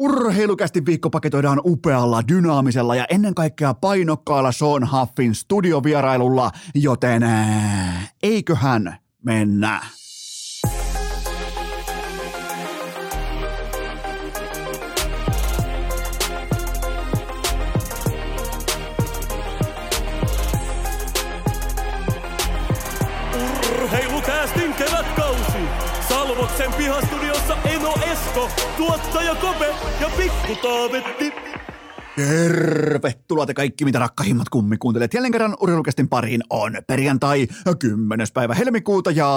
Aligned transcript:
Urheilukästi 0.00 0.86
viikko 0.86 1.10
paketoidaan 1.10 1.60
upealla, 1.64 2.22
dynaamisella 2.28 2.96
ja 2.96 3.06
ennen 3.10 3.34
kaikkea 3.34 3.74
painokkaalla 3.74 4.52
Sean 4.52 4.88
Huffin 4.90 5.34
studiovierailulla, 5.34 6.50
joten 6.74 7.22
ää, 7.22 8.08
eiköhän 8.22 8.96
mennä. 9.24 9.80
Urheilukäästin 23.74 24.74
kevätkausi. 24.74 25.58
Salvoksen 26.08 26.72
pihastudiossa 26.72 27.17
Esko, 27.94 28.50
tuottaja 28.76 29.34
Kope 29.34 29.74
ja 30.00 30.10
Pikku 30.16 30.56
Taavetti. 30.62 31.47
Tervetuloa 32.18 33.46
te 33.46 33.54
kaikki, 33.54 33.84
mitä 33.84 33.98
rakkahimmat 33.98 34.48
kummikuuntelijat. 34.48 35.14
Jälleen 35.14 35.32
kerran 35.32 35.56
urheilukästin 35.60 36.08
pariin 36.08 36.42
on 36.50 36.72
perjantai 36.86 37.46
10. 37.78 38.26
päivä 38.34 38.54
helmikuuta 38.54 39.10
ja 39.10 39.28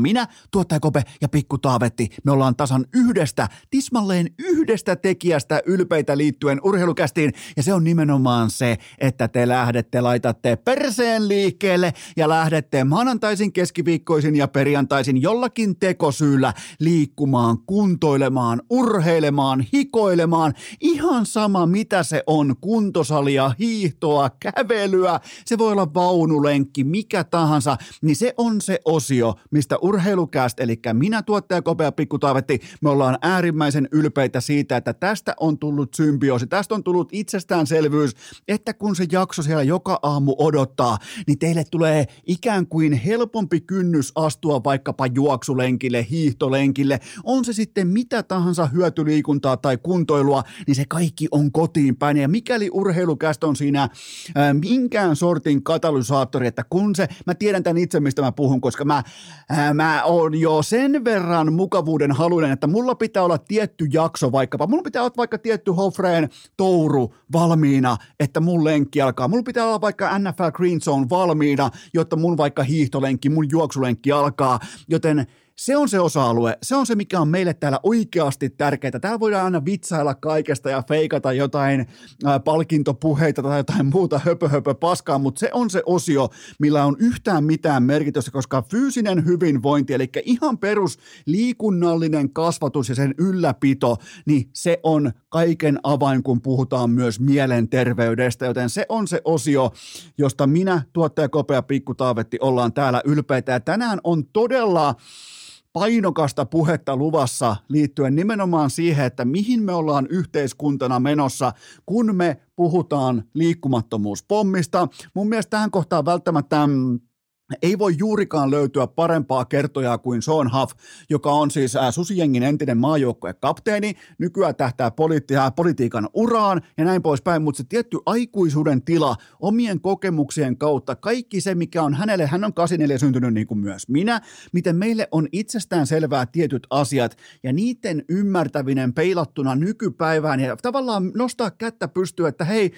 minä, 0.00 0.26
tuottaja 0.50 0.80
Kope 0.80 1.02
ja 1.20 1.28
Pikku 1.28 1.58
Taavetti, 1.58 2.08
me 2.24 2.32
ollaan 2.32 2.56
tasan 2.56 2.86
yhdestä, 2.94 3.48
tismalleen 3.70 4.26
yhdestä 4.38 4.96
tekijästä 4.96 5.62
ylpeitä 5.66 6.16
liittyen 6.16 6.60
urheilukästiin 6.62 7.32
ja 7.56 7.62
se 7.62 7.74
on 7.74 7.84
nimenomaan 7.84 8.50
se, 8.50 8.76
että 8.98 9.28
te 9.28 9.48
lähdette, 9.48 10.00
laitatte 10.00 10.56
perseen 10.56 11.28
liikkeelle 11.28 11.92
ja 12.16 12.28
lähdette 12.28 12.84
maanantaisin, 12.84 13.52
keskiviikkoisin 13.52 14.36
ja 14.36 14.48
perjantaisin 14.48 15.22
jollakin 15.22 15.76
tekosyyllä 15.76 16.52
liikkumaan, 16.80 17.58
kuntoilemaan, 17.58 18.62
urheilemaan, 18.70 19.66
hiko 19.72 19.95
hikoilemaan. 19.96 20.54
Ihan 20.80 21.26
sama, 21.26 21.66
mitä 21.66 22.02
se 22.02 22.22
on, 22.26 22.54
kuntosalia, 22.60 23.52
hiihtoa, 23.58 24.30
kävelyä, 24.40 25.20
se 25.44 25.58
voi 25.58 25.72
olla 25.72 25.94
vaunulenkki, 25.94 26.84
mikä 26.84 27.24
tahansa, 27.24 27.76
niin 28.02 28.16
se 28.16 28.34
on 28.36 28.60
se 28.60 28.80
osio, 28.84 29.34
mistä 29.50 29.76
urheilukäst, 29.82 30.60
eli 30.60 30.80
minä 30.92 31.22
tuottaja 31.22 31.62
Kopea 31.62 31.92
Pikku 31.92 32.18
Taavetti, 32.18 32.60
me 32.80 32.90
ollaan 32.90 33.18
äärimmäisen 33.22 33.88
ylpeitä 33.92 34.40
siitä, 34.40 34.76
että 34.76 34.92
tästä 34.92 35.34
on 35.40 35.58
tullut 35.58 35.94
symbioosi, 35.94 36.46
tästä 36.46 36.74
on 36.74 36.84
tullut 36.84 37.08
itsestäänselvyys, 37.12 38.12
että 38.48 38.74
kun 38.74 38.96
se 38.96 39.06
jakso 39.12 39.42
siellä 39.42 39.62
joka 39.62 39.98
aamu 40.02 40.34
odottaa, 40.38 40.98
niin 41.26 41.38
teille 41.38 41.64
tulee 41.70 42.06
ikään 42.26 42.66
kuin 42.66 42.92
helpompi 42.92 43.60
kynnys 43.60 44.12
astua 44.14 44.64
vaikkapa 44.64 45.06
juoksulenkille, 45.06 46.06
hiihtolenkille, 46.10 47.00
on 47.24 47.44
se 47.44 47.52
sitten 47.52 47.88
mitä 47.88 48.22
tahansa 48.22 48.66
hyötyliikuntaa 48.66 49.56
tai 49.56 49.78
kuntoilua, 49.86 50.42
niin 50.66 50.74
se 50.74 50.84
kaikki 50.88 51.28
on 51.30 51.52
kotiin 51.52 51.96
päin. 51.96 52.16
Ja 52.16 52.28
mikäli 52.28 52.70
urheilukästä 52.72 53.46
on 53.46 53.56
siinä 53.56 53.88
ää, 54.34 54.54
minkään 54.54 55.16
sortin 55.16 55.62
katalysaattori, 55.62 56.46
että 56.46 56.64
kun 56.70 56.94
se, 56.94 57.08
mä 57.26 57.34
tiedän 57.34 57.62
tämän 57.62 57.78
itse, 57.78 58.00
mistä 58.00 58.22
mä 58.22 58.32
puhun, 58.32 58.60
koska 58.60 58.84
mä, 58.84 59.02
ää, 59.50 59.74
mä 59.74 60.04
oon 60.04 60.40
jo 60.40 60.62
sen 60.62 61.04
verran 61.04 61.52
mukavuuden 61.52 62.12
haluinen, 62.12 62.52
että 62.52 62.66
mulla 62.66 62.94
pitää 62.94 63.22
olla 63.22 63.38
tietty 63.38 63.84
jakso 63.92 64.32
vaikkapa, 64.32 64.66
mulla 64.66 64.82
pitää 64.82 65.02
olla 65.02 65.14
vaikka 65.16 65.38
tietty 65.38 65.70
Hofreen 65.70 66.28
touru 66.56 67.14
valmiina, 67.32 67.96
että 68.20 68.40
mun 68.40 68.64
lenkki 68.64 69.00
alkaa. 69.00 69.28
Mulla 69.28 69.42
pitää 69.42 69.66
olla 69.66 69.80
vaikka 69.80 70.18
NFL 70.18 70.50
Green 70.52 70.80
Zone 70.80 71.06
valmiina, 71.10 71.70
jotta 71.94 72.16
mun 72.16 72.36
vaikka 72.36 72.62
hiihtolenkki, 72.62 73.30
mun 73.30 73.46
juoksulenkki 73.50 74.12
alkaa, 74.12 74.60
joten 74.88 75.26
se 75.56 75.76
on 75.76 75.88
se 75.88 76.00
osa-alue, 76.00 76.58
se 76.62 76.76
on 76.76 76.86
se, 76.86 76.94
mikä 76.94 77.20
on 77.20 77.28
meille 77.28 77.54
täällä 77.54 77.80
oikeasti 77.82 78.50
tärkeää. 78.50 79.00
Täällä 79.00 79.20
voidaan 79.20 79.44
aina 79.44 79.64
vitsailla 79.64 80.14
kaikesta 80.14 80.70
ja 80.70 80.82
feikata 80.88 81.32
jotain 81.32 81.86
ää, 82.24 82.40
palkintopuheita 82.40 83.42
tai 83.42 83.58
jotain 83.58 83.86
muuta 83.86 84.20
höpö, 84.24 84.48
höpö 84.48 84.74
paskaa, 84.74 85.18
mutta 85.18 85.38
se 85.38 85.50
on 85.52 85.70
se 85.70 85.82
osio, 85.86 86.28
millä 86.60 86.84
on 86.84 86.96
yhtään 86.98 87.44
mitään 87.44 87.82
merkitystä, 87.82 88.30
koska 88.30 88.62
fyysinen 88.70 89.24
hyvinvointi, 89.24 89.94
eli 89.94 90.08
ihan 90.24 90.58
perus 90.58 90.98
liikunnallinen 91.26 92.32
kasvatus 92.32 92.88
ja 92.88 92.94
sen 92.94 93.14
ylläpito, 93.18 93.96
niin 94.26 94.50
se 94.52 94.80
on 94.82 95.12
kaiken 95.28 95.78
avain, 95.82 96.22
kun 96.22 96.42
puhutaan 96.42 96.90
myös 96.90 97.20
mielenterveydestä, 97.20 98.46
joten 98.46 98.70
se 98.70 98.86
on 98.88 99.08
se 99.08 99.20
osio, 99.24 99.72
josta 100.18 100.46
minä, 100.46 100.82
tuottaja 100.92 101.28
Kopea 101.28 101.62
Pikku 101.62 101.94
Taavetti, 101.94 102.38
ollaan 102.40 102.72
täällä 102.72 103.02
ylpeitä. 103.04 103.52
Ja 103.52 103.60
tänään 103.60 104.00
on 104.04 104.26
todella 104.26 104.94
painokasta 105.78 106.46
puhetta 106.46 106.96
luvassa 106.96 107.56
liittyen 107.68 108.16
nimenomaan 108.16 108.70
siihen, 108.70 109.06
että 109.06 109.24
mihin 109.24 109.62
me 109.62 109.72
ollaan 109.72 110.06
yhteiskuntana 110.10 111.00
menossa, 111.00 111.52
kun 111.86 112.16
me 112.16 112.36
puhutaan 112.56 113.24
liikkumattomuuspommista. 113.34 114.88
Mun 115.14 115.28
mielestä 115.28 115.50
tähän 115.50 115.70
kohtaan 115.70 116.04
välttämättä 116.04 116.66
mm, 116.66 117.00
ei 117.62 117.78
voi 117.78 117.94
juurikaan 117.98 118.50
löytyä 118.50 118.86
parempaa 118.86 119.44
kertojaa 119.44 119.98
kuin 119.98 120.22
Sean 120.22 120.50
Huff, 120.52 120.72
joka 121.10 121.30
on 121.30 121.50
siis 121.50 121.74
Susijengin 121.90 122.42
entinen 122.42 122.78
maajoukkojen 122.78 123.34
kapteeni, 123.40 123.94
nykyään 124.18 124.54
tähtää 124.54 124.90
politi- 124.90 125.34
politiikan 125.56 126.08
uraan 126.14 126.62
ja 126.76 126.84
näin 126.84 127.02
poispäin, 127.02 127.42
mutta 127.42 127.56
se 127.56 127.64
tietty 127.68 127.98
aikuisuuden 128.06 128.82
tila 128.82 129.16
omien 129.40 129.80
kokemuksien 129.80 130.58
kautta, 130.58 130.96
kaikki 130.96 131.40
se, 131.40 131.54
mikä 131.54 131.82
on 131.82 131.94
hänelle, 131.94 132.26
hän 132.26 132.44
on 132.44 132.54
84 132.54 132.98
syntynyt 132.98 133.34
niin 133.34 133.46
kuin 133.46 133.58
myös 133.58 133.88
minä, 133.88 134.20
miten 134.52 134.76
meille 134.76 135.08
on 135.10 135.28
itsestään 135.32 135.86
selvää 135.86 136.26
tietyt 136.26 136.66
asiat 136.70 137.16
ja 137.42 137.52
niiden 137.52 138.04
ymmärtäminen 138.08 138.94
peilattuna 138.94 139.54
nykypäivään 139.54 140.40
ja 140.40 140.56
tavallaan 140.56 141.12
nostaa 141.14 141.50
kättä 141.50 141.88
pystyä, 141.88 142.28
että 142.28 142.44
hei, 142.44 142.72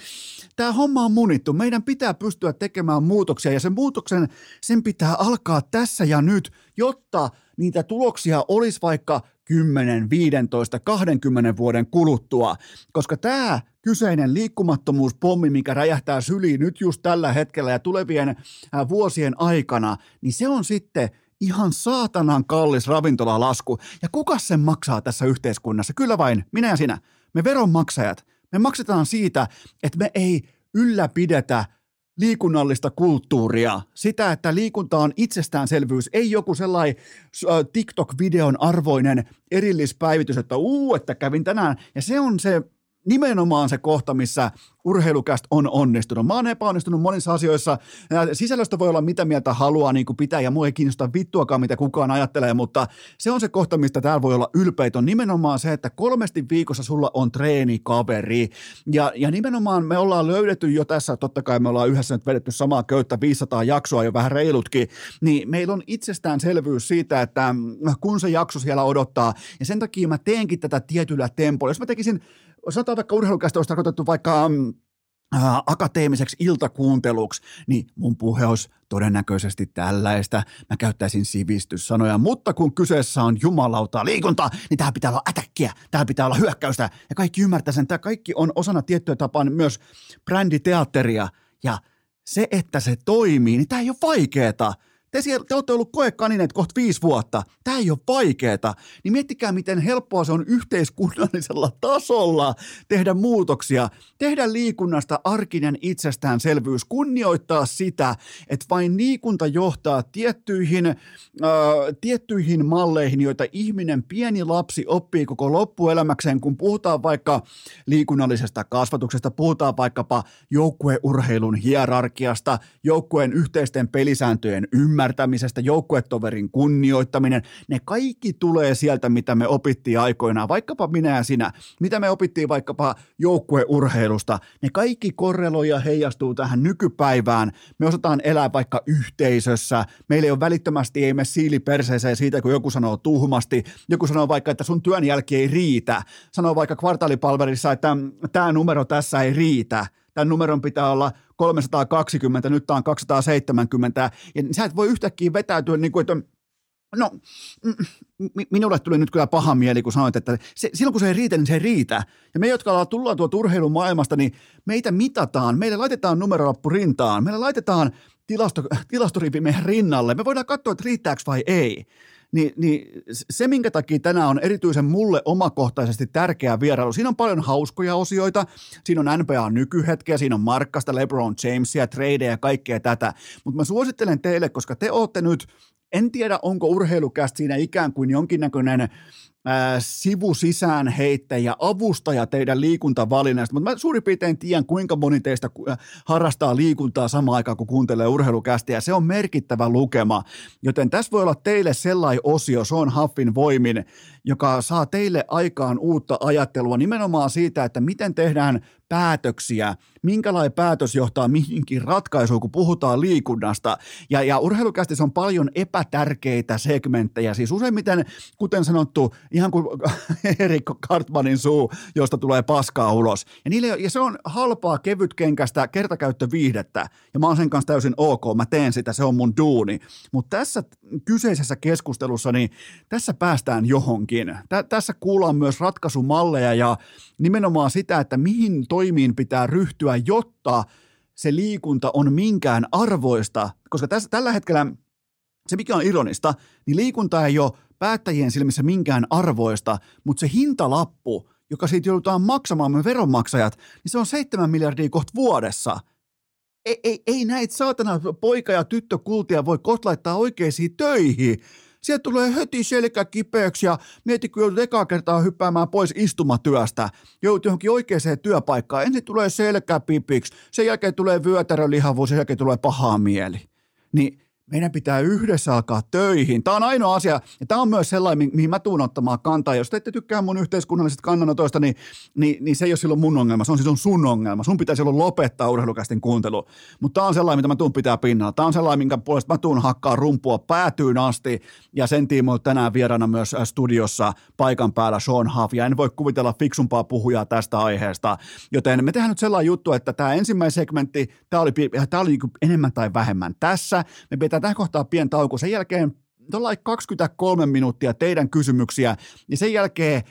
tämä 0.57 0.73
homma 0.73 1.05
on 1.05 1.13
munittu, 1.13 1.53
meidän 1.53 1.83
pitää 1.83 2.15
pystyä 2.15 2.53
tekemään 2.53 3.03
muutoksia 3.03 3.53
ja 3.53 3.61
sen 3.61 3.73
muutoksen 3.73 4.29
sen 4.63 4.83
pitää 4.83 5.15
alkaa 5.15 5.63
tässä 5.63 6.05
ja 6.05 6.23
nyt, 6.23 6.51
jotta 6.77 7.31
niitä 7.57 7.83
tuloksia 7.83 8.45
olisi 8.49 8.79
vaikka 8.83 9.21
10, 9.45 10.11
15, 10.11 10.81
20 10.81 11.57
vuoden 11.57 11.87
kuluttua, 11.87 12.57
koska 12.93 13.17
tämä 13.17 13.61
kyseinen 13.83 14.35
liikkumattomuuspommi, 14.35 15.51
mikä 15.51 15.75
räjähtää 15.75 16.21
syliin 16.21 16.61
nyt 16.61 16.81
just 16.81 17.03
tällä 17.03 17.33
hetkellä 17.33 17.71
ja 17.71 17.79
tulevien 17.79 18.37
vuosien 18.89 19.41
aikana, 19.41 19.97
niin 20.21 20.33
se 20.33 20.49
on 20.49 20.65
sitten 20.65 21.11
ihan 21.41 21.73
saatanan 21.73 22.45
kallis 22.45 22.87
ravintolalasku. 22.87 23.79
Ja 24.03 24.09
kuka 24.13 24.39
sen 24.39 24.61
maksaa 24.61 25.01
tässä 25.01 25.25
yhteiskunnassa? 25.25 25.93
Kyllä 25.97 26.19
vain, 26.19 26.45
minä 26.53 26.69
ja 26.69 26.77
sinä. 26.77 26.99
Me 27.35 27.45
veronmaksajat. 27.45 28.27
Me 28.53 28.59
maksetaan 28.59 29.07
siitä, 29.07 29.49
että 29.83 29.99
me 29.99 30.11
ei 30.15 30.43
ylläpidetä– 30.75 31.65
liikunnallista 32.19 32.91
kulttuuria, 32.91 33.81
sitä, 33.95 34.33
että 34.33 34.55
liikunta 34.55 34.99
on 34.99 35.13
itsestäänselvyys, 35.17 36.11
ei 36.13 36.31
joku 36.31 36.55
sellainen 36.55 36.97
TikTok-videon 37.73 38.57
arvoinen 38.61 39.29
erillispäivitys, 39.51 40.37
että 40.37 40.57
uu, 40.57 40.95
että 40.95 41.15
kävin 41.15 41.45
tänään, 41.45 41.77
ja 41.95 42.03
se 42.03 42.21
on 42.21 42.41
se 42.41 42.63
nimenomaan 43.09 43.69
se 43.69 43.79
kohta, 43.79 44.15
missä 44.15 44.51
urheilukäst 44.85 45.45
on 45.51 45.69
onnistunut. 45.71 46.27
Mä 46.27 46.35
oon 46.35 46.47
epäonnistunut 46.47 47.01
monissa 47.01 47.35
asioissa. 47.35 47.79
Sisällöstä 48.33 48.79
voi 48.79 48.89
olla 48.89 49.01
mitä 49.01 49.25
mieltä 49.25 49.53
haluaa 49.53 49.93
niin 49.93 50.07
kuin 50.07 50.17
pitää, 50.17 50.41
ja 50.41 50.51
mua 50.51 50.67
ei 50.67 50.73
kiinnosta 50.73 51.11
vittuakaan, 51.15 51.61
mitä 51.61 51.77
kukaan 51.77 52.11
ajattelee, 52.11 52.55
mutta 52.55 52.87
se 53.19 53.31
on 53.31 53.41
se 53.41 53.49
kohta, 53.49 53.79
mistä 53.79 54.01
täällä 54.01 54.23
voi 54.23 54.35
olla 54.35 54.51
ylpeitä. 54.55 54.99
On 54.99 55.05
nimenomaan 55.05 55.59
se, 55.59 55.73
että 55.73 55.91
kolmesti 55.91 56.45
viikossa 56.51 56.83
sulla 56.83 57.11
on 57.15 57.33
treenikaveri. 57.33 58.49
Ja, 58.93 59.13
ja 59.17 59.31
nimenomaan 59.31 59.85
me 59.85 59.99
ollaan 59.99 60.27
löydetty 60.27 60.71
jo 60.71 60.85
tässä, 60.85 61.17
totta 61.17 61.43
kai 61.43 61.61
me 61.61 61.69
ollaan 61.69 61.89
yhdessä 61.89 62.15
nyt 62.15 62.27
vedetty 62.27 62.51
samaa 62.51 62.83
köyttä 62.83 63.19
500 63.21 63.65
jaksoa 63.65 64.05
jo 64.05 64.13
vähän 64.13 64.33
reilutkin, 64.33 64.89
niin 65.21 65.51
meillä 65.51 65.73
on 65.73 65.83
itsestäänselvyys 65.87 66.89
siitä, 66.89 67.23
että 67.23 67.55
kun 68.01 68.21
se 68.21 68.29
jakso 68.29 68.59
siellä 68.59 68.83
odottaa, 68.85 69.35
ja 69.61 69.67
sen 69.67 69.79
takia 69.79 70.09
mä 70.09 70.19
teenkin 70.19 70.61
tätä 70.61 70.81
tietyllä 70.81 71.29
tempolla. 71.37 71.71
Jos 71.71 71.81
mä 71.81 71.87
tekisin 71.87 72.21
sanotaan 72.71 72.97
vaikka 72.97 73.15
urheilukästä 73.15 73.59
olisi 73.59 73.69
tarkoitettu 73.69 74.07
vaikka 74.07 74.49
mm, 74.49 74.75
ää, 75.33 75.63
akateemiseksi 75.67 76.37
iltakuunteluksi, 76.41 77.43
niin 77.67 77.87
mun 77.97 78.17
puhe 78.17 78.47
olisi 78.47 78.69
todennäköisesti 78.89 79.67
tällaista. 79.67 80.43
Mä 80.71 80.77
käyttäisin 80.77 81.25
sivistyssanoja, 81.25 82.19
mutta 82.19 82.55
kun 82.55 82.75
kyseessä 82.75 83.23
on 83.23 83.37
jumalautaa 83.43 84.05
liikunta, 84.05 84.51
niin 84.71 84.79
tää 84.79 84.93
pitää 84.93 85.11
olla 85.11 85.23
ätäkkiä, 85.29 85.73
tää 85.91 86.05
pitää 86.05 86.27
olla 86.27 86.37
hyökkäystä, 86.37 86.91
ja 87.09 87.15
kaikki 87.15 87.43
ymmärtää 87.43 87.73
sen. 87.73 87.87
Tämä 87.87 87.99
kaikki 87.99 88.33
on 88.37 88.53
osana 88.55 88.83
tiettyä 88.83 89.17
tapaa 89.17 89.45
myös 89.45 89.81
bränditeatteria, 90.25 91.29
ja 91.65 91.79
se, 92.27 92.49
että 92.51 92.81
se 92.81 92.97
toimii, 93.05 93.57
niin 93.57 93.69
tämä 93.69 93.83
ei 93.83 93.91
ole 93.91 93.97
vaikeeta. 94.03 94.73
Te, 95.11 95.23
siellä, 95.23 95.45
te 95.49 95.55
olette 95.55 95.73
ollut 95.73 95.93
koekanineet 95.93 96.53
kohta 96.53 96.73
viisi 96.77 97.03
vuotta. 97.03 97.43
Tämä 97.65 97.79
ei 97.79 97.91
ole 97.91 97.99
vaikeeta. 98.09 98.75
Niin 99.05 99.13
miettikää, 99.13 99.53
miten 99.53 99.79
helppoa 99.79 100.25
se 100.25 100.33
on 100.33 100.45
yhteiskunnallisella 100.47 101.71
tasolla 101.81 102.55
tehdä 102.89 103.15
muutoksia. 103.15 103.89
Tehdä 104.19 104.53
liikunnasta 104.53 105.21
arkinen 105.25 105.79
itsestäänselvyys. 105.83 106.85
Kunnioittaa 106.85 107.67
sitä, 107.67 108.17
että 108.49 108.67
vain 108.71 108.97
liikunta 108.97 109.47
johtaa 109.47 110.03
tiettyihin, 110.03 110.87
äh, 110.87 110.97
tiettyihin 112.01 112.67
malleihin, 112.67 113.21
joita 113.21 113.45
ihminen, 113.53 114.03
pieni 114.03 114.45
lapsi, 114.45 114.85
oppii 114.87 115.27
koko 115.27 115.53
loppuelämäkseen. 115.53 116.41
Kun 116.41 116.57
puhutaan 116.57 117.03
vaikka 117.03 117.43
liikunnallisesta 117.87 118.65
kasvatuksesta, 118.65 119.31
puhutaan 119.31 119.77
vaikkapa 119.77 120.25
joukkueurheilun 120.51 121.55
hierarkiasta, 121.55 122.59
joukkueen 122.85 123.33
yhteisten 123.33 123.89
pelisääntöjen 123.89 124.69
ymmärtämisestä, 124.73 124.98
ymmärtämisestä, 124.99 125.61
joukkuetoverin 125.61 126.51
kunnioittaminen, 126.51 127.43
ne 127.69 127.79
kaikki 127.85 128.33
tulee 128.33 128.75
sieltä, 128.75 129.09
mitä 129.09 129.35
me 129.35 129.49
opittiin 129.49 130.01
aikoinaan, 130.01 130.49
vaikkapa 130.49 130.87
minä 130.87 131.17
ja 131.17 131.23
sinä, 131.23 131.53
mitä 131.81 132.01
me 132.01 132.11
opittiin 132.11 132.49
vaikkapa 132.49 132.95
joukkueurheilusta, 133.19 134.39
ne 134.63 134.69
kaikki 134.73 135.13
korreloi 135.13 135.69
ja 135.69 135.79
heijastuu 135.79 136.35
tähän 136.35 136.63
nykypäivään. 136.63 137.53
Me 137.79 137.87
osataan 137.87 138.21
elää 138.25 138.53
vaikka 138.53 138.83
yhteisössä, 138.87 139.85
meillä 140.09 140.27
ei 140.27 140.31
ole 140.31 140.41
välittömästi, 140.41 141.05
ei 141.05 141.15
me 141.15 141.25
siili 141.25 141.59
perseeseen 141.59 142.17
siitä, 142.17 142.43
kun 142.43 142.53
joku 142.53 142.71
sanoo 142.71 142.97
tuhmasti, 142.97 143.65
joku 143.89 144.07
sanoo 144.07 144.29
vaikka, 144.29 144.51
että 144.51 144.65
sun 144.65 144.83
työn 144.83 145.05
jälki 145.05 145.37
ei 145.37 145.49
riitä, 145.49 146.03
sanoo 146.33 146.55
vaikka 146.55 146.77
kvartaalipalvelissa, 146.77 147.73
että 147.73 147.97
tämä 148.33 148.53
numero 148.53 148.85
tässä 148.85 149.23
ei 149.23 149.33
riitä, 149.33 149.87
tämän 150.19 150.29
numeron 150.29 150.61
pitää 150.61 150.91
olla 150.91 151.13
320, 151.37 152.51
nyt 152.51 152.67
tämä 152.67 152.77
on 152.77 152.85
270, 152.85 154.11
ja 154.35 154.43
sä 154.51 154.65
et 154.65 154.77
voi 154.77 154.89
yhtäkkiä 154.89 155.33
vetäytyä 155.33 155.77
niin 155.77 155.93
kuin, 155.93 156.01
että 156.01 156.17
No, 156.97 157.11
minulle 158.51 158.79
tuli 158.79 158.99
nyt 158.99 159.11
kyllä 159.11 159.27
paha 159.27 159.55
mieli, 159.55 159.83
kun 159.83 159.93
sanoit, 159.93 160.17
että 160.17 160.39
se, 160.55 160.71
silloin 160.75 160.93
kun 160.93 161.01
se 161.01 161.09
ei 161.09 161.15
riitä, 161.15 161.37
niin 161.37 161.47
se 161.47 161.53
ei 161.53 161.59
riitä. 161.59 162.03
Ja 162.35 162.41
me, 162.41 162.49
jotka 162.49 162.71
ollaan 162.71 162.89
tullaan 162.89 163.17
tuolta 163.17 163.37
urheilun 163.37 163.73
maailmasta, 163.73 164.17
niin 164.17 164.33
meitä 164.65 164.93
mitataan, 164.93 165.59
meille 165.59 165.77
laitetaan 165.77 166.19
numerolappu 166.19 166.69
rintaan, 166.69 167.25
meille 167.25 167.39
laitetaan 167.39 167.93
tilasto, 168.27 168.63
tilastorivi 168.89 169.41
meidän 169.41 169.65
rinnalle. 169.65 170.15
Me 170.15 170.25
voidaan 170.25 170.47
katsoa, 170.47 170.73
että 170.73 170.85
riittääkö 170.85 171.23
vai 171.27 171.43
ei. 171.47 171.85
Niin, 172.33 172.53
niin 172.57 173.03
se, 173.31 173.49
minkä 173.49 173.71
takia 173.71 173.99
tänään 173.99 174.29
on 174.29 174.39
erityisen 174.39 174.85
mulle 174.85 175.23
omakohtaisesti 175.25 176.07
tärkeä 176.07 176.61
vierailu, 176.61 176.93
siinä 176.93 177.09
on 177.09 177.17
paljon 177.17 177.41
hauskoja 177.41 177.95
osioita, 177.95 178.47
siinä 178.85 179.01
on 179.01 179.19
NBA 179.19 179.51
nykyhetkeä, 179.51 180.19
siinä 180.19 180.35
on 180.35 180.41
Markkasta, 180.41 180.95
LeBron 180.95 181.35
Jamesia, 181.45 181.87
tradeja 181.87 182.31
ja 182.31 182.37
kaikkea 182.37 182.81
tätä, 182.81 183.15
mutta 183.45 183.57
mä 183.57 183.65
suosittelen 183.65 184.21
teille, 184.21 184.49
koska 184.49 184.77
te 184.77 184.91
olette 184.91 185.23
nyt 185.23 185.47
en 185.93 186.11
tiedä, 186.11 186.39
onko 186.43 186.67
urheilukästä 186.67 187.37
siinä 187.37 187.57
ikään 187.57 187.93
kuin 187.93 188.11
jonkinnäköinen 188.11 188.89
sivusisään 189.79 190.89
heittäjä, 190.89 191.57
avustaja 191.59 192.27
teidän 192.27 192.61
liikuntavalinnasta, 192.61 193.55
mutta 193.55 193.71
mä 193.71 193.79
suurin 193.79 194.03
piirtein 194.03 194.39
tiedän, 194.39 194.67
kuinka 194.67 194.97
moni 194.97 195.21
teistä 195.21 195.51
harrastaa 196.05 196.57
liikuntaa 196.57 197.09
samaan 197.09 197.37
aikaan, 197.37 197.57
kun 197.57 197.67
kuuntelee 197.67 198.07
urheilukästä, 198.07 198.73
ja 198.73 198.81
se 198.81 198.93
on 198.93 199.05
merkittävä 199.05 199.69
lukema, 199.69 200.23
joten 200.63 200.91
tässä 200.91 201.11
voi 201.13 201.23
olla 201.23 201.35
teille 201.35 201.75
sellainen 201.75 202.21
osio, 202.25 202.65
se 202.65 202.75
on 202.75 202.95
Huffin 202.95 203.35
voimin, 203.35 203.85
joka 204.25 204.63
saa 204.63 204.87
teille 204.87 205.25
aikaan 205.29 205.79
uutta 205.79 206.17
ajattelua 206.21 206.77
nimenomaan 206.77 207.31
siitä, 207.31 207.65
että 207.65 207.81
miten 207.81 208.15
tehdään 208.15 208.61
päätöksiä, 208.89 209.75
minkälainen 210.03 210.53
päätös 210.53 210.95
johtaa 210.95 211.29
mihinkin 211.29 211.83
ratkaisuun, 211.83 212.41
kun 212.41 212.51
puhutaan 212.51 213.01
liikunnasta. 213.01 213.79
Ja, 214.11 214.23
ja 214.23 214.39
urheilukästissä 214.39 215.05
on 215.05 215.13
paljon 215.13 215.51
epätärkeitä 215.55 216.59
segmenttejä, 216.59 217.35
siis 217.35 217.53
useimmiten, 217.53 218.05
kuten 218.37 218.65
sanottu, 218.65 219.15
ihan 219.31 219.51
kuin 219.51 219.67
Erik 220.39 220.65
Kartmanin 220.89 221.39
suu, 221.39 221.73
josta 221.95 222.19
tulee 222.19 222.43
paskaa 222.43 222.93
ulos. 222.93 223.25
Ja, 223.45 223.51
niille, 223.51 223.67
ja 223.67 223.91
se 223.91 224.01
on 224.01 224.19
halpaa, 224.25 224.79
kevytkenkästä, 224.79 225.69
kertakäyttöviihdettä, 225.69 226.87
ja 227.15 227.21
mä 227.21 227.27
oon 227.27 227.37
sen 227.37 227.51
kanssa 227.51 227.67
täysin 227.67 227.95
ok, 227.97 228.23
mä 228.37 228.47
teen 228.47 228.73
sitä, 228.73 228.93
se 228.93 229.05
on 229.05 229.15
mun 229.15 229.37
duuni. 229.37 229.79
Mutta 230.13 230.37
tässä 230.37 230.63
kyseisessä 231.05 231.57
keskustelussa, 231.57 232.33
niin 232.33 232.51
tässä 232.89 233.15
päästään 233.15 233.67
johonkin. 233.67 234.18
Tä, 234.49 234.63
tässä 234.63 234.95
kuullaan 235.01 235.37
myös 235.37 235.61
ratkaisumalleja 235.61 236.55
ja 236.55 236.77
nimenomaan 237.19 237.71
sitä, 237.71 238.01
että 238.01 238.17
mihin 238.17 238.67
toimiin 238.69 239.17
pitää 239.17 239.47
ryhtyä, 239.47 239.97
jotta 240.07 240.65
se 241.15 241.35
liikunta 241.35 241.91
on 241.95 242.13
minkään 242.13 242.67
arvoista, 242.73 243.51
koska 243.71 243.89
tässä, 243.89 244.09
tällä 244.09 244.33
hetkellä 244.33 244.67
se 245.49 245.57
mikä 245.57 245.77
on 245.77 245.83
ironista, 245.83 246.35
niin 246.67 246.77
liikunta 246.77 247.27
ei 247.27 247.39
ole 247.39 247.53
päättäjien 247.79 248.31
silmissä 248.31 248.63
minkään 248.63 249.07
arvoista, 249.11 249.79
mutta 250.05 250.21
se 250.21 250.31
hintalappu, 250.35 251.31
joka 251.51 251.67
siitä 251.67 251.89
joudutaan 251.89 252.23
maksamaan 252.23 252.73
me 252.73 252.85
veronmaksajat, 252.85 253.57
niin 253.57 253.91
se 253.91 253.99
on 253.99 254.07
7 254.07 254.51
miljardia 254.51 254.89
kohta 254.91 255.13
vuodessa. 255.15 255.81
Ei, 256.65 256.81
ei, 256.85 257.03
ei 257.07 257.25
näitä 257.25 257.57
saatana 257.57 258.01
poika- 258.21 258.53
ja 258.53 258.65
tyttökultia 258.65 259.45
voi 259.45 259.59
kohta 259.59 259.89
laittaa 259.89 260.17
oikeisiin 260.17 260.77
töihin. 260.77 261.41
Sieltä 261.89 262.03
tulee 262.03 262.35
heti 262.35 262.65
selkä 262.65 263.05
kipeäksi 263.05 263.67
ja 263.67 263.79
mieti, 264.05 264.29
kun 264.29 264.43
joudut 264.43 264.59
ekaa 264.59 264.87
kertaa 264.87 265.21
hyppäämään 265.21 265.69
pois 265.69 265.95
istumatyöstä. 265.97 266.89
Joudut 267.23 267.45
johonkin 267.45 267.71
oikeaan 267.71 268.01
työpaikkaan. 268.23 268.85
Ensin 268.85 269.05
tulee 269.05 269.31
selkä 269.31 269.81
pipiksi, 269.81 270.33
sen 270.51 270.67
jälkeen 270.67 270.95
tulee 270.95 271.25
vyötärölihavuus, 271.25 272.09
sen 272.09 272.17
jälkeen 272.17 272.39
tulee 272.39 272.57
pahaa 272.57 272.99
mieli. 272.99 273.41
Niin 273.93 274.21
meidän 274.51 274.73
pitää 274.73 275.01
yhdessä 275.01 275.55
alkaa 275.55 275.83
töihin. 275.91 276.43
Tämä 276.43 276.57
on 276.57 276.63
ainoa 276.63 276.95
asia, 276.95 277.21
ja 277.41 277.47
tämä 277.47 277.61
on 277.61 277.69
myös 277.69 277.91
sellainen, 277.91 278.31
mihin 278.33 278.51
mä 278.51 278.59
tuun 278.59 278.81
ottamaan 278.81 279.21
kantaa. 279.21 279.55
Jos 279.55 279.71
te 279.71 279.77
ette 279.77 279.93
tykkää 279.93 280.23
mun 280.23 280.39
yhteiskunnallisista 280.39 281.03
kannanotoista, 281.03 281.61
niin, 281.61 281.75
niin, 282.15 282.45
niin 282.45 282.57
se 282.57 282.65
ei 282.65 282.71
ole 282.71 282.77
silloin 282.77 283.01
mun 283.01 283.19
ongelma, 283.19 283.45
se 283.45 283.53
on 283.53 283.59
siis 283.59 283.83
sun 283.83 284.07
ongelma. 284.07 284.45
Sun 284.45 284.57
pitää 284.57 284.77
silloin 284.77 284.99
lopettaa 284.99 285.51
urheilukästin 285.51 286.01
kuuntelu. 286.01 286.47
Mutta 286.81 287.01
tämä 287.01 287.07
on 287.07 287.15
sellainen, 287.15 287.39
mitä 287.39 287.49
mä 287.49 287.57
tuun 287.57 287.73
pitää 287.73 287.99
pinnalla. 287.99 288.33
Tämä 288.33 288.47
on 288.47 288.53
sellainen, 288.53 288.79
minkä 288.79 288.99
puolesta 288.99 289.35
mä 289.35 289.39
tuun 289.39 289.63
hakkaa 289.63 289.97
rumpua 289.97 290.39
päätyyn 290.39 290.99
asti, 290.99 291.41
ja 291.73 291.87
sen 291.87 292.09
tiimoilta 292.09 292.43
tänään 292.43 292.73
vieraana 292.73 293.07
myös 293.07 293.35
äh, 293.35 293.45
studiossa 293.45 294.13
paikan 294.37 294.73
päällä 294.73 295.01
Sean 295.01 295.35
Huff, 295.35 295.55
ja 295.55 295.67
en 295.67 295.77
voi 295.77 295.91
kuvitella 295.97 296.35
fiksumpaa 296.39 296.85
puhujaa 296.85 297.27
tästä 297.27 297.59
aiheesta. 297.59 298.19
Joten 298.53 298.85
me 298.85 298.93
tehdään 298.93 299.09
nyt 299.09 299.19
sellainen 299.19 299.47
juttu, 299.47 299.73
että 299.73 299.93
tämä 299.93 300.15
ensimmäinen 300.15 300.53
segmentti, 300.53 301.11
tämä 301.31 301.41
oli, 301.41 301.53
tämä 301.91 302.01
oli 302.01 302.11
niin 302.11 302.21
enemmän 302.43 302.73
tai 302.73 302.95
vähemmän 302.95 303.35
tässä. 303.41 303.85
Me 304.11 304.17
pitää 304.17 304.38
pidetään 304.39 304.43
tähän 304.43 304.57
kohtaa 304.57 304.85
pieni 304.85 305.09
tauko. 305.09 305.39
Sen 305.39 305.51
jälkeen 305.51 305.93
23 306.63 307.47
minuuttia 307.47 307.95
teidän 307.95 308.31
kysymyksiä 308.31 308.97
ja 309.29 309.37
sen 309.37 309.53
jälkeen 309.53 310.03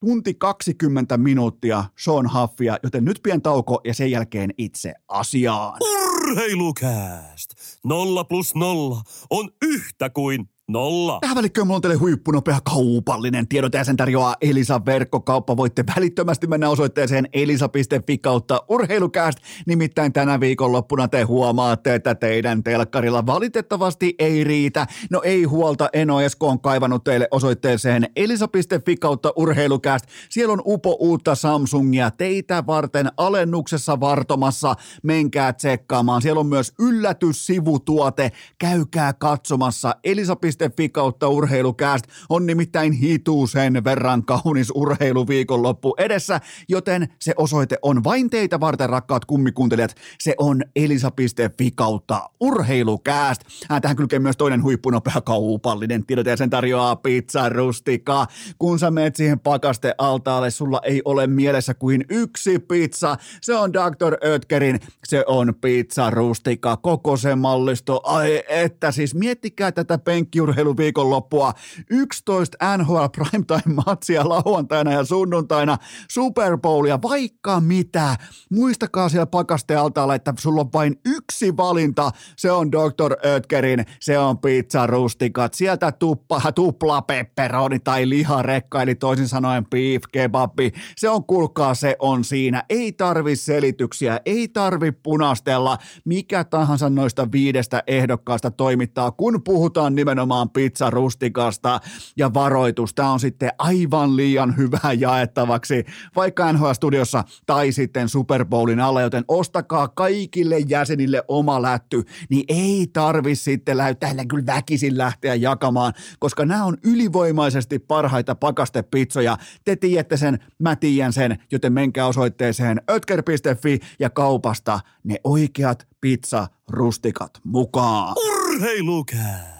tunti 0.00 0.34
20 0.34 1.16
minuuttia 1.16 1.84
Sean 1.98 2.30
Huffia, 2.32 2.78
joten 2.82 3.04
nyt 3.04 3.20
pieni 3.22 3.40
tauko 3.40 3.80
ja 3.84 3.94
sen 3.94 4.10
jälkeen 4.10 4.50
itse 4.58 4.94
asiaan. 5.08 5.78
Urheilukääst! 5.80 7.50
Nolla 7.84 8.24
plus 8.24 8.54
nolla 8.54 9.02
on 9.30 9.50
yhtä 9.62 10.10
kuin 10.10 10.48
Nolla. 10.70 11.18
Tähän 11.20 11.36
välikköön 11.36 11.66
mulla 11.66 11.76
on 11.76 11.82
teille 11.82 11.96
huippunopea 11.96 12.58
kaupallinen 12.64 13.48
tiedot 13.48 13.74
ja 13.74 13.84
sen 13.84 13.96
tarjoaa 13.96 14.36
Elisa 14.40 14.80
verkkokauppa. 14.86 15.56
Voitte 15.56 15.84
välittömästi 15.96 16.46
mennä 16.46 16.68
osoitteeseen 16.70 17.28
elisa.fi 17.32 18.18
kautta 18.18 18.64
urheilukääst. 18.68 19.38
Nimittäin 19.66 20.12
tänä 20.12 20.40
viikonloppuna 20.40 21.08
te 21.08 21.22
huomaatte, 21.22 21.94
että 21.94 22.14
teidän 22.14 22.62
telkkarilla 22.62 23.26
valitettavasti 23.26 24.14
ei 24.18 24.44
riitä. 24.44 24.86
No 25.10 25.20
ei 25.24 25.44
huolta, 25.44 25.88
Eno 25.92 26.20
Esko 26.20 26.48
on 26.48 26.60
kaivannut 26.60 27.04
teille 27.04 27.28
osoitteeseen 27.30 28.08
elisa.fi 28.16 28.96
kautta 28.96 29.32
urheilukääst. 29.36 30.04
Siellä 30.30 30.52
on 30.52 30.62
upo 30.66 30.96
uutta 31.00 31.34
Samsungia 31.34 32.10
teitä 32.10 32.66
varten 32.66 33.08
alennuksessa 33.16 34.00
vartomassa. 34.00 34.74
Menkää 35.02 35.52
tsekkaamaan. 35.52 36.22
Siellä 36.22 36.40
on 36.40 36.46
myös 36.46 36.72
yllätyssivutuote. 36.78 38.32
Käykää 38.58 39.12
katsomassa 39.12 39.96
elisa.fi 40.04 40.51
Iltalehti.fi 40.52 40.88
kautta 40.88 41.28
urheilukääst 41.28 42.04
on 42.28 42.46
nimittäin 42.46 42.92
hituusen 42.92 43.84
verran 43.84 44.24
kaunis 44.24 44.72
urheiluviikonloppu 44.74 45.94
edessä, 45.98 46.40
joten 46.68 47.08
se 47.20 47.34
osoite 47.36 47.78
on 47.82 48.04
vain 48.04 48.30
teitä 48.30 48.60
varten, 48.60 48.90
rakkaat 48.90 49.24
kummikuuntelijat. 49.24 49.94
Se 50.18 50.34
on 50.38 50.62
elisa.fi 50.76 51.70
kautta 51.70 52.30
urheilukääst. 52.40 53.42
Äh, 53.72 53.80
tähän 53.80 53.96
kylkee 53.96 54.18
myös 54.18 54.36
toinen 54.36 54.62
huippunopea 54.62 55.20
kaupallinen 55.24 56.06
tiedot 56.06 56.26
ja 56.26 56.36
sen 56.36 56.50
tarjoaa 56.50 56.96
pizza 56.96 57.48
rustika. 57.48 58.26
Kun 58.58 58.78
sä 58.78 58.90
meet 58.90 59.16
siihen 59.16 59.40
pakaste 59.40 59.94
altaalle, 59.98 60.50
sulla 60.50 60.80
ei 60.84 61.02
ole 61.04 61.26
mielessä 61.26 61.74
kuin 61.74 62.04
yksi 62.08 62.58
pizza. 62.58 63.16
Se 63.40 63.54
on 63.54 63.72
Dr. 63.72 64.28
Oetkerin, 64.28 64.80
se 65.04 65.24
on 65.26 65.54
pizza 65.60 66.10
rustika, 66.10 66.76
koko 66.76 67.16
se 67.16 67.34
mallisto. 67.34 68.00
Ai 68.04 68.42
että 68.48 68.92
siis 68.92 69.14
miettikää 69.14 69.72
tätä 69.72 69.98
penkki 69.98 70.40
keskiurheiluviikonloppua, 70.42 71.52
11 71.90 72.76
NHL 72.76 73.04
Primetime-matsia 73.16 74.28
lauantaina 74.28 74.92
ja 74.92 75.04
sunnuntaina, 75.04 75.78
Super 76.10 76.58
Bowlia, 76.58 76.98
vaikka 77.02 77.60
mitä. 77.60 78.16
Muistakaa 78.50 79.08
siellä 79.08 79.26
pakastealtaalla, 79.26 80.14
että 80.14 80.34
sulla 80.38 80.60
on 80.60 80.72
vain 80.72 81.00
yksi 81.04 81.56
valinta, 81.56 82.10
se 82.36 82.50
on 82.50 82.72
Dr. 82.72 83.28
Oetkerin, 83.28 83.86
se 84.00 84.18
on 84.18 84.38
pizza 84.38 84.86
rustikat, 84.86 85.54
sieltä 85.54 85.92
tuppa, 85.92 86.52
tupla 86.54 87.02
pepperoni 87.02 87.78
tai 87.78 88.08
liharekka, 88.08 88.82
eli 88.82 88.94
toisin 88.94 89.28
sanoen 89.28 89.66
beef 89.66 90.02
kebabi, 90.12 90.72
se 90.96 91.08
on 91.08 91.24
kulkaa, 91.24 91.74
se 91.74 91.96
on 91.98 92.24
siinä, 92.24 92.64
ei 92.68 92.92
tarvi 92.92 93.36
selityksiä, 93.36 94.20
ei 94.24 94.48
tarvi 94.48 94.92
punastella, 94.92 95.78
mikä 96.04 96.44
tahansa 96.44 96.90
noista 96.90 97.32
viidestä 97.32 97.82
ehdokkaasta 97.86 98.50
toimittaa, 98.50 99.10
kun 99.10 99.42
puhutaan 99.44 99.94
nimenomaan 99.94 100.31
pizza 100.52 100.90
rustikasta 100.90 101.80
ja 102.16 102.34
varoitus, 102.34 102.94
tämä 102.94 103.12
on 103.12 103.20
sitten 103.20 103.50
aivan 103.58 104.16
liian 104.16 104.56
hyvää 104.56 104.92
jaettavaksi, 104.98 105.84
vaikka 106.16 106.52
NHL-studiossa 106.52 107.24
tai 107.46 107.72
sitten 107.72 108.08
Super 108.08 108.44
Bowlin 108.44 108.80
alla, 108.80 109.02
joten 109.02 109.24
ostakaa 109.28 109.88
kaikille 109.88 110.58
jäsenille 110.58 111.22
oma 111.28 111.62
lätty, 111.62 112.02
niin 112.28 112.44
ei 112.48 112.86
tarvi 112.92 113.34
sitten 113.34 113.76
täällä 114.00 114.24
kyllä 114.24 114.46
väkisin 114.46 114.98
lähteä 114.98 115.34
jakamaan, 115.34 115.92
koska 116.18 116.44
nämä 116.44 116.64
on 116.64 116.76
ylivoimaisesti 116.84 117.78
parhaita 117.78 118.34
pakastepizzoja. 118.34 119.36
Te 119.64 119.76
tiedätte 119.76 120.16
sen, 120.16 120.38
mä 120.58 120.76
tiedän 120.76 121.12
sen, 121.12 121.38
joten 121.52 121.72
menkää 121.72 122.06
osoitteeseen 122.06 122.82
ötker.fi 122.90 123.78
ja 123.98 124.10
kaupasta 124.10 124.80
ne 125.04 125.16
oikeat 125.24 125.86
pizza-rustikat 126.00 127.40
mukaan. 127.44 128.14
Urheilukää! 128.16 129.51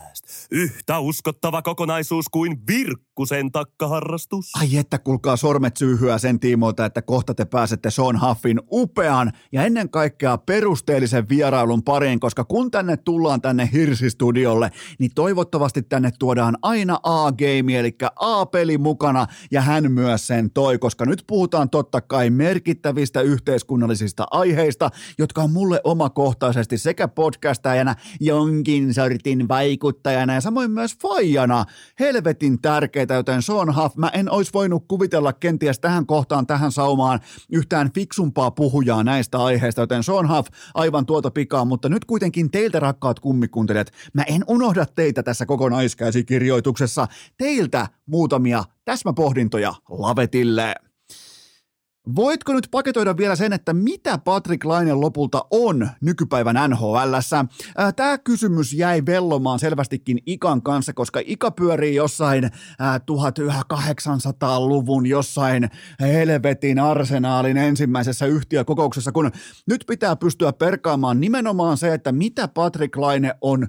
Yhtä 0.55 0.99
uskottava 0.99 1.63
kokonaisuus 1.63 2.29
kuin 2.29 2.59
Virkkusen 2.69 3.53
takkaharrastus. 3.53 4.51
Ai 4.61 4.77
että 4.77 4.99
kuulkaa 4.99 5.37
sormet 5.37 5.77
syyhyä 5.77 6.19
sen 6.19 6.41
tiimoilta, 6.41 6.85
että 6.85 7.03
kohta 7.03 7.35
te 7.35 7.45
pääsette 7.45 7.91
Sean 7.91 8.21
Huffin 8.21 8.61
upean 8.71 9.33
ja 9.53 9.65
ennen 9.65 9.91
kaikkea 9.91 10.39
perusteellisen 10.39 11.29
vierailun 11.29 11.83
pariin, 11.83 12.21
koska 12.21 12.45
kun 12.45 12.71
tänne 12.71 12.97
tullaan 12.97 13.41
tänne 13.41 13.71
Hirsistudiolle, 13.73 14.71
niin 14.99 15.11
toivottavasti 15.15 15.83
tänne 15.83 16.11
tuodaan 16.19 16.59
aina 16.63 16.99
A-game, 17.03 17.79
eli 17.79 17.97
A-peli 18.17 18.79
mukana 18.79 19.27
ja 19.51 19.61
hän 19.61 19.93
myös 19.93 20.27
sen 20.27 20.51
toi, 20.51 20.79
koska 20.79 21.05
nyt 21.05 21.25
puhutaan 21.27 21.71
totta 21.71 22.01
kai 22.01 22.31
merkittävistä 22.31 23.21
yhteiskunnallisista 23.21 24.27
aiheista, 24.31 24.91
jotka 25.19 25.43
on 25.43 25.51
mulle 25.53 25.81
omakohtaisesti 25.85 26.79
sekä 26.79 27.09
podcastajana 27.09 27.95
jonkin 28.21 28.95
sortin 28.95 29.49
vaikuttajana 29.49 30.35
ja 30.35 30.42
samoin 30.43 30.71
myös 30.71 30.97
faijana. 31.03 31.65
Helvetin 32.01 32.63
tärkeitä, 32.63 33.15
joten 33.15 33.43
Sean 33.43 33.77
Huff, 33.77 33.97
mä 33.97 34.09
en 34.09 34.31
olisi 34.31 34.53
voinut 34.55 34.85
kuvitella 34.89 35.33
kenties 35.33 35.79
tähän 35.79 36.07
kohtaan, 36.07 36.47
tähän 36.47 36.73
saumaan 36.73 37.21
yhtään 37.53 37.93
fiksumpaa 37.93 38.51
puhujaa 38.51 39.05
näistä 39.05 39.39
aiheista, 39.39 39.81
joten 39.81 40.03
Sean 40.03 40.29
Huff. 40.37 40.49
Aivan 40.75 41.07
tuota 41.07 41.31
pikaa, 41.31 41.65
mutta 41.65 41.89
nyt 41.89 42.05
kuitenkin 42.05 42.51
teiltä 42.51 42.81
rakkaat 42.81 43.21
kummikuuntelijat, 43.21 43.93
mä 44.13 44.23
en 44.23 44.45
unohda 44.47 44.87
teitä 44.87 45.23
tässä 45.23 45.47
kokonaiskäsikirjoituksessa, 45.47 47.09
teiltä 47.39 47.89
muutamia 48.07 48.65
täsmäpohdintoja 48.85 49.75
lavetille. 49.89 50.75
Voitko 52.17 52.53
nyt 52.53 52.69
paketoida 52.71 53.17
vielä 53.17 53.37
sen, 53.37 53.53
että 53.53 53.73
mitä 53.73 54.19
Patrick 54.19 54.65
Laine 54.65 54.95
lopulta 54.95 55.45
on 55.51 55.89
nykypäivän 56.01 56.71
NHLssä? 56.71 57.45
Tämä 57.97 58.19
kysymys 58.19 58.73
jäi 58.73 59.03
vellomaan 59.07 59.59
selvästikin 59.59 60.19
Ikan 60.27 60.63
kanssa, 60.63 60.93
koska 60.93 61.21
Ika 61.25 61.51
pyörii 61.51 61.95
jossain 61.95 62.45
1800-luvun 63.11 65.07
jossain 65.07 65.71
helvetin 66.01 66.79
arsenaalin 66.79 67.57
ensimmäisessä 67.57 68.27
yhtiökokouksessa, 68.27 69.13
kun 69.13 69.31
nyt 69.67 69.85
pitää 69.89 70.17
pystyä 70.17 70.53
perkaamaan 70.53 71.21
nimenomaan 71.21 71.77
se, 71.77 71.95
että 71.95 72.13
mitä 72.13 72.49
Patrick 72.49 72.97
Laine 72.97 73.35
on 73.41 73.67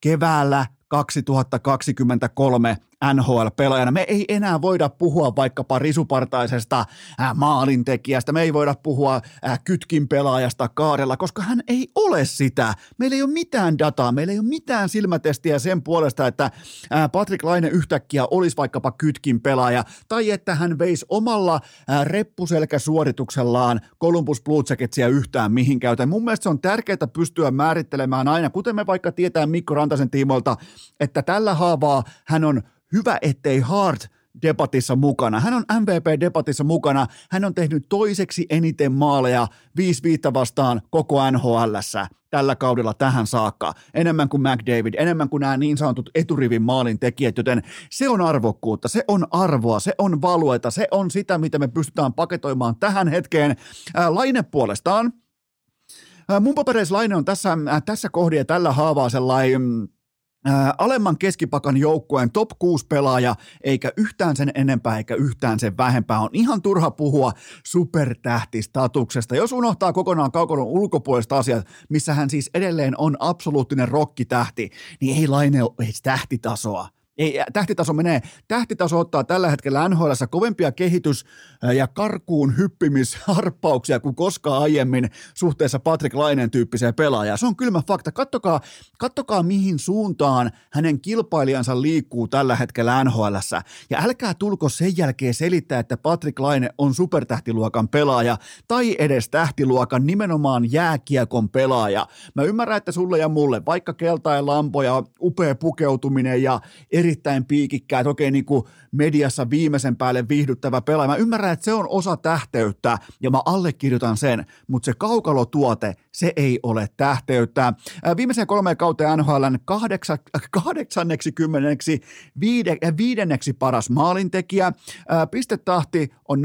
keväällä 0.00 0.66
2023 0.88 2.76
NHL-pelaajana. 3.04 3.90
Me 3.90 4.04
ei 4.08 4.24
enää 4.28 4.60
voida 4.60 4.88
puhua 4.88 5.36
vaikkapa 5.36 5.78
risupartaisesta 5.78 6.84
äh, 7.20 7.34
maalintekijästä, 7.34 8.32
me 8.32 8.42
ei 8.42 8.52
voida 8.52 8.74
puhua 8.82 9.20
äh, 9.46 9.60
kytkin 9.64 10.08
pelaajasta 10.08 10.68
kaarella, 10.68 11.16
koska 11.16 11.42
hän 11.42 11.62
ei 11.68 11.88
ole 11.94 12.24
sitä. 12.24 12.74
Meillä 12.98 13.16
ei 13.16 13.22
ole 13.22 13.30
mitään 13.30 13.78
dataa, 13.78 14.12
meillä 14.12 14.32
ei 14.32 14.38
ole 14.38 14.48
mitään 14.48 14.88
silmätestiä 14.88 15.58
sen 15.58 15.82
puolesta, 15.82 16.26
että 16.26 16.44
äh, 16.44 17.10
Patrick 17.12 17.44
Laine 17.44 17.68
yhtäkkiä 17.68 18.26
olisi 18.30 18.56
vaikkapa 18.56 18.92
kytkin 18.92 19.40
pelaaja, 19.40 19.84
tai 20.08 20.30
että 20.30 20.54
hän 20.54 20.78
veisi 20.78 21.06
omalla 21.08 21.60
reppuselkäsuorituksellaan 22.04 23.80
Columbus 24.02 24.42
Blue 24.42 24.62
Jacketsia 24.70 25.08
yhtään 25.08 25.52
mihinkään. 25.52 25.92
Joten 25.92 26.08
mun 26.08 26.24
mielestä 26.24 26.42
se 26.42 26.48
on 26.48 26.60
tärkeää 26.60 26.98
pystyä 27.12 27.50
määrittelemään 27.50 28.28
aina, 28.28 28.50
kuten 28.50 28.76
me 28.76 28.86
vaikka 28.86 29.12
tietää 29.12 29.46
Mikko 29.46 29.74
Rantasen 29.74 30.10
tiimoilta, 30.10 30.56
että 31.00 31.22
tällä 31.22 31.54
haavaa 31.54 32.02
hän 32.24 32.44
on 32.44 32.62
hyvä, 32.92 33.18
ettei 33.22 33.60
Hart 33.60 34.08
debatissa 34.42 34.96
mukana. 34.96 35.40
Hän 35.40 35.54
on 35.54 35.64
MVP-debatissa 35.72 36.64
mukana. 36.64 37.06
Hän 37.30 37.44
on 37.44 37.54
tehnyt 37.54 37.86
toiseksi 37.88 38.46
eniten 38.50 38.92
maaleja 38.92 39.46
5 39.76 40.02
viittä 40.02 40.34
vastaan 40.34 40.82
koko 40.90 41.30
nhl 41.30 41.74
tällä 42.30 42.56
kaudella 42.56 42.94
tähän 42.94 43.26
saakka. 43.26 43.72
Enemmän 43.94 44.28
kuin 44.28 44.42
McDavid, 44.42 44.94
enemmän 44.98 45.28
kuin 45.28 45.40
nämä 45.40 45.56
niin 45.56 45.76
sanotut 45.76 46.10
eturivin 46.14 46.62
maalin 46.62 46.98
tekijät, 46.98 47.36
joten 47.36 47.62
se 47.90 48.08
on 48.08 48.20
arvokkuutta, 48.20 48.88
se 48.88 49.04
on 49.08 49.26
arvoa, 49.30 49.80
se 49.80 49.92
on 49.98 50.22
valueta, 50.22 50.70
se 50.70 50.88
on 50.90 51.10
sitä, 51.10 51.38
mitä 51.38 51.58
me 51.58 51.68
pystytään 51.68 52.12
paketoimaan 52.12 52.76
tähän 52.76 53.08
hetkeen. 53.08 53.56
Ää, 53.94 54.14
Laine 54.14 54.42
puolestaan, 54.42 55.12
ää, 56.28 56.40
mun 56.40 56.54
papereissa 56.54 56.94
Laine 56.94 57.16
on 57.16 57.24
tässä, 57.24 57.58
ää, 57.66 57.80
tässä 57.80 58.08
kohdassa 58.12 58.44
tällä 58.44 58.72
haavaa 58.72 59.08
sellainen 59.08 59.62
mm, 59.62 59.88
Alemman 60.78 61.18
keskipakan 61.18 61.76
joukkueen 61.76 62.32
top 62.32 62.50
6 62.58 62.86
pelaaja, 62.86 63.34
eikä 63.64 63.92
yhtään 63.96 64.36
sen 64.36 64.50
enempää 64.54 64.98
eikä 64.98 65.14
yhtään 65.14 65.60
sen 65.60 65.76
vähempää. 65.76 66.20
On 66.20 66.30
ihan 66.32 66.62
turha 66.62 66.90
puhua 66.90 67.32
supertähtistatuksesta. 67.66 69.36
Jos 69.36 69.52
unohtaa 69.52 69.92
kokonaan 69.92 70.32
kaukolon 70.32 70.66
ulkopuoliset 70.66 71.32
asiat, 71.32 71.66
missä 71.88 72.14
hän 72.14 72.30
siis 72.30 72.50
edelleen 72.54 72.94
on 72.98 73.16
absoluuttinen 73.20 73.88
rokkitähti, 73.88 74.70
niin 75.00 75.16
ei 75.16 75.28
Laine 75.28 75.62
ole 75.62 75.88
tähtitasoa. 76.02 76.88
Ei, 77.18 77.40
tähtitaso 77.52 77.92
menee. 77.92 78.22
Tähtitaso 78.48 78.98
ottaa 78.98 79.24
tällä 79.24 79.50
hetkellä 79.50 79.88
NHL 79.88 80.10
kovempia 80.30 80.72
kehitys- 80.72 81.24
ja 81.76 81.86
karkuun 81.86 82.56
hyppimisharppauksia 82.56 84.00
kuin 84.00 84.14
koskaan 84.14 84.62
aiemmin 84.62 85.10
suhteessa 85.34 85.78
Patrick 85.78 86.14
Lainen 86.14 86.50
tyyppiseen 86.50 86.94
pelaajaan. 86.94 87.38
Se 87.38 87.46
on 87.46 87.56
kylmä 87.56 87.82
fakta. 87.86 88.12
Kattokaa, 88.12 88.60
kattokaa 88.98 89.42
mihin 89.42 89.78
suuntaan 89.78 90.50
hänen 90.72 91.00
kilpailijansa 91.00 91.82
liikkuu 91.82 92.28
tällä 92.28 92.56
hetkellä 92.56 93.04
NHL. 93.04 93.36
Ja 93.90 93.98
älkää 94.02 94.34
tulko 94.34 94.68
sen 94.68 94.96
jälkeen 94.96 95.34
selittää, 95.34 95.78
että 95.78 95.96
Patrick 95.96 96.38
Laine 96.38 96.70
on 96.78 96.94
supertähtiluokan 96.94 97.88
pelaaja 97.88 98.36
tai 98.68 98.96
edes 98.98 99.28
tähtiluokan 99.28 100.06
nimenomaan 100.06 100.72
jääkiekon 100.72 101.48
pelaaja. 101.48 102.06
Mä 102.34 102.42
ymmärrän, 102.42 102.76
että 102.76 102.92
sulle 102.92 103.18
ja 103.18 103.28
mulle, 103.28 103.62
vaikka 103.66 103.94
keltainen 103.94 104.46
lampo 104.46 104.82
ja 104.82 105.02
upea 105.20 105.54
pukeutuminen 105.54 106.42
ja 106.42 106.60
eri 106.92 107.07
erittäin 107.08 107.44
piikikkäät, 107.44 108.06
okei 108.06 108.30
niin 108.30 108.44
kuin 108.44 108.64
mediassa 108.92 109.50
viimeisen 109.50 109.96
päälle 109.96 110.28
viihdyttävä 110.28 110.80
pelaaja. 110.80 111.08
Mä 111.08 111.16
ymmärrän, 111.16 111.52
että 111.52 111.64
se 111.64 111.72
on 111.72 111.86
osa 111.88 112.16
tähteyttä 112.16 112.98
ja 113.20 113.30
mä 113.30 113.42
allekirjoitan 113.44 114.16
sen, 114.16 114.46
mutta 114.66 114.86
se 114.86 114.92
kaukalotuote, 114.98 115.96
se 116.18 116.32
ei 116.36 116.60
ole 116.62 116.86
tähteyttä. 116.96 117.72
Viimeisen 118.16 118.46
kolmeen 118.46 118.76
kauteen 118.76 119.18
NHLn 119.18 119.58
kahdeksa, 119.64 120.18
kahdeksanneksi 120.50 121.32
kymmeneksi 121.32 122.00
viide, 122.40 122.76
viidenneksi 122.96 123.52
paras 123.52 123.90
maalintekijä. 123.90 124.72
Pistetahti 125.30 126.08
on 126.28 126.42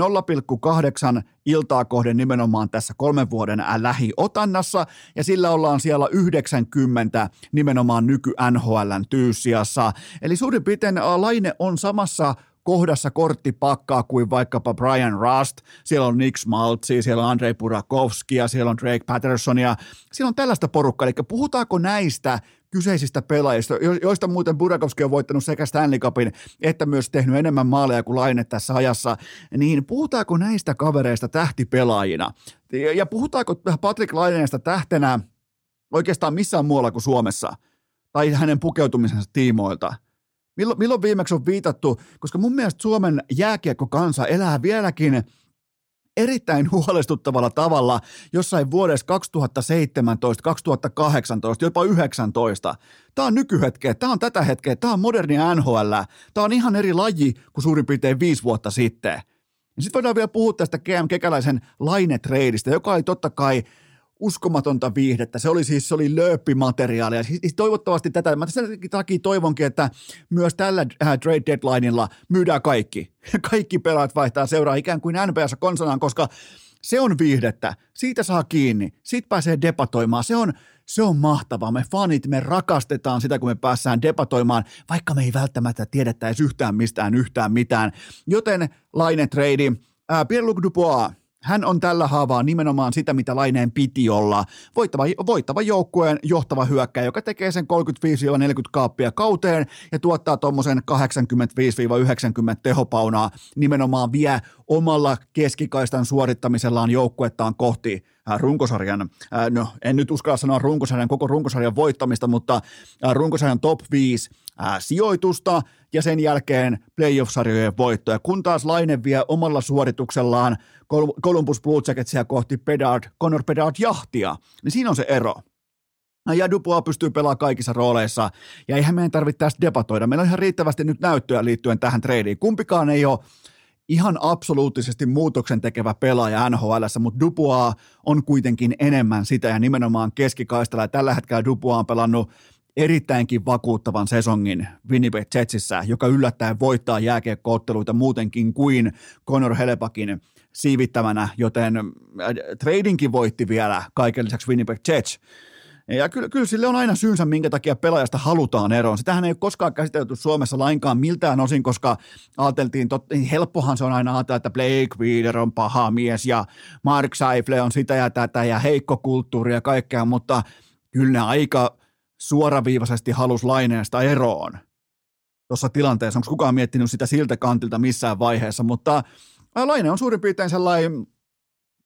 0,8 1.17 1.21
iltaa 1.45 1.85
kohden 1.85 2.17
nimenomaan 2.17 2.69
tässä 2.69 2.93
kolmen 2.97 3.29
vuoden 3.29 3.63
lähiotannassa, 3.77 4.85
ja 5.15 5.23
sillä 5.23 5.49
ollaan 5.49 5.79
siellä 5.79 6.07
90 6.11 7.29
nimenomaan 7.51 8.07
nyky 8.07 8.33
NHLn 8.51 9.05
tyyssiassa. 9.09 9.91
Eli 10.21 10.35
suurin 10.35 10.63
piirtein 10.63 10.95
Laine 10.95 11.53
on 11.59 11.77
samassa 11.77 12.35
kohdassa 12.63 13.11
korttipakkaa 13.11 14.03
kuin 14.03 14.29
vaikkapa 14.29 14.73
Brian 14.73 15.13
Rust, 15.13 15.57
siellä 15.83 16.07
on 16.07 16.17
Nick 16.17 16.37
Smaltzi, 16.37 17.01
siellä 17.01 17.23
on 17.23 17.29
Andrei 17.29 17.53
Burakovskia, 17.53 18.47
siellä 18.47 18.69
on 18.71 18.77
Drake 18.77 19.03
Pattersonia, 19.05 19.75
siellä 20.13 20.27
on 20.27 20.35
tällaista 20.35 20.67
porukkaa, 20.67 21.05
eli 21.05 21.13
puhutaanko 21.27 21.77
näistä 21.77 22.39
kyseisistä 22.71 23.21
pelaajista, 23.21 23.73
joista 24.01 24.27
muuten 24.27 24.57
Burakovski 24.57 25.03
on 25.03 25.11
voittanut 25.11 25.43
sekä 25.43 25.65
Stanley 25.65 25.99
Cupin 25.99 26.31
että 26.61 26.85
myös 26.85 27.09
tehnyt 27.09 27.35
enemmän 27.35 27.67
maaleja 27.67 28.03
kuin 28.03 28.15
Laine 28.15 28.43
tässä 28.43 28.73
ajassa, 28.73 29.17
niin 29.57 29.85
puhutaanko 29.85 30.37
näistä 30.37 30.75
kavereista 30.75 31.27
tähtipelaajina? 31.27 32.31
Ja 32.95 33.05
puhutaanko 33.05 33.55
Patrick 33.81 34.13
Laineesta 34.13 34.59
tähtenä 34.59 35.19
oikeastaan 35.91 36.33
missään 36.33 36.65
muualla 36.65 36.91
kuin 36.91 37.01
Suomessa? 37.01 37.53
tai 38.13 38.31
hänen 38.31 38.59
pukeutumisensa 38.59 39.29
tiimoilta. 39.33 39.93
Milloin, 40.57 40.79
milloin 40.79 41.01
viimeksi 41.01 41.33
on 41.33 41.45
viitattu, 41.45 42.01
koska 42.19 42.37
mun 42.37 42.55
mielestä 42.55 42.81
Suomen 42.81 43.23
jääkiekko-kansa 43.31 44.25
elää 44.25 44.61
vieläkin 44.61 45.23
erittäin 46.17 46.71
huolestuttavalla 46.71 47.49
tavalla 47.49 47.99
jossain 48.33 48.71
vuodessa 48.71 49.05
2017, 49.05 50.43
2018, 50.43 51.65
jopa 51.65 51.83
19. 51.83 52.75
Tämä 53.15 53.25
on 53.25 53.35
nykyhetkeä, 53.35 53.93
tämä 53.93 54.11
on 54.11 54.19
tätä 54.19 54.41
hetkeä, 54.41 54.75
tämä 54.75 54.93
on 54.93 54.99
moderni 54.99 55.35
NHL, 55.55 55.93
tämä 56.33 56.45
on 56.45 56.53
ihan 56.53 56.75
eri 56.75 56.93
laji 56.93 57.33
kuin 57.53 57.63
suurin 57.63 57.85
piirtein 57.85 58.19
viisi 58.19 58.43
vuotta 58.43 58.71
sitten. 58.71 59.21
Sitten 59.79 59.93
voidaan 59.93 60.15
vielä 60.15 60.27
puhua 60.27 60.53
tästä 60.53 60.77
GM 60.77 61.07
Kekäläisen 61.09 61.61
lainetreidistä, 61.79 62.71
joka 62.71 62.93
oli 62.93 63.03
totta 63.03 63.29
kai 63.29 63.63
uskomatonta 64.19 64.95
viihdettä. 64.95 65.39
Se 65.39 65.49
oli 65.49 65.63
siis 65.63 65.87
se 65.87 65.95
oli 65.95 66.15
lööppimateriaalia. 66.15 67.23
Siis 67.23 67.53
toivottavasti 67.55 68.09
tätä, 68.11 68.35
mä 68.35 68.47
sen 68.47 68.79
takia 68.89 69.19
toivonkin, 69.19 69.65
että 69.65 69.89
myös 70.29 70.55
tällä 70.55 70.85
äh, 71.03 71.19
trade 71.19 71.41
deadlineilla 71.45 72.09
myydään 72.29 72.61
kaikki. 72.61 73.13
Kaikki 73.51 73.79
pelaat 73.79 74.15
vaihtaa 74.15 74.45
seuraa 74.45 74.75
ikään 74.75 75.01
kuin 75.01 75.15
NBS 75.27 75.55
konsanaan, 75.59 75.99
koska 75.99 76.27
se 76.81 76.99
on 76.99 77.17
viihdettä. 77.19 77.75
Siitä 77.93 78.23
saa 78.23 78.43
kiinni. 78.43 78.93
Siitä 79.03 79.27
pääsee 79.29 79.57
debatoimaan. 79.61 80.23
Se 80.23 80.35
on, 80.35 80.53
se 80.85 81.03
on 81.03 81.17
mahtavaa. 81.17 81.71
Me 81.71 81.83
fanit, 81.91 82.27
me 82.27 82.39
rakastetaan 82.39 83.21
sitä, 83.21 83.39
kun 83.39 83.49
me 83.49 83.55
päässään 83.55 84.01
debatoimaan, 84.01 84.63
vaikka 84.89 85.13
me 85.13 85.23
ei 85.23 85.33
välttämättä 85.33 85.85
tiedettäisi 85.85 86.43
yhtään 86.43 86.75
mistään 86.75 87.15
yhtään 87.15 87.51
mitään. 87.51 87.91
Joten 88.27 88.69
Laine 88.93 89.27
trade, 89.27 89.67
äh, 90.11 90.27
Pierre-Luc 90.27 90.63
Dubois, 90.63 91.11
hän 91.43 91.65
on 91.65 91.79
tällä 91.79 92.07
haavaa 92.07 92.43
nimenomaan 92.43 92.93
sitä, 92.93 93.13
mitä 93.13 93.35
Laineen 93.35 93.71
piti 93.71 94.09
olla. 94.09 94.45
Voittava, 94.75 95.03
voittava 95.25 95.61
joukkueen 95.61 96.19
johtava 96.23 96.65
hyökkäjä, 96.65 97.05
joka 97.05 97.21
tekee 97.21 97.51
sen 97.51 97.65
35-40 97.65 97.67
kaappia 98.71 99.11
kauteen 99.11 99.65
ja 99.91 99.99
tuottaa 99.99 100.37
tuommoisen 100.37 100.81
85-90 100.91 100.95
tehopaunaa 102.63 103.31
nimenomaan 103.55 104.11
vie 104.11 104.39
omalla 104.67 105.17
keskikaistan 105.33 106.05
suorittamisellaan 106.05 106.89
joukkuettaan 106.89 107.55
kohti 107.55 108.12
runkosarjan, 108.37 109.01
äh, 109.01 109.51
no 109.51 109.67
en 109.81 109.95
nyt 109.95 110.11
uskalla 110.11 110.37
sanoa 110.37 110.59
runkosarjan, 110.59 111.07
koko 111.07 111.27
runkosarjan 111.27 111.75
voittamista, 111.75 112.27
mutta 112.27 112.61
äh, 113.05 113.13
runkosarjan 113.13 113.59
top 113.59 113.79
5 113.91 114.29
sijoitusta 114.79 115.61
ja 115.93 116.01
sen 116.01 116.19
jälkeen 116.19 116.77
playoff-sarjojen 116.95 117.77
voittoja, 117.77 118.19
kun 118.19 118.43
taas 118.43 118.65
Laine 118.65 119.03
vie 119.03 119.23
omalla 119.27 119.61
suorituksellaan 119.61 120.57
Columbus 121.23 121.61
Blue 121.61 121.81
Jacketsia 121.87 122.25
kohti 122.25 122.57
Bedard, 122.57 123.03
Connor 123.21 123.43
Bedard 123.43 123.75
jahtia, 123.79 124.35
niin 124.63 124.71
siinä 124.71 124.89
on 124.89 124.95
se 124.95 125.05
ero. 125.07 125.35
Ja 126.35 126.51
Dubois 126.51 126.83
pystyy 126.85 127.09
pelaamaan 127.09 127.37
kaikissa 127.37 127.73
rooleissa, 127.73 128.29
ja 128.67 128.75
eihän 128.75 128.95
meidän 128.95 129.11
tarvitse 129.11 129.37
tästä 129.37 129.61
debatoida. 129.61 130.07
Meillä 130.07 130.21
on 130.21 130.27
ihan 130.27 130.39
riittävästi 130.39 130.83
nyt 130.83 130.99
näyttöä 130.99 131.45
liittyen 131.45 131.79
tähän 131.79 132.01
treidiin. 132.01 132.39
Kumpikaan 132.39 132.89
ei 132.89 133.05
ole 133.05 133.19
ihan 133.89 134.17
absoluuttisesti 134.21 135.05
muutoksen 135.05 135.61
tekevä 135.61 135.93
pelaaja 135.93 136.49
NHL, 136.49 136.83
mutta 136.99 137.19
Dubois 137.19 137.75
on 138.05 138.23
kuitenkin 138.23 138.75
enemmän 138.79 139.25
sitä 139.25 139.47
ja 139.47 139.59
nimenomaan 139.59 140.11
keskikaistella. 140.15 140.83
Ja 140.83 140.87
tällä 140.87 141.13
hetkellä 141.13 141.45
Dubois 141.45 141.77
on 141.77 141.85
pelannut 141.85 142.29
erittäinkin 142.77 143.45
vakuuttavan 143.45 144.07
sesongin 144.07 144.67
Winnipeg 144.89 145.27
Jetsissä, 145.35 145.83
joka 145.87 146.07
yllättäen 146.07 146.59
voittaa 146.59 146.99
jääkiekkootteluita 146.99 147.93
muutenkin 147.93 148.53
kuin 148.53 148.93
Conor 149.29 149.55
Helepakin 149.55 150.21
siivittämänä, 150.53 151.29
joten 151.37 151.77
äh, 151.77 151.83
tradingkin 152.59 153.11
voitti 153.11 153.47
vielä 153.47 153.83
kaiken 153.93 154.25
lisäksi 154.25 154.47
Winnipeg 154.47 154.79
Jets. 154.87 155.19
Ja 155.87 156.09
kyllä, 156.09 156.29
kyllä 156.29 156.45
sille 156.45 156.67
on 156.67 156.75
aina 156.75 156.95
syynsä, 156.95 157.25
minkä 157.25 157.49
takia 157.49 157.75
pelaajasta 157.75 158.17
halutaan 158.17 158.71
eroon. 158.71 158.97
Sitähän 158.97 159.25
ei 159.25 159.29
ole 159.29 159.37
koskaan 159.39 159.73
käsitelty 159.73 160.15
Suomessa 160.15 160.59
lainkaan 160.59 160.97
miltään 160.97 161.39
osin, 161.39 161.63
koska 161.63 161.97
ajateltiin, 162.37 162.89
tot, 162.89 163.05
niin 163.09 163.23
helppohan 163.23 163.77
se 163.77 163.83
on 163.83 163.93
aina 163.93 164.17
ajatella, 164.17 164.37
että 164.37 164.49
Blake 164.49 164.95
Wheeler 164.99 165.37
on 165.37 165.51
paha 165.51 165.91
mies 165.91 166.25
ja 166.25 166.45
Mark 166.83 167.15
Seifle 167.15 167.61
on 167.61 167.71
sitä 167.71 167.95
ja 167.95 168.09
tätä 168.09 168.43
ja 168.43 168.59
heikko 168.59 168.97
kulttuuri 168.97 169.53
ja 169.53 169.61
kaikkea, 169.61 170.05
mutta 170.05 170.43
kyllä 170.91 171.11
ne 171.11 171.19
aika 171.19 171.77
suoraviivaisesti 172.21 173.11
halusi 173.11 173.45
laineesta 173.45 174.01
eroon 174.01 174.51
tuossa 175.47 175.69
tilanteessa. 175.69 176.17
Onko 176.17 176.29
kukaan 176.29 176.55
miettinyt 176.55 176.91
sitä 176.91 177.05
siltä 177.05 177.37
kantilta 177.37 177.79
missään 177.79 178.19
vaiheessa, 178.19 178.63
mutta 178.63 179.03
Laine 179.65 179.91
on 179.91 179.97
suurin 179.97 180.21
piirtein 180.21 180.49
sellainen 180.49 181.07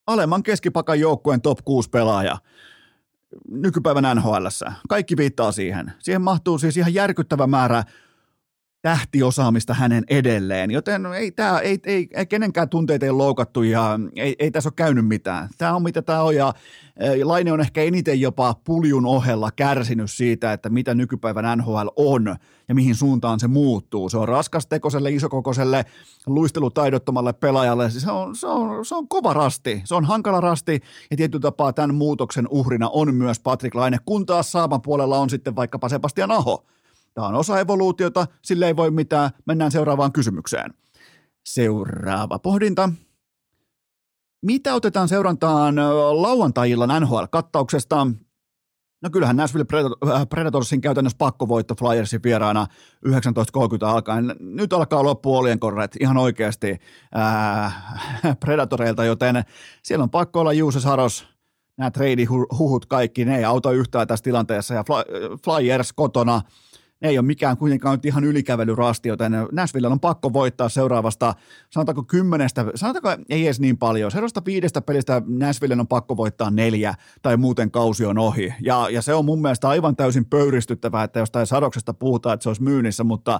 alemman 0.08 0.44
keskipakan 0.44 1.00
joukkueen 1.00 1.42
top 1.42 1.60
6 1.66 1.90
pelaaja 1.90 2.38
nykypäivän 3.52 4.18
NHL. 4.18 4.48
Kaikki 4.90 5.18
viittaa 5.18 5.52
siihen. 5.52 5.94
Siihen 6.00 6.22
mahtuu 6.22 6.58
siis 6.58 6.78
ihan 6.78 6.94
järkyttävä 6.94 7.48
määrä 7.48 7.84
tähtiosaamista 8.82 9.74
hänen 9.74 10.04
edelleen, 10.10 10.72
joten 10.72 11.06
ei, 11.06 11.32
tää, 11.32 11.60
ei, 11.60 11.80
ei, 11.86 12.08
ei 12.14 12.26
kenenkään 12.26 12.70
tunteita 12.70 13.06
ei 13.06 13.12
loukattu 13.12 13.64
ja 13.64 14.00
ei, 14.16 14.36
ei 14.40 14.52
tässä 14.52 14.68
ole 14.68 14.74
käynyt 14.76 15.08
mitään. 15.08 15.50
Tämä 15.58 15.76
on 15.76 15.84
mitä 15.84 16.02
tämä 16.02 16.24
on 16.24 16.36
ja 16.36 16.54
Laine 17.24 17.52
on 17.52 17.62
ehkä 17.62 17.82
eniten 17.82 18.22
jopa 18.22 18.56
puljun 18.64 19.06
ohella 19.06 19.52
kärsinyt 19.52 20.12
siitä, 20.12 20.54
että 20.54 20.70
mitä 20.70 20.94
nykypäivän 20.94 21.58
NHL 21.58 21.88
on 21.96 22.36
ja 22.68 22.76
mihin 22.76 22.96
suuntaan 22.96 23.40
se 23.40 23.48
muuttuu. 23.48 24.10
Se 24.10 24.18
on 24.18 24.28
raskastekoselle, 24.28 25.12
isokokoiselle, 25.12 25.86
luistelutaidottomalle 26.26 27.34
pelaajalle. 27.34 27.90
Se 27.90 28.12
on, 28.12 28.36
se, 28.36 28.48
on, 28.48 28.86
se 28.86 28.96
on 28.96 29.08
kova 29.08 29.34
rasti, 29.34 29.82
se 29.86 29.96
on 29.96 30.06
hankala 30.06 30.42
rasti 30.42 30.82
ja 31.12 31.18
tietyllä 31.18 31.42
tapaa 31.42 31.74
tämän 31.74 31.96
muutoksen 31.96 32.48
uhrina 32.50 32.90
on 32.90 33.16
myös 33.16 33.40
Patrick 33.40 33.76
Laine, 33.76 33.98
kun 34.06 34.26
taas 34.26 34.52
Saapan 34.52 34.82
puolella 34.82 35.18
on 35.18 35.30
sitten 35.30 35.56
vaikkapa 35.56 35.90
Sebastian 35.90 36.32
Aho– 36.32 36.64
Tämä 37.18 37.28
on 37.28 37.36
osa 37.36 37.60
evoluutiota, 37.60 38.28
sille 38.42 38.68
ei 38.68 38.76
voi 38.76 38.92
mitään. 38.92 39.30
Mennään 39.46 39.72
seuraavaan 39.72 40.12
kysymykseen. 40.12 40.74
Seuraava 41.46 42.40
pohdinta. 42.40 42.90
Mitä 44.46 44.74
otetaan 44.76 45.08
seurantaan 45.08 45.76
lauantai-illan 46.22 47.02
NHL-kattauksesta? 47.02 48.08
No 49.02 49.10
kyllähän 49.12 49.36
Nashville 49.36 49.66
Predatorsin 50.30 50.82
käytännössä 50.82 51.18
pakkovoitto 51.18 51.76
Flyersin 51.76 52.24
vieraana 52.24 52.68
19.30 53.08 53.12
alkaen. 53.86 54.36
Nyt 54.40 54.74
alkaa 54.74 55.04
loppu 55.04 55.44
korret 55.60 55.96
ihan 56.00 56.18
oikeasti 56.18 56.78
ää, 57.12 57.72
Predatoreilta, 58.46 59.06
joten 59.06 59.44
siellä 59.84 60.04
on 60.04 60.10
pakko 60.10 60.40
olla 60.40 60.54
Juuse 60.54 60.80
Saros, 60.80 61.28
nämä 61.78 61.92
trade-huhut 61.92 62.86
kaikki, 62.86 63.26
ne 63.26 63.38
ei 63.38 63.46
auta 63.46 63.72
yhtään 63.72 64.08
tässä 64.08 64.24
tilanteessa 64.24 64.74
ja 64.74 64.84
Flyers 65.44 65.94
kotona– 65.94 66.42
ne 67.02 67.10
ei 67.10 67.18
ole 67.18 67.26
mikään 67.26 67.58
kuitenkaan 67.58 67.98
nyt 67.98 68.06
ihan 68.06 68.24
ylikävelyrasti, 68.24 69.10
joten 69.10 69.32
Nashville 69.52 69.88
on 69.88 70.00
pakko 70.00 70.34
voittaa 70.34 70.70
seuraavasta, 70.70 71.36
sanotaanko 71.70 72.04
kymmenestä, 72.04 72.66
sanotaanko 72.76 73.24
ei 73.30 73.46
edes 73.46 73.60
niin 73.60 73.78
paljon, 73.78 74.12
seuraavasta 74.12 74.46
viidestä 74.46 74.82
pelistä 74.82 75.22
Nashville 75.28 75.76
on 75.80 75.88
pakko 75.88 76.18
voittaa 76.18 76.52
neljä 76.52 76.94
tai 77.22 77.38
muuten 77.38 77.72
kausi 77.72 78.06
on 78.06 78.18
ohi. 78.18 78.54
Ja, 78.62 78.90
ja 78.90 79.02
se 79.02 79.14
on 79.14 79.26
mun 79.26 79.42
mielestä 79.42 79.70
aivan 79.70 79.96
täysin 79.96 80.26
pöyristyttävää, 80.26 81.04
että 81.04 81.20
jostain 81.20 81.48
sadoksesta 81.48 81.94
puhutaan, 81.94 82.34
että 82.34 82.44
se 82.44 82.50
olisi 82.50 82.64
myynnissä, 82.64 83.04
mutta 83.04 83.40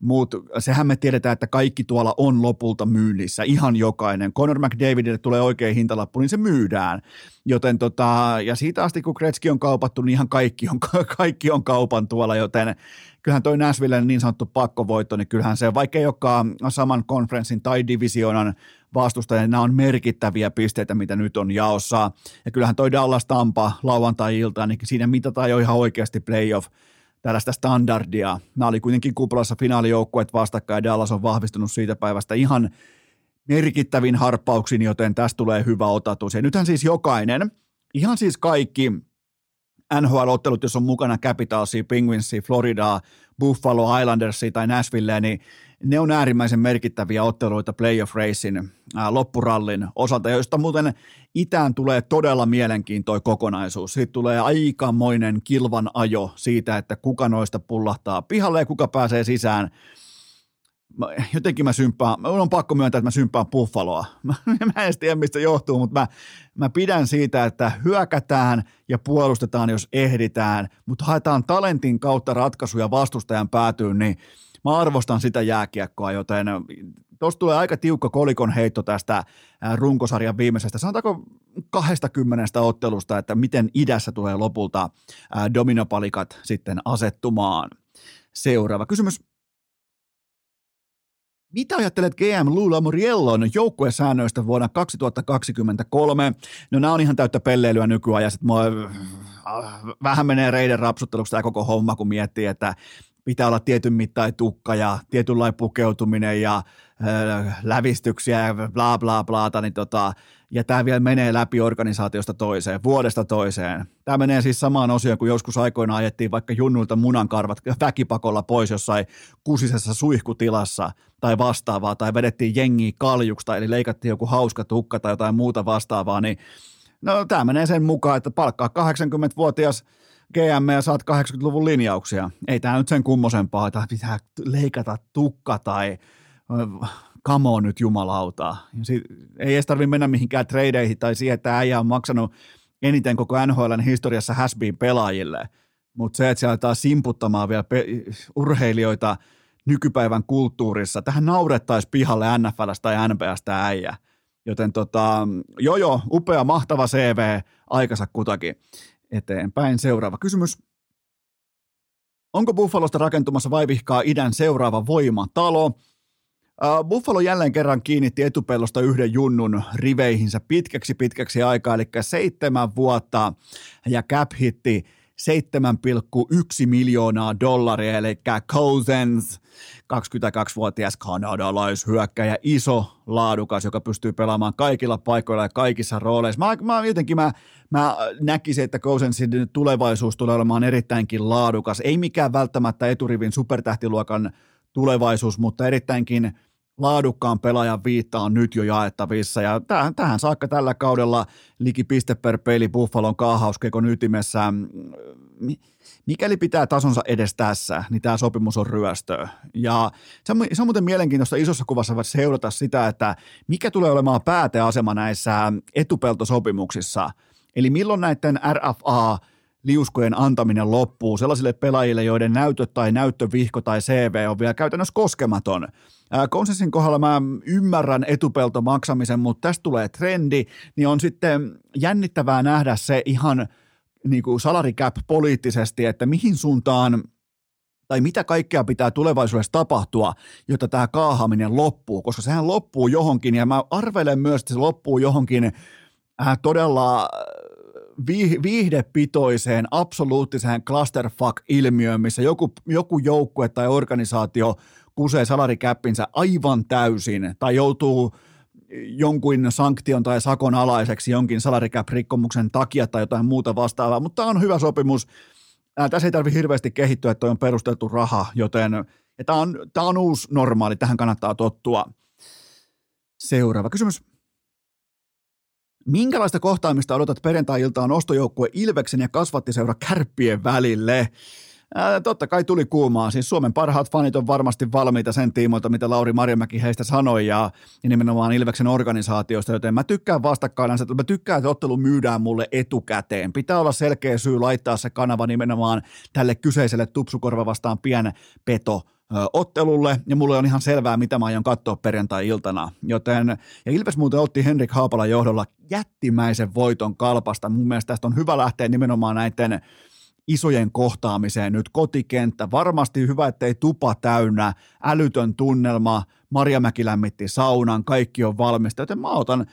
mutta 0.00 0.36
sehän 0.58 0.86
me 0.86 0.96
tiedetään, 0.96 1.32
että 1.32 1.46
kaikki 1.46 1.84
tuolla 1.84 2.14
on 2.16 2.42
lopulta 2.42 2.86
myynnissä, 2.86 3.42
ihan 3.42 3.76
jokainen. 3.76 4.32
Conor 4.32 4.58
McDavidille 4.58 5.18
tulee 5.18 5.40
oikein 5.40 5.74
hintalappu, 5.74 6.20
niin 6.20 6.28
se 6.28 6.36
myydään. 6.36 7.02
Joten 7.44 7.78
tota, 7.78 8.36
ja 8.44 8.56
siitä 8.56 8.84
asti 8.84 9.02
kun 9.02 9.14
Kretski 9.14 9.50
on 9.50 9.58
kaupattu, 9.58 10.02
niin 10.02 10.12
ihan 10.12 10.28
kaikki 10.28 10.68
on, 10.68 10.80
kaikki 11.16 11.50
on 11.50 11.64
kaupan 11.64 12.08
tuolla, 12.08 12.36
joten 12.36 12.76
kyllähän 13.22 13.42
toi 13.42 13.58
Nashville 13.58 14.00
niin 14.00 14.20
sanottu 14.20 14.46
pakkovoitto, 14.46 15.16
niin 15.16 15.28
kyllähän 15.28 15.56
se, 15.56 15.74
vaikka 15.74 15.98
ei 15.98 16.06
olekaan 16.06 16.54
saman 16.68 17.04
konferenssin 17.04 17.62
tai 17.62 17.86
divisioonan 17.86 18.54
vastustaja, 18.94 19.40
niin 19.40 19.50
nämä 19.50 19.62
on 19.62 19.74
merkittäviä 19.74 20.50
pisteitä, 20.50 20.94
mitä 20.94 21.16
nyt 21.16 21.36
on 21.36 21.50
jaossa. 21.50 22.10
Ja 22.44 22.50
kyllähän 22.50 22.76
toi 22.76 22.92
Dallas 22.92 23.26
Tampa 23.26 23.72
lauantai-ilta, 23.82 24.66
niin 24.66 24.78
siinä 24.84 25.06
mitataan 25.06 25.50
jo 25.50 25.58
ihan 25.58 25.76
oikeasti 25.76 26.20
playoff 26.20 26.68
tällaista 27.24 27.52
standardia. 27.52 28.40
Nämä 28.56 28.68
oli 28.68 28.80
kuitenkin 28.80 29.14
kuplassa 29.14 29.56
finaalijoukkueet 29.60 30.32
vastakkain 30.32 30.84
Dallas 30.84 31.12
on 31.12 31.22
vahvistunut 31.22 31.72
siitä 31.72 31.96
päivästä 31.96 32.34
ihan 32.34 32.70
merkittävin 33.48 34.14
harppauksin, 34.14 34.82
joten 34.82 35.14
tästä 35.14 35.36
tulee 35.36 35.64
hyvä 35.66 35.86
otatus. 35.86 36.34
Ja 36.34 36.42
nythän 36.42 36.66
siis 36.66 36.84
jokainen, 36.84 37.50
ihan 37.94 38.18
siis 38.18 38.38
kaikki 38.38 38.92
NHL-ottelut, 40.00 40.62
jos 40.62 40.76
on 40.76 40.82
mukana 40.82 41.18
Capitalsia, 41.18 41.84
Penguinsia, 41.84 42.42
Floridaa, 42.42 43.00
Buffalo, 43.40 43.98
Islandersia 43.98 44.52
tai 44.52 44.66
Nashville, 44.66 45.20
niin 45.20 45.40
ne 45.84 46.00
on 46.00 46.10
äärimmäisen 46.10 46.58
merkittäviä 46.58 47.24
otteluita 47.24 47.72
playoff 47.72 48.14
racein 48.14 48.70
loppurallin 49.10 49.86
osalta, 49.96 50.30
joista 50.30 50.58
muuten 50.58 50.94
itään 51.34 51.74
tulee 51.74 52.02
todella 52.02 52.46
mielenkiintoinen 52.46 53.22
kokonaisuus. 53.22 53.92
Siitä 53.92 54.12
tulee 54.12 54.40
aikamoinen 54.40 55.42
kilvan 55.44 55.90
ajo 55.94 56.32
siitä, 56.36 56.78
että 56.78 56.96
kuka 56.96 57.28
noista 57.28 57.58
pullahtaa 57.58 58.22
pihalle 58.22 58.58
ja 58.58 58.66
kuka 58.66 58.88
pääsee 58.88 59.24
sisään. 59.24 59.70
mä, 60.98 61.06
jotenkin 61.34 61.64
mä 61.64 61.72
symppaan, 61.72 62.20
mä 62.20 62.28
on 62.28 62.50
pakko 62.50 62.74
myöntää, 62.74 62.98
että 62.98 63.06
mä 63.06 63.10
symppaan 63.10 63.46
Buffaloa. 63.46 64.04
Mä, 64.22 64.34
mä 64.46 64.86
en 64.86 64.98
tiedä, 65.00 65.14
mistä 65.14 65.40
johtuu, 65.40 65.78
mutta 65.78 66.00
mä, 66.00 66.06
mä 66.54 66.70
pidän 66.70 67.06
siitä, 67.06 67.44
että 67.44 67.72
hyökätään 67.84 68.62
ja 68.88 68.98
puolustetaan, 68.98 69.70
jos 69.70 69.88
ehditään, 69.92 70.68
mutta 70.86 71.04
haetaan 71.04 71.44
talentin 71.44 72.00
kautta 72.00 72.34
ratkaisuja 72.34 72.90
vastustajan 72.90 73.48
päätyyn, 73.48 73.98
niin 73.98 74.16
mä 74.64 74.76
arvostan 74.78 75.20
sitä 75.20 75.42
jääkiekkoa, 75.42 76.12
joten 76.12 76.46
tuossa 77.18 77.38
tulee 77.38 77.56
aika 77.56 77.76
tiukka 77.76 78.10
kolikon 78.10 78.50
heitto 78.50 78.82
tästä 78.82 79.24
runkosarjan 79.74 80.36
viimeisestä, 80.36 80.78
sanotaanko 80.78 81.22
20 81.70 82.60
ottelusta, 82.60 83.18
että 83.18 83.34
miten 83.34 83.70
idässä 83.74 84.12
tulee 84.12 84.36
lopulta 84.36 84.90
dominopalikat 85.54 86.40
sitten 86.42 86.78
asettumaan. 86.84 87.70
Seuraava 88.34 88.86
kysymys. 88.86 89.20
Mitä 91.52 91.76
ajattelet 91.76 92.14
GM 92.14 92.48
Lula 92.48 92.80
Muriellon 92.80 93.50
joukkuesäännöistä 93.54 94.46
vuonna 94.46 94.68
2023? 94.68 96.32
No 96.70 96.78
nämä 96.78 96.94
on 96.94 97.00
ihan 97.00 97.16
täyttä 97.16 97.40
pelleilyä 97.40 97.86
nykyajassa. 97.86 98.40
Äh, 99.46 99.82
vähän 100.02 100.26
menee 100.26 100.50
reiden 100.50 100.78
rapsutteluksi 100.78 101.30
tämä 101.30 101.42
koko 101.42 101.64
homma, 101.64 101.96
kun 101.96 102.08
miettii, 102.08 102.46
että 102.46 102.74
pitää 103.24 103.46
olla 103.46 103.60
tietyn 103.60 103.92
mittain 103.92 104.34
tukka 104.34 104.74
ja 104.74 104.98
tietynlainen 105.10 105.54
pukeutuminen 105.54 106.40
ja 106.40 106.56
äh, 106.56 107.58
lävistyksiä 107.62 108.46
ja 108.46 108.54
bla 108.72 108.98
bla 108.98 109.24
bla, 109.24 109.50
niin 109.62 109.72
tota, 109.72 110.12
ja 110.50 110.64
tämä 110.64 110.84
vielä 110.84 111.00
menee 111.00 111.32
läpi 111.32 111.60
organisaatiosta 111.60 112.34
toiseen, 112.34 112.82
vuodesta 112.82 113.24
toiseen. 113.24 113.86
Tämä 114.04 114.18
menee 114.18 114.42
siis 114.42 114.60
samaan 114.60 114.90
osioon, 114.90 115.18
kun 115.18 115.28
joskus 115.28 115.56
aikoina 115.56 115.96
ajettiin 115.96 116.30
vaikka 116.30 116.52
junnuilta 116.52 116.96
munankarvat 116.96 117.58
väkipakolla 117.80 118.42
pois 118.42 118.70
jossain 118.70 119.06
kusisessa 119.44 119.94
suihkutilassa 119.94 120.90
tai 121.20 121.38
vastaavaa, 121.38 121.96
tai 121.96 122.14
vedettiin 122.14 122.54
jengiä 122.54 122.92
kaljuksta, 122.98 123.56
eli 123.56 123.70
leikattiin 123.70 124.10
joku 124.10 124.26
hauska 124.26 124.64
tukka 124.64 125.00
tai 125.00 125.12
jotain 125.12 125.34
muuta 125.34 125.64
vastaavaa, 125.64 126.20
niin 126.20 126.38
no 127.02 127.24
tämä 127.24 127.44
menee 127.44 127.66
sen 127.66 127.82
mukaan, 127.82 128.16
että 128.16 128.30
palkkaa 128.30 128.68
80-vuotias 128.68 129.84
GM 130.34 130.68
ja 130.72 130.82
saat 130.82 131.02
80-luvun 131.02 131.64
linjauksia. 131.64 132.30
Ei 132.48 132.60
tämä 132.60 132.78
nyt 132.78 132.88
sen 132.88 133.04
kummosempaa, 133.04 133.66
että 133.66 133.86
pitää 133.88 134.18
leikata 134.44 134.96
tukka 135.12 135.58
tai 135.58 135.98
on 137.28 137.62
nyt 137.62 137.80
jumalauta. 137.80 138.56
Ei 139.38 139.54
edes 139.54 139.66
tarvitse 139.66 139.86
mennä 139.86 140.08
mihinkään 140.08 140.46
tradeihin 140.46 140.98
tai 140.98 141.14
siihen, 141.14 141.34
että 141.34 141.58
äijä 141.58 141.80
on 141.80 141.86
maksanut 141.86 142.32
eniten 142.82 143.16
koko 143.16 143.46
NHLn 143.46 143.80
historiassa 143.80 144.34
hasbeen 144.34 144.76
pelaajille. 144.76 145.48
Mutta 145.96 146.16
se, 146.16 146.30
että 146.30 146.40
siellä 146.40 146.50
aletaan 146.50 146.76
simputtamaan 146.76 147.48
vielä 147.48 147.64
pe- 147.64 147.86
urheilijoita 148.36 149.16
nykypäivän 149.66 150.24
kulttuurissa, 150.24 151.02
tähän 151.02 151.24
naurettaisiin 151.24 151.90
pihalle 151.90 152.26
NFLstä 152.38 152.82
tai 152.82 153.08
NBAstä 153.08 153.66
äijä. 153.66 153.96
Joten 154.46 154.72
tota, 154.72 155.28
joo, 155.58 156.00
upea, 156.12 156.44
mahtava 156.44 156.86
CV, 156.86 157.40
aikansa 157.70 158.06
kutakin. 158.12 158.56
Eteenpäin 159.10 159.78
seuraava 159.78 160.18
kysymys. 160.18 160.58
Onko 162.32 162.54
Buffalosta 162.54 162.98
rakentumassa 162.98 163.50
vaivihkaa 163.50 164.02
idän 164.04 164.32
seuraava 164.32 164.86
voimatalo? 164.86 165.78
Buffalo 166.88 167.20
jälleen 167.20 167.52
kerran 167.52 167.82
kiinnitti 167.82 168.22
etupellosta 168.22 168.80
yhden 168.80 169.12
junnun 169.12 169.62
riveihinsä 169.74 170.40
pitkäksi 170.40 170.94
pitkäksi 170.94 171.42
aikaa, 171.42 171.74
eli 171.74 171.88
seitsemän 172.00 172.76
vuotta 172.76 173.32
ja 173.86 174.02
cap 174.02 174.30
hitti 174.40 174.84
7,1 175.22 176.66
miljoonaa 176.66 177.40
dollaria, 177.40 177.98
eli 177.98 178.18
Cousins, 178.52 179.40
22-vuotias 179.94 180.96
kanadalaishyökkäjä, 180.96 182.38
iso, 182.42 183.02
laadukas, 183.06 183.64
joka 183.64 183.80
pystyy 183.80 184.12
pelaamaan 184.12 184.54
kaikilla 184.54 184.98
paikoilla 184.98 185.42
ja 185.42 185.48
kaikissa 185.48 185.98
rooleissa. 185.98 186.38
Mä, 186.38 186.56
mä 186.74 186.86
jotenkin 186.86 187.16
mä, 187.16 187.32
mä 187.70 187.96
näkisin, 188.20 188.64
että 188.64 188.78
Cousinsin 188.78 189.30
tulevaisuus 189.52 190.16
tulee 190.16 190.34
olemaan 190.34 190.64
erittäinkin 190.64 191.28
laadukas. 191.28 191.80
Ei 191.84 191.98
mikään 191.98 192.32
välttämättä 192.32 192.88
eturivin 192.88 193.32
supertähtiluokan 193.32 194.32
tulevaisuus, 194.72 195.38
mutta 195.38 195.66
erittäinkin 195.66 196.38
laadukkaan 196.78 197.40
pelaajan 197.40 197.84
viitta 197.84 198.20
on 198.20 198.34
nyt 198.34 198.54
jo 198.54 198.62
jaettavissa 198.62 199.42
ja 199.42 199.60
tähän, 199.60 199.94
tähän 199.94 200.20
saakka 200.20 200.48
tällä 200.48 200.74
kaudella 200.74 201.26
liki 201.58 201.84
piste 201.84 202.14
per 202.14 202.38
peli 202.38 202.68
Buffalon 202.68 203.16
kaahauskekon 203.16 203.86
ytimessä. 203.86 204.52
Mikäli 206.06 206.36
pitää 206.36 206.66
tasonsa 206.66 207.00
edes 207.08 207.34
tässä, 207.34 207.84
niin 207.90 208.02
tämä 208.02 208.16
sopimus 208.16 208.56
on 208.56 208.66
ryöstö. 208.66 209.26
Ja 209.54 209.90
se 210.24 210.32
on, 210.32 210.46
se 210.52 210.62
on 210.62 210.66
muuten 210.66 210.84
mielenkiintoista 210.84 211.36
isossa 211.36 211.64
kuvassa 211.66 211.94
seurata 212.02 212.50
sitä, 212.50 212.88
että 212.88 213.16
mikä 213.48 213.70
tulee 213.70 213.90
olemaan 213.90 214.22
pääteasema 214.22 214.94
näissä 214.94 215.52
etupeltosopimuksissa. 215.74 217.10
Eli 217.56 217.70
milloin 217.70 218.00
näiden 218.00 218.40
RFA 218.52 219.18
liuskojen 219.62 220.18
antaminen 220.18 220.70
loppuu 220.70 221.16
sellaisille 221.16 221.52
pelaajille, 221.52 222.04
joiden 222.04 222.32
näytöt 222.32 222.74
tai 222.74 222.92
näyttövihko 222.92 223.60
tai 223.60 223.80
CV 223.80 224.26
on 224.30 224.38
vielä 224.38 224.54
käytännössä 224.54 224.92
koskematon. 224.94 225.68
Konsensin 226.30 226.70
kohdalla 226.70 226.98
mä 226.98 227.22
ymmärrän 227.46 228.04
etupelto 228.08 228.60
maksamisen, 228.60 229.20
mutta 229.20 229.48
tästä 229.48 229.62
tulee 229.62 229.88
trendi, 229.88 230.44
niin 230.76 230.88
on 230.88 231.00
sitten 231.00 231.58
jännittävää 231.76 232.42
nähdä 232.42 232.76
se 232.76 233.02
ihan 233.04 233.48
niin 234.08 234.22
kuin 234.22 234.40
salary 234.40 234.72
cap 234.72 234.96
poliittisesti, 235.06 235.84
että 235.86 236.06
mihin 236.06 236.36
suuntaan 236.36 237.04
tai 237.88 238.00
mitä 238.00 238.24
kaikkea 238.24 238.64
pitää 238.64 238.90
tulevaisuudessa 238.90 239.52
tapahtua, 239.52 240.12
jotta 240.48 240.68
tämä 240.68 240.88
kaahaminen 240.88 241.56
loppuu, 241.56 242.02
koska 242.02 242.22
sehän 242.22 242.46
loppuu 242.46 242.88
johonkin, 242.88 243.34
ja 243.34 243.46
mä 243.46 243.62
arvelen 243.70 244.18
myös, 244.18 244.40
että 244.40 244.54
se 244.54 244.58
loppuu 244.58 244.98
johonkin 244.98 245.44
äh, 245.44 246.38
todella 246.42 247.08
viihdepitoiseen, 248.42 249.66
absoluuttiseen 249.70 250.62
clusterfuck-ilmiöön, 250.62 252.00
missä 252.00 252.22
joku, 252.22 252.52
joku 252.66 252.98
joukkue 252.98 253.48
tai 253.48 253.68
organisaatio 253.68 254.56
kusee 254.94 255.24
salarikäppinsä 255.24 256.08
aivan 256.12 256.64
täysin 256.64 257.34
tai 257.38 257.56
joutuu 257.56 258.14
jonkun 258.86 259.46
sanktion 259.48 260.02
tai 260.02 260.20
sakon 260.20 260.54
alaiseksi 260.54 261.10
jonkin 261.10 261.40
salarikäp-rikkomuksen 261.40 262.50
takia 262.52 262.86
tai 262.86 263.02
jotain 263.02 263.26
muuta 263.26 263.54
vastaavaa, 263.54 264.00
mutta 264.00 264.22
tämä 264.22 264.30
on 264.30 264.40
hyvä 264.40 264.58
sopimus. 264.58 265.06
Ää, 265.76 265.88
tässä 265.88 266.08
ei 266.08 266.12
tarvitse 266.12 266.38
hirveästi 266.38 266.70
kehittyä, 266.70 267.10
että 267.10 267.26
on 267.26 267.38
perusteltu 267.38 267.88
raha, 267.88 268.26
joten 268.34 268.72
tämä 269.26 269.38
on, 269.38 269.58
on 269.76 269.98
uusi 269.98 270.28
normaali, 270.30 270.76
tähän 270.76 270.96
kannattaa 270.96 271.34
tottua. 271.34 271.84
Seuraava 273.18 273.70
kysymys. 273.70 274.02
Minkälaista 275.86 276.40
kohtaamista 276.40 276.94
odotat 276.94 277.22
perjantai-iltaan 277.22 277.92
ostojoukkue 277.92 278.48
Ilveksen 278.52 279.00
ja 279.00 279.08
kasvattiseura 279.08 279.74
Kärppien 279.74 280.44
välille? 280.44 281.08
Ää, 281.74 282.00
totta 282.00 282.26
kai 282.26 282.44
tuli 282.44 282.64
kuumaa. 282.64 283.10
Siis 283.10 283.28
Suomen 283.28 283.52
parhaat 283.52 283.90
fanit 283.90 284.16
on 284.16 284.26
varmasti 284.26 284.72
valmiita 284.72 285.12
sen 285.12 285.32
tiimoilta, 285.32 285.68
mitä 285.68 285.90
Lauri 285.90 286.12
Marjamäki 286.12 286.62
heistä 286.62 286.84
sanoi 286.84 287.26
ja, 287.26 287.50
ja 287.82 287.88
nimenomaan 287.88 288.32
Ilveksen 288.32 288.66
organisaatiosta, 288.66 289.52
joten 289.52 289.74
mä 289.74 289.84
tykkään 289.84 290.22
vastakkain, 290.22 290.70
mä 290.70 291.04
tykkään, 291.04 291.38
että 291.38 291.48
ottelu 291.48 291.76
myydään 291.76 292.20
mulle 292.20 292.48
etukäteen. 292.52 293.32
Pitää 293.32 293.60
olla 293.60 293.72
selkeä 293.72 294.18
syy 294.18 294.38
laittaa 294.38 294.76
se 294.76 294.90
kanava 294.90 295.26
nimenomaan 295.26 295.82
tälle 296.12 296.34
kyseiselle 296.34 296.86
tupsukorva 296.86 297.46
vastaan 297.46 297.78
pien 297.78 298.12
peto 298.44 298.82
ottelulle, 299.32 300.00
ja 300.06 300.16
mulle 300.16 300.36
on 300.36 300.46
ihan 300.46 300.60
selvää, 300.60 300.96
mitä 300.96 301.18
mä 301.18 301.26
aion 301.26 301.44
katsoa 301.44 301.76
perjantai-iltana. 301.76 302.70
Joten, 302.82 303.28
ja 303.66 303.72
Ilves 303.72 303.96
muuten 303.96 304.20
otti 304.20 304.44
Henrik 304.44 304.70
Haapalan 304.70 305.10
johdolla 305.10 305.44
jättimäisen 305.70 306.54
voiton 306.54 306.96
kalpasta. 306.96 307.48
Mun 307.48 307.68
mielestä 307.68 307.92
tästä 307.92 308.06
on 308.06 308.16
hyvä 308.16 308.36
lähteä 308.36 308.68
nimenomaan 308.68 309.16
näiden 309.16 309.60
isojen 310.28 310.72
kohtaamiseen 310.72 311.52
nyt 311.52 311.68
kotikenttä. 311.68 312.50
Varmasti 312.50 313.00
hyvä, 313.00 313.26
ettei 313.26 313.54
tupa 313.54 313.94
täynnä, 313.94 314.52
älytön 314.82 315.34
tunnelma, 315.34 316.02
Marjamäki 316.30 316.84
lämmitti 316.84 317.28
saunan, 317.28 317.84
kaikki 317.84 318.24
on 318.24 318.38
valmista, 318.38 318.82
joten 318.82 318.98
mä 318.98 319.10
otan, 319.10 319.46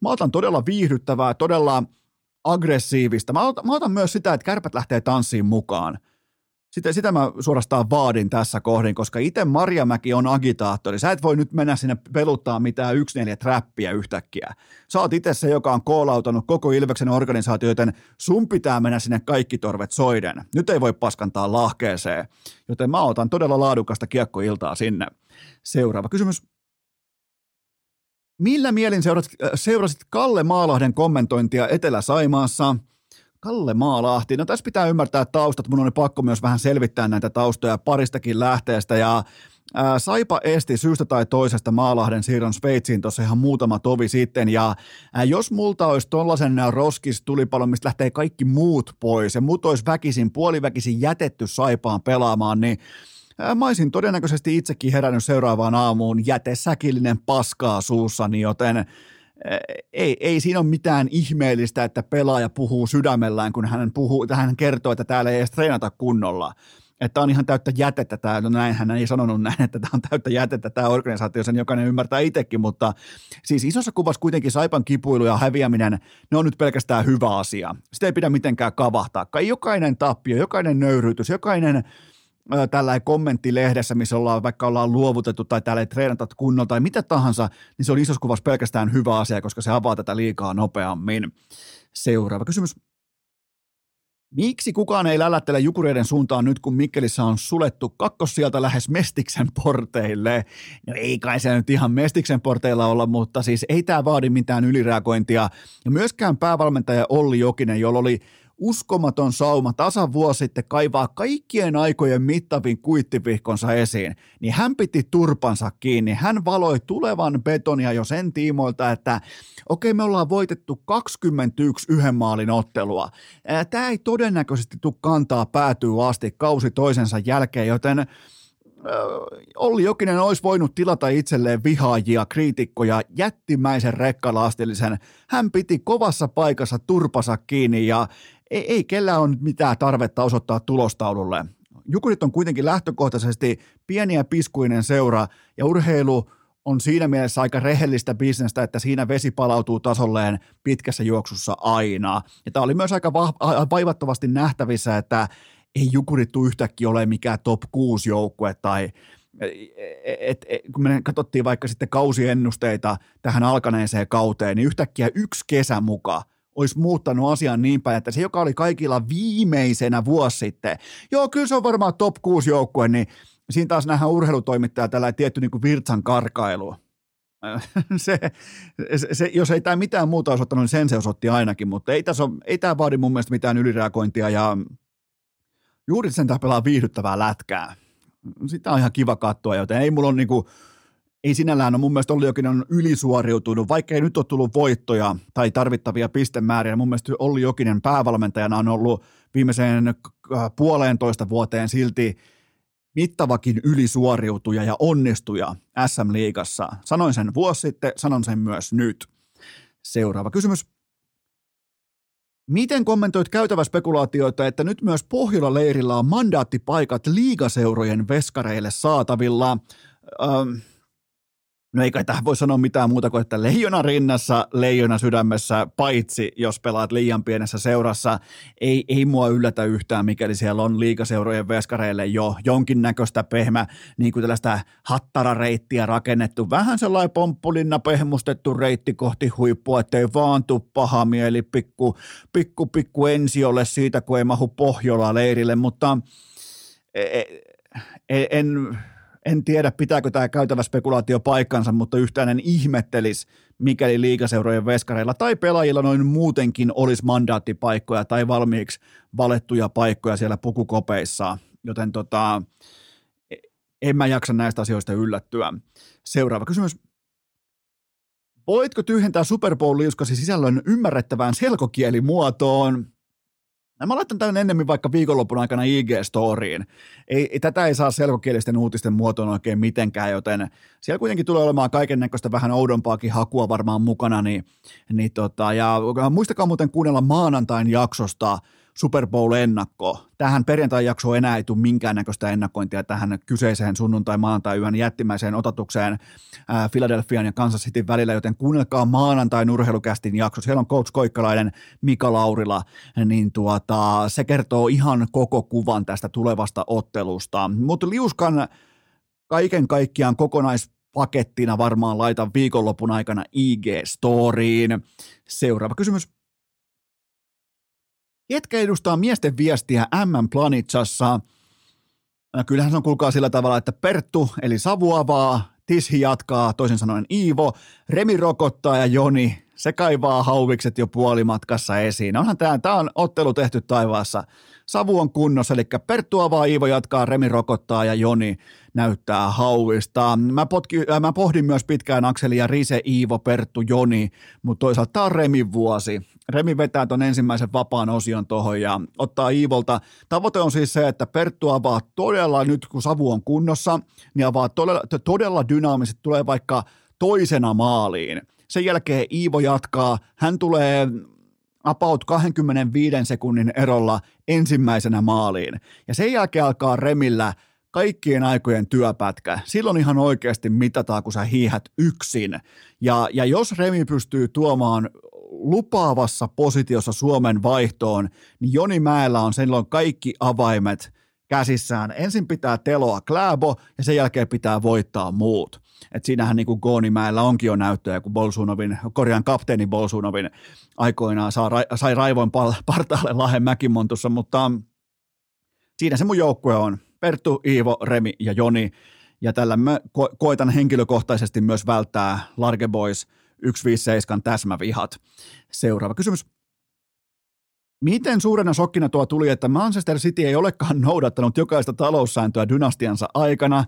mä 0.00 0.10
otan 0.10 0.30
todella 0.30 0.62
viihdyttävää, 0.66 1.34
todella 1.34 1.82
aggressiivista. 2.44 3.32
Mä 3.32 3.46
otan, 3.46 3.66
mä 3.66 3.74
otan 3.74 3.92
myös 3.92 4.12
sitä, 4.12 4.34
että 4.34 4.44
kärpät 4.44 4.74
lähtee 4.74 5.00
tanssiin 5.00 5.46
mukaan. 5.46 5.98
Sitä, 6.76 6.92
sitä 6.92 7.12
mä 7.12 7.32
suorastaan 7.40 7.90
vaadin 7.90 8.30
tässä 8.30 8.60
kohdin, 8.60 8.94
koska 8.94 9.18
itse 9.18 9.44
Marjamäki 9.44 10.14
on 10.14 10.26
agitaattori. 10.26 10.98
Sä 10.98 11.10
et 11.10 11.22
voi 11.22 11.36
nyt 11.36 11.52
mennä 11.52 11.76
sinne 11.76 11.96
peluttaa 12.12 12.60
mitään 12.60 12.96
yksi 12.96 13.18
neljä 13.18 13.36
trappia 13.36 13.92
yhtäkkiä. 13.92 14.52
Sä 14.88 15.00
oot 15.00 15.12
itse 15.12 15.34
se, 15.34 15.50
joka 15.50 15.72
on 15.72 15.84
koolautanut 15.84 16.44
koko 16.46 16.72
Ilveksen 16.72 17.08
organisaatio, 17.08 17.68
joten 17.68 17.92
sun 18.20 18.48
pitää 18.48 18.80
mennä 18.80 18.98
sinne 18.98 19.20
kaikki 19.20 19.58
torvet 19.58 19.92
soiden. 19.92 20.44
Nyt 20.54 20.70
ei 20.70 20.80
voi 20.80 20.92
paskantaa 20.92 21.52
lahkeeseen, 21.52 22.28
joten 22.68 22.90
mä 22.90 23.02
otan 23.02 23.30
todella 23.30 23.60
laadukasta 23.60 24.06
kiekkoiltaa 24.06 24.74
sinne. 24.74 25.06
Seuraava 25.64 26.08
kysymys. 26.08 26.42
Millä 28.38 28.72
mielin 28.72 29.02
seurasit, 29.02 29.32
äh, 29.44 29.50
seurasit 29.54 30.00
Kalle 30.10 30.42
Maalahden 30.42 30.94
kommentointia 30.94 31.68
Etelä-Saimaassa– 31.68 32.76
Kalle 33.40 33.74
Maalahti. 33.74 34.36
No 34.36 34.44
tässä 34.44 34.64
pitää 34.64 34.86
ymmärtää 34.86 35.24
taustat. 35.24 35.68
Mun 35.68 35.80
on 35.80 35.92
pakko 35.92 36.22
myös 36.22 36.42
vähän 36.42 36.58
selvittää 36.58 37.08
näitä 37.08 37.30
taustoja 37.30 37.78
paristakin 37.78 38.40
lähteestä. 38.40 38.96
Ja 38.96 39.24
Ää, 39.74 39.98
Saipa 39.98 40.40
esti 40.44 40.76
syystä 40.76 41.04
tai 41.04 41.26
toisesta 41.26 41.72
Maalahden 41.72 42.22
siirron 42.22 42.54
Sveitsiin 42.54 43.00
tuossa 43.00 43.22
ihan 43.22 43.38
muutama 43.38 43.78
tovi 43.78 44.08
sitten, 44.08 44.48
ja 44.48 44.74
ää, 45.14 45.24
jos 45.24 45.50
multa 45.50 45.86
olisi 45.86 46.08
tollasen 46.08 46.56
roskis 46.70 47.22
tulipalon, 47.22 47.68
mistä 47.68 47.86
lähtee 47.86 48.10
kaikki 48.10 48.44
muut 48.44 48.96
pois, 49.00 49.34
ja 49.34 49.40
muut 49.40 49.66
olisi 49.66 49.84
väkisin, 49.86 50.32
puoliväkisin 50.32 51.00
jätetty 51.00 51.46
Saipaan 51.46 52.02
pelaamaan, 52.02 52.60
niin 52.60 52.78
Mä 53.54 53.66
olisin 53.66 53.90
todennäköisesti 53.90 54.56
itsekin 54.56 54.92
herännyt 54.92 55.24
seuraavaan 55.24 55.74
aamuun 55.74 56.26
jätesäkillinen 56.26 57.18
paskaa 57.18 57.80
suussani, 57.80 58.40
joten 58.40 58.86
ei, 59.92 60.16
ei 60.20 60.40
siinä 60.40 60.60
ole 60.60 60.66
mitään 60.68 61.08
ihmeellistä, 61.10 61.84
että 61.84 62.02
pelaaja 62.02 62.48
puhuu 62.48 62.86
sydämellään, 62.86 63.52
kun 63.52 63.64
hän, 63.64 63.92
puhuu, 63.92 64.26
hän 64.32 64.56
kertoo, 64.56 64.92
että 64.92 65.04
täällä 65.04 65.30
ei 65.30 65.38
edes 65.38 65.50
treenata 65.50 65.90
kunnolla. 65.90 66.52
Että 67.00 67.20
on 67.20 67.30
ihan 67.30 67.46
täyttä 67.46 67.72
jätettä 67.76 68.16
tämä, 68.16 68.40
no 68.40 68.48
näin 68.48 68.74
hän 68.74 68.90
ei 68.90 69.06
sanonut 69.06 69.42
näin, 69.42 69.62
että 69.62 69.78
tämä 69.78 69.90
on 69.94 70.02
täyttä 70.02 70.30
jätettä 70.30 70.70
tämä 70.70 70.88
organisaatio, 70.88 71.44
sen 71.44 71.56
jokainen 71.56 71.86
ymmärtää 71.86 72.20
itsekin, 72.20 72.60
mutta 72.60 72.92
siis 73.44 73.64
isossa 73.64 73.92
kuvassa 73.92 74.20
kuitenkin 74.20 74.50
Saipan 74.50 74.84
kipuilu 74.84 75.24
ja 75.24 75.36
häviäminen, 75.36 75.98
ne 76.30 76.38
on 76.38 76.44
nyt 76.44 76.58
pelkästään 76.58 77.06
hyvä 77.06 77.36
asia. 77.36 77.74
Sitä 77.92 78.06
ei 78.06 78.12
pidä 78.12 78.30
mitenkään 78.30 78.72
kavahtaa. 78.72 79.26
Jokainen 79.46 79.96
tappio, 79.96 80.36
jokainen 80.36 80.80
nöyryytys, 80.80 81.28
jokainen 81.28 81.84
tällä 82.70 83.00
kommenttilehdessä, 83.00 83.94
missä 83.94 84.16
ollaan, 84.16 84.42
vaikka 84.42 84.66
ollaan 84.66 84.92
luovutettu 84.92 85.44
tai 85.44 85.62
täällä 85.62 85.80
ei 85.80 85.86
treenata 85.86 86.26
kunnolla 86.36 86.66
tai 86.66 86.80
mitä 86.80 87.02
tahansa, 87.02 87.48
niin 87.78 87.86
se 87.86 87.92
on 87.92 87.98
isossa 87.98 88.20
kuvassa 88.20 88.42
pelkästään 88.42 88.92
hyvä 88.92 89.18
asia, 89.18 89.40
koska 89.40 89.60
se 89.60 89.70
avaa 89.70 89.96
tätä 89.96 90.16
liikaa 90.16 90.54
nopeammin. 90.54 91.32
Seuraava 91.94 92.44
kysymys. 92.44 92.74
Miksi 94.34 94.72
kukaan 94.72 95.06
ei 95.06 95.18
lälättele 95.18 95.60
Jukureiden 95.60 96.04
suuntaan 96.04 96.44
nyt, 96.44 96.58
kun 96.58 96.74
Mikkelissä 96.74 97.24
on 97.24 97.38
sulettu 97.38 97.88
kakkos 97.88 98.34
sieltä 98.34 98.62
lähes 98.62 98.88
Mestiksen 98.88 99.46
porteille? 99.64 100.44
No 100.86 100.94
ei 100.96 101.18
kai 101.18 101.40
se 101.40 101.54
nyt 101.54 101.70
ihan 101.70 101.90
Mestiksen 101.90 102.40
porteilla 102.40 102.86
olla, 102.86 103.06
mutta 103.06 103.42
siis 103.42 103.64
ei 103.68 103.82
tämä 103.82 104.04
vaadi 104.04 104.30
mitään 104.30 104.64
ylireagointia. 104.64 105.48
Ja 105.84 105.90
myöskään 105.90 106.36
päävalmentaja 106.36 107.06
Olli 107.08 107.38
Jokinen, 107.38 107.80
jolla 107.80 107.98
oli 107.98 108.18
uskomaton 108.58 109.32
sauma 109.32 109.72
tasan 109.72 110.12
vuosi 110.12 110.38
sitten 110.38 110.64
kaivaa 110.68 111.08
kaikkien 111.08 111.76
aikojen 111.76 112.22
mittavin 112.22 112.78
kuittivihkonsa 112.78 113.74
esiin, 113.74 114.16
niin 114.40 114.52
hän 114.52 114.76
piti 114.76 115.02
turpansa 115.10 115.70
kiinni. 115.80 116.14
Hän 116.14 116.44
valoi 116.44 116.80
tulevan 116.86 117.42
betonia 117.44 117.92
jo 117.92 118.04
sen 118.04 118.32
tiimoilta, 118.32 118.90
että 118.90 119.20
okei, 119.68 119.94
me 119.94 120.02
ollaan 120.02 120.28
voitettu 120.28 120.82
21 120.84 121.86
yhden 121.92 122.14
maalin 122.14 122.50
ottelua. 122.50 123.08
Tämä 123.70 123.88
ei 123.88 123.98
todennäköisesti 123.98 124.76
tule 124.80 124.94
kantaa 125.00 125.46
päätyy 125.46 126.08
asti 126.08 126.34
kausi 126.36 126.70
toisensa 126.70 127.18
jälkeen, 127.18 127.66
joten 127.66 128.06
Olli 129.56 129.82
Jokinen 129.82 130.20
olisi 130.20 130.42
voinut 130.42 130.74
tilata 130.74 131.08
itselleen 131.08 131.64
vihaajia, 131.64 132.26
kriitikkoja, 132.26 133.02
jättimäisen 133.16 133.94
rekkalastillisen. 133.94 134.98
Hän 135.28 135.50
piti 135.50 135.78
kovassa 135.78 136.28
paikassa 136.28 136.78
turpasa 136.78 137.36
kiinni 137.36 137.86
ja 137.86 138.08
ei, 138.50 138.72
ei 138.72 138.84
kellään 138.84 139.20
ole 139.20 139.36
mitään 139.40 139.78
tarvetta 139.78 140.24
osoittaa 140.24 140.60
tulostaululle. 140.60 141.44
Jukurit 141.88 142.22
on 142.22 142.32
kuitenkin 142.32 142.64
lähtökohtaisesti 142.64 143.58
pieni 143.86 144.14
ja 144.14 144.24
piskuinen 144.24 144.82
seura 144.82 145.26
ja 145.56 145.66
urheilu 145.66 146.30
on 146.64 146.80
siinä 146.80 147.08
mielessä 147.08 147.40
aika 147.40 147.60
rehellistä 147.60 148.14
bisnestä, 148.14 148.62
että 148.62 148.78
siinä 148.78 149.08
vesi 149.08 149.30
palautuu 149.30 149.80
tasolleen 149.80 150.38
pitkässä 150.64 151.02
juoksussa 151.02 151.56
aina. 151.60 152.22
Ja 152.46 152.52
tämä 152.52 152.64
oli 152.64 152.74
myös 152.74 152.92
aika 152.92 153.12
vaivattavasti 153.70 154.28
nähtävissä, 154.28 154.96
että 154.96 155.28
ei 155.74 155.88
Jukurit 155.92 156.32
tule 156.32 156.46
yhtäkkiä 156.46 156.88
ole 156.88 157.06
mikään 157.06 157.38
top 157.44 157.60
6 157.72 158.08
joukkue 158.08 158.54
tai 158.54 158.88
et, 160.04 160.46
et, 160.48 160.60
kun 160.74 160.82
me 160.82 161.00
katsottiin 161.04 161.44
vaikka 161.44 161.68
sitten 161.68 161.88
kausiennusteita 161.88 162.96
tähän 163.22 163.42
alkaneeseen 163.42 164.08
kauteen, 164.08 164.56
niin 164.56 164.66
yhtäkkiä 164.66 165.08
yksi 165.14 165.44
kesä 165.46 165.80
mukaan 165.80 166.22
olisi 166.56 166.78
muuttanut 166.78 167.32
asian 167.32 167.62
niin 167.62 167.82
päin, 167.82 167.96
että 167.96 168.10
se, 168.10 168.20
joka 168.20 168.40
oli 168.40 168.54
kaikilla 168.54 169.08
viimeisenä 169.08 170.04
vuosi 170.04 170.38
sitten, 170.38 170.78
joo, 171.10 171.28
kyllä 171.28 171.46
se 171.46 171.54
on 171.54 171.62
varmaan 171.62 171.94
top 171.94 172.16
6 172.22 172.50
joukkue, 172.50 172.88
niin 172.88 173.06
siinä 173.50 173.68
taas 173.68 173.86
nähdään 173.86 174.10
urheilutoimittaja 174.10 174.88
tällä 174.88 175.12
tietty 175.12 175.40
niin 175.40 175.50
kuin 175.50 175.62
virtsan 175.62 176.02
karkailu. 176.02 176.74
se, 177.96 178.18
se, 178.96 179.08
se, 179.14 179.30
jos 179.34 179.50
ei 179.50 179.60
tämä 179.60 179.76
mitään 179.76 180.08
muuta 180.08 180.32
osoittanut, 180.32 180.62
niin 180.62 180.68
sen 180.68 180.88
se 180.88 180.96
osoitti 180.96 181.28
ainakin, 181.28 181.68
mutta 181.68 181.92
ei, 181.92 182.02
tässä 182.02 182.24
ole, 182.24 182.32
ei 182.44 182.58
tämä 182.58 182.78
vaadi 182.78 182.96
mun 182.96 183.12
mielestä 183.12 183.30
mitään 183.30 183.58
ylireagointia 183.58 184.30
ja 184.30 184.56
juuri 185.88 186.10
sen 186.10 186.26
tämä 186.26 186.38
pelaa 186.38 186.64
viihdyttävää 186.64 187.18
lätkää. 187.18 187.74
Sitä 188.46 188.72
on 188.72 188.78
ihan 188.78 188.92
kiva 188.92 189.16
katsoa, 189.16 189.56
joten 189.56 189.82
ei 189.82 189.90
mulla 189.90 190.08
ole 190.08 190.16
niin 190.16 190.28
kuin, 190.28 190.46
ei 191.26 191.34
sinällään 191.34 191.74
ole 191.74 191.80
mun 191.80 191.92
mielestä 191.92 192.12
Olli 192.12 192.26
Jokinen 192.26 192.50
on 192.50 192.64
ylisuoriutunut, 192.68 193.68
vaikka 193.68 193.94
ei 193.94 194.00
nyt 194.00 194.16
ole 194.16 194.24
tullut 194.24 194.54
voittoja 194.54 195.16
tai 195.34 195.50
tarvittavia 195.50 196.08
pistemääriä. 196.08 196.76
Mun 196.76 196.88
mielestä 196.88 197.12
Olli 197.18 197.40
Jokinen 197.40 197.82
päävalmentajana 197.82 198.58
on 198.58 198.68
ollut 198.68 199.04
viimeiseen 199.34 199.94
puoleentoista 200.56 201.28
vuoteen 201.28 201.68
silti 201.68 202.16
mittavakin 202.96 203.60
ylisuoriutuja 203.64 204.64
ja 204.64 204.76
onnistuja 204.78 205.56
SM-liigassa. 205.86 206.68
Sanoin 206.84 207.14
sen 207.14 207.34
vuosi 207.34 207.60
sitten, 207.60 207.92
sanon 207.96 208.24
sen 208.24 208.38
myös 208.38 208.72
nyt. 208.72 209.06
Seuraava 209.84 210.30
kysymys. 210.30 210.66
Miten 212.50 212.84
kommentoit 212.84 213.28
käytävä 213.28 213.64
spekulaatioita, 213.64 214.46
että 214.46 214.64
nyt 214.64 214.82
myös 214.82 215.04
Pohjola-leirillä 215.04 215.96
on 215.96 216.06
mandaattipaikat 216.06 217.06
liigaseurojen 217.06 218.08
veskareille 218.08 218.70
saatavilla? 218.70 219.58
Ähm, 220.22 220.58
No 221.76 221.82
ei 221.82 221.90
kai 221.90 222.04
tähän 222.04 222.24
voi 222.24 222.36
sanoa 222.36 222.58
mitään 222.58 222.90
muuta 222.90 223.10
kuin, 223.10 223.20
että 223.20 223.42
leijona 223.42 223.82
rinnassa, 223.82 224.48
leijona 224.52 224.98
sydämessä, 224.98 225.66
paitsi 225.76 226.32
jos 226.36 226.60
pelaat 226.60 226.92
liian 226.92 227.24
pienessä 227.24 227.58
seurassa. 227.58 228.18
Ei, 228.60 228.84
ei 228.88 229.04
mua 229.04 229.28
yllätä 229.28 229.64
yhtään, 229.64 230.04
mikäli 230.04 230.34
siellä 230.34 230.62
on 230.62 230.80
liikaseurojen 230.80 231.48
veskareille 231.48 232.06
jo 232.06 232.36
jonkinnäköistä 232.44 233.24
pehmä, 233.24 233.66
niin 233.98 234.12
kuin 234.12 234.22
tällaista 234.22 234.60
hattarareittiä 234.84 235.86
rakennettu. 235.86 236.50
Vähän 236.50 236.78
sellainen 236.78 237.10
pomppulinna 237.10 237.78
pehmustettu 237.78 238.54
reitti 238.54 238.94
kohti 238.94 239.28
huippua, 239.28 239.80
ettei 239.80 240.06
vaan 240.14 240.44
tuu 240.44 240.60
paha 240.60 241.04
mieli 241.04 241.42
pikku, 241.42 241.96
pikku, 242.32 242.66
pikku 242.66 243.06
ensiolle 243.06 243.64
siitä, 243.64 244.00
kun 244.00 244.18
ei 244.18 244.24
mahu 244.24 244.48
Pohjola 244.48 245.14
leirille, 245.14 245.56
mutta 245.56 245.98
e, 246.94 247.02
e, 247.02 247.24
en, 248.08 248.26
en 248.30 248.78
en 249.26 249.44
tiedä, 249.44 249.70
pitääkö 249.70 250.10
tämä 250.10 250.28
käytävä 250.28 250.62
spekulaatio 250.62 251.20
paikkansa, 251.20 251.72
mutta 251.72 251.98
yhtään 251.98 252.28
en 252.28 252.40
ihmettelis, 252.40 253.26
mikäli 253.58 254.00
liikaseurojen 254.00 254.66
veskareilla 254.66 255.14
tai 255.14 255.36
pelaajilla 255.36 255.82
noin 255.82 256.06
muutenkin 256.06 256.72
olisi 256.74 257.04
mandaattipaikkoja 257.04 258.04
tai 258.04 258.28
valmiiksi 258.28 258.80
valettuja 259.16 259.68
paikkoja 259.68 260.16
siellä 260.16 260.36
pukukopeissa. 260.36 261.38
Joten 261.64 261.92
tota, 261.92 262.42
en 263.82 263.96
mä 263.96 264.06
jaksa 264.06 264.32
näistä 264.32 264.62
asioista 264.62 264.92
yllättyä. 264.92 265.52
Seuraava 266.04 266.44
kysymys. 266.44 266.76
Voitko 268.46 268.82
tyhjentää 268.82 269.24
Super 269.24 269.56
Bowl-liuskasi 269.56 270.16
sisällön 270.16 270.62
ymmärrettävään 270.66 271.34
selkokielimuotoon? 271.34 272.86
Mä 273.84 273.96
laitan 273.96 274.18
tämän 274.18 274.36
ennemmin 274.36 274.66
vaikka 274.66 274.92
viikonlopun 274.92 275.38
aikana 275.38 275.62
IG-storiin. 275.62 276.66
Ei, 277.08 277.28
ei, 277.32 277.40
tätä 277.40 277.66
ei 277.66 277.74
saa 277.74 277.90
selkokielisten 277.90 278.56
uutisten 278.56 278.92
muotoon 278.92 279.28
oikein 279.28 279.58
mitenkään, 279.58 280.10
joten 280.10 280.50
siellä 280.80 280.98
kuitenkin 280.98 281.26
tulee 281.26 281.42
olemaan 281.42 281.70
kaiken 281.70 282.00
näköistä 282.00 282.30
vähän 282.30 282.50
oudompaakin 282.50 283.12
hakua 283.12 283.48
varmaan 283.48 283.82
mukana. 283.82 284.22
Niin, 284.22 284.44
niin 284.92 285.12
tota, 285.12 285.52
ja 285.52 285.80
muistakaa 286.10 286.46
muuten 286.46 286.70
kuunnella 286.70 287.00
maanantain 287.00 287.70
jaksosta 287.70 288.38
Super 288.76 289.06
Bowl-ennakko. 289.06 290.08
Tähän 290.18 290.44
perjantai-jaksoon 290.44 291.16
enää 291.16 291.36
ei 291.36 291.44
tule 291.44 291.58
minkäännäköistä 291.58 292.30
ennakointia 292.30 292.84
tähän 292.84 293.18
kyseiseen 293.26 293.76
sunnuntai 293.76 294.18
maanantai 294.18 294.58
yön 294.58 294.74
jättimäiseen 294.74 295.34
otatukseen 295.34 295.98
ää, 296.48 296.68
Philadelphian 296.68 297.26
ja 297.26 297.32
Kansas 297.32 297.62
Cityn 297.62 297.86
välillä, 297.86 298.12
joten 298.12 298.36
kuunnelkaa 298.36 298.84
maanantain 298.84 299.50
urheilukästin 299.50 300.16
jakso. 300.16 300.40
Siellä 300.40 300.60
on 300.60 300.66
Coach 300.66 300.92
Koikkalainen, 300.92 301.52
Mika 301.80 302.12
Laurila, 302.12 302.62
niin 303.04 303.32
tuota, 303.32 304.08
se 304.08 304.24
kertoo 304.24 304.68
ihan 304.68 305.06
koko 305.12 305.42
kuvan 305.42 305.86
tästä 305.86 306.08
tulevasta 306.08 306.64
ottelusta. 306.66 307.48
Mutta 307.48 307.90
liuskan 307.90 308.48
kaiken 309.26 309.68
kaikkiaan 309.68 310.16
kokonaispakettina 310.16 311.58
varmaan 311.58 311.98
laitan 311.98 312.30
viikonlopun 312.34 312.90
aikana 312.90 313.24
IG-storiin. 313.32 314.82
Seuraava 315.28 315.74
kysymys. 315.74 316.15
Ketkä 318.28 318.58
edustaa 318.58 318.96
miesten 318.96 319.36
viestiä 319.36 319.86
M 320.04 320.28
Planitsassa? 320.32 321.20
Kyllähän 322.46 322.70
se 322.70 322.76
on 322.76 322.82
kuulkaa 322.82 323.10
sillä 323.10 323.30
tavalla, 323.30 323.56
että 323.56 323.72
Perttu 323.72 324.30
eli 324.42 324.58
Savu 324.58 324.94
avaa, 324.94 325.52
Tishi 325.66 326.00
jatkaa, 326.00 326.52
toisin 326.52 326.78
sanoen 326.78 327.04
Iivo, 327.10 327.52
Remi 327.88 328.16
rokottaa 328.16 328.76
ja 328.76 328.86
Joni, 328.86 329.46
se 329.56 329.72
kaivaa 329.72 330.22
hauvikset 330.22 330.78
jo 330.78 330.86
puolimatkassa 330.86 331.80
esiin. 331.80 332.16
Onhan 332.16 332.36
tämä, 332.36 332.58
tämä 332.58 332.74
on 332.74 332.90
ottelu 332.94 333.34
tehty 333.34 333.60
taivaassa. 333.60 334.24
Savu 334.66 335.00
on 335.00 335.12
kunnossa, 335.12 335.54
eli 335.54 335.64
Perttu 335.86 336.20
avaa, 336.20 336.44
Iivo 336.44 336.66
jatkaa, 336.66 337.04
Remi 337.04 337.28
rokottaa 337.28 337.84
ja 337.84 337.94
Joni 337.94 338.36
näyttää 338.74 339.30
hauista. 339.30 340.16
Mä, 340.16 340.46
potki, 340.46 340.76
äh, 340.90 341.00
mä 341.00 341.12
pohdin 341.12 341.44
myös 341.44 341.64
pitkään 341.64 342.04
Akselia 342.04 342.46
Rise, 342.46 342.80
Iivo, 342.86 343.18
Perttu, 343.18 343.60
Joni, 343.60 344.08
mutta 344.42 344.66
toisaalta 344.66 344.90
tämä 344.92 345.04
on 345.04 345.12
Remin 345.12 345.52
vuosi. 345.52 346.00
Remi 346.28 346.56
vetää 346.56 346.86
ton 346.86 347.02
ensimmäisen 347.02 347.52
vapaan 347.52 347.88
osion 347.88 348.26
tuohon 348.26 348.60
ja 348.60 348.80
ottaa 348.98 349.28
Iivolta. 349.28 349.80
Tavoite 350.08 350.40
on 350.40 350.50
siis 350.50 350.72
se, 350.72 350.88
että 350.88 351.06
Perttu 351.06 351.48
avaa 351.48 351.80
todella 351.96 352.44
nyt, 352.44 352.66
kun 352.66 352.82
savu 352.82 353.12
on 353.12 353.22
kunnossa, 353.24 353.80
niin 354.14 354.26
avaa 354.26 354.48
todella, 354.48 354.82
todella 355.04 355.48
dynaamiset, 355.48 355.98
tulee 356.02 356.26
vaikka 356.26 356.62
toisena 356.98 357.54
maaliin. 357.54 358.22
Sen 358.48 358.64
jälkeen 358.64 359.06
Iivo 359.12 359.40
jatkaa, 359.40 359.98
hän 360.16 360.38
tulee 360.38 360.88
about 361.66 362.04
25 362.04 362.96
sekunnin 363.04 363.52
erolla 363.56 364.00
ensimmäisenä 364.28 365.00
maaliin. 365.00 365.60
Ja 365.88 365.94
sen 365.94 366.12
jälkeen 366.12 366.44
alkaa 366.44 366.76
Remillä 366.76 367.34
kaikkien 367.70 368.22
aikojen 368.22 368.66
työpätkä. 368.66 369.38
Silloin 369.44 369.76
ihan 369.76 369.98
oikeasti 369.98 370.50
mitataan, 370.50 371.02
kun 371.02 371.12
sä 371.12 371.24
hiihät 371.24 371.64
yksin. 371.78 372.40
Ja, 372.80 373.08
ja 373.12 373.24
jos 373.24 373.58
Remi 373.58 373.84
pystyy 373.84 374.28
tuomaan 374.28 374.90
lupaavassa 375.30 376.28
positiossa 376.28 376.92
Suomen 376.92 377.42
vaihtoon, 377.42 378.08
niin 378.40 378.52
Joni 378.52 378.80
Mäellä 378.80 379.20
on 379.20 379.32
silloin 379.32 379.66
kaikki 379.66 380.14
avaimet 380.20 380.92
käsissään. 381.28 381.94
Ensin 381.96 382.28
pitää 382.28 382.58
teloa 382.58 383.00
Kläbo 383.00 383.56
ja 383.78 383.84
sen 383.84 383.96
jälkeen 383.96 384.28
pitää 384.28 384.62
voittaa 384.62 385.12
muut. 385.12 385.65
Et 385.92 386.04
siinähän 386.04 386.36
niin 386.36 386.46
Goonimäellä 386.60 387.22
onkin 387.22 387.46
jo 387.46 387.56
näyttöjä, 387.56 388.00
kun 388.00 388.12
Bolsunovin, 388.12 388.78
Korjan 388.92 389.24
kapteeni 389.24 389.66
Bolsunovin 389.66 390.30
aikoinaan 390.76 391.32
saa, 391.32 391.50
sai 391.74 391.94
raivoin 391.94 392.30
partaalle 392.66 393.12
Lahen 393.12 393.42
Mäkimontussa, 393.42 394.08
mutta 394.08 394.50
siinä 395.78 395.96
se 395.96 396.04
mun 396.04 396.18
joukkue 396.18 396.56
on. 396.56 396.78
Perttu, 397.00 397.40
Iivo, 397.46 397.78
Remi 397.82 398.12
ja 398.20 398.32
Joni. 398.32 398.70
Ja 399.20 399.32
tällä 399.32 399.56
mä 399.56 399.80
ko- 399.98 400.16
koitan 400.18 400.50
henkilökohtaisesti 400.50 401.40
myös 401.40 401.66
välttää 401.66 402.18
Large 402.36 402.68
Boys 402.68 403.00
157 403.00 404.22
täsmävihat. 404.22 405.00
Seuraava 405.52 405.94
kysymys. 405.94 406.35
Miten 407.86 408.20
suurena 408.20 408.54
shokkina 408.54 408.88
tuo 408.88 409.06
tuli, 409.06 409.28
että 409.28 409.48
Manchester 409.48 409.98
City 409.98 410.22
ei 410.22 410.34
olekaan 410.34 410.80
noudattanut 410.80 411.36
jokaista 411.36 411.72
taloussääntöä 411.72 412.48
dynastiansa 412.48 413.08
aikana? 413.14 413.64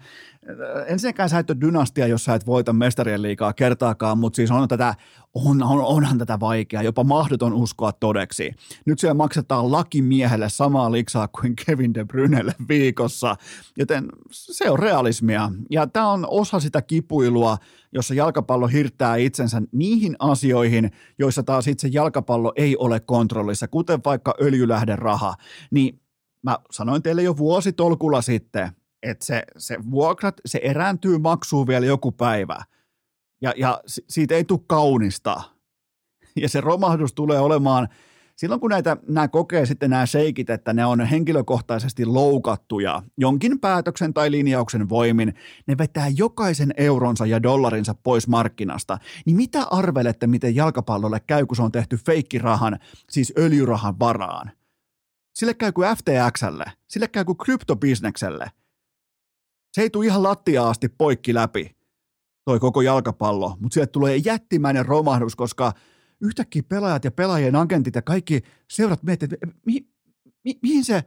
Ensinnäkään 0.86 1.28
sä 1.28 1.38
et 1.38 1.50
ole 1.50 1.60
dynastia, 1.60 2.06
jos 2.06 2.24
sä 2.24 2.34
et 2.34 2.46
voita 2.46 2.72
mestarien 2.72 3.22
liikaa 3.22 3.52
kertaakaan, 3.52 4.18
mutta 4.18 4.36
siis 4.36 4.50
on 4.50 4.68
tätä, 4.68 4.94
on, 5.34 5.62
on, 5.62 5.84
onhan 5.84 6.18
tätä 6.18 6.40
vaikea, 6.40 6.82
jopa 6.82 7.04
mahdoton 7.04 7.52
uskoa 7.52 7.92
todeksi. 7.92 8.52
Nyt 8.86 8.98
siellä 8.98 9.14
maksetaan 9.14 9.72
lakimiehelle 9.72 10.48
samaa 10.48 10.92
liksaa 10.92 11.28
kuin 11.28 11.54
Kevin 11.66 11.94
De 11.94 12.04
Brynelle 12.04 12.54
viikossa, 12.68 13.36
joten 13.76 14.08
se 14.30 14.70
on 14.70 14.78
realismia. 14.78 15.50
Ja 15.70 15.86
tämä 15.86 16.10
on 16.10 16.26
osa 16.28 16.60
sitä 16.60 16.82
kipuilua, 16.82 17.58
jossa 17.92 18.14
jalkapallo 18.14 18.66
hirttää 18.66 19.16
itsensä 19.16 19.62
niihin 19.72 20.16
asioihin, 20.18 20.90
joissa 21.18 21.42
taas 21.42 21.66
itse 21.66 21.88
jalkapallo 21.92 22.52
ei 22.56 22.76
ole 22.76 23.00
kontrollissa, 23.00 23.68
kuten 23.68 24.00
vaikka 24.04 24.34
öljylähderaha. 24.40 25.34
Niin 25.70 26.00
mä 26.42 26.58
sanoin 26.70 27.02
teille 27.02 27.22
jo 27.22 27.36
vuositolkulla 27.36 28.22
sitten, 28.22 28.70
että 29.02 29.26
se, 29.26 29.42
se 29.58 29.76
vuokrat, 29.90 30.40
se 30.46 30.60
erääntyy 30.62 31.18
maksuun 31.18 31.66
vielä 31.66 31.86
joku 31.86 32.12
päivä. 32.12 32.64
Ja, 33.40 33.52
ja 33.56 33.80
siitä 33.86 34.34
ei 34.34 34.44
tule 34.44 34.60
kaunista. 34.66 35.40
Ja 36.36 36.48
se 36.48 36.60
romahdus 36.60 37.12
tulee 37.12 37.40
olemaan, 37.40 37.88
silloin 38.36 38.60
kun 38.60 38.70
näitä, 38.70 38.96
nämä 39.08 39.28
kokee 39.28 39.66
sitten 39.66 39.90
nämä 39.90 40.06
seikit, 40.06 40.50
että 40.50 40.72
ne 40.72 40.86
on 40.86 41.00
henkilökohtaisesti 41.00 42.04
loukattuja 42.04 43.02
jonkin 43.16 43.60
päätöksen 43.60 44.14
tai 44.14 44.30
linjauksen 44.30 44.88
voimin, 44.88 45.34
ne 45.66 45.78
vetää 45.78 46.08
jokaisen 46.08 46.74
euronsa 46.76 47.26
ja 47.26 47.42
dollarinsa 47.42 47.94
pois 47.94 48.28
markkinasta. 48.28 48.98
Niin 49.26 49.36
mitä 49.36 49.62
arvelette, 49.62 50.26
miten 50.26 50.54
jalkapallolle 50.54 51.20
käy, 51.20 51.46
kun 51.46 51.56
se 51.56 51.62
on 51.62 51.72
tehty 51.72 51.96
feikkirahan, 51.96 52.78
siis 53.10 53.32
öljyrahan 53.38 53.98
varaan? 53.98 54.50
Sille 55.34 55.54
käy 55.54 55.72
kuin 55.72 55.88
FTXlle, 55.96 56.64
sille 56.88 57.08
käy 57.08 57.24
kuin 57.24 57.38
kryptobisnekselle– 57.38 58.50
se 59.72 59.82
ei 59.82 59.90
tule 59.90 60.06
ihan 60.06 60.22
lattia 60.22 60.68
asti 60.68 60.88
poikki 60.88 61.34
läpi, 61.34 61.76
toi 62.48 62.60
koko 62.60 62.80
jalkapallo, 62.80 63.56
mutta 63.60 63.74
sieltä 63.74 63.92
tulee 63.92 64.16
jättimäinen 64.16 64.86
romahdus, 64.86 65.36
koska 65.36 65.72
yhtäkkiä 66.20 66.62
pelaajat 66.68 67.04
ja 67.04 67.10
pelaajien 67.10 67.56
agentit 67.56 67.94
ja 67.94 68.02
kaikki 68.02 68.42
seurat 68.70 69.02
miettivät, 69.02 69.32
että 69.32 69.46
mi, 69.66 69.88
mi, 70.44 70.58
mihin, 70.62 70.84
se, 70.84 71.04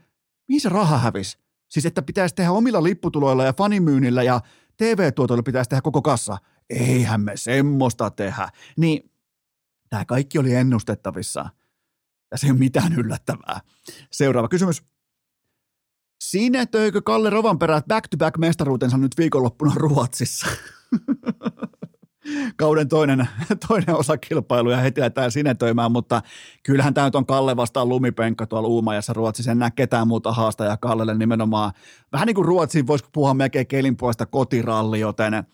mihin 0.48 0.62
se 0.62 0.70
raha 0.70 0.98
hävisi? 0.98 1.38
Siis 1.70 1.86
että 1.86 2.02
pitäisi 2.02 2.36
tehdä 2.36 2.52
omilla 2.52 2.84
lipputuloilla 2.84 3.46
ja 3.46 3.54
fanimyynnillä 3.54 4.24
ja 4.24 4.42
TV-tuotoilla 4.78 5.44
pitäisi 5.44 5.70
tehdä 5.70 5.82
koko 5.82 6.02
kassa. 6.02 6.38
Eihän 6.70 7.22
me 7.22 7.32
semmoista 7.36 8.10
tehdä. 8.10 8.50
Niin 8.78 9.12
tämä 9.90 10.06
kaikki 10.06 10.40
oli 10.40 10.56
ennustettavissa. 10.56 11.50
Tässä 12.30 12.48
ei 12.48 12.52
ole 12.52 12.60
mitään 12.60 12.94
yllättävää. 12.94 13.62
Seuraava 14.12 14.48
kysymys. 14.48 14.84
Sinetöikö 16.22 17.02
Kalle 17.02 17.30
Rovanperä 17.30 17.82
back-to-back 17.88 18.38
mestaruutensa 18.38 18.98
nyt 18.98 19.12
viikonloppuna 19.18 19.72
Ruotsissa? 19.76 20.48
Kauden 22.58 22.88
toinen, 22.88 23.28
toinen 23.68 23.96
osa 23.96 24.18
kilpailuja 24.18 24.78
heti 24.78 25.02
lähdetään 25.02 25.32
sinetöimään, 25.32 25.92
mutta 25.92 26.22
kyllähän 26.64 26.94
tämä 26.94 27.08
nyt 27.08 27.16
on 27.16 27.26
Kalle 27.26 27.56
vastaan 27.56 27.90
lumipenkka 27.90 28.48
tuolla 28.48 28.68
Uumajassa 28.68 29.14
Ruotsissa. 29.14 29.52
En 29.52 29.60
näe 29.60 29.72
ketään 29.72 30.08
muuta 30.08 30.32
haastajaa 30.32 30.78
Kallelle 30.78 31.14
nimenomaan. 31.14 31.72
Vähän 32.12 32.26
niin 32.26 32.36
kuin 32.36 32.46
Ruotsiin 32.46 32.88
voisi 32.88 33.06
puhua 33.12 33.34
melkein 33.34 33.68
kelin 33.68 33.98
puolesta 33.98 34.26
kotiralli, 34.26 35.00
joten– 35.00 35.34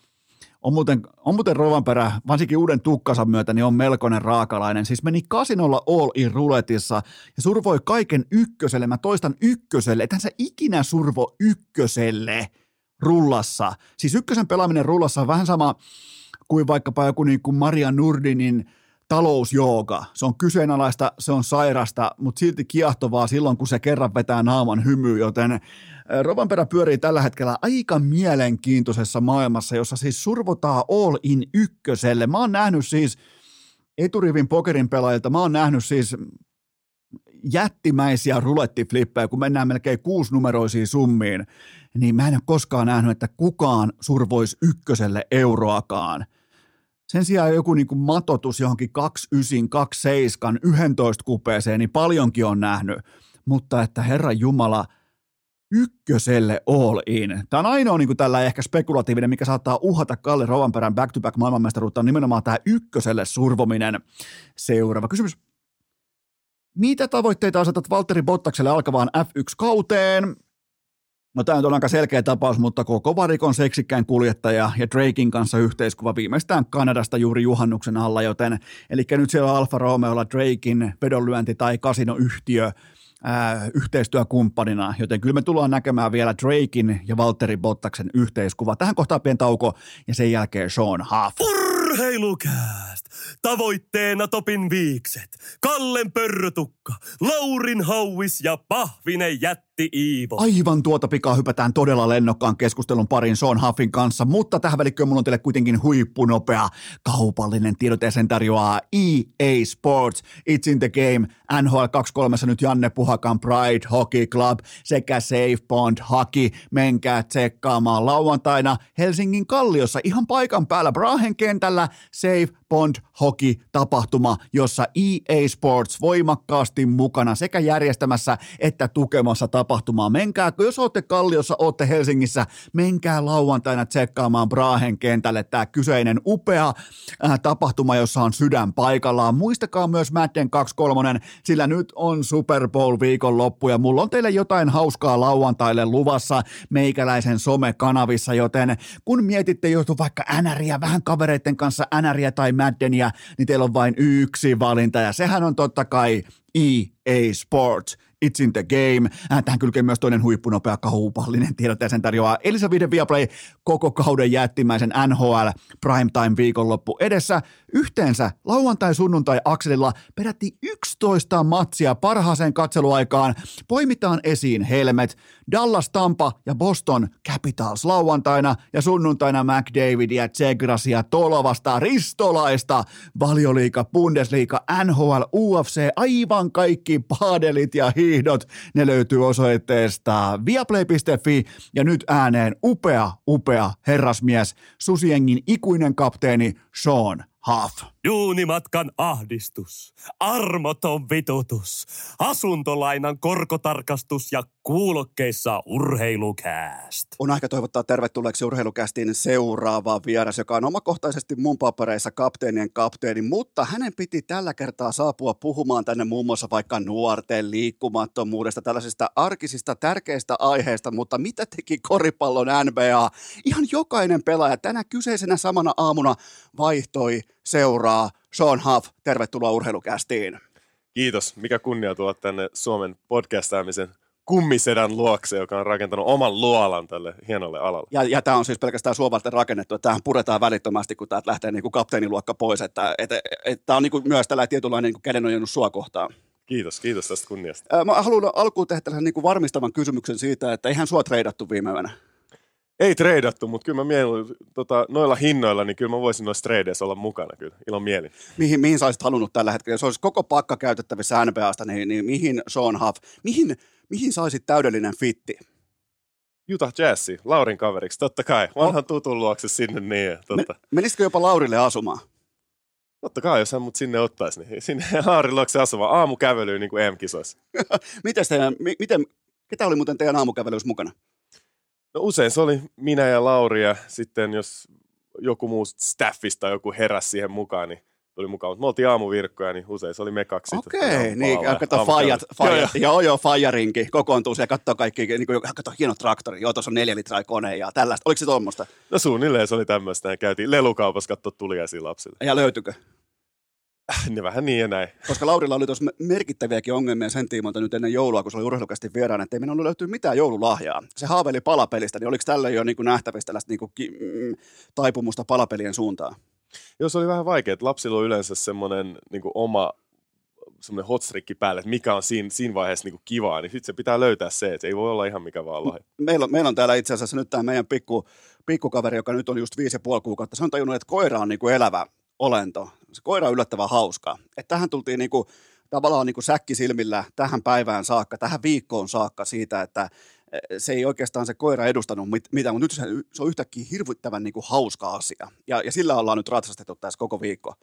on 0.62 0.74
muuten, 0.74 1.02
on 1.18 1.36
muuten 1.36 1.56
Rovanperä, 1.56 2.12
varsinkin 2.28 2.58
uuden 2.58 2.82
tukkansa 2.82 3.26
myötä, 3.26 3.54
niin 3.54 3.66
on 3.66 3.74
melkoinen 3.74 4.22
raakalainen. 4.22 4.86
Siis 4.86 5.04
meni 5.04 5.22
kasinolla 5.28 5.82
all 5.88 6.12
in 6.16 6.32
ruletissa 6.32 6.96
ja 7.38 7.42
survoi 7.42 7.80
kaiken 7.86 8.26
ykköselle. 8.32 8.88
Mä 8.88 8.98
toistan 8.98 9.36
ykköselle, 9.42 10.04
ethän 10.04 10.22
sä 10.22 10.30
ikinä 10.38 10.84
survo 10.84 11.36
ykköselle 11.40 12.48
rullassa. 13.02 13.74
Siis 13.98 14.16
ykkösen 14.16 14.48
pelaaminen 14.48 14.86
rullassa 14.86 15.22
on 15.22 15.28
vähän 15.28 15.46
sama 15.46 15.76
kuin 16.48 16.68
vaikkapa 16.68 17.06
joku 17.06 17.24
niin 17.24 17.42
kuin 17.42 17.56
Maria 17.56 17.92
Nurdinin 17.92 18.66
talousjooga. 19.08 20.06
Se 20.14 20.26
on 20.26 20.38
kyseenalaista, 20.38 21.12
se 21.20 21.32
on 21.32 21.44
sairasta, 21.44 22.12
mutta 22.18 22.40
silti 22.40 22.66
kiehtovaa 22.66 23.28
silloin, 23.28 23.58
kun 23.58 23.68
se 23.68 23.80
kerran 23.80 24.14
vetää 24.14 24.44
naaman 24.44 24.86
hymy, 24.86 25.20
joten 25.20 25.60
Rovanperä 26.24 26.66
pyörii 26.66 26.98
tällä 26.98 27.22
hetkellä 27.22 27.58
aika 27.62 28.00
mielenkiintoisessa 28.00 29.22
maailmassa, 29.22 29.76
jossa 29.76 29.96
siis 29.96 30.24
survotaan 30.24 30.84
all 30.90 31.18
in 31.24 31.44
ykköselle. 31.54 32.28
Mä 32.28 32.38
oon 32.38 32.52
nähnyt 32.52 32.88
siis 32.88 33.18
eturivin 33.98 34.48
pokerin 34.48 34.90
pelaajilta, 34.90 35.30
mä 35.30 35.40
oon 35.40 35.52
nähnyt 35.52 35.86
siis 35.86 36.16
jättimäisiä 37.54 38.40
rulettiflippejä, 38.40 39.28
kun 39.28 39.40
mennään 39.40 39.68
melkein 39.68 40.00
kuusinumeroisiin 40.00 40.88
summiin, 40.88 41.48
niin 41.98 42.16
mä 42.16 42.28
en 42.28 42.34
ole 42.34 42.42
koskaan 42.46 42.88
nähnyt, 42.88 43.12
että 43.12 43.28
kukaan 43.38 43.94
survoisi 44.02 44.58
ykköselle 44.62 45.28
euroakaan. 45.32 46.26
Sen 47.08 47.26
sijaan 47.26 47.56
joku 47.56 47.74
niin 47.74 47.88
kuin 47.88 48.00
matotus 48.00 48.60
johonkin 48.60 48.92
29, 48.92 49.70
27, 49.70 50.60
11 50.64 51.24
kupeeseen, 51.24 51.80
niin 51.80 51.90
paljonkin 51.90 52.46
on 52.46 52.60
nähnyt. 52.60 52.98
Mutta 53.46 53.82
että 53.82 54.02
Herra 54.02 54.32
Jumala– 54.32 54.86
ykköselle 55.72 56.62
all 56.68 57.00
in. 57.06 57.44
Tämä 57.50 57.60
on 57.60 57.66
ainoa 57.66 57.98
niin 57.98 58.18
tällä 58.18 58.42
ehkä 58.42 58.62
spekulatiivinen, 58.62 59.30
mikä 59.30 59.46
saattaa 59.46 59.80
uhata 59.82 60.18
Kalle 60.18 60.46
Rovanperän 60.46 60.96
back-to-back 60.96 61.38
maailmanmestaruutta, 61.38 62.02
on 62.02 62.06
nimenomaan 62.06 62.44
tämä 62.44 62.58
ykköselle 62.66 63.26
survominen. 63.26 64.02
Seuraava 64.56 65.08
kysymys. 65.08 65.38
Mitä 66.78 67.08
tavoitteita 67.08 67.62
asetat 67.62 67.90
Valtteri 67.90 68.22
Bottakselle 68.22 68.70
alkavaan 68.70 69.10
F1-kauteen? 69.18 70.36
No 71.36 71.44
tämä 71.44 71.58
on 71.58 71.74
aika 71.74 71.88
selkeä 71.88 72.24
tapaus, 72.24 72.60
mutta 72.60 72.84
koko 72.84 73.16
varikon 73.16 73.54
seksikkään 73.54 74.06
kuljettaja 74.06 74.72
ja 74.78 74.88
Drakein 74.92 75.32
kanssa 75.32 75.58
yhteiskuva 75.58 76.16
viimeistään 76.16 76.66
Kanadasta 76.66 77.18
juuri 77.18 77.44
juhannuksen 77.44 77.98
alla, 77.98 78.22
joten 78.22 78.60
eli 78.90 79.04
nyt 79.12 79.30
siellä 79.30 79.56
Alfa 79.56 79.78
Romeolla 79.78 80.26
Drakein 80.30 80.94
vedonlyönti 81.02 81.56
tai 81.56 81.78
kasinoyhtiö– 81.78 82.72
ää, 83.24 83.70
yhteistyökumppanina, 83.74 84.94
joten 85.00 85.22
kyllä 85.22 85.34
me 85.34 85.42
tullaan 85.42 85.72
näkemään 85.72 86.12
vielä 86.12 86.36
Drakein 86.42 87.02
ja 87.08 87.18
Valtteri 87.18 87.58
Bottaksen 87.58 88.10
yhteiskuva. 88.14 88.76
Tähän 88.76 88.96
kohtaan 88.96 89.22
pieni 89.22 89.38
tauko 89.38 89.78
ja 90.08 90.16
sen 90.16 90.32
jälkeen 90.32 90.70
Sean 90.70 91.02
Huff. 91.02 91.42
Urheilukääst! 91.42 93.06
Tavoitteena 93.42 94.28
Topin 94.28 94.70
viikset, 94.70 95.38
Kallen 95.62 96.12
pörrötukka, 96.12 96.94
Laurin 97.22 97.84
hauis 97.84 98.42
ja 98.44 98.58
Pahvinen 98.68 99.42
jätti 99.42 99.67
jätti 99.82 99.98
Iivo. 100.00 100.42
Aivan 100.42 100.84
tuota 100.84 101.08
pikaa 101.08 101.36
hypätään 101.36 101.74
todella 101.74 102.10
lennokkaan 102.10 102.58
keskustelun 102.58 103.08
parin 103.08 103.36
Sean 103.36 103.62
Huffin 103.62 103.92
kanssa, 103.92 104.26
mutta 104.26 104.60
tähän 104.60 104.78
välikköön 104.78 105.10
mulla 105.10 105.20
on 105.20 105.24
teille 105.24 105.38
kuitenkin 105.38 105.84
huippunopea 105.84 106.70
kaupallinen 107.04 107.78
tiedote 107.78 108.12
sen 108.12 108.28
tarjoaa 108.28 108.82
EA 108.94 109.66
Sports, 109.66 110.24
It's 110.50 110.72
in 110.72 110.80
the 110.80 110.90
Game, 110.90 111.28
NHL 111.62 111.86
23 111.92 112.38
nyt 112.46 112.62
Janne 112.62 112.90
Puhakan 112.90 113.40
Pride 113.40 113.88
Hockey 113.92 114.28
Club 114.28 114.60
sekä 114.84 115.20
Safe 115.20 115.58
Bond 115.68 115.98
Hockey. 116.10 116.50
Menkää 116.72 117.24
tsekkaamaan 117.24 118.06
lauantaina 118.06 118.78
Helsingin 118.98 119.48
Kalliossa 119.48 120.00
ihan 120.04 120.28
paikan 120.28 120.68
päällä 120.68 120.92
Brahen 120.92 121.36
kentällä 121.36 121.88
Safe 122.14 122.48
Bond 122.70 122.96
Hockey-tapahtuma, 123.20 124.38
jossa 124.54 124.88
EA 124.96 125.48
Sports 125.48 126.02
voimakkaasti 126.02 126.86
mukana 126.86 127.36
sekä 127.36 127.60
järjestämässä 127.60 128.38
että 128.60 128.88
tukemassa 128.88 129.48
tapahtumaa. 129.48 130.10
Menkää, 130.10 130.52
jos 130.60 130.80
olette 130.80 131.02
Kalliossa, 131.02 131.56
olette 131.60 131.88
Helsingissä, 131.88 132.46
menkää 132.74 133.26
lauantaina 133.26 133.86
tsekkaamaan 133.86 134.50
Brahen 134.50 134.98
kentälle 134.98 135.44
tämä 135.44 135.66
kyseinen 135.66 136.22
upea 136.26 136.74
äh, 137.26 137.40
tapahtuma, 137.40 137.96
jossa 137.96 138.22
on 138.22 138.34
sydän 138.34 138.74
paikallaan. 138.74 139.36
Muistakaa 139.36 139.88
myös 139.88 140.12
Madden 140.12 140.50
23, 140.50 141.20
sillä 141.44 141.68
nyt 141.68 141.94
on 141.96 142.24
Super 142.24 142.68
Bowl 142.68 143.00
viikonloppu 143.00 143.70
ja 143.70 143.78
mulla 143.78 144.02
on 144.02 144.10
teille 144.10 144.30
jotain 144.30 144.70
hauskaa 144.70 145.20
lauantaille 145.20 145.86
luvassa 145.86 146.42
meikäläisen 146.70 147.40
somekanavissa, 147.40 148.34
joten 148.34 148.78
kun 149.06 149.24
mietitte 149.24 149.70
jo 149.70 149.84
vaikka 149.98 150.24
NRiä, 150.42 150.80
vähän 150.82 151.04
kavereiden 151.04 151.58
kanssa 151.58 151.88
NRiä 152.02 152.32
tai 152.32 152.57
Maddenia, 152.58 153.12
niin 153.38 153.46
teillä 153.46 153.66
on 153.66 153.74
vain 153.74 153.94
yksi 153.98 154.60
valinta 154.60 155.00
ja 155.00 155.14
sehän 155.14 155.44
on 155.44 155.56
totta 155.56 155.86
kai 155.86 156.24
EA 156.56 157.34
Sports. 157.34 157.98
It's 158.26 158.44
in 158.44 158.54
the 158.54 158.64
game. 158.64 159.10
Äh, 159.32 159.44
tähän 159.44 159.60
kylkee 159.60 159.84
myös 159.84 160.00
toinen 160.00 160.24
huippunopea 160.24 160.78
kaupallinen 160.78 161.56
tiedot 161.56 161.82
ja 161.82 161.90
sen 161.90 162.02
tarjoaa 162.02 162.38
Elisa 162.44 162.70
Vide 162.70 162.92
Viaplay 162.92 163.28
koko 163.64 163.92
kauden 163.92 164.32
jättimäisen 164.32 164.94
NHL 165.08 165.48
Primetime 165.82 166.38
viikonloppu 166.38 166.98
edessä. 167.00 167.42
Yhteensä 167.74 168.32
lauantai-sunnuntai-akselilla 168.46 169.94
peräti 170.16 170.58
11 170.64 171.44
matsia 171.44 171.96
parhaaseen 171.96 172.54
katseluaikaan. 172.54 173.36
Poimitaan 173.68 174.20
esiin 174.24 174.62
Helmet, 174.62 175.18
Dallas 175.52 175.90
Tampa 175.90 176.32
ja 176.46 176.56
Boston 176.56 177.08
Capitals 177.30 177.86
lauantaina 177.86 178.56
ja 178.74 178.82
sunnuntaina 178.82 179.44
McDavidia, 179.44 180.28
Tsegrasia, 180.30 181.04
Tolovasta, 181.04 181.80
Ristolaista, 181.80 182.84
Valioliika, 183.20 183.86
Bundesliga, 183.86 184.64
NHL, 184.84 185.22
UFC, 185.34 185.88
aivan 185.96 186.52
kaikki 186.52 187.00
paadelit 187.00 187.76
ja 187.76 187.92
hiihdot, 187.96 188.44
ne 188.76 188.86
löytyy 188.86 189.28
osoitteesta 189.28 190.40
viaplay.fi 190.46 191.44
ja 191.76 191.84
nyt 191.84 192.04
ääneen 192.08 192.56
upea, 192.64 193.12
upea 193.28 193.72
herrasmies, 193.88 194.56
Susiengin 194.82 195.44
ikuinen 195.48 195.96
kapteeni 195.96 196.54
Sean 196.82 197.24
Huff. 197.48 197.84
Juunimatkan 198.04 198.92
ahdistus, 198.98 199.94
armoton 200.20 201.10
vitutus, 201.10 201.86
asuntolainan 202.20 203.20
korkotarkastus 203.20 204.32
ja 204.32 204.44
kuulokkeissa 204.68 205.64
urheilukääst. 205.66 207.08
On 207.20 207.32
aika 207.32 207.50
toivottaa 207.50 207.84
tervetulleeksi 207.84 208.46
urheilukästiin 208.46 209.16
seuraava 209.16 210.02
vieras, 210.06 210.38
joka 210.38 210.56
on 210.56 210.66
omakohtaisesti 210.66 211.36
mun 211.36 211.58
papereissa 211.58 212.12
kapteenien 212.12 212.74
kapteeni, 212.74 213.22
mutta 213.22 213.66
hänen 213.66 213.94
piti 213.98 214.22
tällä 214.22 214.54
kertaa 214.54 214.92
saapua 214.92 215.34
puhumaan 215.34 215.86
tänne 215.86 216.04
muun 216.04 216.26
muassa 216.26 216.48
vaikka 216.52 216.80
nuorten 216.80 217.52
liikkumattomuudesta, 217.52 218.62
tällaisista 218.62 219.12
arkisista 219.16 219.76
tärkeistä 219.76 220.36
aiheista, 220.40 220.92
mutta 220.92 221.18
mitä 221.18 221.46
teki 221.56 221.78
koripallon 221.78 222.48
NBA? 222.66 223.10
Ihan 223.46 223.66
jokainen 223.72 224.24
pelaaja 224.24 224.58
tänä 224.58 224.84
kyseisenä 224.84 225.38
samana 225.38 225.74
aamuna 225.78 226.16
vaihtoi 226.58 227.22
seuraa. 227.44 228.10
Sean 228.34 228.62
Huff, 228.66 228.90
tervetuloa 229.04 229.52
urheilukästiin. 229.52 230.40
Kiitos. 230.94 231.36
Mikä 231.36 231.60
kunnia 231.60 231.96
tulla 231.96 232.14
tänne 232.14 232.50
Suomen 232.54 232.96
podcastaamisen 233.08 233.90
kummisedän 234.28 234.98
luokse, 234.98 235.38
joka 235.38 235.60
on 235.60 235.66
rakentanut 235.66 236.08
oman 236.08 236.42
luolan 236.42 236.88
tälle 236.88 237.14
hienolle 237.28 237.60
alalle. 237.60 237.88
Ja, 237.92 238.04
ja 238.04 238.22
tämä 238.22 238.38
on 238.38 238.46
siis 238.46 238.60
pelkästään 238.60 238.96
suomalta 238.96 239.30
rakennettu, 239.30 239.76
että 239.76 239.90
tähän 239.90 240.02
puretaan 240.04 240.42
välittömästi, 240.42 240.96
kun 240.96 241.08
täältä 241.08 241.32
lähtee 241.32 241.52
niin 241.52 241.62
kuin 241.62 241.72
kapteeniluokka 241.72 242.34
pois, 242.34 242.62
että 242.62 242.96
et, 242.98 243.10
et, 243.46 243.62
tämä 243.66 243.78
on 243.78 243.84
niin 243.84 243.92
kuin 243.92 244.08
myös 244.08 244.28
tällainen 244.28 244.50
tietynlainen 244.50 244.94
niin 244.94 245.02
kädenojennus 245.02 245.54
sua 245.54 245.70
kohtaan. 245.70 246.10
Kiitos, 246.46 246.80
kiitos 246.80 247.08
tästä 247.08 247.28
kunniasta. 247.28 247.86
Mä 247.86 247.94
haluan 247.94 248.32
alkuun 248.36 248.68
tehdä 248.68 248.82
tällaisen 248.82 249.04
niin 249.04 249.14
kuin 249.14 249.24
varmistavan 249.24 249.74
kysymyksen 249.74 250.20
siitä, 250.20 250.54
että 250.54 250.70
eihän 250.70 250.88
sua 250.88 251.04
treidattu 251.04 251.50
viime 251.50 251.72
yönä. 251.72 251.90
Ei 252.80 252.96
treidattu, 252.96 253.48
mutta 253.48 253.66
kyllä 253.66 253.76
mä 253.76 253.84
mielin, 253.84 254.26
tota, 254.54 254.86
noilla 254.90 255.16
hinnoilla, 255.16 255.64
niin 255.64 255.76
kyllä 255.76 255.92
mä 255.92 256.02
voisin 256.02 256.26
noissa 256.26 256.44
treideissä 256.44 256.86
olla 256.86 256.96
mukana 256.96 257.38
kyllä, 257.38 257.56
ilon 257.68 257.84
mielin. 257.84 258.12
Mihin, 258.38 258.60
mihin 258.60 258.80
sä 258.80 258.86
olisit 258.86 259.04
halunnut 259.04 259.34
tällä 259.34 259.52
hetkellä? 259.52 259.74
Jos 259.74 259.84
olisi 259.84 260.00
koko 260.00 260.24
pakka 260.24 260.58
käytettävissä 260.58 261.26
NBAsta, 261.26 261.66
niin, 261.66 261.88
niin 261.88 262.06
mihin 262.06 262.42
Sean 262.48 262.80
Huff, 262.80 262.98
mihin, 263.24 263.58
mihin 263.90 264.14
saisit 264.14 264.46
täydellinen 264.46 264.98
fitti? 265.00 265.38
Utah 266.54 266.74
Jazzi, 266.78 267.18
Laurin 267.26 267.58
kaveriksi, 267.58 268.00
totta 268.00 268.24
kai. 268.24 268.48
Vanhan 268.56 268.86
tutun 268.86 269.20
luokse 269.20 269.48
sinne 269.48 269.80
niin. 269.80 270.18
Totta. 270.28 270.54
Me, 270.54 270.60
menisitkö 270.72 271.04
jopa 271.04 271.22
Laurille 271.22 271.58
asumaan? 271.58 272.00
Totta 273.02 273.22
kai, 273.22 273.40
jos 273.40 273.52
hän 273.52 273.62
mut 273.62 273.76
sinne 273.76 274.00
ottaisi, 274.00 274.40
niin 274.40 274.62
sinne 274.62 274.86
Laurin 275.06 275.36
luokse 275.36 275.60
asumaan 275.60 275.96
aamukävelyyn 275.96 276.62
niin 276.62 276.70
kuin 276.70 276.84
EM-kisoissa. 276.84 277.38
teidän, 278.30 278.56
miten, 278.80 279.06
ketä 279.48 279.68
oli 279.68 279.76
muuten 279.76 279.98
teidän 279.98 280.16
aamukävelyssä 280.16 280.68
mukana? 280.68 280.92
No 281.94 282.02
usein 282.02 282.32
se 282.32 282.42
oli 282.42 282.62
minä 282.76 283.08
ja 283.08 283.24
Lauri 283.24 283.64
ja 283.64 283.76
sitten 283.88 284.34
jos 284.34 284.68
joku 285.20 285.48
muu 285.48 285.66
staffista 285.66 286.50
joku 286.50 286.74
heräsi 286.78 287.10
siihen 287.10 287.32
mukaan, 287.32 287.70
niin 287.70 287.80
tuli 288.18 288.28
mukaan. 288.28 288.52
Mutta 288.52 288.62
me 288.62 288.68
oltiin 288.68 288.88
aamuvirkkoja, 288.88 289.54
niin 289.54 289.66
usein 289.68 289.94
se 289.94 290.02
oli 290.02 290.12
me 290.12 290.26
kaksi. 290.26 290.56
Okei, 290.56 290.80
okay, 290.80 291.16
niin 291.16 291.40
kato 291.60 291.86
fajat, 291.86 292.24
fajat, 292.38 292.70
joo, 292.76 292.92
joo, 292.92 293.02
joo 293.02 293.18
fajarinki, 293.18 293.86
kokoontuu 293.86 294.36
siellä, 294.36 294.48
katsoo 294.48 294.76
kaikki, 294.76 295.08
niin 295.08 295.26
kuin, 295.26 295.42
kato 295.42 295.74
hieno 295.80 295.96
traktori, 295.96 296.42
joo, 296.42 296.54
tuossa 296.54 296.72
on 296.72 296.76
neljä 296.76 296.96
litraa 296.96 297.24
kone 297.24 297.58
ja 297.58 297.72
tällaista. 297.74 298.10
Oliko 298.10 298.18
se 298.18 298.26
tuommoista? 298.26 298.66
No 298.90 299.00
suunnilleen 299.00 299.48
se 299.48 299.56
oli 299.56 299.66
tämmöistä, 299.66 300.10
ja 300.10 300.18
käytiin 300.18 300.52
lelukaupassa 300.52 301.08
katsoa 301.08 301.32
tuliaisia 301.38 301.84
lapsille. 301.84 302.18
Ja 302.24 302.36
löytyykö? 302.36 302.74
Ne 304.10 304.24
vähän 304.24 304.46
niin 304.46 304.60
ja 304.60 304.68
näin. 304.68 304.88
Koska 305.08 305.26
Laurilla 305.26 305.56
oli 305.56 305.66
tuossa 305.66 305.86
merkittäviäkin 306.00 306.74
ongelmia 306.74 307.10
sen 307.10 307.30
tiimoilta 307.30 307.62
nyt 307.62 307.74
ennen 307.74 307.94
joulua, 307.94 308.24
kun 308.24 308.32
se 308.32 308.38
oli 308.38 308.46
urheilukästi 308.46 308.90
vieraana, 308.94 309.24
että 309.24 309.36
ei 309.36 309.40
minun 309.40 309.64
löytynyt 309.64 309.92
mitään 309.92 310.18
joululahjaa. 310.18 310.84
Se 310.96 311.06
haaveili 311.06 311.42
palapelistä, 311.42 312.00
niin 312.00 312.08
oliko 312.08 312.24
tällä 312.26 312.50
jo 312.50 312.64
niin 312.64 312.78
nähtävissä 312.80 313.26
tällaista 313.26 313.52
niin 313.52 313.60
kuin, 313.60 313.72
mm, 313.80 314.36
taipumusta 314.76 315.26
palapelien 315.26 315.74
suuntaan? 315.74 316.16
Joo, 316.80 316.90
se 316.90 316.98
oli 316.98 317.08
vähän 317.08 317.26
vaikea, 317.26 317.54
että 317.54 317.66
lapsilla 317.66 317.98
on 317.98 318.06
yleensä 318.06 318.36
semmoinen 318.36 318.98
niin 319.12 319.22
oma 319.34 319.74
semmoinen 320.60 320.88
hotstrikki 320.88 321.36
päälle, 321.36 321.60
että 321.60 321.70
mikä 321.70 321.96
on 321.96 322.04
siinä, 322.04 322.30
siinä 322.30 322.54
vaiheessa 322.54 322.86
niin 322.86 322.94
kuin 322.94 323.02
kivaa, 323.06 323.42
niin 323.42 323.52
sitten 323.52 323.66
se 323.66 323.74
pitää 323.74 324.00
löytää 324.00 324.30
se, 324.30 324.54
että 324.54 324.68
ei 324.68 324.76
voi 324.76 324.92
olla 324.92 325.06
ihan 325.06 325.22
mikä 325.22 325.46
vaan 325.46 325.68
lahja. 325.68 325.84
Meillä 325.98 326.24
on, 326.24 326.32
meillä 326.32 326.48
on 326.48 326.56
täällä 326.56 326.76
itse 326.76 326.94
asiassa 326.94 327.18
nyt 327.18 327.30
tämä 327.30 327.44
meidän 327.44 327.66
pikku, 327.66 328.08
pikkukaveri, 328.46 328.98
joka 328.98 329.14
nyt 329.14 329.30
on 329.30 329.38
just 329.38 329.58
viisi 329.58 329.76
ja 329.76 329.80
puoli 329.80 330.02
kuukautta, 330.02 330.36
se 330.36 330.44
on 330.44 330.52
tajunnut, 330.52 330.76
että 330.76 330.88
koira 330.88 331.20
on 331.20 331.30
niin 331.30 331.40
kuin 331.40 331.56
elävä 331.56 331.86
olento. 332.20 332.70
Se 332.94 333.02
koira 333.04 333.28
on 333.28 333.34
yllättävän 333.34 333.70
hauska. 333.70 334.18
Että 334.38 334.56
tähän 334.56 334.70
tultiin 334.70 335.00
niin 335.00 335.10
kuin, 335.10 335.28
tavallaan 335.70 336.06
niin 336.06 336.14
kuin 336.14 336.24
säkki 336.24 336.56
silmillä 336.56 337.04
tähän 337.16 337.44
päivään 337.44 337.86
saakka, 337.86 338.18
tähän 338.18 338.44
viikkoon 338.44 338.90
saakka 338.90 339.26
siitä, 339.26 339.62
että 339.62 339.90
se 340.58 340.74
ei 340.74 340.86
oikeastaan 340.86 341.26
se 341.26 341.34
koira 341.34 341.66
edustanut 341.66 342.10
mit, 342.10 342.24
mitään, 342.32 342.56
mutta 342.56 342.64
nyt 342.64 342.72
se, 342.72 343.06
se 343.14 343.24
on 343.24 343.30
yhtäkkiä 343.30 343.66
hirvittävän 343.72 344.24
niin 344.24 344.34
kuin 344.34 344.46
hauska 344.48 344.90
asia. 344.90 345.28
Ja, 345.48 345.62
ja 345.66 345.72
sillä 345.72 345.96
ollaan 345.96 346.18
nyt 346.18 346.30
ratsastettu 346.30 346.76
tässä 346.76 347.00
koko 347.00 347.22
viikko. 347.22 347.54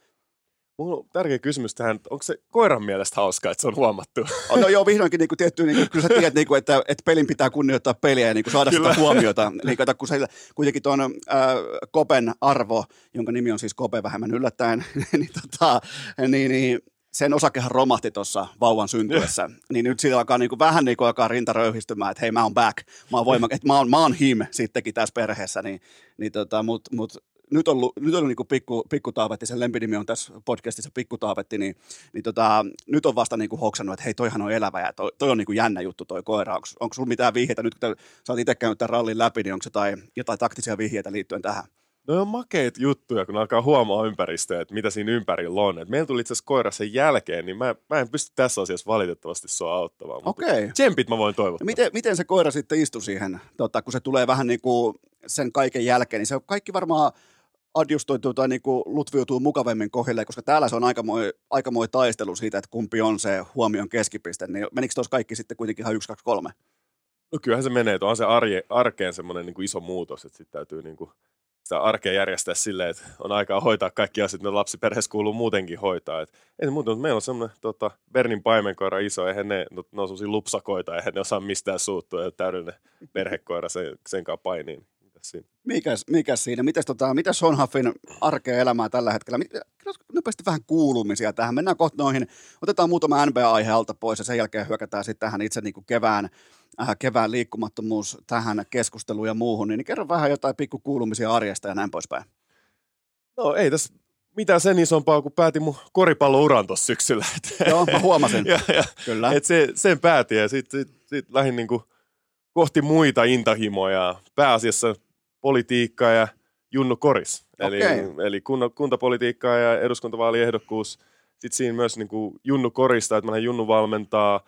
Mulla 0.77 0.95
on 0.95 1.09
tärkeä 1.13 1.39
kysymys 1.39 1.75
tähän, 1.75 1.99
onko 2.09 2.23
se 2.23 2.35
koiran 2.49 2.83
mielestä 2.83 3.15
hauskaa, 3.15 3.51
että 3.51 3.61
se 3.61 3.67
on 3.67 3.75
huomattu? 3.75 4.21
No 4.61 4.67
joo, 4.67 4.85
vihdoinkin 4.85 5.17
niin 5.17 5.27
kuin 5.27 5.37
tietty, 5.37 5.65
niin 5.65 5.77
kuin, 5.77 5.89
kyllä 5.89 6.03
sä 6.03 6.09
tiedät, 6.09 6.33
niin 6.33 6.47
kuin, 6.47 6.57
että, 6.57 6.81
että 6.87 7.01
pelin 7.05 7.27
pitää 7.27 7.49
kunnioittaa 7.49 7.93
peliä 7.93 8.27
ja 8.27 8.33
niin 8.33 8.43
kuin 8.43 8.51
saada 8.51 8.71
kyllä. 8.71 8.89
sitä 8.89 9.01
huomiota. 9.01 9.51
Niin, 9.63 9.77
kato, 9.77 9.95
kun 9.95 10.07
se, 10.07 10.25
kuitenkin 10.55 10.83
tuon 10.83 11.01
äh, 11.01 11.09
Kopen 11.91 12.33
arvo, 12.41 12.85
jonka 13.13 13.31
nimi 13.31 13.51
on 13.51 13.59
siis 13.59 13.73
Kope 13.73 14.03
vähemmän 14.03 14.33
yllättäen, 14.33 14.85
niin, 15.11 15.29
tota, 15.41 15.81
niin, 16.27 16.51
niin 16.51 16.79
sen 17.15 17.33
osakehan 17.33 17.71
romahti 17.71 18.11
tuossa 18.11 18.47
vauvan 18.61 18.87
syntyessä, 18.87 19.49
niin 19.73 19.85
nyt 19.85 19.99
siitä 19.99 20.17
alkaa 20.17 20.37
niinku, 20.37 20.59
vähän 20.59 20.85
niinku 20.85 21.03
alkaa 21.03 21.27
rinta 21.27 21.53
röyhistymään, 21.53 22.11
että 22.11 22.21
hei 22.21 22.31
mä 22.31 22.43
oon 22.43 22.53
back, 22.53 22.77
mä 23.11 23.17
oon, 23.17 23.43
että 23.43 23.67
mä 23.67 23.77
oon, 23.77 23.89
mä 23.89 23.99
oon 23.99 24.13
him 24.13 24.39
sittenkin 24.51 24.93
tässä 24.93 25.13
perheessä, 25.13 25.61
niin, 25.61 25.81
niin 26.17 26.31
tota, 26.31 26.63
mutta 26.63 26.95
mut, 26.95 27.17
nyt 27.51 27.67
on, 27.67 27.77
nyt 27.99 28.15
on 28.15 28.27
niin 28.27 28.47
pikku, 28.49 28.83
pikku 28.89 29.11
taavetti, 29.11 29.45
sen 29.45 29.59
lempinimi 29.59 29.95
on 29.95 30.05
tässä 30.05 30.33
podcastissa 30.45 30.89
pikku 30.93 31.17
taavetti, 31.17 31.57
niin, 31.57 31.75
niin 32.13 32.23
tota, 32.23 32.65
nyt 32.87 33.05
on 33.05 33.15
vasta 33.15 33.37
niin 33.37 33.49
kuin 33.49 33.59
hoksannut, 33.59 33.93
että 33.93 34.03
hei 34.03 34.13
toihan 34.13 34.41
on 34.41 34.51
elävä 34.51 34.81
ja 34.81 34.93
toi, 34.93 35.11
toi 35.17 35.29
on 35.29 35.37
niin 35.37 35.45
kuin 35.45 35.55
jännä 35.55 35.81
juttu 35.81 36.05
toi 36.05 36.23
koira. 36.23 36.55
Onko, 36.55 36.67
onko 36.79 36.93
sulla 36.93 37.07
mitään 37.07 37.33
vihjeitä 37.33 37.63
nyt, 37.63 37.75
kun 37.75 37.95
sä 38.27 38.33
oot 38.33 38.39
itse 38.39 38.55
käynyt 38.55 38.77
tämän 38.77 38.89
rallin 38.89 39.17
läpi, 39.17 39.43
niin 39.43 39.53
onko 39.53 39.63
jotain, 39.65 40.03
jotain 40.15 40.39
taktisia 40.39 40.77
vihjeitä 40.77 41.11
liittyen 41.11 41.41
tähän? 41.41 41.63
No 42.07 42.21
on 42.21 42.27
makeita 42.27 42.81
juttuja, 42.81 43.25
kun 43.25 43.37
alkaa 43.37 43.61
huomaa 43.61 44.05
ympäristöä, 44.05 44.61
että 44.61 44.73
mitä 44.73 44.89
siinä 44.89 45.11
ympärillä 45.11 45.61
on. 45.61 45.79
Et 45.79 45.89
meillä 45.89 46.05
tuli 46.05 46.21
itse 46.21 46.33
asiassa 46.33 46.45
koira 46.45 46.71
sen 46.71 46.93
jälkeen, 46.93 47.45
niin 47.45 47.57
mä, 47.57 47.75
mä 47.89 47.99
en 47.99 48.09
pysty 48.09 48.31
tässä 48.35 48.61
asiassa 48.61 48.91
valitettavasti 48.91 49.47
sua 49.47 49.75
auttamaan. 49.75 50.21
Okei. 50.25 50.71
Tsempit 50.71 51.09
mä 51.09 51.17
voin 51.17 51.35
toivottaa. 51.35 51.63
No 51.63 51.65
Miten, 51.65 51.91
miten 51.93 52.15
se 52.15 52.23
koira 52.23 52.51
sitten 52.51 52.79
istui 52.79 53.01
siihen, 53.01 53.41
tota, 53.57 53.81
kun 53.81 53.91
se 53.93 53.99
tulee 53.99 54.27
vähän 54.27 54.47
niin 54.47 54.61
kuin 54.61 54.95
sen 55.27 55.51
kaiken 55.51 55.85
jälkeen, 55.85 56.19
niin 56.19 56.27
se 56.27 56.35
on 56.35 56.41
kaikki 56.45 56.73
varmaan 56.73 57.11
adjustoituu 57.73 58.33
tai 58.33 58.47
niin 58.47 58.61
kuin 58.61 58.83
lutviutuu 58.85 59.39
mukavemmin 59.39 59.91
kohdille, 59.91 60.25
koska 60.25 60.41
täällä 60.41 60.69
se 60.69 60.75
on 60.75 60.83
aikamoinen 60.83 61.33
aikamoinen 61.49 61.91
taistelu 61.91 62.35
siitä, 62.35 62.57
että 62.57 62.69
kumpi 62.71 63.01
on 63.01 63.19
se 63.19 63.45
huomion 63.55 63.89
keskipiste, 63.89 64.47
niin 64.47 64.67
menikö 64.71 64.93
tuossa 64.95 65.11
kaikki 65.11 65.35
sitten 65.35 65.57
kuitenkin 65.57 65.83
ihan 65.83 65.95
1, 65.95 66.07
2, 66.07 66.23
3? 66.25 66.49
No 67.31 67.39
kyllähän 67.41 67.63
se 67.63 67.69
menee, 67.69 67.93
että 67.93 68.05
on 68.05 68.17
se 68.17 68.25
arje, 68.25 68.63
arkeen 68.69 69.13
semmoinen 69.13 69.45
niin 69.45 69.53
kuin 69.53 69.65
iso 69.65 69.79
muutos, 69.79 70.25
että 70.25 70.37
sitten 70.37 70.51
täytyy 70.51 70.81
niin 70.81 70.95
kuin 70.95 71.09
sitä 71.65 71.79
arkea 71.79 72.13
järjestää 72.13 72.55
silleen, 72.55 72.89
että 72.89 73.03
on 73.19 73.31
aikaa 73.31 73.61
hoitaa 73.61 73.91
kaikki 73.91 74.21
asiat, 74.21 74.41
mitä 74.41 74.53
lapsiperheessä 74.53 75.11
kuuluu 75.11 75.33
muutenkin 75.33 75.79
hoitaa. 75.79 76.21
Et 76.21 76.33
ei 76.59 76.69
muuta, 76.69 76.91
mutta 76.91 77.01
meillä 77.01 77.15
on 77.15 77.21
semmoinen 77.21 77.57
tota, 77.61 77.91
Bernin 78.11 78.43
paimenkoira 78.43 78.99
iso, 78.99 79.27
eihän 79.27 79.47
ne, 79.47 79.65
no, 79.71 79.83
ne 79.91 80.01
on 80.01 80.31
lupsakoita, 80.31 80.95
eihän 80.95 81.13
ne 81.13 81.21
osaa 81.21 81.39
mistään 81.39 81.79
suuttua, 81.79 82.23
ja 82.23 82.31
täydellinen 82.31 82.79
perhekoira 83.13 83.69
sen, 83.69 83.97
sen 84.07 84.23
kanssa 84.23 84.41
painiin. 84.43 84.87
Mitäs 85.01 85.31
siinä? 85.31 85.47
Mikäs, 85.63 86.03
mikäs 86.09 86.43
siinä? 86.43 86.63
Mites, 86.63 86.85
tota, 86.85 87.13
mitäs 87.13 87.39
Sonhaffin 87.39 87.91
arkea 88.21 88.57
elämää 88.57 88.89
tällä 88.89 89.11
hetkellä? 89.11 89.39
Nopeasti 90.13 90.43
vähän 90.45 90.63
kuulumisia 90.67 91.33
tähän. 91.33 91.55
Mennään 91.55 91.77
kohta 91.77 92.03
noihin. 92.03 92.27
Otetaan 92.61 92.89
muutama 92.89 93.25
NBA-aihe 93.25 93.71
alta 93.71 93.93
pois 93.93 94.19
ja 94.19 94.25
sen 94.25 94.37
jälkeen 94.37 94.67
hyökätään 94.67 95.03
sitten 95.03 95.27
tähän 95.27 95.41
itse 95.41 95.61
niin 95.61 95.73
kuin 95.73 95.85
kevään, 95.85 96.29
kevään 96.99 97.31
liikkumattomuus 97.31 98.17
tähän 98.27 98.65
keskusteluun 98.69 99.27
ja 99.27 99.33
muuhun. 99.33 99.67
Niin 99.67 99.85
kerro 99.85 100.07
vähän 100.07 100.29
jotain 100.29 100.55
pikku 100.55 100.79
kuulumisia 100.79 101.33
arjesta 101.33 101.67
ja 101.67 101.75
näin 101.75 101.91
poispäin. 101.91 102.23
No 103.37 103.55
ei 103.55 103.71
tässä 103.71 103.93
mitään 104.35 104.61
sen 104.61 104.79
isompaa, 104.79 105.21
kun 105.21 105.31
päätin 105.31 105.63
mun 105.63 105.75
koripallouran 105.91 106.67
tuossa 106.67 106.85
syksyllä. 106.85 107.25
Joo, 107.69 107.85
mä 107.85 107.99
huomasin. 107.99 108.45
ja, 108.53 108.59
ja, 108.67 108.83
Kyllä. 109.05 109.31
Et 109.33 109.45
se, 109.45 109.67
sen 109.75 109.99
päätin 109.99 110.37
ja 110.37 110.47
sitten 110.47 110.85
sit, 110.85 110.95
sit 111.05 111.25
lähdin 111.29 111.55
niinku 111.55 111.83
kohti 112.53 112.81
muita 112.81 113.23
intahimoja, 113.23 114.15
pääasiassa 114.35 114.95
politiikkaa 115.41 116.11
ja 116.11 116.27
Junnu 116.71 116.97
Koris. 116.97 117.45
Eli, 117.59 117.77
Okei. 117.77 118.27
eli 118.27 118.41
kunta, 118.41 118.69
kuntapolitiikkaa 118.69 119.57
ja 119.57 119.79
eduskuntavaaliehdokkuus. 119.79 120.99
Sitten 121.31 121.57
siinä 121.57 121.73
myös 121.73 121.97
niinku 121.97 122.39
Junnu 122.43 122.71
Korista, 122.71 123.17
että 123.17 123.31
mä 123.31 123.37
Junnu 123.37 123.67
valmentaa 123.67 124.43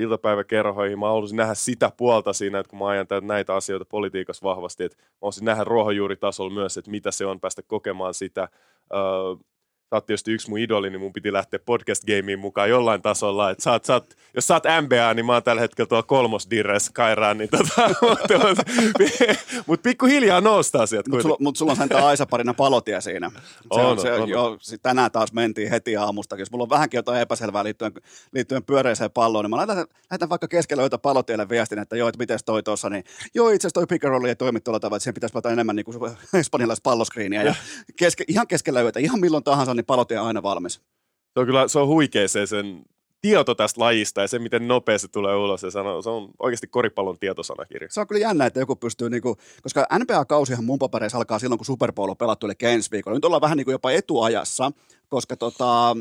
iltapäiväkerhoihin. 0.00 0.98
Mä 0.98 1.06
haluaisin 1.06 1.36
nähdä 1.36 1.54
sitä 1.54 1.90
puolta 1.96 2.32
siinä, 2.32 2.58
että 2.58 2.70
kun 2.70 2.78
mä 2.78 2.88
ajan 2.88 3.06
näitä 3.22 3.54
asioita 3.54 3.84
politiikassa 3.84 4.48
vahvasti, 4.48 4.84
että 4.84 4.98
mä 4.98 5.06
haluaisin 5.20 5.44
nähdä 5.44 5.64
ruohonjuuritasolla 5.64 6.54
myös, 6.54 6.76
että 6.76 6.90
mitä 6.90 7.10
se 7.10 7.26
on 7.26 7.40
päästä 7.40 7.62
kokemaan 7.62 8.14
sitä. 8.14 8.48
Sä 9.92 9.96
oot 9.96 10.06
tietysti 10.06 10.32
yksi 10.32 10.50
mun 10.50 10.58
idoli, 10.58 10.90
niin 10.90 11.00
mun 11.00 11.12
piti 11.12 11.32
lähteä 11.32 11.58
podcast-gameen 11.58 12.38
mukaan 12.38 12.70
jollain 12.70 13.02
tasolla. 13.02 13.50
Et 13.50 13.60
sä 13.60 13.72
oot, 13.72 13.84
sä 13.84 13.92
oot, 13.92 14.16
jos 14.34 14.46
sä 14.46 14.54
oot 14.54 14.64
NBA, 14.82 15.14
niin 15.14 15.26
mä 15.26 15.32
oon 15.32 15.42
tällä 15.42 15.60
hetkellä 15.60 15.88
tuolla 15.88 16.02
kolmosdirres 16.02 16.90
kairaan, 16.90 17.38
niin 17.38 17.50
tota, 17.50 17.88
mutta 17.88 18.34
mut 19.66 19.82
pikkuhiljaa 19.82 20.40
noustaa 20.40 20.86
sieltä. 20.86 21.10
Mutta 21.10 21.22
sulla, 21.22 21.36
mut 21.40 21.56
sulla 21.56 21.72
on 21.72 21.76
sentään 21.76 22.04
Aisa-parina 22.04 22.54
palotia 22.54 23.00
siinä. 23.00 23.30
Se 23.74 23.80
on, 23.80 23.86
On, 23.86 24.00
se, 24.00 24.12
on. 24.12 24.28
Jo, 24.28 24.58
tänään 24.82 25.10
taas 25.10 25.32
mentiin 25.32 25.70
heti 25.70 25.96
aamustakin. 25.96 26.42
Jos 26.42 26.50
mulla 26.50 26.62
on 26.62 26.70
vähänkin 26.70 26.98
jotain 26.98 27.20
epäselvää 27.20 27.64
liittyen, 27.64 27.92
liittyen 28.32 28.64
pyöreiseen 28.64 29.10
palloon, 29.10 29.44
niin 29.44 29.50
mä 29.50 29.56
laitan, 29.56 29.86
lähetän 30.10 30.28
vaikka 30.28 30.48
keskellä 30.48 30.82
joita 30.82 30.98
palotielle 30.98 31.48
viestin, 31.48 31.78
että 31.78 31.96
joo, 31.96 32.08
että 32.08 32.18
miten 32.18 32.38
toi 32.44 32.62
tuossa, 32.62 32.90
niin 32.90 33.04
joo, 33.34 33.50
itse 33.50 33.66
asiassa 33.66 33.80
toi 33.80 33.86
pick 33.86 34.04
and 34.04 34.10
roll 34.10 34.24
ei 34.24 34.36
toimi 34.36 34.60
tuolla 34.60 34.80
tavalla, 34.80 34.96
että 34.96 35.04
siihen 35.04 35.14
pitäisi 35.14 35.32
pelata 35.32 35.50
enemmän 35.50 35.76
niin 35.76 35.84
kuin 35.84 36.16
espanjalaista 36.40 36.82
palloskriiniä. 36.82 37.42
Ja 37.42 37.54
keske, 37.96 38.24
ihan 38.28 38.46
keskellä 38.46 38.82
yötä, 38.82 39.00
ihan 39.00 39.20
milloin 39.20 39.44
tahansa, 39.44 39.74
niin 39.74 39.81
palotie 39.84 40.20
on 40.20 40.26
aina 40.26 40.42
valmis. 40.42 40.74
Se 41.34 41.40
on 41.40 41.46
kyllä 41.46 41.68
se 41.68 41.78
on 41.78 41.86
huikea 41.86 42.28
se 42.28 42.46
sen 42.46 42.82
tieto 43.22 43.54
tästä 43.54 43.80
lajista 43.80 44.20
ja 44.20 44.28
se, 44.28 44.38
miten 44.38 44.68
nopea 44.68 44.98
se 44.98 45.08
tulee 45.08 45.36
ulos. 45.36 45.62
Ja 45.62 45.70
se 45.70 45.78
on, 45.78 46.02
se 46.02 46.10
on 46.10 46.30
oikeasti 46.38 46.66
koripallon 46.66 47.18
tietosanakirja. 47.18 47.88
Se 47.90 48.00
on 48.00 48.06
kyllä 48.06 48.20
jännä, 48.20 48.46
että 48.46 48.60
joku 48.60 48.76
pystyy, 48.76 49.10
niinku, 49.10 49.36
koska 49.62 49.86
NBA-kausihan 49.98 50.64
mun 50.64 50.78
papereissa 50.78 51.18
alkaa 51.18 51.38
silloin, 51.38 51.58
kun 51.58 51.66
Super 51.66 51.92
Bowl 51.92 52.10
on 52.10 52.16
pelattu, 52.16 52.46
eli 52.46 52.54
ensi 52.62 52.90
viikolla. 52.90 53.16
Nyt 53.16 53.24
ollaan 53.24 53.42
vähän 53.42 53.56
niinku 53.56 53.70
jopa 53.70 53.90
etuajassa, 53.90 54.72
koska 55.08 55.36
tota, 55.36 55.96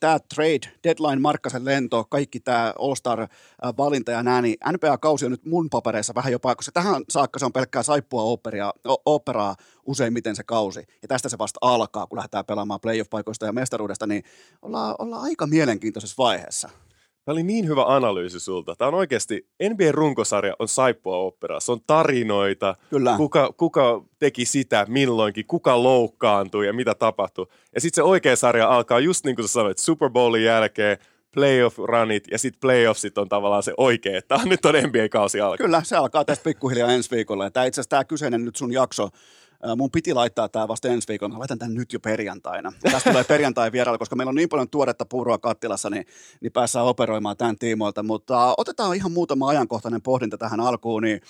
tämä 0.00 0.18
trade, 0.34 0.72
deadline, 0.84 1.20
Markkasen 1.20 1.64
lento, 1.64 2.04
kaikki 2.04 2.40
tämä 2.40 2.74
All-Star-valinta 2.78 4.10
ja 4.10 4.22
nää, 4.22 4.42
niin 4.42 4.56
NBA-kausi 4.72 5.24
on 5.24 5.30
nyt 5.30 5.44
mun 5.44 5.70
papereissa 5.70 6.14
vähän 6.14 6.32
jopa, 6.32 6.54
koska 6.54 6.72
tähän 6.72 7.02
saakka 7.10 7.38
se 7.38 7.44
on 7.44 7.52
pelkkää 7.52 7.82
saippua 7.82 8.22
operaa, 8.22 8.72
operaa 9.06 9.54
useimmiten 9.86 10.36
se 10.36 10.44
kausi. 10.44 10.86
Ja 11.02 11.08
tästä 11.08 11.28
se 11.28 11.38
vasta 11.38 11.58
alkaa, 11.60 12.06
kun 12.06 12.16
lähdetään 12.16 12.44
pelaamaan 12.44 12.80
playoff-paikoista 12.80 13.46
ja 13.46 13.52
mestaruudesta, 13.52 14.06
niin 14.06 14.24
ollaan, 14.62 14.94
ollaan 14.98 15.22
aika 15.22 15.46
mielenkiintoisessa 15.46 16.14
vaiheessa. 16.18 16.68
Tämä 17.26 17.34
oli 17.34 17.42
niin 17.42 17.68
hyvä 17.68 17.84
analyysi 17.86 18.40
sulta. 18.40 18.76
Tämä 18.76 18.88
on 18.88 18.94
oikeasti, 18.94 19.48
NBA-runkosarja 19.62 20.56
on 20.58 20.68
saippua 20.68 21.16
opera. 21.16 21.60
Se 21.60 21.72
on 21.72 21.80
tarinoita, 21.86 22.74
Kyllä. 22.90 23.16
kuka, 23.16 23.52
kuka 23.56 24.02
teki 24.18 24.44
sitä 24.44 24.86
milloinkin, 24.88 25.46
kuka 25.46 25.82
loukkaantui 25.82 26.66
ja 26.66 26.72
mitä 26.72 26.94
tapahtui. 26.94 27.46
Ja 27.74 27.80
sitten 27.80 27.96
se 27.96 28.02
oikea 28.02 28.36
sarja 28.36 28.68
alkaa 28.68 29.00
just 29.00 29.24
niin 29.24 29.36
kuin 29.36 29.48
sä 29.48 29.52
sanoit, 29.52 29.78
Super 29.78 30.10
Bowlin 30.10 30.44
jälkeen, 30.44 30.98
playoff-runit 31.34 32.24
ja 32.30 32.38
sitten 32.38 32.60
playoffsit 32.60 33.18
on 33.18 33.28
tavallaan 33.28 33.62
se 33.62 33.74
oikea, 33.76 34.18
että 34.18 34.40
nyt 34.44 34.64
on 34.64 34.74
NBA-kausi 34.74 35.40
alkaa. 35.40 35.66
Kyllä, 35.66 35.82
se 35.84 35.96
alkaa 35.96 36.24
tästä 36.24 36.44
pikkuhiljaa 36.44 36.92
ensi 36.92 37.10
viikolla. 37.10 37.44
Ja 37.44 37.50
tämä 37.50 37.66
itse 37.66 37.80
asiassa 37.80 37.90
tämä 37.90 38.04
kyseinen 38.04 38.44
nyt 38.44 38.56
sun 38.56 38.72
jakso, 38.72 39.08
mun 39.76 39.90
piti 39.90 40.14
laittaa 40.14 40.48
tämä 40.48 40.68
vasta 40.68 40.88
ensi 40.88 41.08
viikolla. 41.08 41.32
Mä 41.34 41.38
laitan 41.38 41.58
tämän 41.58 41.74
nyt 41.74 41.92
jo 41.92 42.00
perjantaina. 42.00 42.72
Ja 42.84 42.90
Tästä 42.90 43.10
tulee 43.10 43.24
perjantai 43.24 43.72
vierailla, 43.72 43.98
koska 43.98 44.16
meillä 44.16 44.28
on 44.28 44.34
niin 44.34 44.48
paljon 44.48 44.70
tuoretta 44.70 45.06
puuroa 45.06 45.38
kattilassa, 45.38 45.90
niin, 45.90 46.06
niin 46.40 46.52
päässään 46.52 46.86
operoimaan 46.86 47.36
tämän 47.36 47.58
tiimoilta. 47.58 48.02
Mutta 48.02 48.54
otetaan 48.58 48.96
ihan 48.96 49.12
muutama 49.12 49.48
ajankohtainen 49.48 50.02
pohdinta 50.02 50.38
tähän 50.38 50.60
alkuun. 50.60 51.02
Niin 51.02 51.20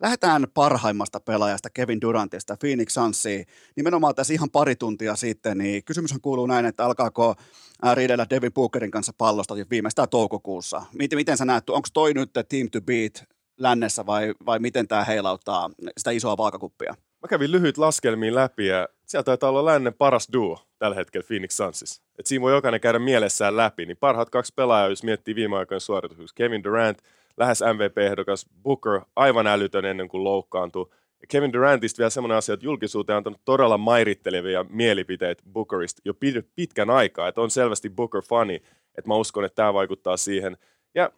lähdetään 0.00 0.46
parhaimmasta 0.54 1.20
pelaajasta 1.20 1.70
Kevin 1.70 2.00
Durantista, 2.00 2.56
Phoenix 2.56 2.92
Sunsiin. 2.92 3.46
Nimenomaan 3.76 4.14
tässä 4.14 4.32
ihan 4.32 4.50
pari 4.50 4.76
tuntia 4.76 5.16
sitten, 5.16 5.58
niin 5.58 5.84
kysymyshän 5.84 6.20
kuuluu 6.20 6.46
näin, 6.46 6.66
että 6.66 6.84
alkaako 6.84 7.34
ää, 7.82 7.94
riidellä 7.94 8.26
Devin 8.30 8.52
Bookerin 8.52 8.90
kanssa 8.90 9.12
pallosta 9.18 9.54
viimeistään 9.70 10.08
toukokuussa. 10.08 10.82
Miten, 10.98 11.16
miten 11.16 11.36
sä 11.36 11.44
näet, 11.44 11.70
onko 11.70 11.88
toi 11.92 12.14
nyt 12.14 12.30
team 12.48 12.68
to 12.72 12.80
beat 12.80 13.24
lännessä 13.58 14.06
vai, 14.06 14.34
vai 14.46 14.58
miten 14.58 14.88
tämä 14.88 15.04
heilauttaa 15.04 15.70
sitä 15.98 16.10
isoa 16.10 16.36
vaakakuppia? 16.36 16.94
Mä 17.22 17.28
kävin 17.28 17.52
lyhyt 17.52 17.78
laskelmiin 17.78 18.34
läpi 18.34 18.66
ja 18.66 18.88
siellä 19.06 19.24
taitaa 19.24 19.50
olla 19.50 19.64
lännen 19.64 19.94
paras 19.94 20.28
duo 20.32 20.58
tällä 20.78 20.96
hetkellä 20.96 21.26
Phoenix 21.26 21.50
Sunsissa. 21.52 22.02
Et 22.18 22.26
siinä 22.26 22.42
voi 22.42 22.52
jokainen 22.52 22.80
käydä 22.80 22.98
mielessään 22.98 23.56
läpi. 23.56 23.86
Niin 23.86 23.96
parhaat 23.96 24.30
kaksi 24.30 24.52
pelaajaa, 24.56 24.88
jos 24.88 25.02
miettii 25.02 25.34
viime 25.34 25.56
aikojen 25.56 25.80
suorituksia. 25.80 26.26
Kevin 26.34 26.64
Durant, 26.64 26.98
lähes 27.36 27.60
MVP-ehdokas, 27.60 28.46
Booker, 28.62 29.00
aivan 29.16 29.46
älytön 29.46 29.84
ennen 29.84 30.08
kuin 30.08 30.24
loukkaantui. 30.24 30.90
Ja 31.20 31.26
Kevin 31.28 31.52
Durantista 31.52 31.98
vielä 31.98 32.10
semmoinen 32.10 32.38
asia, 32.38 32.52
että 32.52 32.66
julkisuuteen 32.66 33.14
on 33.14 33.18
antanut 33.18 33.40
todella 33.44 33.78
mairittelevia 33.78 34.64
mielipiteitä 34.68 35.42
Bookerista 35.52 36.02
jo 36.04 36.12
pit- 36.12 36.48
pitkän 36.54 36.90
aikaa. 36.90 37.28
Että 37.28 37.40
on 37.40 37.50
selvästi 37.50 37.90
Booker-fani, 37.90 38.54
että 38.98 39.08
mä 39.08 39.14
uskon, 39.14 39.44
että 39.44 39.56
tämä 39.56 39.74
vaikuttaa 39.74 40.16
siihen. 40.16 40.56
Ja 40.94 41.10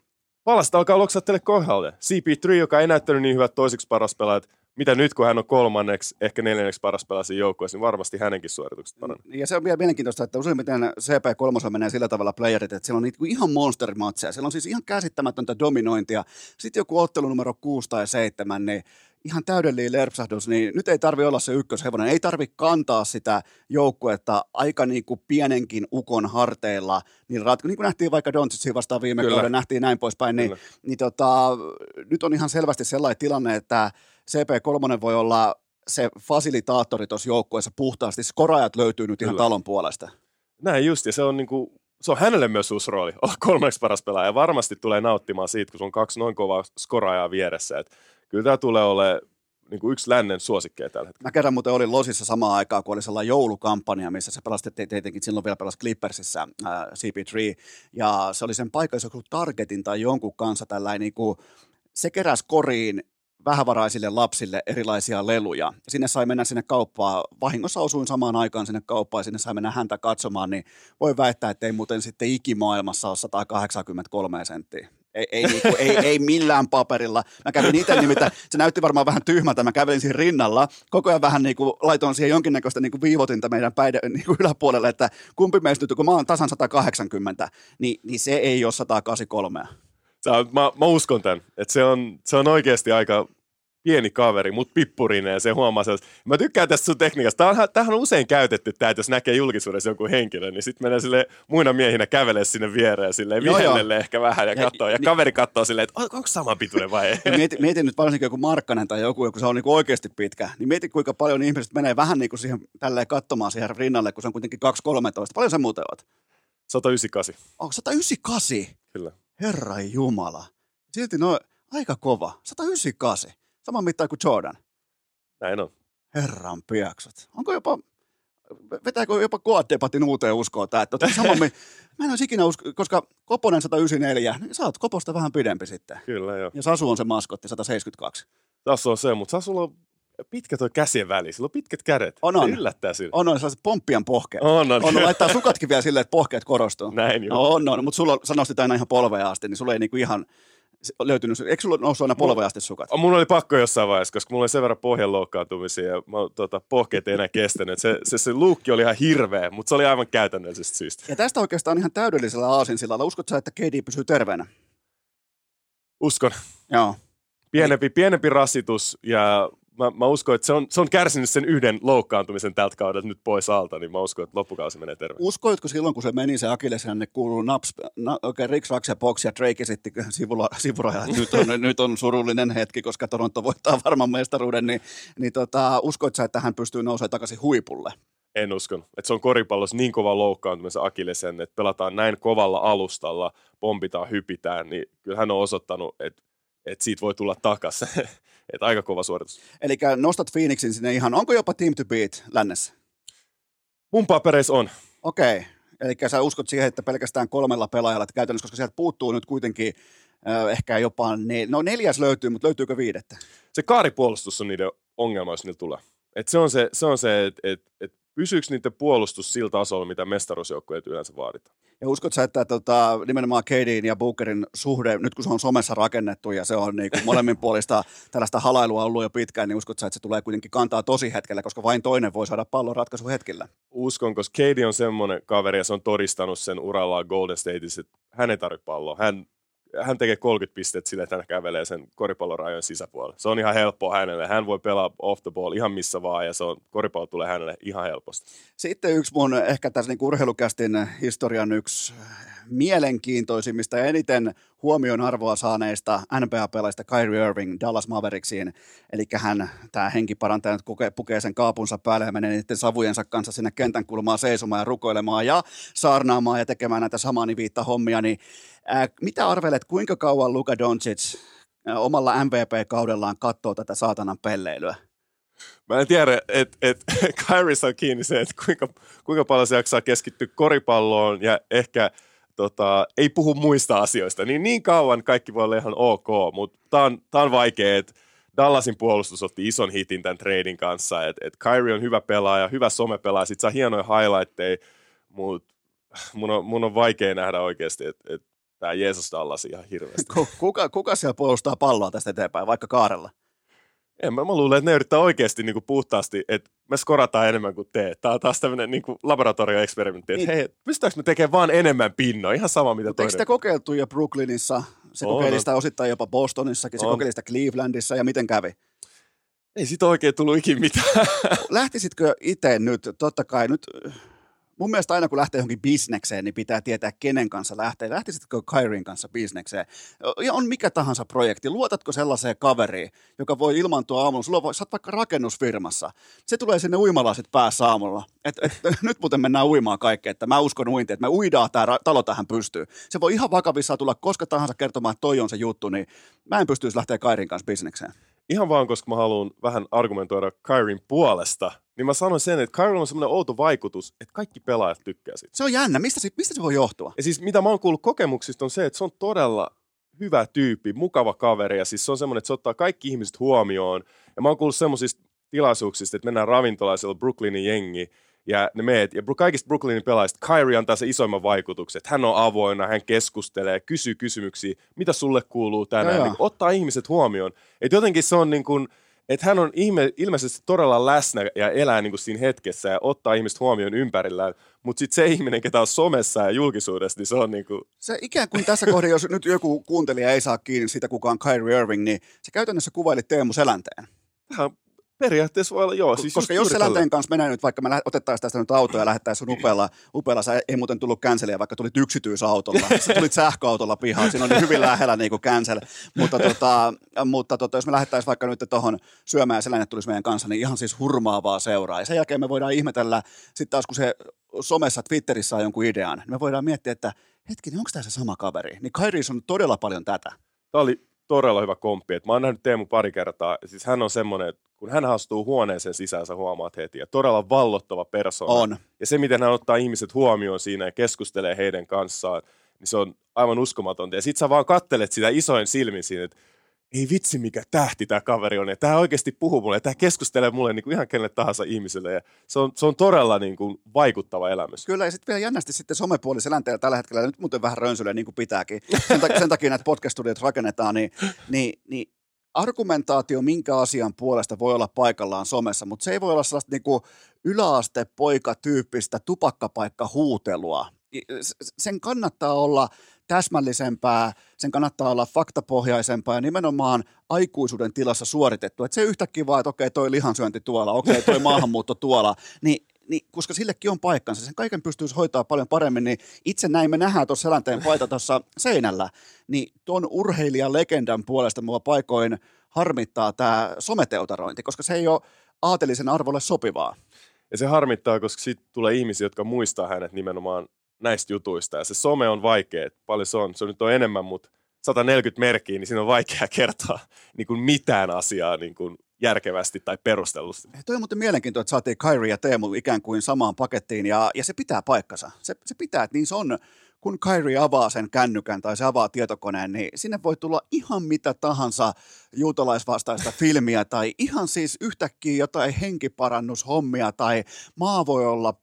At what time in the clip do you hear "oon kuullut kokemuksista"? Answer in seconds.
357.49-358.45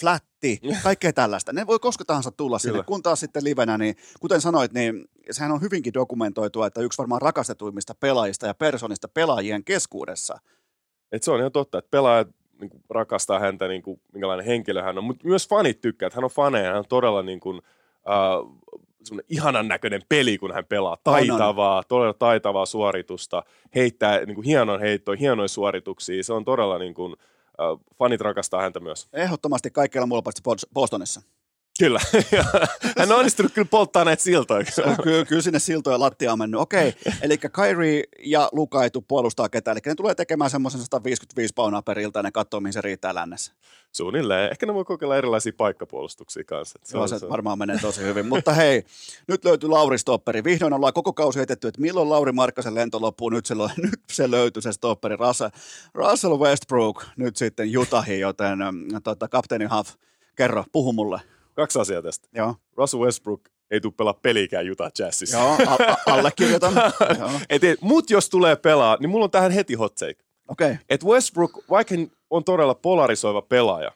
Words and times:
flatti, 0.00 0.60
kaikkea 0.82 1.12
tällaista. 1.12 1.52
Ne 1.52 1.66
voi 1.66 1.78
koska 1.78 2.04
tahansa 2.04 2.30
tulla 2.30 2.58
sinne, 2.58 2.72
Kyllä. 2.72 2.84
kun 2.84 3.02
taas 3.02 3.20
sitten 3.20 3.44
livenä, 3.44 3.78
niin 3.78 3.96
kuten 4.20 4.40
sanoit, 4.40 4.72
niin 4.72 5.04
sehän 5.30 5.52
on 5.52 5.60
hyvinkin 5.60 5.94
dokumentoitua, 5.94 6.66
että 6.66 6.80
yksi 6.80 6.98
varmaan 6.98 7.22
rakastetuimmista 7.22 7.94
pelaajista 8.00 8.46
ja 8.46 8.54
personista 8.54 9.08
pelaajien 9.08 9.64
keskuudessa. 9.64 10.38
Et 11.12 11.22
se 11.22 11.30
on 11.30 11.38
ihan 11.38 11.52
totta, 11.52 11.78
että 11.78 11.90
pelaajat 11.90 12.28
niin 12.60 12.70
kuin, 12.70 12.82
rakastaa 12.90 13.38
häntä, 13.38 13.68
niin 13.68 13.82
kuin, 13.82 14.00
minkälainen 14.12 14.46
henkilö 14.46 14.82
hän 14.82 14.98
on, 14.98 15.04
mutta 15.04 15.28
myös 15.28 15.48
fanit 15.48 15.80
tykkää, 15.80 16.06
että 16.06 16.16
hän 16.16 16.24
on 16.24 16.30
faneja, 16.30 16.68
hän 16.68 16.78
on 16.78 16.84
todella 16.88 17.22
niin 17.22 17.40
kuin, 17.40 17.58
uh, 17.58 18.60
ihanan 19.28 19.68
näköinen 19.68 20.02
peli, 20.08 20.38
kun 20.38 20.54
hän 20.54 20.64
pelaa. 20.64 20.96
Taitavaa, 21.04 21.82
todella 21.82 22.12
taitavaa 22.12 22.66
suoritusta, 22.66 23.42
heittää 23.74 24.24
niin 24.24 24.34
kuin, 24.34 24.44
hienon 24.44 24.80
heittoa, 24.80 25.16
hienoja 25.16 25.48
suorituksia. 25.48 26.22
Se 26.22 26.32
on 26.32 26.44
todella 26.44 26.78
niin 26.78 26.94
kuin, 26.94 27.16
fanit 27.98 28.20
rakastaa 28.20 28.62
häntä 28.62 28.80
myös. 28.80 29.08
Ehdottomasti 29.12 29.70
kaikkialla 29.70 30.06
muulla 30.06 30.22
paitsi 30.22 30.42
Bostonissa. 30.74 31.22
Kyllä. 31.78 32.00
Hän 32.98 33.12
on 33.12 33.18
onnistunut 33.18 33.52
kyllä 33.52 33.68
polttaa 33.70 34.04
näitä 34.04 34.22
siltoja. 34.22 34.64
kyllä, 35.02 35.24
kyllä 35.24 35.42
sinne 35.42 35.58
siltoja 35.58 36.00
lattia 36.00 36.32
on 36.32 36.38
mennyt. 36.38 36.60
Okei, 36.60 36.94
eli 37.22 37.38
Kyrie 37.38 38.04
ja 38.18 38.48
Luka 38.52 38.84
ei 38.84 38.90
tule 38.90 39.04
puolustaa 39.08 39.48
ketään. 39.48 39.76
Eli 39.76 39.82
ne 39.86 39.94
tulee 39.94 40.14
tekemään 40.14 40.50
semmoisen 40.50 40.80
155 40.80 41.54
paunaa 41.54 41.82
per 41.82 41.98
ilta 41.98 42.18
ja 42.18 42.22
ne 42.22 42.32
katsoo, 42.32 42.60
mihin 42.60 42.72
se 42.72 42.80
riittää 42.80 43.14
lännessä. 43.14 43.52
Suunnilleen. 43.92 44.50
Ehkä 44.50 44.66
ne 44.66 44.74
voi 44.74 44.84
kokeilla 44.84 45.16
erilaisia 45.16 45.52
paikkapuolustuksia 45.56 46.44
kanssa. 46.44 46.78
Se, 46.84 46.96
Joo, 46.96 47.08
se, 47.08 47.18
se 47.18 47.28
varmaan 47.28 47.58
menee 47.58 47.78
tosi 47.78 48.02
hyvin. 48.02 48.26
Mutta 48.26 48.52
hei, 48.52 48.84
nyt 49.28 49.44
löytyy 49.44 49.68
Lauri 49.68 49.98
Stopperi. 49.98 50.44
Vihdoin 50.44 50.72
ollaan 50.72 50.92
koko 50.92 51.12
kausi 51.12 51.40
etetty, 51.40 51.68
että 51.68 51.80
milloin 51.80 52.08
Lauri 52.08 52.32
Markkasen 52.32 52.74
lento 52.74 53.00
loppuu. 53.00 53.28
Nyt 53.28 53.46
se, 53.46 53.54
nyt 53.82 54.00
se 54.12 54.30
löytyy 54.30 54.62
se 54.62 54.72
stopperi. 54.72 55.16
Russell, 55.16 55.50
Russell 55.94 56.38
Westbrook 56.38 57.04
nyt 57.16 57.36
sitten 57.36 57.78
Utahiin, 57.78 58.20
joten 58.20 58.58
tota, 59.04 59.28
kapteeni 59.28 59.64
Huff, 59.64 59.94
kerro, 60.36 60.64
puhu 60.72 60.92
mulle. 60.92 61.20
Kaksi 61.54 61.78
asiaa 61.78 62.02
tästä. 62.02 62.28
Joo. 62.34 62.54
Russell 62.76 63.02
Westbrook 63.02 63.40
ei 63.70 63.80
tule 63.80 63.92
pelaa 63.96 64.14
pelikään 64.14 64.70
Utah 64.70 64.92
Jazzissa. 64.98 65.38
Joo, 65.38 65.56
a- 65.66 65.96
allekirjoitan. 66.06 66.74
et, 67.50 67.64
et, 67.64 67.80
mut 67.80 68.10
jos 68.10 68.28
tulee 68.28 68.56
pelaa, 68.56 68.96
niin 69.00 69.10
mulla 69.10 69.24
on 69.24 69.30
tähän 69.30 69.50
heti 69.50 69.74
hot 69.74 69.94
take. 69.94 70.24
Okei. 70.48 70.70
Okay. 70.70 70.76
Et 70.88 71.04
Westbrook, 71.04 71.52
vaikka 71.70 71.94
on 72.30 72.44
todella 72.44 72.74
polarisoiva 72.74 73.42
pelaaja, 73.42 73.92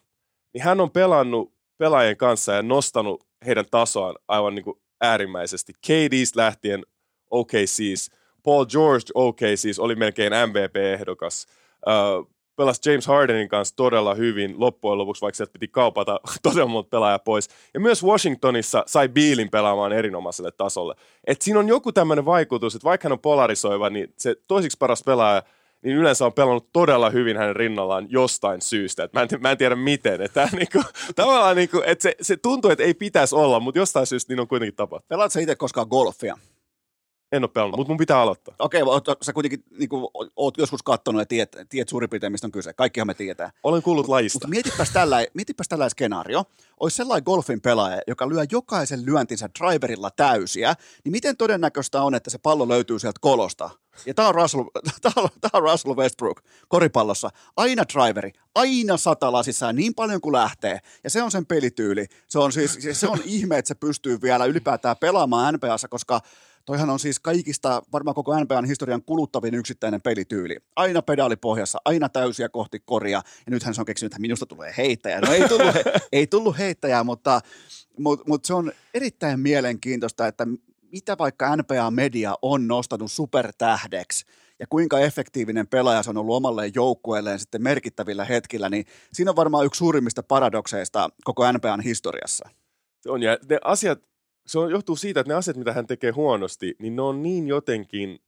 niin 0.55 0.65
hän 0.65 0.81
on 0.81 0.91
pelannut 0.91 1.53
pelaajien 1.79 2.17
kanssa 2.17 2.53
ja 2.53 2.63
nostanut 2.63 3.27
heidän 3.47 3.65
tasoaan 3.71 4.15
aivan 4.29 4.55
niin 4.55 4.65
kuin 4.65 4.79
äärimmäisesti. 5.01 5.73
KD's 5.87 6.33
lähtien 6.35 6.87
OKC's, 7.35 8.17
Paul 8.43 8.65
George 8.65 9.07
OKC's 9.15 9.79
oli 9.79 9.95
melkein 9.95 10.33
MVP-ehdokas. 10.33 11.47
Uh, 11.87 12.31
pelasi 12.59 12.91
James 12.91 13.07
Hardenin 13.07 13.49
kanssa 13.49 13.77
todella 13.77 14.15
hyvin 14.15 14.55
loppujen 14.61 14.99
lopuksi, 14.99 15.23
vaikka 15.23 15.37
sieltä 15.37 15.53
piti 15.53 15.69
kaupata 15.69 16.21
todella 16.43 16.67
monta 16.67 16.89
pelaajaa 16.91 17.19
pois. 17.19 17.49
Ja 17.75 17.81
myös 17.81 18.05
Washingtonissa 18.05 18.85
sai 18.87 19.09
Bealin 19.09 19.51
pelaamaan 19.51 19.93
erinomaiselle 19.93 20.51
tasolle. 20.51 20.95
Et 21.27 21.43
siinä 21.43 21.61
on 21.61 21.69
joku 21.69 21.93
tämmöinen 21.93 22.25
vaikutus, 22.25 22.75
että 22.75 22.85
vaikka 22.85 23.09
hän 23.09 23.13
on 23.13 23.19
polarisoiva, 23.19 23.91
niin 23.91 24.13
se 24.17 24.37
toisiksi 24.49 24.79
paras 24.79 25.03
pelaaja 25.03 25.43
niin 25.83 25.97
yleensä 25.97 26.27
on 26.27 26.33
pelannut 26.33 26.73
todella 26.73 27.11
hyvin 27.11 27.37
hänen 27.37 27.57
rinnallaan 27.57 28.07
jostain 28.11 28.63
syystä. 28.63 29.05
Et 29.05 29.13
mä, 29.13 29.23
en, 29.23 29.29
mä 29.41 29.51
en 29.51 29.59
tiedä 29.59 29.77
miten. 29.77 30.23
Että 30.23 30.49
niinku, 30.53 30.83
tavallaan 31.17 31.57
niinku, 31.57 31.83
että 31.87 32.03
se, 32.03 32.15
se 32.21 32.37
tuntuu, 32.37 32.71
että 32.71 32.85
ei 32.85 32.95
pitäisi 32.95 33.35
olla, 33.35 33.61
mutta 33.61 33.79
jostain 33.79 34.07
syystä 34.07 34.33
niin 34.33 34.41
on 34.41 34.49
kuitenkin 34.49 34.77
tapahtunut. 34.77 35.09
Pelaatko 35.09 35.41
itse 35.41 35.57
koskaan 35.57 35.87
golfia? 35.91 36.39
En 37.33 37.45
ole 37.45 37.51
pelannut, 37.55 37.77
mutta 37.77 37.91
mun 37.91 37.99
pitää 37.99 38.21
aloittaa. 38.21 38.55
Okei, 38.59 38.83
okay, 38.83 39.15
sä 39.23 39.33
kuitenkin 39.33 39.65
niin 39.79 39.89
kuin, 39.89 40.07
oot 40.37 40.59
joskus 40.59 40.83
katsonut 40.83 41.23
ja 41.23 41.27
tiedät, 41.27 41.57
tiedät 41.69 41.89
suurin 41.89 42.11
piirtein, 42.11 42.33
mistä 42.33 42.47
on 42.47 42.53
kyse. 42.53 42.73
Kaikkihan 42.73 43.07
me 43.07 43.15
tiedetään. 43.15 43.51
Olen 43.63 43.83
kuullut 43.83 44.09
lajista. 44.09 44.37
Mutta 44.37 44.49
mietipäs 44.49 44.91
tällä, 44.91 45.27
mietipäs 45.35 45.69
tällä 45.69 45.89
skenaario. 45.89 46.45
Olisi 46.81 46.97
sellainen 46.97 47.25
golfin 47.25 47.61
pelaaja, 47.61 48.03
joka 48.07 48.29
lyö 48.29 48.47
jokaisen 48.53 49.07
lyöntinsä 49.07 49.49
driverilla 49.59 50.11
täysiä, 50.11 50.75
niin 51.05 51.13
miten 51.13 51.37
todennäköistä 51.37 52.03
on, 52.03 52.15
että 52.15 52.31
se 52.31 52.39
pallo 52.39 52.69
löytyy 52.69 52.99
sieltä 52.99 53.19
kolosta? 53.21 53.71
Ja 54.07 54.15
tämä 54.15 54.29
on 54.29 54.35
Russell, 54.35 54.65
tää 55.03 55.13
on, 55.17 55.29
tää 55.41 55.51
on 55.53 55.63
Russell 55.63 55.97
Westbrook 55.97 56.43
koripallossa. 56.69 57.31
Aina 57.57 57.83
driveri, 57.95 58.33
aina 58.55 58.97
satalasissa 58.97 59.73
niin 59.73 59.95
paljon 59.95 60.21
kuin 60.21 60.33
lähtee. 60.33 60.79
Ja 61.05 61.11
se 61.11 61.23
on 61.23 61.31
sen 61.31 61.47
pelityyli. 61.47 62.07
Se 62.29 62.39
on, 62.39 62.53
siis, 62.53 62.79
se 62.93 63.09
on 63.09 63.19
ihme, 63.25 63.59
että 63.59 63.69
se 63.69 63.75
pystyy 63.75 64.19
vielä 64.23 64.45
ylipäätään 64.45 64.97
pelaamaan 64.97 65.55
NBAssa, 65.55 65.89
koska 65.89 66.21
Toihan 66.69 66.91
on 66.91 66.99
siis 66.99 67.21
kaikista, 67.21 67.83
varmaan 67.93 68.15
koko 68.15 68.41
NBAn 68.41 68.65
historian 68.65 69.03
kuluttavin 69.03 69.55
yksittäinen 69.55 70.03
pelityyli. 70.03 70.57
Aina 70.77 71.03
pedaalipohjassa, 71.03 71.79
aina 71.85 72.09
täysiä 72.09 72.49
kohti 72.49 72.81
koria. 72.81 73.23
Ja 73.47 73.51
nythän 73.51 73.75
se 73.75 73.81
on 73.81 73.85
keksinyt, 73.85 74.13
että 74.13 74.21
minusta 74.21 74.47
tulee 74.47 74.75
heittäjä. 74.77 75.21
No 75.21 75.33
ei 75.33 75.49
tullut, 75.49 75.75
he, 75.75 75.83
ei 76.13 76.27
tullut 76.27 76.59
heittäjää, 76.59 77.05
mutta, 77.05 77.41
mutta, 77.99 78.25
mutta 78.29 78.47
se 78.47 78.55
on 78.55 78.73
erittäin 78.95 79.41
mielenkiintoista, 79.41 80.27
että 80.27 80.47
mitä 80.93 81.19
vaikka 81.19 81.57
NBA-media 81.57 82.35
on 82.43 82.69
nostanut 82.69 83.13
supertähdeksi 83.13 84.27
ja 84.59 84.67
kuinka 84.67 84.99
efektiivinen 84.99 85.67
pelaaja 85.67 86.03
se 86.03 86.11
on 86.11 86.17
ollut 86.17 86.37
omalle 86.37 86.71
joukkueelleen 86.75 87.39
sitten 87.39 87.63
merkittävillä 87.63 88.25
hetkillä, 88.25 88.69
niin 88.69 88.85
siinä 89.13 89.31
on 89.31 89.37
varmaan 89.37 89.67
yksi 89.67 89.79
suurimmista 89.79 90.23
paradokseista 90.23 91.09
koko 91.25 91.53
NBAn 91.53 91.81
historiassa. 91.81 92.49
Se 93.01 93.11
on, 93.11 93.23
ja 93.23 93.39
ne 93.49 93.59
asiat, 93.65 94.08
se 94.49 94.59
on, 94.59 94.71
johtuu 94.71 94.97
siitä, 94.97 95.21
että 95.21 95.33
ne 95.33 95.37
asiat, 95.37 95.57
mitä 95.57 95.73
hän 95.73 95.87
tekee 95.87 96.11
huonosti, 96.11 96.77
niin 96.79 96.97
ne 96.97 97.03
on 97.03 97.23
niin 97.23 97.49
jotenkin 97.49 98.19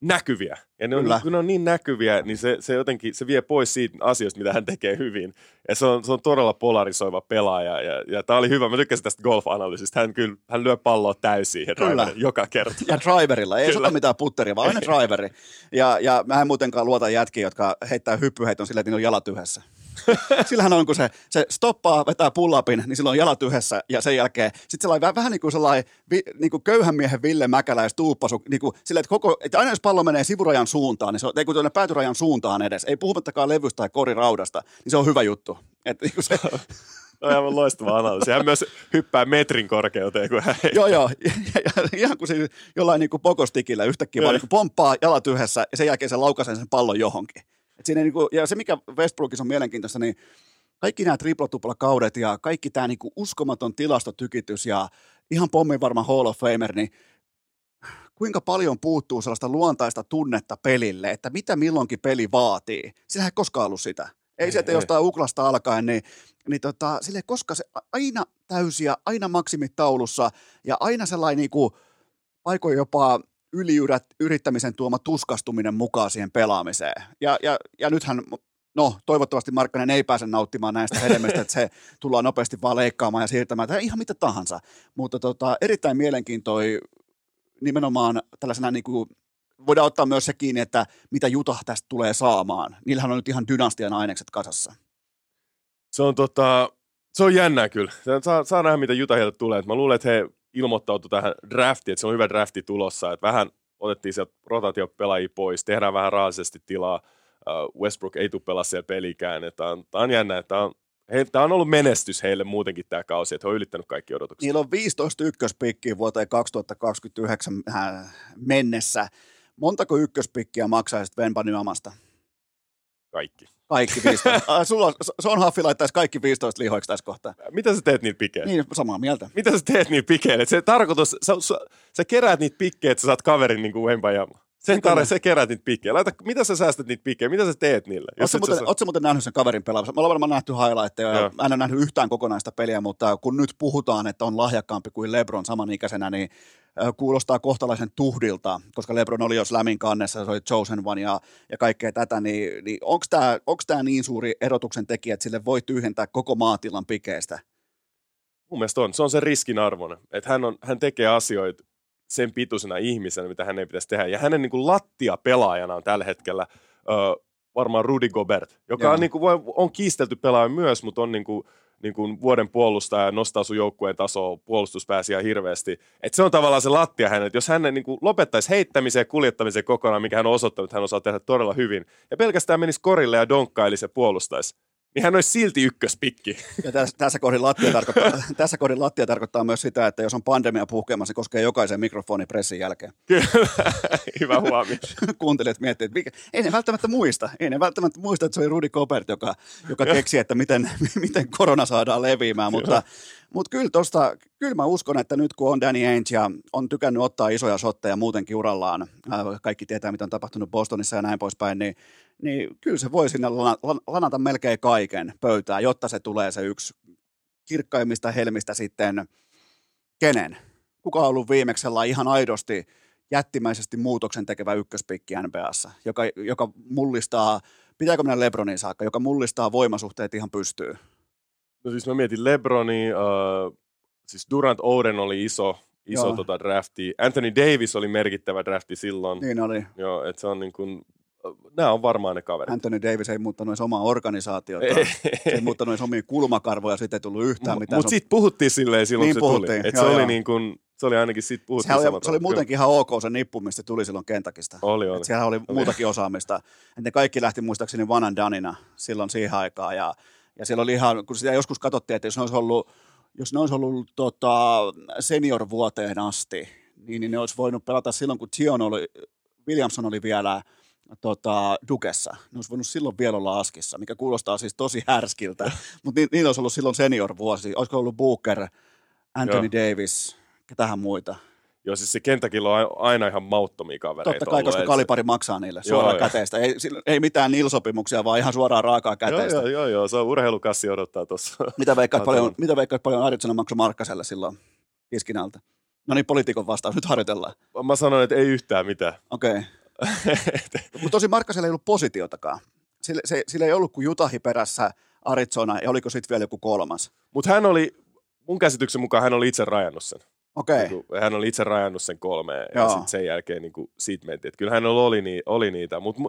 näkyviä. 0.00 0.58
Ja 0.80 0.88
ne 0.88 0.96
on, 0.96 1.04
kun 1.22 1.32
ne 1.32 1.38
on 1.38 1.46
niin 1.46 1.64
näkyviä, 1.64 2.22
niin 2.22 2.38
se, 2.38 2.56
se 2.60 2.74
jotenkin 2.74 3.14
se 3.14 3.26
vie 3.26 3.42
pois 3.42 3.74
siitä 3.74 3.98
asioista, 4.00 4.38
mitä 4.38 4.52
hän 4.52 4.64
tekee 4.64 4.98
hyvin. 4.98 5.34
Ja 5.68 5.74
se 5.74 5.86
on, 5.86 6.04
se 6.04 6.12
on 6.12 6.22
todella 6.22 6.52
polarisoiva 6.52 7.20
pelaaja. 7.20 7.82
Ja, 7.82 8.04
ja 8.08 8.22
tämä 8.22 8.38
oli 8.38 8.48
hyvä. 8.48 8.68
Mä 8.68 8.76
tykkäsin 8.76 9.02
tästä 9.02 9.22
golf-analyysistä. 9.22 10.00
Hän 10.00 10.14
kyllä 10.14 10.36
hän 10.48 10.64
lyö 10.64 10.76
palloa 10.76 11.14
täysin 11.14 11.66
ja 11.66 11.74
kyllä. 11.74 12.12
joka 12.16 12.46
kerta. 12.46 12.84
Ja 12.88 12.98
driverilla. 13.00 13.58
Ei 13.58 13.72
kyllä. 13.72 13.90
mitään 13.90 14.16
putteria, 14.16 14.56
vaan 14.56 14.68
aina 14.68 14.80
driveri. 14.86 15.28
Ja, 15.72 15.98
ja 16.00 16.24
mä 16.26 16.40
en 16.40 16.46
muutenkaan 16.46 16.86
luota 16.86 17.10
jätkiä, 17.10 17.46
jotka 17.46 17.76
heittää 17.90 18.16
hyppyheiton 18.16 18.66
sillä, 18.66 18.80
että 18.80 18.90
niillä 18.90 18.98
on 18.98 19.02
jalat 19.02 19.28
yhdessä. 19.28 19.62
Sillähän 20.48 20.72
on, 20.72 20.86
kun 20.86 20.94
se, 20.94 21.10
se 21.30 21.46
stoppaa, 21.50 22.06
vetää 22.06 22.30
pullapin, 22.30 22.82
niin 22.86 22.96
silloin 22.96 23.14
on 23.14 23.18
jalat 23.18 23.42
yhdessä 23.42 23.80
ja 23.88 24.00
sen 24.00 24.16
jälkeen 24.16 24.50
sitten 24.54 24.80
sellainen 24.80 25.00
vähän, 25.00 25.14
vähän 25.14 25.32
niin 25.32 25.40
kuin 25.40 25.52
sellainen 25.52 25.84
vi, 26.10 26.22
niin 26.40 26.50
kuin 26.50 26.62
köyhän 26.62 26.94
miehen 26.94 27.22
Ville 27.22 27.48
Mäkäläis 27.48 27.94
tuuppasu, 27.94 28.42
niin 28.50 28.60
kuin 28.60 28.72
sille, 28.84 29.00
että, 29.00 29.08
koko, 29.08 29.36
että 29.44 29.58
aina 29.58 29.70
jos 29.70 29.80
pallo 29.80 30.04
menee 30.04 30.24
sivurajan 30.24 30.66
suuntaan, 30.66 31.14
niin 31.14 31.20
se 31.20 31.26
on, 31.26 31.32
ei 31.36 31.44
kun 31.44 31.54
tuonne 31.54 31.70
päätyrajan 31.70 32.14
suuntaan 32.14 32.62
edes, 32.62 32.84
ei 32.84 32.96
puhumattakaan 32.96 33.48
levystä 33.48 33.76
tai 33.76 33.88
koriraudasta, 33.88 34.62
niin 34.84 34.90
se 34.90 34.96
on 34.96 35.06
hyvä 35.06 35.22
juttu. 35.22 35.58
Että 35.84 36.06
niin 36.06 36.14
kuin 36.14 36.24
se, 36.24 36.38
on 37.20 37.34
aivan 37.34 37.56
loistava 37.56 37.98
analyysi. 37.98 38.30
Hän 38.30 38.44
myös 38.44 38.64
hyppää 38.92 39.24
metrin 39.24 39.68
korkeuteen, 39.68 40.28
kun 40.28 40.42
hän 40.42 40.54
Joo, 40.74 40.86
joo. 40.86 41.10
Ja, 41.24 41.32
ja, 41.76 41.88
ihan 41.96 42.18
kuin 42.18 42.28
siis 42.28 42.50
jollain 42.76 43.00
niin 43.00 43.10
kuin 43.10 43.20
pokostikillä 43.20 43.84
yhtäkkiä 43.84 44.22
vaan 44.22 44.34
niin 44.34 44.48
pomppaa 44.48 44.96
jalat 45.02 45.26
yhdessä 45.26 45.66
ja 45.70 45.76
sen 45.76 45.86
jälkeen 45.86 46.08
se 46.08 46.16
laukaisee 46.16 46.54
sen 46.54 46.68
pallon 46.68 46.98
johonkin. 46.98 47.42
Et 47.78 47.86
siinä 47.86 48.02
niin 48.02 48.12
kuin, 48.12 48.28
ja 48.32 48.46
se, 48.46 48.54
mikä 48.54 48.78
Westbrookissa 48.96 49.42
on 49.42 49.48
mielenkiintoista, 49.48 49.98
niin 49.98 50.16
kaikki 50.78 51.04
nämä 51.04 51.16
triplatupla-kaudet 51.16 52.16
ja 52.16 52.38
kaikki 52.38 52.70
tämä 52.70 52.88
niin 52.88 52.98
kuin 52.98 53.12
uskomaton 53.16 53.74
tilastotykitys 53.74 54.66
ja 54.66 54.88
ihan 55.30 55.50
pommin 55.50 55.80
varma 55.80 56.02
Hall 56.02 56.26
of 56.26 56.38
Famer, 56.38 56.74
niin 56.74 56.90
kuinka 58.14 58.40
paljon 58.40 58.80
puuttuu 58.80 59.22
sellaista 59.22 59.48
luontaista 59.48 60.04
tunnetta 60.04 60.56
pelille, 60.56 61.10
että 61.10 61.30
mitä 61.30 61.56
milloinkin 61.56 62.00
peli 62.00 62.28
vaatii. 62.32 62.92
Sehän 63.08 63.26
ei 63.26 63.32
koskaan 63.34 63.66
ollut 63.66 63.80
sitä. 63.80 64.08
Ei, 64.38 64.44
ei 64.44 64.52
se, 64.52 64.58
että 64.58 64.72
jostain 64.72 65.04
uklasta 65.04 65.48
alkaen, 65.48 65.86
niin, 65.86 66.02
niin 66.48 66.60
tota, 66.60 66.98
sille 67.02 67.20
koska 67.26 67.54
se 67.54 67.64
aina 67.92 68.24
täysiä, 68.48 68.96
aina 69.06 69.28
maksimit 69.28 69.76
taulussa 69.76 70.30
ja 70.64 70.76
aina 70.80 71.06
sellainen 71.06 71.36
niin 71.36 71.50
kuin, 71.50 71.70
paikoin 72.42 72.76
jopa 72.76 73.20
yliyrittämisen 73.52 74.74
tuoma 74.74 74.98
tuskastuminen 74.98 75.74
mukaan 75.74 76.10
siihen 76.10 76.30
pelaamiseen. 76.30 77.02
Ja, 77.20 77.38
ja, 77.42 77.56
ja 77.78 77.90
nythän, 77.90 78.22
no 78.74 78.98
toivottavasti 79.06 79.50
Markkanen 79.50 79.90
ei 79.90 80.02
pääse 80.04 80.26
nauttimaan 80.26 80.74
näistä 80.74 80.98
hedelmistä, 80.98 81.40
että 81.40 81.52
se 81.52 81.70
tullaan 82.00 82.24
nopeasti 82.24 82.58
vaan 82.62 82.76
leikkaamaan 82.76 83.22
ja 83.22 83.28
siirtämään, 83.28 83.68
tai 83.68 83.84
ihan 83.84 83.98
mitä 83.98 84.14
tahansa. 84.14 84.58
Mutta 84.94 85.18
tota, 85.18 85.56
erittäin 85.60 85.96
mielenkiintoi 85.96 86.80
nimenomaan 87.60 88.22
tällaisena 88.40 88.70
niin 88.70 88.84
kuin 88.84 89.08
voidaan 89.66 89.86
ottaa 89.86 90.06
myös 90.06 90.24
se 90.24 90.32
kiinni, 90.32 90.60
että 90.60 90.86
mitä 91.10 91.28
Juta 91.28 91.56
tästä 91.66 91.86
tulee 91.88 92.14
saamaan. 92.14 92.76
Niillähän 92.86 93.10
on 93.10 93.18
nyt 93.18 93.28
ihan 93.28 93.48
dynastian 93.48 93.92
ainekset 93.92 94.30
kasassa. 94.30 94.74
Se 95.92 96.02
on, 96.02 96.14
tota, 96.14 96.72
se 97.14 97.24
on 97.24 97.34
jännää 97.34 97.68
kyllä. 97.68 97.92
Saa, 98.24 98.44
saa 98.44 98.62
nähdä, 98.62 98.76
mitä 98.76 98.92
Juta 98.92 99.14
tulee. 99.38 99.62
Mä 99.62 99.74
luulen, 99.74 99.94
että 99.94 100.08
he 100.08 100.28
ilmoittautui 100.54 101.08
tähän 101.08 101.34
draftiin, 101.50 101.92
että 101.92 102.00
se 102.00 102.06
on 102.06 102.12
hyvä 102.12 102.28
drafti 102.28 102.62
tulossa, 102.62 103.12
että 103.12 103.26
vähän 103.26 103.50
otettiin 103.80 104.12
sieltä 104.12 104.32
rotaatiopelaajia 104.46 105.28
pois, 105.34 105.64
tehdään 105.64 105.92
vähän 105.92 106.12
rahallisesti 106.12 106.58
tilaa, 106.66 107.00
Westbrook 107.80 108.16
ei 108.16 108.28
tule 108.28 108.42
pelaa 108.44 108.64
siellä 108.64 108.86
pelikään, 108.86 109.42
tämä 109.56 109.70
on, 109.70 109.84
tämä 109.90 110.04
on 110.04 110.10
jännä, 110.10 110.42
tämä 110.42 110.62
on, 110.62 110.74
he, 111.12 111.24
tämä 111.24 111.44
on 111.44 111.52
ollut 111.52 111.68
menestys 111.68 112.22
heille 112.22 112.44
muutenkin 112.44 112.84
tämä 112.88 113.04
kausi, 113.04 113.34
että 113.34 113.46
he 113.46 113.50
on 113.50 113.56
ylittänyt 113.56 113.86
kaikki 113.86 114.14
odotukset. 114.14 114.46
Niillä 114.46 114.60
on 114.60 114.70
15 114.70 115.24
ykköspikkiä 115.24 115.98
vuoteen 115.98 116.28
2029 116.28 117.54
mennessä. 118.36 119.08
Montako 119.56 119.96
ykköspikkiä 119.96 120.68
maksaa 120.68 121.04
sitten 121.04 121.24
Venbanyamasta? 121.24 121.92
Kaikki. 123.10 123.57
Kaikki 123.68 124.00
15. 124.04 124.64
Sulla, 124.64 124.92
Son 125.20 125.38
Haffi 125.38 125.62
laittaisi 125.62 125.94
kaikki 125.94 126.22
15 126.22 126.62
lihoiksi 126.62 126.88
tässä 126.88 127.04
kohtaa. 127.04 127.34
Mitä 127.50 127.74
sä 127.74 127.80
teet 127.84 128.02
niitä 128.02 128.18
pikkejä? 128.18 128.46
Niin, 128.46 128.64
samaa 128.72 128.98
mieltä. 128.98 129.30
Mitä 129.34 129.50
sä 129.50 129.64
teet 129.64 129.90
niitä 129.90 130.06
pikkejä? 130.06 130.44
Se 130.44 130.62
tarkoitus, 130.62 131.16
sä, 131.22 131.34
sä, 131.40 131.58
sä 131.96 132.04
keräät 132.04 132.40
niitä 132.40 132.56
pikkejä, 132.58 132.92
että 132.92 133.02
sä 133.02 133.06
saat 133.06 133.22
kaverin 133.22 133.62
niin 133.62 133.72
kuin 133.72 133.84
Wembanyama. 133.84 134.38
Sen 134.58 134.80
tarve, 134.80 135.04
sä 135.04 135.20
kerät 135.20 135.48
niitä 135.48 135.62
pikkejä. 135.64 135.94
Laita, 135.94 136.10
mitä 136.24 136.44
sä 136.44 136.56
säästät 136.56 136.86
niitä 136.86 137.04
pikkejä? 137.04 137.28
Mitä 137.28 137.44
sä 137.44 137.54
teet 137.54 137.86
niille? 137.86 138.12
Oletko 138.20 138.38
muuten, 138.38 138.78
sä... 138.78 138.84
muuten 138.84 139.02
nähnyt 139.02 139.24
sen 139.24 139.32
kaverin 139.32 139.62
pelaamassa? 139.62 139.92
Me 139.92 140.00
ollaan 140.00 140.10
varmaan 140.10 140.30
nähty 140.30 140.52
highlightteja. 140.52 141.08
Ja. 141.08 141.30
Mä 141.34 141.42
en 141.46 141.52
ole 141.52 141.56
nähnyt 141.56 141.80
yhtään 141.80 142.08
kokonaista 142.08 142.52
peliä, 142.52 142.80
mutta 142.80 143.16
kun 143.16 143.36
nyt 143.36 143.54
puhutaan, 143.58 144.06
että 144.06 144.24
on 144.24 144.36
lahjakkaampi 144.36 144.90
kuin 144.90 145.12
LeBron 145.12 145.44
samanikäisenä, 145.44 146.10
niin 146.10 146.28
kuulostaa 146.96 147.38
kohtalaisen 147.38 147.88
tuhdilta, 147.96 148.60
koska 148.74 148.94
LeBron 148.94 149.22
oli 149.22 149.36
jo 149.36 149.44
Slamin 149.44 149.78
kannessa, 149.78 150.24
se 150.24 150.30
oli 150.30 150.40
Chosen 150.40 150.82
One 150.84 151.00
ja, 151.00 151.20
ja 151.50 151.58
kaikkea 151.58 151.92
tätä, 151.92 152.20
niin, 152.20 152.64
niin 152.64 152.78
onko 152.82 153.04
tämä 153.10 153.38
onks 153.46 153.66
tää 153.66 153.82
niin 153.82 154.04
suuri 154.04 154.32
erotuksen 154.40 154.86
tekijä, 154.86 155.14
että 155.14 155.24
sille 155.24 155.44
voi 155.44 155.62
tyhjentää 155.62 156.06
koko 156.06 156.34
maatilan 156.34 156.86
pikeistä? 156.86 157.38
Mun 158.50 158.58
mielestä 158.58 158.80
on. 158.80 158.94
Se 158.94 159.02
on 159.02 159.10
se 159.10 159.20
riskin 159.20 159.58
arvoinen, 159.58 159.98
että 160.12 160.30
hän, 160.30 160.44
on, 160.44 160.58
hän 160.62 160.78
tekee 160.78 161.06
asioita 161.06 161.64
sen 162.08 162.32
pituisena 162.32 162.76
ihmisenä, 162.76 163.28
mitä 163.28 163.44
hän 163.44 163.58
ei 163.58 163.66
pitäisi 163.66 163.88
tehdä. 163.88 164.06
Ja 164.06 164.18
hänen 164.18 164.42
niin 164.42 164.50
kuin 164.50 164.66
lattia 164.66 165.16
pelaajana 165.16 165.74
on 165.74 165.84
tällä 165.84 166.04
hetkellä 166.04 166.46
ö, 166.88 167.22
varmaan 167.54 167.84
Rudy 167.84 168.08
Gobert, 168.08 168.58
joka 168.68 168.92
on, 168.92 169.00
niin 169.00 169.10
kuin, 169.10 169.22
on 169.56 169.72
kiistelty 169.72 170.16
pelaaja 170.16 170.48
myös, 170.48 170.82
mutta 170.82 171.02
on 171.02 171.12
niin 171.12 171.24
kuin, 171.24 171.44
niin 171.82 171.94
kuin 171.94 172.20
vuoden 172.20 172.48
puolustaja 172.48 173.04
ja 173.04 173.12
nostaa 173.12 173.44
sun 173.44 173.56
joukkueen 173.56 173.96
tasoa 173.96 174.36
puolustuspääsiä 174.36 175.20
hirveästi. 175.20 175.78
Et 176.02 176.14
se 176.14 176.22
on 176.22 176.30
tavallaan 176.30 176.62
se 176.62 176.68
lattia 176.68 177.08
hänen, 177.08 177.26
että 177.26 177.36
jos 177.36 177.48
hän 177.48 177.62
niin 177.62 177.84
kuin 177.84 177.98
lopettaisi 178.02 178.48
heittämisen 178.50 179.00
ja 179.00 179.04
kuljettamisen 179.04 179.64
kokonaan, 179.64 180.02
mikä 180.02 180.16
hän 180.16 180.26
on 180.26 180.32
osoittanut, 180.32 180.68
että 180.68 180.76
hän 180.76 180.84
osaa 180.84 181.00
tehdä 181.00 181.18
todella 181.18 181.52
hyvin, 181.52 181.86
ja 182.10 182.16
pelkästään 182.16 182.60
menisi 182.60 182.80
korille 182.82 183.16
ja 183.16 183.28
donkkailisi 183.28 183.84
ja 183.84 183.88
puolustaisi, 183.88 184.56
niin 184.98 185.04
hän 185.04 185.14
olisi 185.14 185.30
silti 185.30 185.62
ykköspikki. 185.62 186.36
Ja 186.64 186.72
tässä, 186.72 186.96
tässä, 186.98 187.18
kohdin 187.18 187.42
lattia 187.42 187.72
tarkoittaa, 187.72 188.22
tässä 188.36 188.58
kohdin 188.58 188.80
lattia 188.80 189.06
tarkoittaa 189.06 189.44
myös 189.44 189.60
sitä, 189.60 189.86
että 189.86 190.02
jos 190.02 190.14
on 190.14 190.22
pandemia 190.22 190.66
puhkeamassa, 190.66 191.10
se 191.10 191.14
koskee 191.14 191.42
jokaisen 191.42 191.80
mikrofonipressin 191.80 192.58
jälkeen. 192.58 192.92
Kyllä, 193.06 193.26
hyvä 194.20 194.40
huomio. 194.40 194.76
Kuuntelijat 195.18 195.60
miettii, 195.60 195.84
että 195.84 195.98
mikä, 195.98 196.10
ei 196.32 196.42
ne 196.42 196.52
välttämättä 196.52 196.88
muista. 196.88 197.30
Ei 197.40 197.50
ne 197.50 197.60
välttämättä 197.60 198.00
muista, 198.00 198.26
että 198.26 198.34
se 198.34 198.40
oli 198.40 198.48
Rudi 198.48 198.68
Kopert, 198.68 199.08
joka, 199.08 199.34
joka 199.68 199.86
keksi, 199.86 200.18
että 200.18 200.34
miten, 200.34 200.70
miten 200.94 201.30
korona 201.30 201.66
saadaan 201.66 202.02
leviämään, 202.02 202.52
mutta 202.52 202.82
mutta 203.34 203.50
kyllä, 203.50 203.70
tosta, 203.70 204.16
kyllä 204.38 204.54
mä 204.54 204.64
uskon, 204.64 204.98
että 204.98 205.16
nyt 205.16 205.34
kun 205.34 205.52
on 205.52 205.60
Danny 205.60 205.86
Ainge 205.86 206.14
ja 206.14 206.30
on 206.52 206.68
tykännyt 206.68 207.02
ottaa 207.02 207.28
isoja 207.28 207.58
shotteja 207.58 207.96
muutenkin 207.96 208.36
urallaan, 208.36 208.86
kaikki 209.42 209.66
tietää 209.66 209.92
mitä 209.92 210.04
on 210.04 210.10
tapahtunut 210.10 210.50
Bostonissa 210.50 210.96
ja 210.96 211.02
näin 211.02 211.18
poispäin, 211.18 211.58
niin, 211.58 211.76
niin 212.22 212.58
kyllä 212.60 212.76
se 212.76 212.92
voi 212.92 213.08
sinne 213.08 213.28
lanata 213.86 214.18
melkein 214.18 214.60
kaiken 214.60 215.12
pöytään, 215.20 215.62
jotta 215.62 215.88
se 215.88 216.00
tulee 216.00 216.32
se 216.32 216.42
yksi 216.42 216.74
kirkkaimmista 217.48 218.10
helmistä 218.10 218.54
sitten 218.54 219.08
kenen? 219.98 220.36
Kuka 220.82 221.00
on 221.00 221.08
ollut 221.08 221.30
viimeksi 221.30 221.66
ihan 221.86 222.08
aidosti 222.08 222.66
jättimäisesti 223.10 223.76
muutoksen 223.76 224.26
tekevä 224.26 224.54
ykköspikki 224.54 225.14
NBAssa, 225.16 225.70
joka, 225.84 226.02
joka 226.16 226.48
mullistaa, 226.70 227.40
pitääkö 227.78 228.02
mennä 228.02 228.20
Lebronin 228.20 228.58
saakka, 228.58 228.84
joka 228.84 228.98
mullistaa 228.98 229.52
voimasuhteet 229.52 230.14
ihan 230.14 230.30
pystyy? 230.30 230.74
No 231.64 231.70
siis 231.70 231.86
mä 231.86 231.94
mietin 231.94 232.24
Lebroni, 232.24 232.88
uh, 232.92 233.58
siis 234.06 234.26
Durant 234.30 234.58
Oden 234.62 234.98
oli 234.98 235.24
iso, 235.24 235.58
iso 235.86 236.16
tota 236.16 236.38
drafti. 236.38 236.94
Anthony 236.98 237.34
Davis 237.34 237.76
oli 237.76 237.88
merkittävä 237.88 238.44
drafti 238.44 238.76
silloin. 238.76 239.20
Niin 239.20 239.40
oli. 239.40 239.66
Joo, 239.76 240.04
että 240.04 240.20
se 240.20 240.26
on 240.26 240.40
niin 240.40 240.52
kuin, 240.52 240.82
nämä 241.56 241.72
on 241.72 241.82
varmaan 241.82 242.16
ne 242.16 242.22
kaverit. 242.22 242.52
Anthony 242.52 242.82
Davis 242.82 243.08
ei 243.08 243.18
muuttanut 243.18 243.52
edes 243.52 243.60
omaa 243.60 243.82
organisaatiota, 243.82 244.66
ei, 244.66 244.86
ei 245.32 245.40
muuttanut 245.40 245.72
edes 245.72 245.82
omia 245.82 246.02
kulmakarvoja, 246.02 246.76
sitten 246.76 246.96
ei 246.96 247.00
tullut 247.00 247.24
yhtään 247.24 247.58
mitään. 247.58 247.78
Mutta 247.78 247.90
sitten 247.90 248.08
puhuttiin 248.08 248.50
silleen 248.50 248.86
silloin, 248.86 249.06
niin 249.06 249.20
kun 249.20 249.32
se 249.32 249.46
tuli. 249.46 249.60
Et 249.64 249.76
se, 249.76 249.82
oli 249.82 250.06
niin 250.06 250.24
kuin, 250.24 250.60
se 250.78 250.86
oli 250.86 250.96
ainakin 250.96 251.22
sitten 251.22 251.46
puhuttiin 251.46 251.80
se 251.80 251.88
oli, 251.88 252.04
se 252.04 252.10
oli 252.10 252.18
muutenkin 252.18 252.54
ihan 252.54 252.68
ok 252.68 252.90
se 253.02 253.10
nippu, 253.10 253.40
mistä 253.40 253.62
tuli 253.62 253.84
silloin 253.84 254.04
Kentakista. 254.04 254.58
Oli, 254.62 254.88
oli. 254.88 254.96
Et 254.96 255.04
siellä 255.04 255.24
oli, 255.24 255.36
oli 255.36 255.54
muutakin 255.54 255.86
osaamista. 255.86 256.40
Et 256.78 256.84
ne 256.84 256.90
kaikki 256.90 257.20
lähti 257.20 257.40
muistaakseni 257.40 257.86
and 257.90 258.16
Danina 258.16 258.54
silloin 258.76 259.10
siihen 259.10 259.34
aikaan. 259.34 259.76
Ja 259.76 259.94
ja 260.38 260.46
siellä 260.46 260.62
oli 260.62 260.72
ihan, 260.72 261.06
kun 261.06 261.16
sitä 261.16 261.32
joskus 261.32 261.58
katsottiin, 261.58 261.96
että 261.96 262.08
jos 262.08 262.16
ne 262.16 262.20
olisi 262.20 262.36
ollut, 262.36 262.68
jos 263.14 263.32
ne 263.32 263.40
olisi 263.40 263.54
ollut 263.54 263.92
tota, 263.96 264.58
senior-vuoteen 265.00 265.98
asti, 265.98 266.48
niin, 266.76 267.00
niin 267.00 267.10
ne 267.10 267.18
olisi 267.18 267.36
voinut 267.36 267.64
pelata 267.64 267.92
silloin, 267.92 268.18
kun 268.18 268.28
Tion 268.36 268.62
oli, 268.62 268.88
Williamson 269.48 269.86
oli 269.86 270.02
vielä 270.02 270.42
tota, 271.00 271.56
Dukessa. 271.68 272.10
Ne 272.10 272.36
olisi 272.36 272.50
voinut 272.50 272.66
silloin 272.66 272.98
vielä 272.98 273.16
olla 273.16 273.40
Askissa, 273.40 273.78
mikä 273.78 273.94
kuulostaa 273.94 274.38
siis 274.38 274.54
tosi 274.54 274.82
härskiltä, 274.86 275.50
mutta 275.84 276.00
ni, 276.00 276.06
niillä 276.12 276.28
olisi 276.28 276.40
ollut 276.40 276.52
silloin 276.52 276.74
senior-vuosi. 276.74 277.52
Olisiko 277.56 277.78
ollut 277.78 277.96
Booker, 277.96 278.48
Anthony 279.14 279.48
Joo. 279.52 279.70
Davis, 279.70 280.16
ketähän 280.46 280.78
muita. 280.78 281.14
Joo, 281.64 281.76
siis 281.76 281.92
se 281.92 282.00
kentäkillä 282.00 282.48
on 282.48 282.68
aina 282.76 283.08
ihan 283.08 283.22
mauttomia 283.22 283.78
kavereita 283.78 284.18
Totta 284.18 284.30
kai, 284.30 284.40
ollut, 284.40 284.54
koska 284.54 284.66
kalipari 284.66 285.02
maksaa 285.02 285.40
niille 285.40 285.62
suoraan 285.62 285.94
joo. 285.94 285.98
käteistä. 285.98 286.38
Ei, 286.38 286.54
ei 286.86 287.00
mitään 287.00 287.30
nilsopimuksia, 287.32 288.04
vaan 288.04 288.18
ihan 288.18 288.32
suoraan 288.32 288.64
raakaa 288.64 288.96
se- 289.00 289.04
Joo, 289.04 289.10
käteistä. 289.18 289.38
joo, 289.38 289.48
joo, 289.48 289.66
joo, 289.66 289.88
se 289.88 289.96
on 289.96 290.06
urheilukassi 290.06 290.70
odottaa 290.70 291.06
tuossa. 291.06 291.44
Mitä 291.58 291.76
veikkaat 291.76 292.04
paljon, 292.04 292.34
mitä 292.38 292.56
veikkaat 292.56 292.82
paljon 292.82 293.02
Arizona 293.02 293.34
maksoi 293.34 293.56
Markkaselle 293.56 294.04
silloin 294.04 294.38
Kiskinältä? 294.90 295.40
No 295.86 295.94
niin, 295.94 296.06
poliitikon 296.06 296.46
vastaus. 296.46 296.74
Nyt 296.74 296.84
harjoitellaan. 296.84 297.34
Mä 297.64 297.76
sanoin, 297.76 298.04
että 298.04 298.14
ei 298.14 298.26
yhtään 298.26 298.66
mitään. 298.66 298.92
Okei. 299.10 299.42
Mutta 300.72 300.90
tosi 300.90 301.08
Markkasella 301.08 301.46
ei 301.46 301.50
ollut 301.50 301.64
positiotakaan. 301.64 302.40
Sillä, 302.82 303.00
se, 303.04 303.22
sillä 303.28 303.46
ei 303.46 303.52
ollut 303.52 303.72
kuin 303.72 303.84
Jutahi 303.84 304.18
perässä 304.18 304.70
Arizona 305.04 305.58
ja 305.58 305.70
oliko 305.70 305.90
sitten 305.90 306.14
vielä 306.14 306.22
joku 306.22 306.38
kolmas. 306.38 306.92
Mutta 307.14 307.30
hän 307.30 307.46
oli, 307.46 307.72
mun 308.28 308.38
käsityksen 308.38 308.80
mukaan 308.80 309.02
hän 309.02 309.12
oli 309.12 309.28
itse 309.28 309.44
rajannut 309.44 309.84
sen. 309.84 309.98
Okei. 310.38 310.68
Niinku, 310.68 310.86
hän 311.00 311.14
oli 311.14 311.28
itse 311.28 311.44
rajannut 311.44 311.82
sen 311.82 311.98
kolmeen 311.98 312.46
ja 312.54 312.60
Joo. 312.60 312.68
sitten 312.68 312.88
sen 312.88 313.04
jälkeen 313.04 313.42
niinku, 313.42 313.70
siitä 313.78 314.06
mentiin. 314.06 314.28
Et 314.28 314.36
kyllä 314.36 314.50
hänellä 314.52 314.82
oli, 314.82 315.02
ni, 315.02 315.22
oli 315.26 315.50
niitä, 315.50 315.80
mutta 315.80 316.02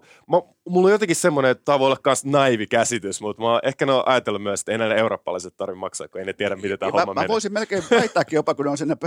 mulla 0.70 0.86
on 0.88 0.92
jotenkin 0.92 1.16
semmoinen, 1.16 1.52
että 1.52 1.66
tämä 1.66 1.80
voi 1.80 1.86
olla 1.86 1.98
myös 2.06 2.26
naivi 2.26 2.68
käsitys, 2.68 3.22
mutta 3.22 3.42
mä 3.42 3.52
oon 3.52 3.60
ehkä 3.64 3.86
ne 3.86 3.92
on 3.94 4.04
ajatellut 4.06 4.44
myös, 4.44 4.60
että 4.60 4.72
ei 4.72 4.78
näille 4.78 4.96
eurooppalaiset 4.96 5.58
tarvitse 5.58 5.80
maksaa, 5.80 6.08
kun 6.08 6.20
ei 6.22 6.26
ne 6.26 6.34
tiedä, 6.34 6.56
miten 6.56 6.80
tämä 6.80 6.90
Ja 6.90 6.94
mä, 6.94 7.00
homma 7.00 7.14
mä 7.14 7.22
menee. 7.22 7.28
voisin 7.28 7.54
melkein 7.54 7.84
väittääkin 7.92 8.38
jopa, 8.38 8.54
kun 8.54 8.66
ne 8.66 8.72
on 8.72 8.78
sinne 8.78 8.98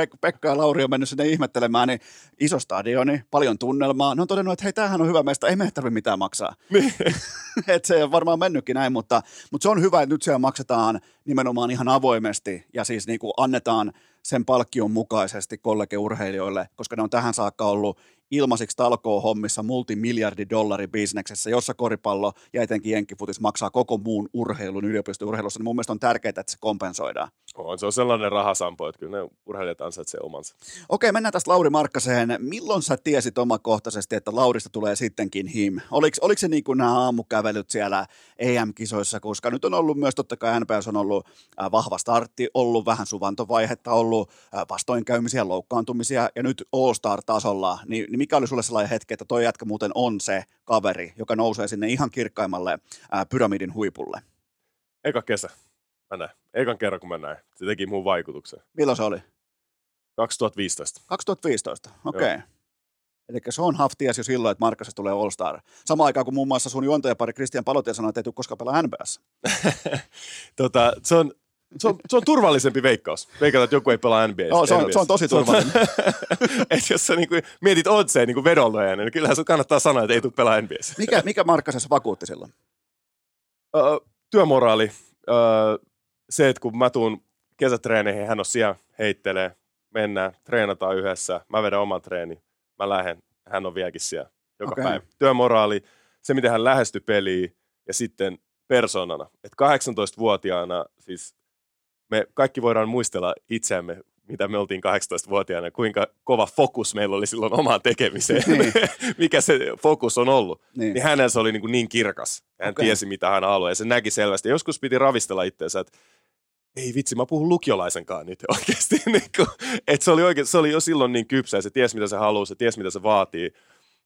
Pek- 0.00 0.18
Pekka 0.20 0.48
ja 0.48 0.56
Lauri 0.56 0.84
on 0.84 0.90
mennyt 0.90 1.08
sinne 1.08 1.26
ihmettelemään, 1.26 1.88
niin 1.88 2.00
iso 2.40 2.58
stadioni, 2.58 3.22
paljon 3.30 3.58
tunnelmaa. 3.58 4.14
Ne 4.14 4.22
on 4.22 4.28
todennut, 4.28 4.52
että 4.52 4.62
hei, 4.64 4.72
tämähän 4.72 5.00
on 5.00 5.08
hyvä 5.08 5.22
meistä, 5.22 5.46
ei 5.46 5.56
meidän 5.56 5.74
tarvitse 5.74 5.94
mitään 5.94 6.18
maksaa. 6.18 6.54
Niin. 6.70 6.92
että 7.68 7.86
se 7.86 8.04
on 8.04 8.12
varmaan 8.12 8.38
mennytkin 8.38 8.74
näin, 8.74 8.92
mutta, 8.92 9.22
mutta 9.52 9.62
se 9.62 9.68
on 9.68 9.80
hyvä, 9.82 10.02
että 10.02 10.14
nyt 10.14 10.22
siellä 10.22 10.38
maksetaan 10.38 11.00
nimenomaan 11.24 11.70
ihan 11.70 11.88
avoimesti 11.88 12.66
ja 12.74 12.84
siis 12.84 13.06
niin 13.06 13.18
kuin 13.18 13.32
annetaan 13.36 13.92
sen 14.24 14.44
palkkion 14.44 14.90
mukaisesti 14.90 15.58
kollegeurheilijoille, 15.58 16.68
koska 16.76 16.96
ne 16.96 17.02
on 17.02 17.10
tähän 17.10 17.34
saakka 17.34 17.64
ollut 17.64 17.98
ilmaisiksi 18.30 18.76
talkoo-hommissa 18.76 19.62
multimiljardi 19.62 20.46
dollari 20.50 20.86
bisneksessä, 20.86 21.50
jossa 21.50 21.74
koripallo 21.74 22.32
ja 22.52 22.62
etenkin 22.62 22.92
jenkkifutis 22.92 23.40
maksaa 23.40 23.70
koko 23.70 23.98
muun 23.98 24.28
urheilun 24.32 24.84
yliopistourheilussa, 24.84 25.58
niin 25.58 25.64
mun 25.64 25.76
mielestä 25.76 25.92
on 25.92 26.00
tärkeää, 26.00 26.30
että 26.30 26.44
se 26.46 26.56
kompensoidaan. 26.60 27.28
on, 27.56 27.78
se 27.78 27.86
on 27.86 27.92
sellainen 27.92 28.32
rahasampo, 28.32 28.88
että 28.88 28.98
kyllä 28.98 29.22
ne 29.22 29.28
urheilijat 29.46 29.80
ansaitsevat 29.80 30.24
omansa. 30.24 30.54
Okei, 30.88 31.12
mennään 31.12 31.32
tästä 31.32 31.50
Lauri 31.50 31.70
Markkaseen. 31.70 32.36
Milloin 32.38 32.82
sä 32.82 32.96
tiesit 33.04 33.38
omakohtaisesti, 33.38 34.16
että 34.16 34.30
Laurista 34.34 34.70
tulee 34.70 34.96
sittenkin 34.96 35.46
him? 35.46 35.80
Oliko, 35.90 36.16
oliko 36.20 36.38
se 36.38 36.48
niin 36.48 36.64
kuin 36.64 36.78
nämä 36.78 36.98
aamukävelyt 36.98 37.70
siellä 37.70 38.06
EM-kisoissa, 38.38 39.20
koska 39.20 39.50
nyt 39.50 39.64
on 39.64 39.74
ollut 39.74 39.98
myös 39.98 40.14
totta 40.14 40.36
kai 40.36 40.60
NPS 40.60 40.88
on 40.88 40.96
ollut 40.96 41.26
äh, 41.62 41.70
vahva 41.70 41.98
startti, 41.98 42.48
ollut 42.54 42.86
vähän 42.86 43.06
suvantovaihetta, 43.06 43.92
ollut 43.92 44.30
äh, 44.54 44.64
vastoinkäymisiä, 44.70 45.48
loukkaantumisia 45.48 46.28
ja 46.36 46.42
nyt 46.42 46.68
All-Star-tasolla, 46.72 47.78
niin, 47.86 48.06
niin 48.10 48.19
mikä 48.20 48.36
oli 48.36 48.46
sulle 48.46 48.62
sellainen 48.62 48.90
hetki, 48.90 49.14
että 49.14 49.24
toi 49.24 49.44
jätkä 49.44 49.64
muuten 49.64 49.90
on 49.94 50.20
se 50.20 50.44
kaveri, 50.64 51.12
joka 51.16 51.36
nousee 51.36 51.68
sinne 51.68 51.88
ihan 51.88 52.10
kirkkaimmalle 52.10 52.72
äh, 53.14 53.26
pyramidin 53.28 53.74
huipulle? 53.74 54.22
Eka 55.04 55.22
kesä, 55.22 55.50
mä 56.10 56.16
näin. 56.16 56.30
Ekan 56.54 56.78
kerran, 56.78 57.00
kun 57.00 57.08
mä 57.08 57.18
näin. 57.18 57.36
Se 57.54 57.66
teki 57.66 57.86
mun 57.86 58.04
vaikutuksen. 58.04 58.60
Milloin 58.76 58.96
se 58.96 59.02
oli? 59.02 59.18
2015. 60.16 61.02
2015, 61.06 61.90
okei. 62.04 62.34
Okay. 62.34 62.40
Eli 63.28 63.40
se 63.48 63.62
on 63.62 63.74
haftias 63.74 64.18
jo 64.18 64.24
silloin, 64.24 64.52
että 64.52 64.64
Markkasesta 64.64 64.96
tulee 64.96 65.12
All-Star. 65.12 65.60
Samaan 65.84 66.06
aikaan 66.06 66.24
kuin 66.24 66.34
muun 66.34 66.48
muassa 66.48 66.70
sun 66.70 66.84
juontajapari 66.84 67.32
Christian 67.32 67.64
Palotia 67.64 67.94
sanoi, 67.94 68.08
että 68.08 68.20
ei 68.20 68.24
tule 68.24 68.34
koskaan 68.34 68.58
pelaa 68.58 68.82
NBS. 68.82 69.20
tota, 70.56 70.92
se, 71.02 71.14
on, 71.14 71.32
se, 71.78 71.88
on, 71.88 71.96
se 72.08 72.16
on 72.16 72.22
turvallisempi 72.24 72.82
veikkaus. 72.82 73.28
Veikata, 73.40 73.64
että 73.64 73.76
joku 73.76 73.90
ei 73.90 73.98
pelaa 73.98 74.28
NBA. 74.28 74.42
Joo, 74.42 74.66
se 74.66 74.74
on- 74.74 74.92
se 74.92 74.98
on 74.98 75.06
tosi 75.06 75.28
turvallinen. 75.28 75.72
et 76.70 76.90
jos 76.90 77.06
sä 77.06 77.16
niinku 77.16 77.34
mietit 77.60 77.86
oddseen 77.86 78.26
niinku 78.26 78.44
vedonlyöjänä, 78.44 79.04
niin 79.04 79.12
kyllähän 79.12 79.36
sun 79.36 79.44
kannattaa 79.44 79.78
sanoa, 79.78 80.02
että 80.02 80.14
ei 80.14 80.20
tule 80.20 80.32
pelaa 80.36 80.60
NBA. 80.60 80.74
Mikä, 80.98 81.22
mikä 81.24 81.44
Markkasessa 81.44 81.88
vakuutti 81.90 82.26
silloin? 82.26 82.54
Ö, 83.76 83.80
työmoraali, 84.30 84.90
ö, 85.28 85.32
se, 86.30 86.48
että 86.48 86.60
kun 86.60 86.78
mä 86.78 86.90
tuun 86.90 87.22
kesätreeneihin, 87.56 88.26
hän 88.26 88.38
on 88.38 88.44
siellä, 88.44 88.74
heittelee, 88.98 89.56
mennään, 89.94 90.32
treenataan 90.44 90.96
yhdessä, 90.96 91.40
mä 91.48 91.62
vedän 91.62 91.80
oman 91.80 92.02
treeni, 92.02 92.42
mä 92.78 92.88
lähden, 92.88 93.22
hän 93.48 93.66
on 93.66 93.74
vieläkin 93.74 94.00
siellä 94.00 94.30
joka 94.60 94.72
okay. 94.72 94.84
päivä. 94.84 95.04
Työmoraali, 95.18 95.82
se 96.22 96.34
miten 96.34 96.50
hän 96.50 96.64
lähestyi 96.64 97.00
peliin 97.00 97.56
ja 97.88 97.94
sitten 97.94 98.38
persoonana. 98.68 99.26
Että 99.44 99.76
18-vuotiaana, 99.76 100.84
siis 100.98 101.34
me 102.10 102.26
kaikki 102.34 102.62
voidaan 102.62 102.88
muistella 102.88 103.34
itseämme, 103.50 104.00
mitä 104.28 104.48
me 104.48 104.58
oltiin 104.58 104.80
18-vuotiaana, 104.84 105.70
kuinka 105.70 106.06
kova 106.24 106.46
fokus 106.46 106.94
meillä 106.94 107.16
oli 107.16 107.26
silloin 107.26 107.52
omaan 107.60 107.80
tekemiseen, 107.82 108.42
Niin. 108.46 108.72
mikä 109.18 109.40
se 109.40 109.58
fokus 109.82 110.18
on 110.18 110.28
ollut 110.28 110.62
Niin. 110.76 110.94
niin 110.94 111.02
hänellä 111.02 111.28
se 111.28 111.40
oli 111.40 111.52
niin, 111.52 111.60
kuin 111.60 111.72
niin 111.72 111.88
kirkas. 111.88 112.44
Hän 112.60 112.70
okay. 112.70 112.84
tiesi, 112.84 113.06
mitä 113.06 113.30
hän 113.30 113.44
haluaa, 113.44 113.70
ja 113.70 113.74
se 113.74 113.84
näki 113.84 114.10
selvästi. 114.10 114.48
Joskus 114.48 114.80
piti 114.80 114.98
ravistella 114.98 115.42
itseensä, 115.42 115.80
että 115.80 115.98
ei 116.76 116.92
vitsi, 116.94 117.14
mä 117.16 117.26
puhun 117.26 117.48
lukiolaisenkaan 117.48 118.26
nyt 118.26 118.38
oikeasti. 118.58 119.02
niin 119.06 119.30
kuin, 119.36 119.48
että 119.88 120.04
se, 120.04 120.10
oli 120.10 120.22
oikein, 120.22 120.46
se 120.46 120.58
oli 120.58 120.70
jo 120.70 120.80
silloin 120.80 121.12
niin 121.12 121.26
kypsä, 121.26 121.56
ja 121.56 121.62
se 121.62 121.70
tiesi, 121.70 121.94
mitä 121.96 122.06
se 122.06 122.16
haluaa, 122.16 122.44
se 122.44 122.54
tiesi, 122.54 122.78
mitä 122.78 122.90
se 122.90 123.02
vaatii. 123.02 123.52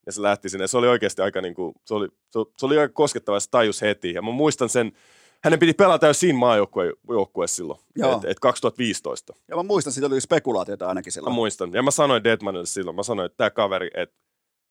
Ja 0.07 0.13
se 0.13 0.23
lähti 0.23 0.49
sinne. 0.49 0.67
Se 0.67 0.79
oli 0.79 0.89
oikeasti 0.89 1.23
aika, 1.23 1.41
niin 1.41 1.55
kuin, 1.55 1.75
se, 1.85 1.95
oli, 1.95 2.09
se, 2.09 2.39
se 2.59 2.67
oli 2.67 2.79
aika 2.79 2.93
koskettava, 2.95 3.41
se 3.41 3.51
tajus 3.51 3.83
heti. 3.83 4.13
Ja 4.13 4.23
mä 4.23 4.31
muistan 4.31 4.69
sen, 4.69 4.93
hänen 5.45 5.59
piti 5.59 5.73
pelata 5.73 6.07
jo 6.07 6.15
siinä 6.15 6.39
maajoukkueessa 6.39 7.57
silloin, 7.57 7.81
Joo. 7.97 8.15
että 8.15 8.29
et 8.31 8.41
2015. 8.41 9.35
Ja 9.49 9.57
mä 9.57 9.63
muistan, 9.63 9.91
että 9.91 9.95
siitä 9.95 10.07
oli 10.07 10.21
spekulaatiota 10.21 10.89
ainakin 10.89 11.11
Mä 11.11 11.13
silloin. 11.13 11.35
muistan. 11.35 11.73
Ja 11.73 11.83
mä 11.83 11.91
sanoin 11.91 12.25
Deadmanille 12.25 12.67
silloin, 12.67 12.97
mä 12.97 13.03
sanoin, 13.03 13.27
että 13.27 13.37
tämä 13.37 13.51
kaveri, 13.51 13.91
että 13.95 14.17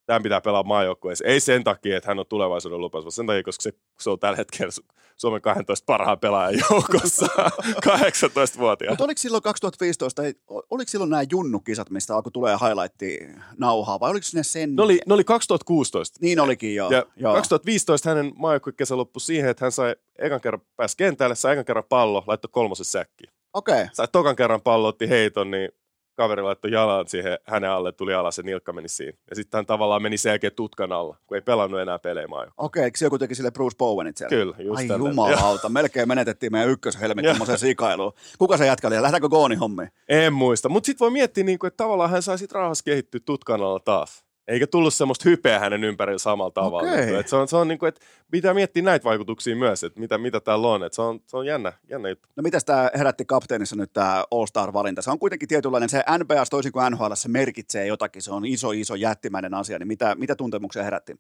tämän 0.06 0.24
pitää 0.24 0.42
pelaa 0.42 0.64
maajoukkueessa. 0.64 1.26
Ei 1.26 1.40
sen 1.40 1.64
takia, 1.64 1.98
että 1.98 2.10
hän 2.10 2.20
on 2.20 2.26
tulevaisuuden 2.30 2.82
lupaus, 2.82 3.06
vaan 3.06 3.12
sen 3.12 3.28
takia, 3.28 3.44
koska 3.44 3.62
se, 3.62 3.74
se 4.00 4.10
on 4.10 4.20
tällä 4.20 4.38
hetkellä 4.38 4.72
Su- 4.82 4.94
Suomen 5.18 5.42
12 5.42 5.86
parhaan 5.86 6.20
pelaajan 6.20 6.62
joukossa 6.70 7.26
18-vuotiaana. 7.88 8.92
Mutta 8.92 9.04
oliko 9.04 9.18
silloin 9.18 9.44
2015, 9.44 10.24
ei- 10.24 10.34
oliko 10.48 10.90
silloin 10.90 11.10
nämä 11.10 11.24
junnukisat, 11.32 11.90
mistä 11.90 12.16
alkoi 12.16 12.32
tulee 12.32 12.58
highlightti 12.62 13.20
nauhaa, 13.58 14.00
vai 14.00 14.12
oliko 14.12 14.24
sinne 14.24 14.44
sen? 14.44 14.76
Ne 14.76 14.84
oli, 14.84 15.00
ne 15.06 15.14
oli 15.14 15.24
2016. 15.24 16.20
Niin 16.22 16.40
olikin, 16.40 16.76
joo. 16.76 16.92
Ja 16.92 17.06
joo. 17.16 17.34
2015 17.34 18.10
hänen 18.10 18.32
maajoukkuekesä 18.36 18.98
loppui 18.98 19.22
siihen, 19.22 19.50
että 19.50 19.66
hän 19.66 19.72
sai 19.72 19.96
ekan 20.20 20.42
kerran 20.42 20.62
pääsi 20.76 20.98
kentälle, 20.98 21.36
sai 21.36 21.54
ekan 21.54 21.66
kerran 21.66 21.84
pallo, 21.90 22.24
laittoi 22.28 22.50
kolmosen 22.52 22.86
säkkiin. 22.86 23.30
Okei, 23.54 23.74
okay. 23.82 23.88
Sai 23.94 24.08
tokan 24.12 24.36
kerran 24.36 24.62
pallo, 24.62 24.88
otti 24.88 25.10
heiton, 25.10 25.52
niin 25.52 25.70
kaveri 26.16 26.42
laittoi 26.42 26.72
jalan 26.72 27.08
siihen 27.08 27.38
hänen 27.44 27.70
alle, 27.70 27.92
tuli 27.92 28.14
alas 28.14 28.38
ja 28.38 28.44
nilkka 28.44 28.74
meni 28.74 28.90
siinä. 28.90 29.18
Ja 29.30 29.36
sitten 29.36 29.58
hän 29.58 29.66
tavallaan 29.66 30.02
meni 30.02 30.18
sen 30.18 30.30
jälkeen 30.30 30.54
tutkan 30.56 30.92
alla, 30.92 31.18
kun 31.28 31.36
ei 31.38 31.42
pelannut 31.42 31.80
enää 31.80 32.00
pelejä 32.00 32.28
maajoukkueessa. 32.28 32.66
okei, 32.66 32.84
eikö 32.84 32.98
se 32.98 33.06
joku 33.06 33.18
teki 33.20 33.36
sille 33.36 33.52
Bruce 33.52 33.78
Bowenit 33.78 34.18
siellä? 34.18 34.30
Kyllä, 34.30 34.56
just 34.60 34.80
Ai 34.80 34.88
tälleen. 34.88 35.10
jumalauta, 35.12 35.70
melkein 35.70 36.08
menetettiin 36.08 36.52
meidän 36.52 36.70
ykköshelmi 36.70 37.22
Joo. 37.24 37.32
tuommoiseen 37.32 37.60
sikailuun. 37.60 38.14
Kuka 38.40 38.58
se 38.58 38.66
jätkä 38.66 38.88
oli? 38.88 38.96
Lähdetäänkö 38.96 39.30
Gooni 39.30 39.56
hommiin? 39.56 39.90
En 40.10 40.34
muista, 40.34 40.70
mutta 40.70 40.86
sitten 40.86 41.06
voi 41.06 41.12
miettiä, 41.12 41.44
niin 41.44 41.60
kuin, 41.60 41.68
että 41.68 41.84
tavallaan 41.84 42.10
hän 42.10 42.22
sai 42.22 42.38
sitten 42.38 42.56
rauhassa 42.56 42.84
kehittyä 42.84 43.20
tutkan 43.26 43.62
alla 43.62 43.80
taas. 43.80 44.26
Eikä 44.48 44.68
tullut 44.68 44.94
semmoista 44.94 45.30
hypeä 45.30 45.60
hänen 45.60 45.84
ympärillä 45.84 46.20
samalla 46.20 46.52
tavalla. 46.52 46.92
Niin, 46.92 47.20
että 47.20 47.30
se 47.30 47.36
on, 47.36 47.48
se 47.48 47.58
on 47.58 47.68
niin 47.68 47.80
kuin, 47.80 47.88
että 47.88 48.02
pitää 48.32 48.54
miettiä 48.54 48.84
näitä 48.84 49.04
vaikutuksia 49.04 49.56
myös, 49.56 49.84
että 49.84 50.00
mitä, 50.00 50.18
mitä 50.18 50.40
täällä 50.40 50.68
on. 50.68 50.84
Että 50.84 50.96
se 50.96 51.02
on, 51.02 51.20
se 51.28 51.38
on 51.38 51.46
jännä, 51.46 51.74
jännä 51.90 52.10
juttu. 52.10 52.30
No 52.36 52.44
mitäs 52.44 52.66
tämä 52.66 52.90
herätti 52.98 53.26
kapteenissa 53.26 53.76
nyt 53.76 53.94
tämä 53.94 54.24
All-Star-valinta? 54.32 55.02
Se 55.02 55.12
on 55.12 55.20
kuitenkin 55.20 55.50
tietynlainen, 55.50 55.90
se 55.90 56.04
NBS 56.18 56.50
toisin 56.50 56.72
kuin 56.72 56.92
NHL, 56.92 57.14
se 57.14 57.30
merkitsee 57.30 57.88
jotakin, 57.88 58.22
se 58.22 58.32
on 58.32 58.46
iso, 58.46 58.72
iso, 58.72 58.96
jättimäinen 58.96 59.54
asia, 59.54 59.80
niin 59.80 59.88
mitä, 59.88 60.16
mitä 60.16 60.36
tuntemuksia 60.36 60.84
herätti? 60.84 61.16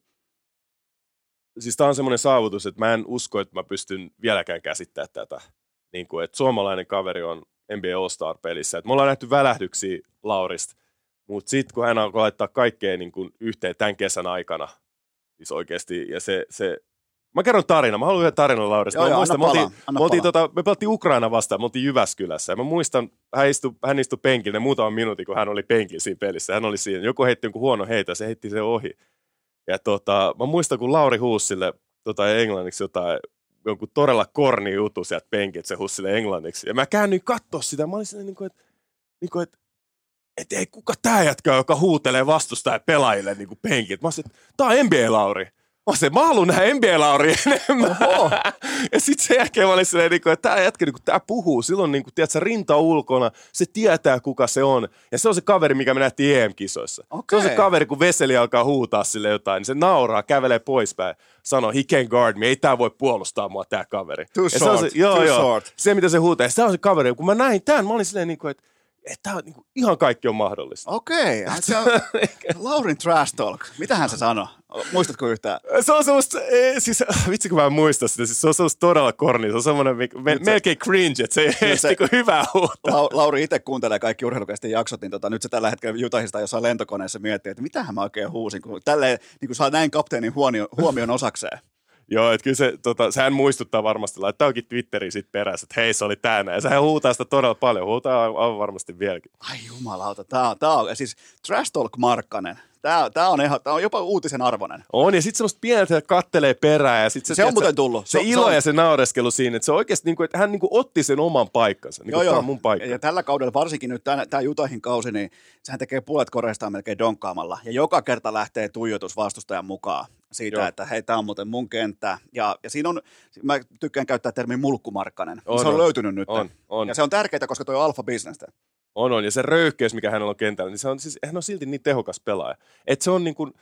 Siis 1.59 1.77
tämä 1.77 1.87
on 1.87 1.95
semmoinen 1.95 2.17
saavutus, 2.17 2.65
että 2.65 2.79
mä 2.79 2.93
en 2.93 3.03
usko, 3.07 3.39
että 3.39 3.55
mä 3.55 3.63
pystyn 3.63 4.11
vieläkään 4.21 4.61
käsittämään 4.61 5.09
tätä. 5.13 5.41
Niin 5.93 6.07
kuin, 6.07 6.23
että 6.23 6.37
suomalainen 6.37 6.87
kaveri 6.87 7.23
on 7.23 7.41
NBA 7.71 7.97
All-Star-pelissä. 7.97 8.77
Et 8.77 8.85
me 8.85 8.91
ollaan 8.91 9.07
nähty 9.07 9.29
välähdyksiä 9.29 9.99
Laurista, 10.23 10.75
mutta 11.27 11.49
sitten 11.49 11.73
kun 11.73 11.85
hän 11.85 11.97
alkoi 11.97 12.21
laittaa 12.21 12.47
kaikkea 12.47 12.97
niin 12.97 13.11
kuin 13.11 13.29
yhteen 13.39 13.75
tämän 13.77 13.95
kesän 13.95 14.27
aikana, 14.27 14.67
siis 15.37 15.51
oikeasti, 15.51 16.07
ja 16.09 16.19
se, 16.19 16.45
se 16.49 16.77
Mä 17.35 17.43
kerron 17.43 17.65
tarina. 17.67 17.97
Mä 17.97 18.05
haluan 18.05 18.21
yhden 18.21 18.35
tarinan 18.35 18.69
Laurista. 18.69 18.97
Joo, 18.97 19.05
mä 19.05 19.09
joo, 19.09 19.19
muistan, 19.19 19.35
anna 19.35 19.47
me, 19.47 19.51
palaa, 19.51 19.63
oltiin, 19.63 19.93
me, 19.93 19.99
oltiin 19.99 20.21
palaa. 20.21 20.31
tota, 20.31 20.55
me 20.55 20.63
pelattiin 20.63 20.89
Ukraina 20.89 21.31
vastaan, 21.31 21.61
me 21.61 21.65
oltiin 21.65 21.85
Jyväskylässä. 21.85 22.51
Ja 22.51 22.55
mä 22.55 22.63
muistan, 22.63 23.09
hän 23.35 23.49
istui, 23.49 23.71
hän 23.85 23.99
istui 23.99 24.19
penkillä 24.21 24.59
muutaman 24.59 24.93
minuutin, 24.93 25.25
kun 25.25 25.35
hän 25.35 25.49
oli 25.49 25.63
penkillä 25.63 25.99
siinä 25.99 26.17
pelissä. 26.19 26.53
Hän 26.53 26.65
oli 26.65 26.77
siinä. 26.77 27.05
Joku 27.05 27.23
heitti 27.23 27.45
jonkun 27.45 27.59
huono 27.59 27.85
heitä, 27.85 28.15
se 28.15 28.25
heitti 28.25 28.49
sen 28.49 28.63
ohi. 28.63 28.91
Ja 29.67 29.79
tota, 29.79 30.35
mä 30.39 30.45
muistan, 30.45 30.79
kun 30.79 30.91
Lauri 30.91 31.17
huusi 31.17 31.47
sille 31.47 31.73
tota, 32.03 32.35
englanniksi 32.35 32.83
jotain, 32.83 33.19
jonkun 33.65 33.89
todella 33.93 34.25
korni 34.33 34.73
jutu 34.73 35.03
sieltä 35.03 35.27
penkiltä, 35.29 35.67
se 35.67 35.75
huusi 35.75 35.95
sille 35.95 36.17
englanniksi. 36.17 36.67
Ja 36.67 36.73
mä 36.73 36.85
käännyin 36.85 37.23
katsoa 37.23 37.61
sitä, 37.61 37.87
mä 37.87 37.95
olin 37.95 38.05
silleen, 38.05 38.25
niin 38.25 38.35
kuin, 38.35 38.45
että, 38.45 38.63
niin 39.21 39.29
kuin, 39.29 39.43
että 39.43 39.57
että 40.37 40.55
ei 40.55 40.65
kuka 40.65 40.93
tää 41.01 41.23
jätkä, 41.23 41.53
joka 41.53 41.75
huutelee 41.75 42.25
vastustajan 42.25 42.81
pelaajille 42.85 43.35
niin 43.35 43.59
penkit. 43.61 44.01
Mä 44.01 44.07
olisin, 44.07 44.23
tää 44.57 44.67
on 44.67 44.73
NBA-Lauri. 44.73 45.47
Mä 45.89 45.95
se, 45.95 46.09
mä 46.09 46.27
haluan 46.27 46.47
nähdä 46.47 46.73
NBA-Lauri 46.73 47.35
enemmän. 47.45 47.97
Oho. 48.07 48.31
ja 48.91 48.99
sitten 48.99 49.25
sen 49.25 49.37
jälkeen 49.37 49.67
mä 49.67 49.73
olin 49.73 49.85
silleen, 49.85 50.11
niin 50.11 50.21
kuin, 50.21 50.33
että 50.33 50.49
tämä 50.49 50.61
jätkä, 50.61 50.85
niin 50.85 50.93
kuin, 50.93 51.03
tää 51.05 51.19
puhuu. 51.27 51.61
Silloin, 51.61 51.91
niin 51.91 52.03
kuin, 52.03 52.13
tiedätkö, 52.13 52.39
rinta 52.39 52.77
ulkona. 52.77 53.31
Se 53.51 53.65
tietää, 53.73 54.19
kuka 54.19 54.47
se 54.47 54.63
on. 54.63 54.87
Ja 55.11 55.17
se 55.17 55.29
on 55.29 55.35
se 55.35 55.41
kaveri, 55.41 55.75
mikä 55.75 55.93
me 55.93 55.99
nähtiin 55.99 56.39
EM-kisoissa. 56.39 57.05
Okei. 57.09 57.41
Se 57.41 57.45
on 57.45 57.51
se 57.51 57.55
kaveri, 57.55 57.85
kun 57.85 57.99
Veseli 57.99 58.37
alkaa 58.37 58.63
huutaa 58.63 59.03
sille 59.03 59.29
jotain, 59.29 59.59
niin 59.59 59.65
se 59.65 59.73
nauraa, 59.73 60.23
kävelee 60.23 60.59
poispäin. 60.59 61.15
Sanoo, 61.43 61.71
he 61.71 61.83
can 61.83 62.05
guard 62.09 62.37
me, 62.37 62.47
ei 62.47 62.55
tää 62.55 62.77
voi 62.77 62.91
puolustaa 62.97 63.49
mua 63.49 63.65
tää 63.65 63.85
kaveri. 63.85 64.25
Too 64.33 64.43
ja 64.43 64.59
se 64.59 64.65
on 64.65 64.77
se, 64.77 64.81
short, 64.81 64.95
joo, 64.95 65.15
too 65.15 65.23
joo, 65.23 65.39
short. 65.39 65.73
Se, 65.75 65.93
mitä 65.93 66.09
se 66.09 66.17
huutaa. 66.17 66.45
Ja 66.45 66.51
se 66.51 66.63
on 66.63 66.71
se 66.71 66.77
kaveri. 66.77 67.15
Kun 67.15 67.25
mä 67.25 67.35
näin 67.35 67.63
tämän, 67.63 67.85
mä 67.85 67.93
olin 67.93 68.05
silleen, 68.05 68.27
niin 68.27 68.37
kuin, 68.37 68.51
että 68.51 68.63
että 69.05 69.33
on, 69.35 69.41
niin 69.45 69.53
kuin, 69.53 69.65
ihan 69.75 69.97
kaikki 69.97 70.27
on 70.27 70.35
mahdollista. 70.35 70.91
Okei, 70.91 71.41
okay. 71.45 71.61
se 71.61 71.77
on 71.77 71.85
Laurin 72.59 72.97
trash 72.97 73.35
talk. 73.35 73.61
Mitähän 73.79 74.09
se 74.09 74.17
sanoi? 74.17 74.45
Muistatko 74.91 75.27
yhtään? 75.27 75.59
Se 75.81 75.93
on 75.93 76.03
semmoista, 76.03 76.41
eh, 76.41 76.75
siis 76.79 77.03
vitsi 77.29 77.49
kun 77.49 77.57
mä 77.57 77.65
en 77.65 77.73
muista 77.73 78.07
sitä, 78.07 78.25
siis 78.25 78.41
se 78.41 78.47
on 78.47 78.53
semmoista 78.53 78.79
todella 78.79 79.13
korni, 79.13 79.49
se 79.49 79.55
on 79.55 79.63
semmoinen 79.63 79.95
me, 79.95 80.35
melkein 80.45 80.77
cringe, 80.77 81.23
että 81.23 81.33
se 81.33 81.41
ei 81.41 81.53
edes 81.61 81.81
se- 81.81 81.87
niinku 81.87 82.07
hyvää 82.11 82.45
huutaa. 82.53 82.91
Lau- 82.91 83.09
Lauri 83.11 83.43
itse 83.43 83.59
kuuntelee 83.59 83.99
kaikki 83.99 84.25
urheilukäisten 84.25 84.71
jaksot, 84.71 85.01
niin 85.01 85.11
tota, 85.11 85.29
nyt 85.29 85.41
se 85.41 85.49
tällä 85.49 85.69
hetkellä 85.69 85.99
Jutahista 85.99 86.39
jossain 86.39 86.63
lentokoneessa 86.63 87.19
miettii, 87.19 87.49
että 87.51 87.63
mitähän 87.63 87.95
mä 87.95 88.01
oikein 88.01 88.31
huusin, 88.31 88.61
kun 88.61 88.81
tälleen 88.85 89.17
niin 89.41 89.49
kun 89.49 89.55
saa 89.55 89.69
näin 89.69 89.91
kapteenin 89.91 90.35
huomio, 90.35 90.67
huomion 90.77 91.09
osakseen. 91.09 91.59
Joo, 92.13 92.31
että 92.31 92.43
kyllä 92.43 92.55
se, 92.55 92.73
tota, 92.83 93.11
sehän 93.11 93.33
muistuttaa 93.33 93.83
varmasti, 93.83 94.19
laittaa 94.19 94.47
onkin 94.47 94.65
Twitteriin 94.65 95.11
sit 95.11 95.31
perässä, 95.31 95.65
että 95.65 95.81
hei 95.81 95.93
se 95.93 96.05
oli 96.05 96.15
tänään. 96.15 96.55
Ja 96.57 96.61
sehän 96.61 96.81
huutaa 96.81 97.13
sitä 97.13 97.25
todella 97.25 97.55
paljon, 97.55 97.85
huutaa 97.87 98.23
aivan 98.23 98.57
varmasti 98.59 98.99
vieläkin. 98.99 99.31
Ai 99.51 99.57
jumalauta, 99.67 100.23
tää 100.23 100.49
on, 100.49 100.59
tää 100.59 100.73
on 100.73 100.95
siis 100.95 101.15
Trash 101.47 101.71
Talk 101.71 101.97
Markkanen. 101.97 102.59
Tää, 102.81 103.09
tää, 103.09 103.29
on, 103.29 103.41
ihan, 103.41 103.59
tää 103.63 103.73
on 103.73 103.81
jopa 103.81 104.01
uutisen 104.01 104.41
arvoinen. 104.41 104.83
On, 104.93 105.13
ja 105.15 105.21
sitten 105.21 105.37
semmoista 105.37 105.57
pientä 105.61 105.97
että 105.97 106.07
kattelee 106.07 106.53
perään. 106.53 107.03
Ja 107.03 107.09
sit 107.09 107.25
se, 107.25 107.35
Se 107.35 107.45
on 107.45 107.53
muuten 107.53 107.75
tullut. 107.75 108.07
Se, 108.07 108.11
Se- 108.11 108.17
se 108.19 108.23
se 108.23 108.29
ilo 108.31 108.45
on- 108.45 108.53
ja 108.53 108.61
se 108.61 108.73
naureskelu 108.73 109.31
siinä, 109.31 109.55
että 109.55 109.65
se 109.65 109.71
oikeasti, 109.71 110.05
niin 110.09 110.15
kuin, 110.15 110.25
että 110.25 110.37
hän 110.37 110.51
niin 110.51 110.59
kuin 110.59 110.69
otti 110.71 111.03
sen 111.03 111.19
oman 111.19 111.49
paikkansa. 111.49 112.03
Niin 112.03 112.19
tämä 112.25 112.37
on 112.37 112.45
mun 112.45 112.59
paikka. 112.59 112.85
Ja 112.89 112.99
tällä 112.99 113.23
kaudella, 113.23 113.53
varsinkin 113.53 113.89
nyt 113.89 114.03
tämä 114.29 114.41
Jutahin 114.41 114.81
kausi, 114.81 115.11
niin 115.11 115.31
sehän 115.63 115.79
tekee 115.79 116.01
puolet 116.01 116.29
koreistaan 116.29 116.71
melkein 116.71 116.97
donkkaamalla. 116.97 117.59
Ja 117.63 117.71
joka 117.71 118.01
kerta 118.01 118.33
lähtee 118.33 118.69
tuijotus 118.69 119.15
vastustajan 119.15 119.65
mukaan 119.65 120.05
siitä, 120.33 120.57
Joo. 120.57 120.67
että 120.67 120.85
hei, 120.85 121.03
tämä 121.03 121.19
on 121.19 121.25
muuten 121.25 121.47
mun 121.47 121.69
kenttä. 121.69 122.17
Ja, 122.33 122.55
ja 122.63 122.69
siinä 122.69 122.89
on, 122.89 123.01
mä 123.43 123.59
tykkään 123.79 124.05
käyttää 124.05 124.31
termiä 124.31 124.57
mulkkumarkkanen. 124.57 125.41
On, 125.45 125.59
se 125.59 125.67
on, 125.67 125.73
on. 125.73 125.79
löytynyt 125.79 126.15
nyt. 126.15 126.29
On, 126.29 126.49
on. 126.69 126.87
Ja 126.87 126.93
se 126.93 127.03
on 127.03 127.09
tärkeää, 127.09 127.47
koska 127.47 127.65
toi 127.65 127.75
on 127.75 127.81
alfa-bisnestä. 127.81 128.51
On, 128.95 129.11
on. 129.11 129.23
Ja 129.23 129.31
se 129.31 129.41
röyhkeys, 129.41 129.93
mikä 129.93 130.11
hänellä 130.11 130.29
on 130.29 130.35
kentällä, 130.35 130.71
niin 130.71 130.79
se 130.79 130.89
on, 130.89 130.99
siis, 130.99 131.19
hän 131.25 131.37
on 131.37 131.43
silti 131.43 131.65
niin 131.65 131.83
tehokas 131.83 132.19
pelaaja. 132.19 132.55
Että 132.87 133.03
se 133.03 133.11
on 133.11 133.23
niin 133.23 133.35
kuin, 133.35 133.53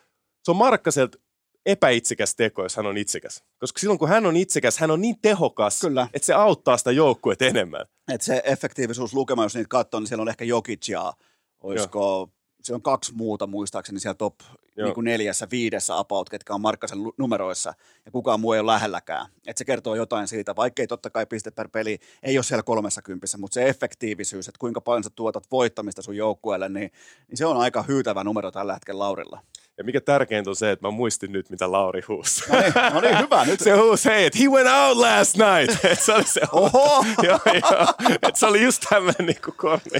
se 0.44 0.52
on 0.52 0.58
Markkaselta 0.58 1.18
epäitsekäs 1.66 2.36
teko, 2.36 2.64
jos 2.64 2.76
hän 2.76 2.86
on 2.86 2.98
itsekäs. 2.98 3.44
Koska 3.60 3.80
silloin, 3.80 4.00
kun 4.00 4.10
hän 4.10 4.26
on 4.26 4.36
itsekäs, 4.36 4.78
hän 4.78 4.92
on 4.92 5.02
niin 5.02 5.16
tehokas, 5.22 5.80
Kyllä. 5.80 6.08
että 6.14 6.26
se 6.26 6.34
auttaa 6.34 6.78
sitä 6.78 6.92
joukkuetta 6.92 7.46
enemmän. 7.46 7.86
Että 8.12 8.26
se 8.26 8.42
effektiivisuuslukema, 8.46 9.44
jos 9.44 9.56
niitä 9.56 9.68
katsoo, 9.68 10.00
niin 10.00 10.08
siellä 10.08 10.22
on 10.22 10.30
ehkä 10.30 10.46
Jokic 10.46 10.90
ja 10.90 11.14
olisiko, 11.62 12.30
se 12.64 12.74
on 12.74 12.82
kaksi 12.82 13.14
muuta 13.16 13.48
muistaakseni 13.48 14.00
siellä 14.00 14.16
top 14.16 14.36
Niin 14.78 14.94
kuin 14.94 15.06
neljässä, 15.06 15.48
viidessä 15.52 15.98
about, 15.98 16.30
ketkä 16.30 16.54
on 16.54 16.62
Markkasen 16.62 17.00
numeroissa, 17.18 17.74
ja 18.06 18.12
kukaan 18.12 18.40
muu 18.40 18.54
ei 18.54 18.60
ole 18.60 18.72
lähelläkään. 18.72 19.26
Että 19.48 19.60
se 19.60 19.66
kertoo 19.66 19.96
jotain 19.96 20.28
siitä, 20.28 20.56
vaikkei 20.56 20.88
totta 20.88 21.10
kai 21.10 21.26
piste 21.26 21.52
per 21.52 21.68
peli 21.70 22.00
ei 22.24 22.38
ole 22.38 22.44
siellä 22.44 22.64
kolmessa 22.64 23.02
kympissä, 23.02 23.38
mutta 23.38 23.54
se 23.54 23.70
effektiivisyys, 23.70 24.48
että 24.48 24.60
kuinka 24.60 24.82
paljon 24.82 25.04
sä 25.04 25.10
tuotat 25.16 25.52
voittamista 25.52 26.02
sun 26.02 26.18
joukkueelle, 26.18 26.70
niin, 26.70 26.92
niin 27.28 27.38
se 27.38 27.46
on 27.46 27.58
aika 27.58 27.84
hyytävä 27.88 28.24
numero 28.24 28.52
tällä 28.52 28.74
hetkellä 28.74 29.00
Laurilla. 29.00 29.40
Ja 29.82 29.86
mikä 29.86 30.02
tärkeintä 30.02 30.50
on 30.50 30.56
se, 30.56 30.72
että 30.72 30.88
mä 30.88 30.92
muistin 30.92 31.32
nyt, 31.32 31.50
mitä 31.50 31.72
Lauri 31.72 32.02
huusi. 32.08 32.44
No 32.52 32.60
niin, 32.62 32.74
no 32.94 33.02
niin 33.02 33.18
hyvä. 33.20 33.46
Nyt 33.46 33.60
Se 33.60 33.72
huusi, 33.72 34.10
hei, 34.10 34.26
että 34.26 34.40
he 34.40 34.46
went 34.48 34.70
out 34.70 34.98
last 34.98 35.36
night. 35.38 35.86
Et 35.92 36.02
se 36.02 36.14
oli 36.14 36.24
se 36.24 36.42
Oho! 36.52 37.06
joo, 37.28 37.40
joo. 37.46 37.88
Et 38.22 38.36
se 38.36 38.46
oli 38.46 38.62
just 38.64 38.84
tämmöinen 38.90 39.26
niinku 39.26 39.52
korni, 39.58 39.92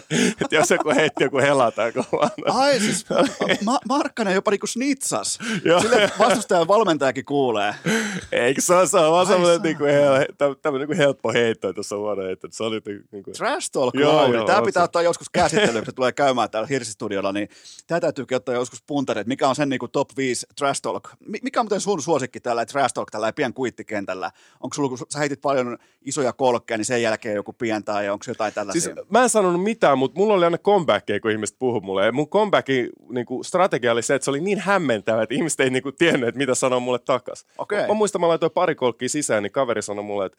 että 0.42 0.56
jos 0.56 0.70
joku 0.70 0.90
heitti 0.90 1.24
joku 1.24 1.38
helataan 1.38 1.92
kovaa. 1.94 2.30
Ai 2.46 2.80
siis, 2.80 3.06
Ma- 3.66 3.80
Markkanen 3.90 4.34
jopa 4.34 4.52
niinku 4.52 4.68
snitsas. 4.68 5.40
Joo. 5.66 5.80
Sille 5.82 6.12
vastustajan 6.20 6.68
valmentajakin 6.68 7.26
kuulee. 7.26 7.76
Eikö 8.32 8.62
se 8.62 8.74
ole, 8.74 8.88
se 8.88 8.98
on 8.98 9.12
vaan 9.12 9.28
semmoinen 9.28 9.62
niinku, 9.62 9.84
hel, 9.84 10.26
tämmöinen 10.62 10.88
niinku 10.90 11.04
helppo 11.04 11.34
heitto 11.34 11.74
tuossa 11.74 11.96
huono 11.98 12.24
heitto. 12.24 12.48
että 12.48 12.58
Se 12.58 12.64
oli 12.64 12.82
niinku, 13.12 13.32
Trash 13.32 13.72
Talk 13.72 13.96
Joo, 13.96 14.16
Lauri. 14.16 14.38
joo, 14.38 14.46
Tämä 14.48 14.62
pitää 14.62 14.82
se. 14.82 14.86
ottaa 14.86 15.02
joskus 15.02 15.30
käsittelyyn, 15.30 15.74
kun 15.74 15.86
se 15.86 15.92
tulee 15.92 16.12
käymään 16.12 16.50
täällä 16.50 16.68
Hirsistudiolla, 16.68 17.32
niin 17.32 17.50
tämä 17.88 18.00
täytyykin 18.00 18.36
ottaa 18.38 18.56
joskus 18.56 18.84
puntarit, 18.88 19.28
mikä 19.28 19.48
on 19.48 19.56
sen 19.56 19.70
niin 19.72 19.80
kuin 19.80 19.92
top 19.92 20.10
5 20.18 20.46
Trash 20.58 20.82
Talk. 20.82 21.10
Mi- 21.20 21.40
Mikä 21.44 21.60
on 21.60 21.66
muuten 21.66 21.82
sun 21.82 22.02
suosikki 22.02 22.40
tällä 22.40 22.66
Trash 22.66 22.94
Talk 22.94 23.12
tällä 23.12 23.34
pien 23.34 23.54
kuittikentällä? 23.54 24.32
Onko 24.60 24.74
sulla, 24.74 24.90
kun 24.90 24.98
sä 25.10 25.20
heitit 25.20 25.42
paljon 25.42 25.78
isoja 26.02 26.34
kolkkeja, 26.34 26.78
niin 26.78 26.86
sen 26.86 27.02
jälkeen 27.02 27.36
joku 27.36 27.54
pien 27.54 27.84
tai 27.84 28.10
onko 28.10 28.26
jotain 28.28 28.54
tällaisia? 28.54 28.82
Siis 28.82 28.96
mä 29.10 29.24
en 29.24 29.30
sanonut 29.30 29.64
mitään, 29.64 29.98
mutta 29.98 30.20
mulla 30.20 30.34
oli 30.34 30.46
aina 30.46 30.58
comebackeja, 30.58 31.20
kun 31.20 31.32
ihmiset 31.32 31.60
puhuu 31.60 31.82
mulle. 31.82 32.06
Ja 32.06 32.12
mun 32.12 32.30
comebackin 32.30 32.90
niinku, 33.10 33.44
strategia 33.44 33.92
oli 33.92 34.04
se, 34.04 34.16
että 34.16 34.24
se 34.26 34.32
oli 34.32 34.42
niin 34.42 34.60
hämmentävä, 34.60 35.24
että 35.24 35.36
ihmiset 35.36 35.60
ei 35.60 35.70
niinku, 35.70 35.92
tiennyt, 35.92 36.30
että 36.30 36.40
mitä 36.40 36.56
sanoo 36.56 36.80
mulle 36.80 37.00
takas. 37.00 37.46
Okei. 37.58 37.88
Mä 37.88 37.94
muistan, 37.94 38.22
mä 38.22 38.28
laitoin 38.28 38.52
pari 38.52 38.76
kolkkia 38.76 39.10
sisään, 39.10 39.44
niin 39.44 39.52
kaveri 39.52 39.82
sanoi 39.82 40.04
mulle, 40.04 40.26
että 40.26 40.38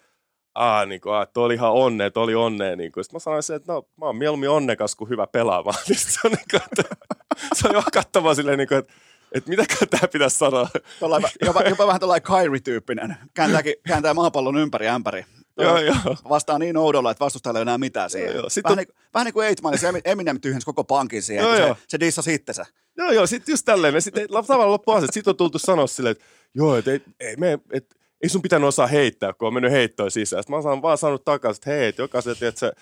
Aa, 0.54 0.86
niin 0.86 1.00
kuin, 1.00 1.14
toi 1.32 1.44
oli 1.44 1.54
ihan 1.54 1.72
onnea, 1.72 2.10
toi 2.10 2.24
oli 2.24 2.34
onnea. 2.34 2.76
Niin 2.76 2.92
kuin. 2.92 3.04
Sitten 3.04 3.16
mä 3.16 3.20
sanoin 3.20 3.42
se, 3.42 3.54
että 3.54 3.72
no, 3.72 3.88
mä 3.96 4.06
oon 4.06 4.16
mieluummin 4.16 4.48
onnekas 4.50 4.96
kuin 4.96 5.10
hyvä 5.10 5.26
pelaamaan. 5.26 5.78
Niin 5.88 5.98
se 5.98 6.20
on, 6.24 6.32
niin 6.32 6.44
kuin, 6.50 6.62
että, 6.62 6.96
se 7.54 7.68
on 7.68 7.74
vaan 7.74 7.84
katsomaan 7.92 8.36
silleen, 8.36 8.58
niin 8.58 8.68
kuin, 8.68 8.78
että, 8.78 8.92
että 9.34 9.50
mitäkään 9.50 9.88
tää 9.90 10.08
pitäisi 10.12 10.38
sanoa. 10.38 10.68
Tollain, 11.00 11.24
jopa, 11.44 11.62
jopa 11.62 11.86
vähän 11.86 12.00
tällainen 12.00 12.26
Kyrie-tyyppinen. 12.26 13.16
Kääntääkin, 13.34 13.74
kääntää 13.88 14.14
maapallon 14.14 14.58
ympäri 14.58 14.88
ämpäri. 14.88 15.24
Joo, 15.58 15.78
joo. 15.78 15.96
Vastaa 16.28 16.58
niin 16.58 16.76
oudolla, 16.76 17.10
että 17.10 17.24
vastustajalla 17.24 17.58
ei 17.58 17.62
enää 17.62 17.78
mitään 17.78 18.10
siihen. 18.10 18.28
Joo, 18.34 18.36
joo. 18.36 18.48
Vähän, 18.64 18.72
on- 18.72 18.78
niin, 18.78 18.94
vähän 19.14 19.24
niin 19.24 19.32
kuin 19.34 19.46
Eitman, 19.46 19.78
se 19.78 19.92
Eminem 20.04 20.40
tyhjensi 20.40 20.64
koko 20.64 20.84
pankin 20.84 21.22
siihen, 21.22 21.44
Joo, 21.44 21.56
joo. 21.56 21.74
se, 21.74 21.80
se 21.88 22.00
dissasi 22.00 22.34
itsensä. 22.34 22.66
Joo, 22.96 23.10
joo, 23.10 23.26
sitten 23.26 23.52
just 23.52 23.64
tälleen. 23.64 24.02
Sitten 24.02 24.28
tavallaan 24.28 24.70
loppuun 24.70 24.98
että 25.04 25.14
sitten 25.14 25.30
on 25.30 25.36
tultu 25.36 25.58
sanoa 25.58 25.86
silleen, 25.86 26.12
että 26.12 26.24
joo, 26.54 26.76
että 26.76 26.90
ei, 26.90 27.00
ei, 27.20 27.36
me, 27.36 27.58
et, 27.72 27.96
ei 28.22 28.28
sun 28.28 28.42
pitänyt 28.42 28.68
osaa 28.68 28.86
heittää, 28.86 29.32
kun 29.32 29.48
on 29.48 29.54
mennyt 29.54 29.72
heittoon 29.72 30.10
sisään. 30.10 30.42
Sitten 30.42 30.62
mä 30.64 30.70
oon 30.70 30.82
vaan 30.82 30.98
saanut 30.98 31.24
takaisin, 31.24 31.60
että 31.60 31.70
hei, 31.70 31.88
että 31.88 32.02
jokaiset, 32.02 32.42
että 32.42 32.58
se, 32.58 32.72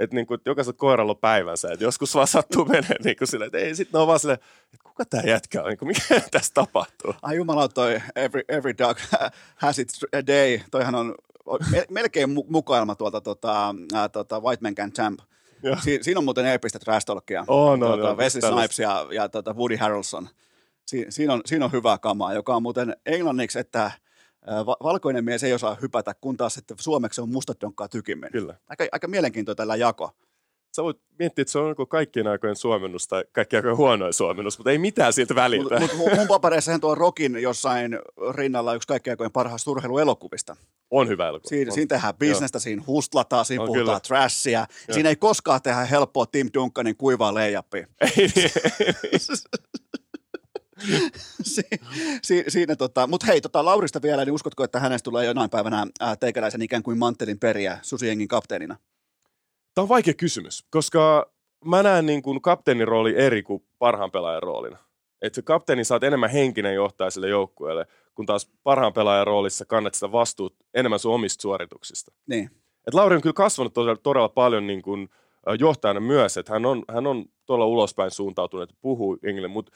että 0.00 0.16
niinku, 0.16 0.34
että 0.34 0.50
jokaiset 0.50 0.76
koiralla 0.76 1.12
on 1.12 1.18
päivänsä, 1.18 1.68
että 1.72 1.84
joskus 1.84 2.14
vaan 2.14 2.26
sattuu 2.26 2.64
menee 2.64 2.96
niin 3.04 3.16
kuin 3.16 3.28
silleen, 3.28 3.46
että 3.46 3.58
ei, 3.58 3.74
sitten 3.74 3.98
ne 3.98 4.02
on 4.02 4.06
vaan 4.06 4.20
silleen, 4.20 4.38
että 4.74 4.84
kuka 4.84 5.04
tämä 5.04 5.22
jätkä 5.26 5.62
on, 5.62 5.68
niin 5.68 5.78
kuin, 5.78 5.88
mikä 5.88 6.20
tässä 6.30 6.54
tapahtuu. 6.54 7.14
Ai 7.22 7.36
jumala, 7.36 7.68
toi 7.68 8.00
every, 8.16 8.42
every 8.48 8.74
dog 8.78 8.98
has 9.56 9.78
its 9.78 10.00
day. 10.26 10.60
Toihan 10.70 10.94
on 10.94 11.14
me- 11.72 11.86
melkein 11.90 12.28
mu- 12.28 12.46
mukailma 12.48 12.94
tuolta 12.94 13.20
tota, 13.20 13.74
ää, 13.94 14.08
tota 14.08 14.40
White 14.40 14.62
Man 14.62 14.74
Can 14.74 14.92
Champ. 14.92 15.20
Si- 15.82 15.98
siinä 16.02 16.18
on 16.18 16.24
muuten 16.24 16.46
eeppistä 16.46 16.78
trash 16.78 17.06
talkia. 17.06 17.44
On, 17.48 17.72
on, 17.72 17.80
tuota, 17.80 18.10
on. 18.10 18.16
Wesley 18.16 18.40
Tällaista. 18.40 18.74
Snipes 18.74 18.78
ja, 18.78 19.22
ja 19.22 19.28
tota 19.28 19.54
Woody 19.54 19.76
Harrelson. 19.76 20.28
Si- 20.86 21.06
siinä, 21.08 21.32
on, 21.32 21.40
siinä 21.46 21.64
on 21.64 21.72
hyvää 21.72 21.98
kamaa, 21.98 22.34
joka 22.34 22.56
on 22.56 22.62
muuten 22.62 22.96
englanniksi, 23.06 23.58
että 23.58 23.90
valkoinen 24.82 25.24
mies 25.24 25.44
ei 25.44 25.52
osaa 25.52 25.76
hypätä, 25.82 26.14
kun 26.20 26.36
taas 26.36 26.54
sitten 26.54 26.76
suomeksi 26.80 27.20
on 27.20 27.28
mustat 27.28 27.60
donkkaa 27.60 27.88
tykimmin. 27.88 28.32
Kyllä. 28.32 28.54
Aika, 28.68 28.84
aika 28.92 29.08
mielenkiintoinen 29.08 29.56
tällä 29.56 29.76
jako. 29.76 30.10
Sä 30.76 30.82
voit 30.82 30.98
miettiä, 31.18 31.42
että 31.42 31.52
se 31.52 31.58
on 31.58 31.68
joku 31.68 31.86
kaikkien 31.86 32.26
aikojen 32.26 32.56
suomennus 32.56 33.08
tai 33.08 33.24
kaikkien 33.32 33.58
aikojen 33.58 33.76
huonoin 33.76 34.12
suomennus, 34.12 34.58
mutta 34.58 34.70
ei 34.70 34.78
mitään 34.78 35.12
siltä 35.12 35.34
väliltä. 35.34 35.80
Mutta 35.80 35.96
mut 35.96 36.12
mun 36.16 36.28
papereissahan 36.28 36.80
tuo 36.80 36.94
Rokin 36.94 37.42
jossain 37.42 37.98
rinnalla 38.34 38.74
yksi 38.74 38.88
kaikkien 38.88 39.12
aikojen 39.12 39.32
parhaista 39.32 39.70
urheiluelokuvista. 39.70 40.56
on 40.90 41.08
hyvä 41.08 41.28
elokuva. 41.28 41.48
Siinä, 41.48 41.68
on. 41.68 41.74
siinä 41.74 41.88
tehdään 41.88 42.14
bisnestä, 42.14 42.58
siinä 42.58 42.82
hustlataan, 42.86 43.44
siinä 43.44 43.62
On 43.62 43.66
puhutaan 43.66 43.86
kyllä. 43.86 44.00
trashia. 44.00 44.58
Joo. 44.88 44.94
siinä 44.94 45.08
ei 45.08 45.16
koskaan 45.16 45.62
tehdä 45.62 45.84
helppoa 45.84 46.26
Tim 46.26 46.48
Duncanin 46.54 46.96
kuivaa 46.96 47.34
leijappia. 47.34 47.86
Ei, 48.00 48.10
niin. 48.36 48.50
si, 51.42 51.62
si, 52.22 52.44
siinä 52.48 52.76
tota, 52.76 53.06
mutta 53.06 53.26
hei, 53.26 53.40
tota, 53.40 53.64
Laurista 53.64 54.02
vielä, 54.02 54.24
niin 54.24 54.32
uskotko, 54.32 54.64
että 54.64 54.80
hänestä 54.80 55.04
tulee 55.04 55.26
jonain 55.26 55.50
päivänä 55.50 55.86
ää, 56.00 56.16
teikäläisen 56.16 56.62
ikään 56.62 56.82
kuin 56.82 56.98
manttelin 56.98 57.38
periä 57.38 57.78
Susiengin 57.82 58.28
kapteenina? 58.28 58.76
Tämä 59.74 59.82
on 59.82 59.88
vaikea 59.88 60.14
kysymys, 60.14 60.64
koska 60.70 61.32
mä 61.64 61.82
näen 61.82 62.06
niin 62.06 62.22
kuin 62.22 62.42
kapteenin 62.42 62.88
rooli 62.88 63.14
eri 63.16 63.42
kuin 63.42 63.64
parhaan 63.78 64.10
pelaajan 64.10 64.42
roolina. 64.42 64.78
Että 65.22 65.34
se 65.34 65.42
kapteeni 65.42 65.84
saat 65.84 66.04
enemmän 66.04 66.30
henkinen 66.30 66.74
johtaja 66.74 67.10
sille 67.10 67.28
joukkueelle, 67.28 67.86
kun 68.14 68.26
taas 68.26 68.50
parhaan 68.62 68.92
pelaajan 68.92 69.26
roolissa 69.26 69.64
kannat 69.64 69.94
sitä 69.94 70.12
vastuut 70.12 70.56
enemmän 70.74 70.98
sun 70.98 71.14
omista 71.14 71.42
suorituksista. 71.42 72.12
Niin. 72.26 72.50
Et 72.86 72.94
Lauri 72.94 73.16
on 73.16 73.22
kyllä 73.22 73.34
kasvanut 73.34 73.74
todella, 73.74 73.96
todella 74.02 74.28
paljon 74.28 74.66
niin 74.66 74.82
kuin, 74.82 75.08
johtajana 75.58 76.00
myös, 76.00 76.36
että 76.36 76.52
hän 76.52 76.66
on, 76.66 76.84
hän 76.88 77.06
on 77.06 77.24
todella 77.46 77.66
ulospäin 77.66 78.10
suuntautunut, 78.10 78.62
että 78.62 78.80
puhuu 78.80 79.18
jengille, 79.22 79.48
mutta 79.48 79.72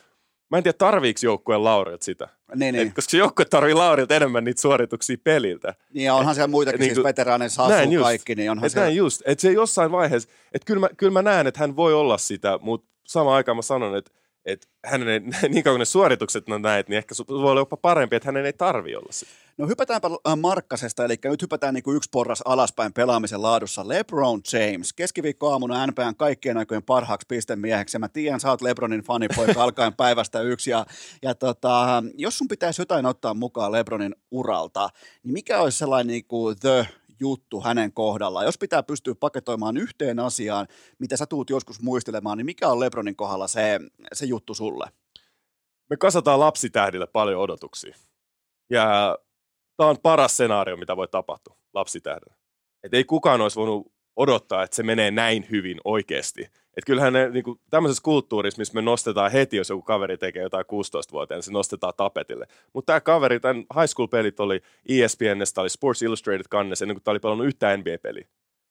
mä 0.54 0.58
en 0.58 0.62
tiedä 0.64 0.76
tarviiko 0.78 1.20
joukkueen 1.22 1.64
Laurilta 1.64 2.04
sitä. 2.04 2.24
Niin, 2.24 2.58
Niin. 2.58 2.74
niin. 2.74 2.88
Et, 2.88 2.94
koska 2.94 3.10
se 3.10 3.16
joukkue 3.18 3.44
tarvii 3.44 3.74
Laurilta 3.74 4.14
enemmän 4.16 4.44
niitä 4.44 4.60
suorituksia 4.60 5.16
peliltä. 5.24 5.74
niin 5.92 6.04
ja 6.04 6.14
onhan 6.14 6.34
siellä 6.34 6.48
muitakin, 6.48 6.80
niin 6.80 6.88
siis 6.88 6.94
kuin- 6.98 7.04
veteraaneja 7.04 7.38
näin 7.38 7.50
Sassu 7.50 7.90
just. 7.92 8.02
kaikki, 8.04 8.34
niin 8.34 8.50
onhan 8.50 8.66
Et 8.66 8.72
siellä... 8.72 8.86
näin 8.86 8.96
just, 8.96 9.22
että 9.26 9.42
se 9.42 9.52
jossain 9.52 9.92
vaiheessa, 9.92 10.28
että 10.54 10.66
kyllä 10.66 10.80
mä, 10.80 10.88
kyllä 10.96 11.12
mä 11.12 11.22
näen, 11.22 11.46
että 11.46 11.60
hän 11.60 11.76
voi 11.76 11.94
olla 11.94 12.18
sitä, 12.18 12.58
mutta 12.62 12.88
samaan 13.06 13.36
aikaan 13.36 13.56
mä 13.56 13.62
sanon, 13.62 13.96
että 13.96 14.10
että 14.44 14.66
hänen 14.84 15.08
ei, 15.08 15.20
niin 15.48 15.64
kauan 15.64 15.78
ne 15.78 15.84
suoritukset 15.84 16.48
on 16.48 16.62
näet, 16.62 16.88
niin 16.88 16.96
ehkä 16.98 17.14
voi 17.28 17.50
olla 17.50 17.60
jopa 17.60 17.76
parempi, 17.76 18.16
että 18.16 18.28
hänen 18.28 18.46
ei 18.46 18.52
tarvi 18.52 18.96
olla 18.96 19.08
se. 19.12 19.26
No 19.58 19.66
hypätäänpä 19.66 20.08
äh, 20.28 20.36
Markkasesta, 20.36 21.04
eli 21.04 21.16
nyt 21.24 21.42
hypätään 21.42 21.74
niin 21.74 21.82
kuin 21.82 21.96
yksi 21.96 22.10
porras 22.12 22.42
alaspäin 22.44 22.92
pelaamisen 22.92 23.42
laadussa. 23.42 23.88
LeBron 23.88 24.40
James, 24.52 24.92
keskiviikkoaamuna 24.92 25.86
NPN 25.86 26.16
kaikkien 26.16 26.56
aikojen 26.56 26.82
parhaaksi 26.82 27.26
pistemieheksi. 27.28 27.98
Mä 27.98 28.08
tiedän, 28.08 28.40
sä 28.40 28.50
oot 28.50 28.62
LeBronin 28.62 29.00
fanipoika 29.00 29.62
alkaen 29.64 29.94
päivästä 29.94 30.40
yksi. 30.40 30.70
Ja, 30.70 30.86
ja 31.22 31.34
tota, 31.34 32.02
jos 32.14 32.38
sun 32.38 32.48
pitäisi 32.48 32.80
jotain 32.80 33.06
ottaa 33.06 33.34
mukaan 33.34 33.72
LeBronin 33.72 34.14
uralta, 34.30 34.88
niin 35.22 35.32
mikä 35.32 35.60
olisi 35.60 35.78
sellainen 35.78 36.06
niin 36.06 36.24
kuin 36.24 36.56
the 36.60 36.88
juttu 37.20 37.60
hänen 37.60 37.92
kohdallaan. 37.92 38.46
Jos 38.46 38.58
pitää 38.58 38.82
pystyä 38.82 39.14
paketoimaan 39.14 39.76
yhteen 39.76 40.18
asiaan, 40.18 40.66
mitä 40.98 41.16
sä 41.16 41.26
tuut 41.26 41.50
joskus 41.50 41.82
muistelemaan, 41.82 42.38
niin 42.38 42.46
mikä 42.46 42.68
on 42.68 42.80
Lebronin 42.80 43.16
kohdalla 43.16 43.48
se, 43.48 43.80
se 44.12 44.26
juttu 44.26 44.54
sulle? 44.54 44.90
Me 45.90 45.96
kasataan 45.96 46.40
lapsitähdille 46.40 47.06
paljon 47.06 47.40
odotuksia. 47.40 47.96
Ja 48.70 49.18
tämä 49.76 49.90
on 49.90 49.96
paras 50.02 50.36
skenaario, 50.36 50.76
mitä 50.76 50.96
voi 50.96 51.08
tapahtua 51.08 51.56
lapsitähdelle. 51.74 52.34
Et 52.82 52.94
ei 52.94 53.04
kukaan 53.04 53.40
olisi 53.40 53.56
voinut 53.56 53.92
odottaa, 54.16 54.62
että 54.62 54.76
se 54.76 54.82
menee 54.82 55.10
näin 55.10 55.46
hyvin 55.50 55.80
oikeasti. 55.84 56.42
Että 56.42 56.86
kyllähän 56.86 57.12
ne, 57.12 57.28
niin 57.28 57.44
kuin, 57.44 57.60
tämmöisessä 57.70 58.02
kulttuurissa, 58.02 58.60
missä 58.60 58.74
me 58.74 58.82
nostetaan 58.82 59.32
heti, 59.32 59.56
jos 59.56 59.68
joku 59.68 59.82
kaveri 59.82 60.18
tekee 60.18 60.42
jotain 60.42 60.64
16-vuotiaana, 60.64 61.38
niin 61.38 61.44
se 61.44 61.52
nostetaan 61.52 61.92
tapetille. 61.96 62.46
Mutta 62.72 62.86
tämä 62.86 63.00
kaveri, 63.00 63.40
tämän 63.40 63.56
high 63.56 63.86
school-pelit 63.86 64.40
oli 64.40 64.60
ESPNstä, 64.88 65.60
oli 65.60 65.70
Sports 65.70 66.02
Illustrated 66.02 66.46
kannessa, 66.50 66.84
ennen 66.84 66.96
kuin 66.96 67.02
tämä 67.02 67.12
oli 67.12 67.20
pelannut 67.20 67.46
yhtään 67.46 67.80
NBA-peliä. 67.80 68.28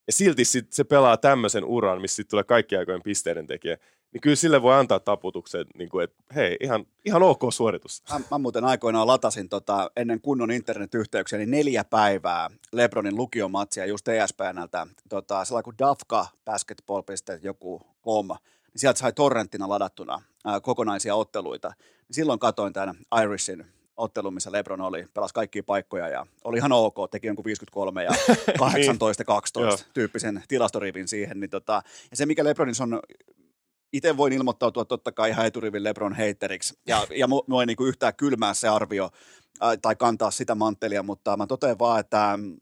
Ja 0.08 0.14
silti 0.14 0.46
sit 0.46 0.74
se 0.74 0.84
pelaa 0.84 1.18
tämmöisen 1.18 1.66
uran, 1.66 2.02
missä 2.02 2.16
sitten 2.16 2.30
tulee 2.30 2.44
kaikki 2.44 2.78
aikojen 2.78 3.04
pisteiden 3.04 3.48
tekijä 3.48 3.78
niin 4.14 4.22
kyllä 4.22 4.36
sille 4.36 4.62
voi 4.62 4.76
antaa 4.76 5.00
taputuksen, 5.00 5.66
niin 5.78 5.90
kuin, 5.90 6.04
että 6.04 6.24
hei, 6.36 6.58
ihan, 6.62 6.86
ihan 7.06 7.24
ok 7.24 7.42
suoritus. 7.50 8.04
Mä, 8.14 8.20
mä 8.32 8.38
muuten 8.38 8.64
aikoinaan 8.64 9.08
latasin 9.08 9.50
tota, 9.50 9.92
ennen 9.96 10.22
kunnon 10.22 10.52
internetyhteyksiä 10.52 11.40
niin 11.40 11.52
neljä 11.52 11.84
päivää 11.84 12.50
Lebronin 12.72 13.16
lukiomatsia 13.16 13.86
just 13.86 14.08
ESPNltä, 14.08 14.88
tota, 15.10 15.46
sellainen 15.46 15.64
kuin 15.64 15.78
Dafka 15.78 16.26
Basketball 16.46 17.04
joku 17.42 17.82
com, 18.06 18.28
niin 18.28 18.80
sieltä 18.80 19.00
sai 19.00 19.14
torrenttina 19.14 19.70
ladattuna 19.70 20.22
ää, 20.46 20.60
kokonaisia 20.60 21.16
otteluita. 21.16 21.68
Niin 22.08 22.16
silloin 22.16 22.40
katoin 22.40 22.74
tämän 22.74 22.96
Irishin 23.24 23.66
ottelu, 23.98 24.32
missä 24.32 24.52
Lebron 24.52 24.82
oli, 24.82 25.08
pelasi 25.14 25.34
kaikkia 25.34 25.64
paikkoja 25.64 26.10
ja 26.10 26.26
oli 26.44 26.58
ihan 26.58 26.72
ok, 26.72 26.96
teki 27.12 27.28
jonkun 27.28 27.46
53 27.46 28.04
ja 28.04 28.12
18 28.60 29.22
ja 29.22 29.26
12 29.26 29.86
tyyppisen 29.94 30.44
tilastorivin 30.48 31.08
siihen. 31.08 31.40
Niin 31.40 31.50
tota, 31.50 31.82
ja 32.12 32.18
se, 32.18 32.26
mikä 32.26 32.44
Lebronissa 32.44 32.84
on 32.84 33.00
itse 33.94 34.18
voin 34.18 34.34
ilmoittautua 34.34 34.86
totta 34.86 35.12
kai 35.12 35.30
ihan 35.30 35.46
eturivin 35.46 35.84
Lebron 35.84 36.14
heitteriksi, 36.14 36.80
ja, 36.88 37.08
ja 37.16 37.28
mua 37.28 37.62
ei 37.62 37.66
niin 37.66 37.88
yhtään 37.88 38.16
kylmää 38.16 38.54
se 38.54 38.68
arvio 38.68 39.10
äh, 39.64 39.78
tai 39.82 39.96
kantaa 39.96 40.32
sitä 40.32 40.56
manttelia, 40.56 41.04
mutta 41.04 41.38
mä 41.38 41.48
totean 41.48 41.80
vaan, 41.80 42.00
että 42.00 42.38
mm, 42.38 42.58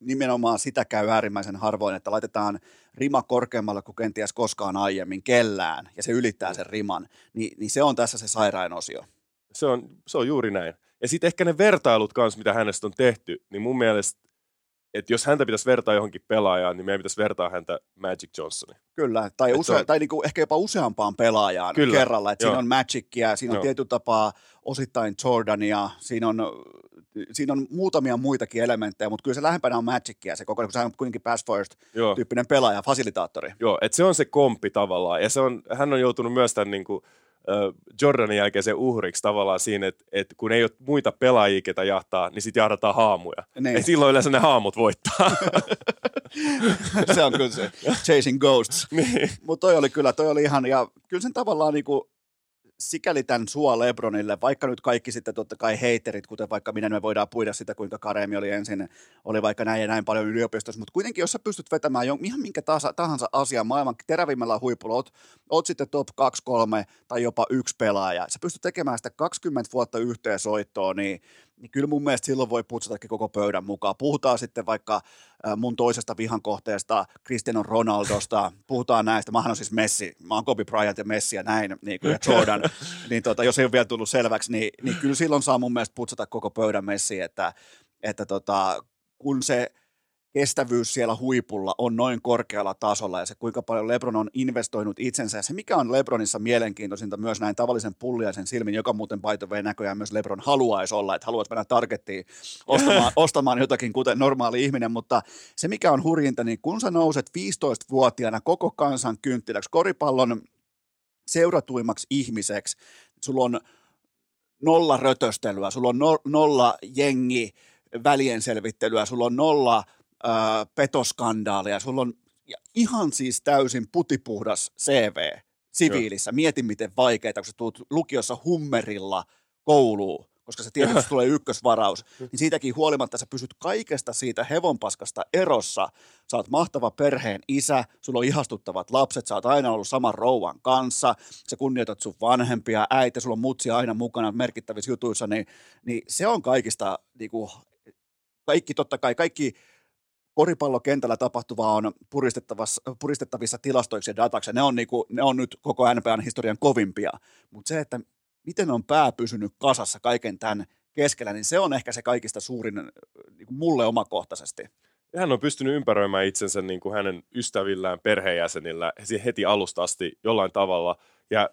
nimenomaan 0.00 0.58
sitä 0.58 0.84
käy 0.84 1.08
äärimmäisen 1.08 1.56
harvoin, 1.56 1.96
että 1.96 2.10
laitetaan 2.10 2.60
rima 2.94 3.22
korkeammalle 3.22 3.82
kuin 3.82 3.96
kenties 3.96 4.32
koskaan 4.32 4.76
aiemmin 4.76 5.22
kellään, 5.22 5.90
ja 5.96 6.02
se 6.02 6.12
ylittää 6.12 6.54
sen 6.54 6.66
riman, 6.66 7.08
Ni, 7.34 7.50
niin 7.58 7.70
se 7.70 7.82
on 7.82 7.96
tässä 7.96 8.18
se 8.18 8.28
sairain 8.28 8.72
osio. 8.72 9.04
Se 9.54 9.66
on, 9.66 9.88
se 10.06 10.18
on 10.18 10.26
juuri 10.26 10.50
näin. 10.50 10.74
Ja 11.02 11.08
sitten 11.08 11.28
ehkä 11.28 11.44
ne 11.44 11.58
vertailut 11.58 12.12
kanssa, 12.12 12.38
mitä 12.38 12.52
hänestä 12.52 12.86
on 12.86 12.92
tehty, 12.96 13.44
niin 13.50 13.62
mun 13.62 13.78
mielestä 13.78 14.24
että 14.94 15.12
jos 15.12 15.26
häntä 15.26 15.46
pitäisi 15.46 15.66
vertaa 15.66 15.94
johonkin 15.94 16.24
pelaajaan, 16.28 16.76
niin 16.76 16.86
meidän 16.86 16.98
pitäisi 16.98 17.16
vertaa 17.16 17.50
häntä 17.50 17.78
Magic 17.94 18.38
Johnsoniin. 18.38 18.80
Kyllä, 18.96 19.30
tai, 19.36 19.52
use- 19.52 19.72
on... 19.72 19.86
tai 19.86 19.98
niinku 19.98 20.22
ehkä 20.24 20.42
jopa 20.42 20.56
useampaan 20.56 21.16
pelaajaan 21.16 21.74
Kyllä, 21.74 21.98
kerralla. 21.98 22.32
Että 22.32 22.44
siinä 22.44 22.58
on 22.58 22.68
Magicia, 22.68 23.36
siinä 23.36 23.54
on 23.54 23.60
tietyllä 23.60 23.88
tapaa 23.88 24.32
osittain 24.64 25.14
Jordania, 25.24 25.90
siinä 25.98 26.28
on, 26.28 26.36
siinä 27.32 27.52
on 27.52 27.66
muutamia 27.70 28.16
muitakin 28.16 28.62
elementtejä, 28.62 29.08
mutta 29.08 29.22
kyllä 29.22 29.34
se 29.34 29.42
lähempänä 29.42 29.78
on 29.78 29.84
Magicia, 29.84 30.36
se 30.36 30.44
koko 30.44 30.62
kun 30.62 30.72
se 30.72 30.78
on 30.78 30.92
kuitenkin 30.96 31.22
pass 31.22 31.44
first 31.46 31.74
Joo. 31.94 32.14
tyyppinen 32.14 32.46
pelaaja, 32.46 32.82
fasilitaattori. 32.82 33.52
Joo, 33.60 33.78
että 33.82 33.96
se 33.96 34.04
on 34.04 34.14
se 34.14 34.24
komppi 34.24 34.70
tavallaan, 34.70 35.22
ja 35.22 35.28
se 35.28 35.40
on, 35.40 35.62
hän 35.72 35.92
on 35.92 36.00
joutunut 36.00 36.32
myös 36.32 36.54
tämän 36.54 36.70
niin 36.70 36.84
kuin, 36.84 37.02
Jordanin 38.02 38.36
jälkeen 38.36 38.62
se 38.62 38.72
uhriksi 38.72 39.22
tavallaan 39.22 39.60
siinä, 39.60 39.86
että, 39.86 40.04
että 40.12 40.34
kun 40.38 40.52
ei 40.52 40.62
ole 40.62 40.70
muita 40.78 41.12
pelaajia, 41.12 41.62
ketä 41.62 41.84
jahtaa, 41.84 42.30
niin 42.30 42.42
sitten 42.42 42.60
jahdataan 42.60 42.94
haamuja. 42.94 43.44
Niin. 43.60 43.76
Ja 43.76 43.82
silloin 43.82 44.10
yleensä 44.10 44.30
ne 44.30 44.38
haamut 44.38 44.76
voittaa. 44.76 45.30
se 47.14 47.24
on 47.24 47.32
kyllä 47.32 47.50
se 47.50 47.70
Chasing 48.04 48.38
Ghosts. 48.38 48.86
Niin. 48.90 49.30
Mutta 49.46 49.66
toi 49.66 49.76
oli 49.76 49.90
kyllä, 49.90 50.12
toi 50.12 50.28
oli 50.28 50.42
ihan, 50.42 50.66
ja 50.66 50.88
kyllä 51.08 51.20
sen 51.20 51.32
tavallaan 51.32 51.74
niinku, 51.74 52.08
sikäli 52.90 53.22
tämän 53.22 53.48
sua 53.48 53.78
Lebronille, 53.78 54.38
vaikka 54.40 54.66
nyt 54.66 54.80
kaikki 54.80 55.12
sitten 55.12 55.34
totta 55.34 55.56
kai 55.56 55.80
heiterit, 55.80 56.26
kuten 56.26 56.50
vaikka 56.50 56.72
minä, 56.72 56.88
me 56.88 57.02
voidaan 57.02 57.28
puida 57.28 57.52
sitä, 57.52 57.74
kuinka 57.74 57.98
Karemi 57.98 58.36
oli 58.36 58.50
ensin, 58.50 58.88
oli 59.24 59.42
vaikka 59.42 59.64
näin 59.64 59.82
ja 59.82 59.88
näin 59.88 60.04
paljon 60.04 60.26
yliopistossa, 60.26 60.78
mutta 60.78 60.92
kuitenkin 60.92 61.22
jos 61.22 61.32
sä 61.32 61.38
pystyt 61.38 61.72
vetämään 61.72 62.06
jo, 62.06 62.18
ihan 62.22 62.40
minkä 62.40 62.62
tahansa, 62.62 62.92
tahansa 62.92 63.28
asian 63.32 63.66
maailman 63.66 63.94
terävimmällä 64.06 64.58
huipulla, 64.60 64.94
oot, 64.94 65.12
oot 65.50 65.66
sitten 65.66 65.88
top 65.88 66.08
2, 66.16 66.42
3 66.44 66.84
tai 67.08 67.22
jopa 67.22 67.46
yksi 67.50 67.74
pelaaja, 67.78 68.26
sä 68.28 68.38
pystyt 68.42 68.62
tekemään 68.62 68.98
sitä 68.98 69.10
20 69.10 69.70
vuotta 69.72 69.98
yhteen 69.98 70.38
soittoa, 70.38 70.94
niin 70.94 71.20
niin 71.56 71.70
kyllä 71.70 71.86
mun 71.86 72.04
mielestä 72.04 72.26
silloin 72.26 72.50
voi 72.50 72.64
putsatakin 72.64 73.08
koko 73.08 73.28
pöydän 73.28 73.64
mukaan. 73.64 73.94
Puhutaan 73.98 74.38
sitten 74.38 74.66
vaikka 74.66 75.00
mun 75.56 75.76
toisesta 75.76 76.16
vihan 76.16 76.42
kohteesta, 76.42 77.04
Cristiano 77.26 77.62
Ronaldosta, 77.62 78.52
puhutaan 78.66 79.04
näistä, 79.04 79.32
mä 79.32 79.42
oon 79.46 79.56
siis 79.56 79.72
Messi, 79.72 80.16
mä 80.22 80.34
oon 80.34 80.44
Kobe 80.44 80.64
Bryant 80.64 80.98
ja 80.98 81.04
Messi 81.04 81.36
ja 81.36 81.42
näin, 81.42 81.76
niin 81.82 82.00
kuin, 82.00 82.12
ja 82.12 82.18
Jordan, 82.26 82.62
niin 83.10 83.22
tota, 83.22 83.44
jos 83.44 83.58
ei 83.58 83.64
ole 83.64 83.72
vielä 83.72 83.84
tullut 83.84 84.08
selväksi, 84.08 84.52
niin, 84.52 84.70
niin 84.82 84.96
kyllä 84.96 85.14
silloin 85.14 85.42
saa 85.42 85.58
mun 85.58 85.72
mielestä 85.72 85.94
putsata 85.94 86.26
koko 86.26 86.50
pöydän 86.50 86.84
Messi, 86.84 87.20
että, 87.20 87.52
että 88.02 88.26
tota, 88.26 88.84
kun 89.18 89.42
se– 89.42 89.70
kestävyys 90.34 90.94
siellä 90.94 91.16
huipulla 91.16 91.74
on 91.78 91.96
noin 91.96 92.22
korkealla 92.22 92.74
tasolla 92.74 93.20
ja 93.20 93.26
se 93.26 93.34
kuinka 93.34 93.62
paljon 93.62 93.88
Lebron 93.88 94.16
on 94.16 94.30
investoinut 94.34 94.98
itsensä 94.98 95.38
ja 95.38 95.42
se 95.42 95.52
mikä 95.52 95.76
on 95.76 95.92
Lebronissa 95.92 96.38
mielenkiintoisinta 96.38 97.16
myös 97.16 97.40
näin 97.40 97.56
tavallisen 97.56 97.94
pulliaisen 97.94 98.46
silmin, 98.46 98.74
joka 98.74 98.92
muuten 98.92 99.20
the 99.20 99.62
näköjään 99.62 99.96
myös 99.96 100.12
Lebron 100.12 100.40
haluaisi 100.40 100.94
olla, 100.94 101.14
että 101.14 101.26
haluaisi 101.26 101.50
mennä 101.50 101.64
targettiin 101.64 102.24
ostamaan, 102.66 103.12
ostamaan 103.26 103.58
jotakin 103.58 103.92
kuten 103.92 104.18
normaali 104.18 104.64
ihminen, 104.64 104.92
mutta 104.92 105.22
se 105.56 105.68
mikä 105.68 105.92
on 105.92 106.02
hurjinta, 106.02 106.44
niin 106.44 106.58
kun 106.62 106.80
sä 106.80 106.90
nouset 106.90 107.30
15-vuotiaana 107.38 108.40
koko 108.40 108.70
kansan 108.70 109.18
kynttiläksi 109.22 109.70
koripallon 109.70 110.42
seuratuimmaksi 111.26 112.06
ihmiseksi, 112.10 112.76
sulla 113.24 113.44
on 113.44 113.60
nolla 114.62 114.96
rötöstelyä, 114.96 115.70
sulla 115.70 115.88
on 115.88 115.98
no, 115.98 116.18
nolla 116.24 116.74
jengi 116.96 117.54
välienselvittelyä, 118.04 119.06
sulla 119.06 119.24
on 119.24 119.36
nolla 119.36 119.84
ää, 120.24 120.66
petoskandaaleja, 120.74 121.80
sulla 121.80 122.00
on 122.00 122.12
ihan 122.74 123.12
siis 123.12 123.40
täysin 123.40 123.88
putipuhdas 123.92 124.72
CV 124.80 125.16
siviilissä. 125.72 126.28
Joo. 126.28 126.34
Mieti, 126.34 126.62
miten 126.62 126.92
vaikeaa, 126.96 127.32
kun 127.32 127.44
sä 127.44 127.52
tulet 127.56 127.74
lukiossa 127.90 128.38
hummerilla 128.44 129.24
kouluun, 129.64 130.26
koska 130.44 130.62
se 130.62 130.70
tietysti 130.72 131.08
tulee 131.08 131.26
ykkösvaraus, 131.26 132.04
niin 132.18 132.38
siitäkin 132.38 132.76
huolimatta 132.76 133.18
sä 133.18 133.26
pysyt 133.30 133.54
kaikesta 133.58 134.12
siitä 134.12 134.44
hevonpaskasta 134.44 135.22
erossa. 135.32 135.88
Sä 136.30 136.36
oot 136.36 136.50
mahtava 136.50 136.90
perheen 136.90 137.40
isä, 137.48 137.84
sulla 138.00 138.18
on 138.18 138.24
ihastuttavat 138.24 138.90
lapset, 138.90 139.26
sä 139.26 139.34
oot 139.34 139.46
aina 139.46 139.70
ollut 139.70 139.88
saman 139.88 140.14
rouvan 140.14 140.60
kanssa, 140.62 141.14
sä 141.50 141.56
kunnioitat 141.56 142.00
sun 142.00 142.14
vanhempia, 142.20 142.86
äiti, 142.90 143.20
sulla 143.20 143.34
on 143.34 143.38
mutsia 143.38 143.76
aina 143.76 143.94
mukana 143.94 144.32
merkittävissä 144.32 144.90
jutuissa, 144.90 145.26
niin, 145.26 145.46
niin 145.86 146.02
se 146.08 146.26
on 146.26 146.42
kaikista, 146.42 146.98
niin 147.18 147.30
kuin, 147.30 147.50
kaikki 148.46 148.74
totta 148.74 148.98
kai, 148.98 149.14
kaikki 149.14 149.54
koripallokentällä 150.34 151.16
tapahtuvaa 151.16 151.74
on 151.74 151.92
puristettavissa 152.98 153.58
tilastoiksi 153.62 154.10
ja 154.10 154.16
dataksi, 154.16 154.52
ne 154.52 154.62
on, 154.62 154.74
niinku, 154.74 155.06
ne 155.08 155.22
on 155.22 155.36
nyt 155.36 155.58
koko 155.62 155.94
NPN 155.94 156.20
historian 156.24 156.58
kovimpia, 156.60 157.10
mutta 157.50 157.68
se, 157.68 157.80
että 157.80 158.00
miten 158.46 158.70
on 158.70 158.84
pää 158.84 159.12
pysynyt 159.12 159.52
kasassa 159.58 160.00
kaiken 160.00 160.38
tämän 160.38 160.64
keskellä, 160.92 161.32
niin 161.32 161.44
se 161.44 161.58
on 161.58 161.72
ehkä 161.72 161.92
se 161.92 162.02
kaikista 162.02 162.40
suurin 162.40 162.74
niin 162.74 163.46
kuin 163.46 163.58
mulle 163.58 163.86
omakohtaisesti. 163.86 164.62
Hän 165.16 165.32
on 165.32 165.40
pystynyt 165.40 165.74
ympäröimään 165.74 166.26
itsensä 166.26 166.62
niin 166.62 166.80
kuin 166.80 166.94
hänen 166.94 167.22
ystävillään, 167.34 168.00
perheenjäsenillä 168.00 168.92
heti 169.24 169.44
alusta 169.44 169.82
asti 169.82 170.18
jollain 170.24 170.52
tavalla. 170.52 170.96
Ja 171.30 171.50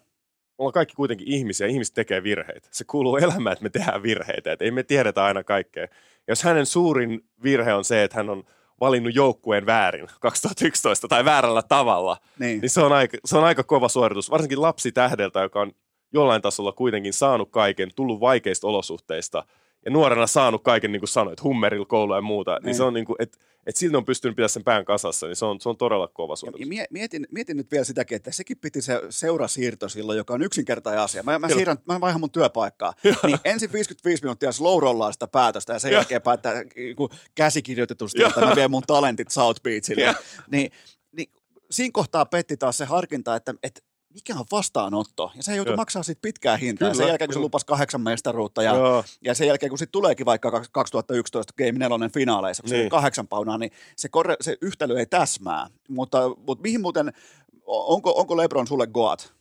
ollaan 0.58 0.72
kaikki 0.72 0.94
kuitenkin 0.94 1.28
ihmisiä, 1.28 1.66
ihmiset 1.66 1.94
tekee 1.94 2.22
virheitä. 2.22 2.68
Se 2.70 2.84
kuuluu 2.84 3.16
elämään, 3.16 3.52
että 3.52 3.62
me 3.62 3.70
tehdään 3.70 4.02
virheitä, 4.02 4.52
että 4.52 4.64
ei 4.64 4.70
me 4.70 4.82
tiedetä 4.82 5.24
aina 5.24 5.44
kaikkea. 5.44 5.88
Jos 6.28 6.42
hänen 6.42 6.66
suurin 6.66 7.24
virhe 7.42 7.74
on 7.74 7.84
se, 7.84 8.02
että 8.02 8.16
hän 8.16 8.30
on 8.30 8.44
valinnut 8.80 9.14
joukkueen 9.14 9.66
väärin 9.66 10.08
2011 10.20 11.08
tai 11.08 11.24
väärällä 11.24 11.62
tavalla, 11.62 12.16
niin, 12.38 12.60
niin 12.60 12.70
se, 12.70 12.80
on 12.80 12.92
aika, 12.92 13.18
se 13.24 13.38
on 13.38 13.44
aika 13.44 13.64
kova 13.64 13.88
suoritus. 13.88 14.30
Varsinkin 14.30 14.62
lapsi 14.62 14.92
tähdeltä, 14.92 15.40
joka 15.40 15.60
on 15.60 15.72
jollain 16.12 16.42
tasolla 16.42 16.72
kuitenkin 16.72 17.12
saanut 17.12 17.50
kaiken, 17.50 17.90
tullut 17.96 18.20
vaikeista 18.20 18.66
olosuhteista 18.66 19.44
ja 19.84 19.90
nuorena 19.90 20.26
saanut 20.26 20.62
kaiken, 20.62 20.92
niin 20.92 21.00
kuin 21.00 21.08
sanoit, 21.08 21.42
hummerilla 21.42 21.86
koulua 21.86 22.16
ja 22.16 22.22
muuta, 22.22 22.50
niin, 22.54 22.66
Niin. 22.66 22.74
se 22.76 22.82
on 22.82 22.94
niin 22.94 23.04
kuin, 23.06 23.16
että 23.18 23.38
että 23.66 23.78
silti 23.78 23.96
on 23.96 24.04
pystynyt 24.04 24.36
pitämään 24.36 24.48
sen 24.48 24.64
pään 24.64 24.84
kasassa, 24.84 25.26
niin 25.26 25.36
se 25.36 25.44
on, 25.44 25.60
se 25.60 25.68
on 25.68 25.76
todella 25.76 26.08
kova 26.08 26.32
Ja 26.32 26.36
suoritus. 26.36 26.68
mie- 26.68 26.86
mietin, 26.90 27.26
mietin 27.30 27.56
nyt 27.56 27.70
vielä 27.70 27.84
sitäkin, 27.84 28.16
että 28.16 28.30
sekin 28.32 28.58
piti 28.58 28.82
se 28.82 29.00
seurasiirto 29.10 29.88
silloin, 29.88 30.16
joka 30.16 30.34
on 30.34 30.42
yksinkertainen 30.42 31.00
asia. 31.02 31.22
Mä, 31.22 31.38
mä, 31.38 31.46
Kyllä. 31.46 31.58
siirrän, 31.58 31.76
mä 31.86 32.00
vaihan 32.00 32.20
mun 32.20 32.30
työpaikkaa. 32.30 32.92
Niin 33.26 33.38
ensin 33.44 33.72
55 33.72 34.22
minuuttia 34.22 34.52
slow 34.52 34.82
rollaa 34.82 35.12
sitä 35.12 35.26
päätöstä 35.26 35.72
ja 35.72 35.78
sen 35.78 35.90
Joo. 35.92 35.98
jälkeen 35.98 36.22
päättää 36.22 36.54
niin 36.76 36.96
käsikirjoitetusti, 37.34 38.22
että 38.22 38.40
mä 38.46 38.56
vien 38.56 38.70
mun 38.70 38.82
talentit 38.86 39.30
South 39.30 39.62
Beachille. 39.62 40.14
Niin, 40.50 40.70
niin 41.12 41.30
siinä 41.70 41.90
kohtaa 41.92 42.26
petti 42.26 42.56
taas 42.56 42.78
se 42.78 42.84
harkinta, 42.84 43.36
että, 43.36 43.54
että 43.62 43.80
mikä 44.14 44.34
on 44.38 44.44
vastaanotto. 44.52 45.30
Ja 45.36 45.42
se 45.42 45.56
joutui 45.56 45.76
maksaa 45.76 46.02
siitä 46.02 46.18
pitkää 46.22 46.56
hintaa. 46.56 46.88
Ja 46.88 46.94
sen 46.94 46.98
Kyllä, 47.02 47.10
jälkeen, 47.10 47.28
kun 47.28 47.32
se 47.32 47.36
kyllä. 47.36 47.44
lupasi 47.44 47.66
kahdeksan 47.66 48.00
mestaruutta 48.00 48.62
ja, 48.62 48.74
Joo. 48.74 49.04
ja 49.24 49.34
sen 49.34 49.46
jälkeen, 49.46 49.70
kun 49.70 49.78
sitten 49.78 49.92
tuleekin 49.92 50.26
vaikka 50.26 50.50
kaks- 50.50 50.68
2011 50.72 51.52
Game 51.58 51.72
4 51.72 52.08
finaaleissa, 52.08 52.62
kun 52.62 52.68
se 52.68 52.74
Niin. 52.74 52.84
oli 52.84 52.90
kahdeksan 52.90 53.28
paunaa, 53.28 53.58
niin 53.58 53.70
se, 53.96 54.08
korre, 54.08 54.36
se 54.40 54.56
yhtälö 54.60 54.98
ei 54.98 55.06
täsmää. 55.06 55.66
Mutta, 55.88 56.18
mutta 56.46 56.62
mihin 56.62 56.80
muuten, 56.80 57.12
onko, 57.66 58.12
onko 58.16 58.36
LeBron 58.36 58.66
sulle 58.66 58.86
Goat? 58.86 59.32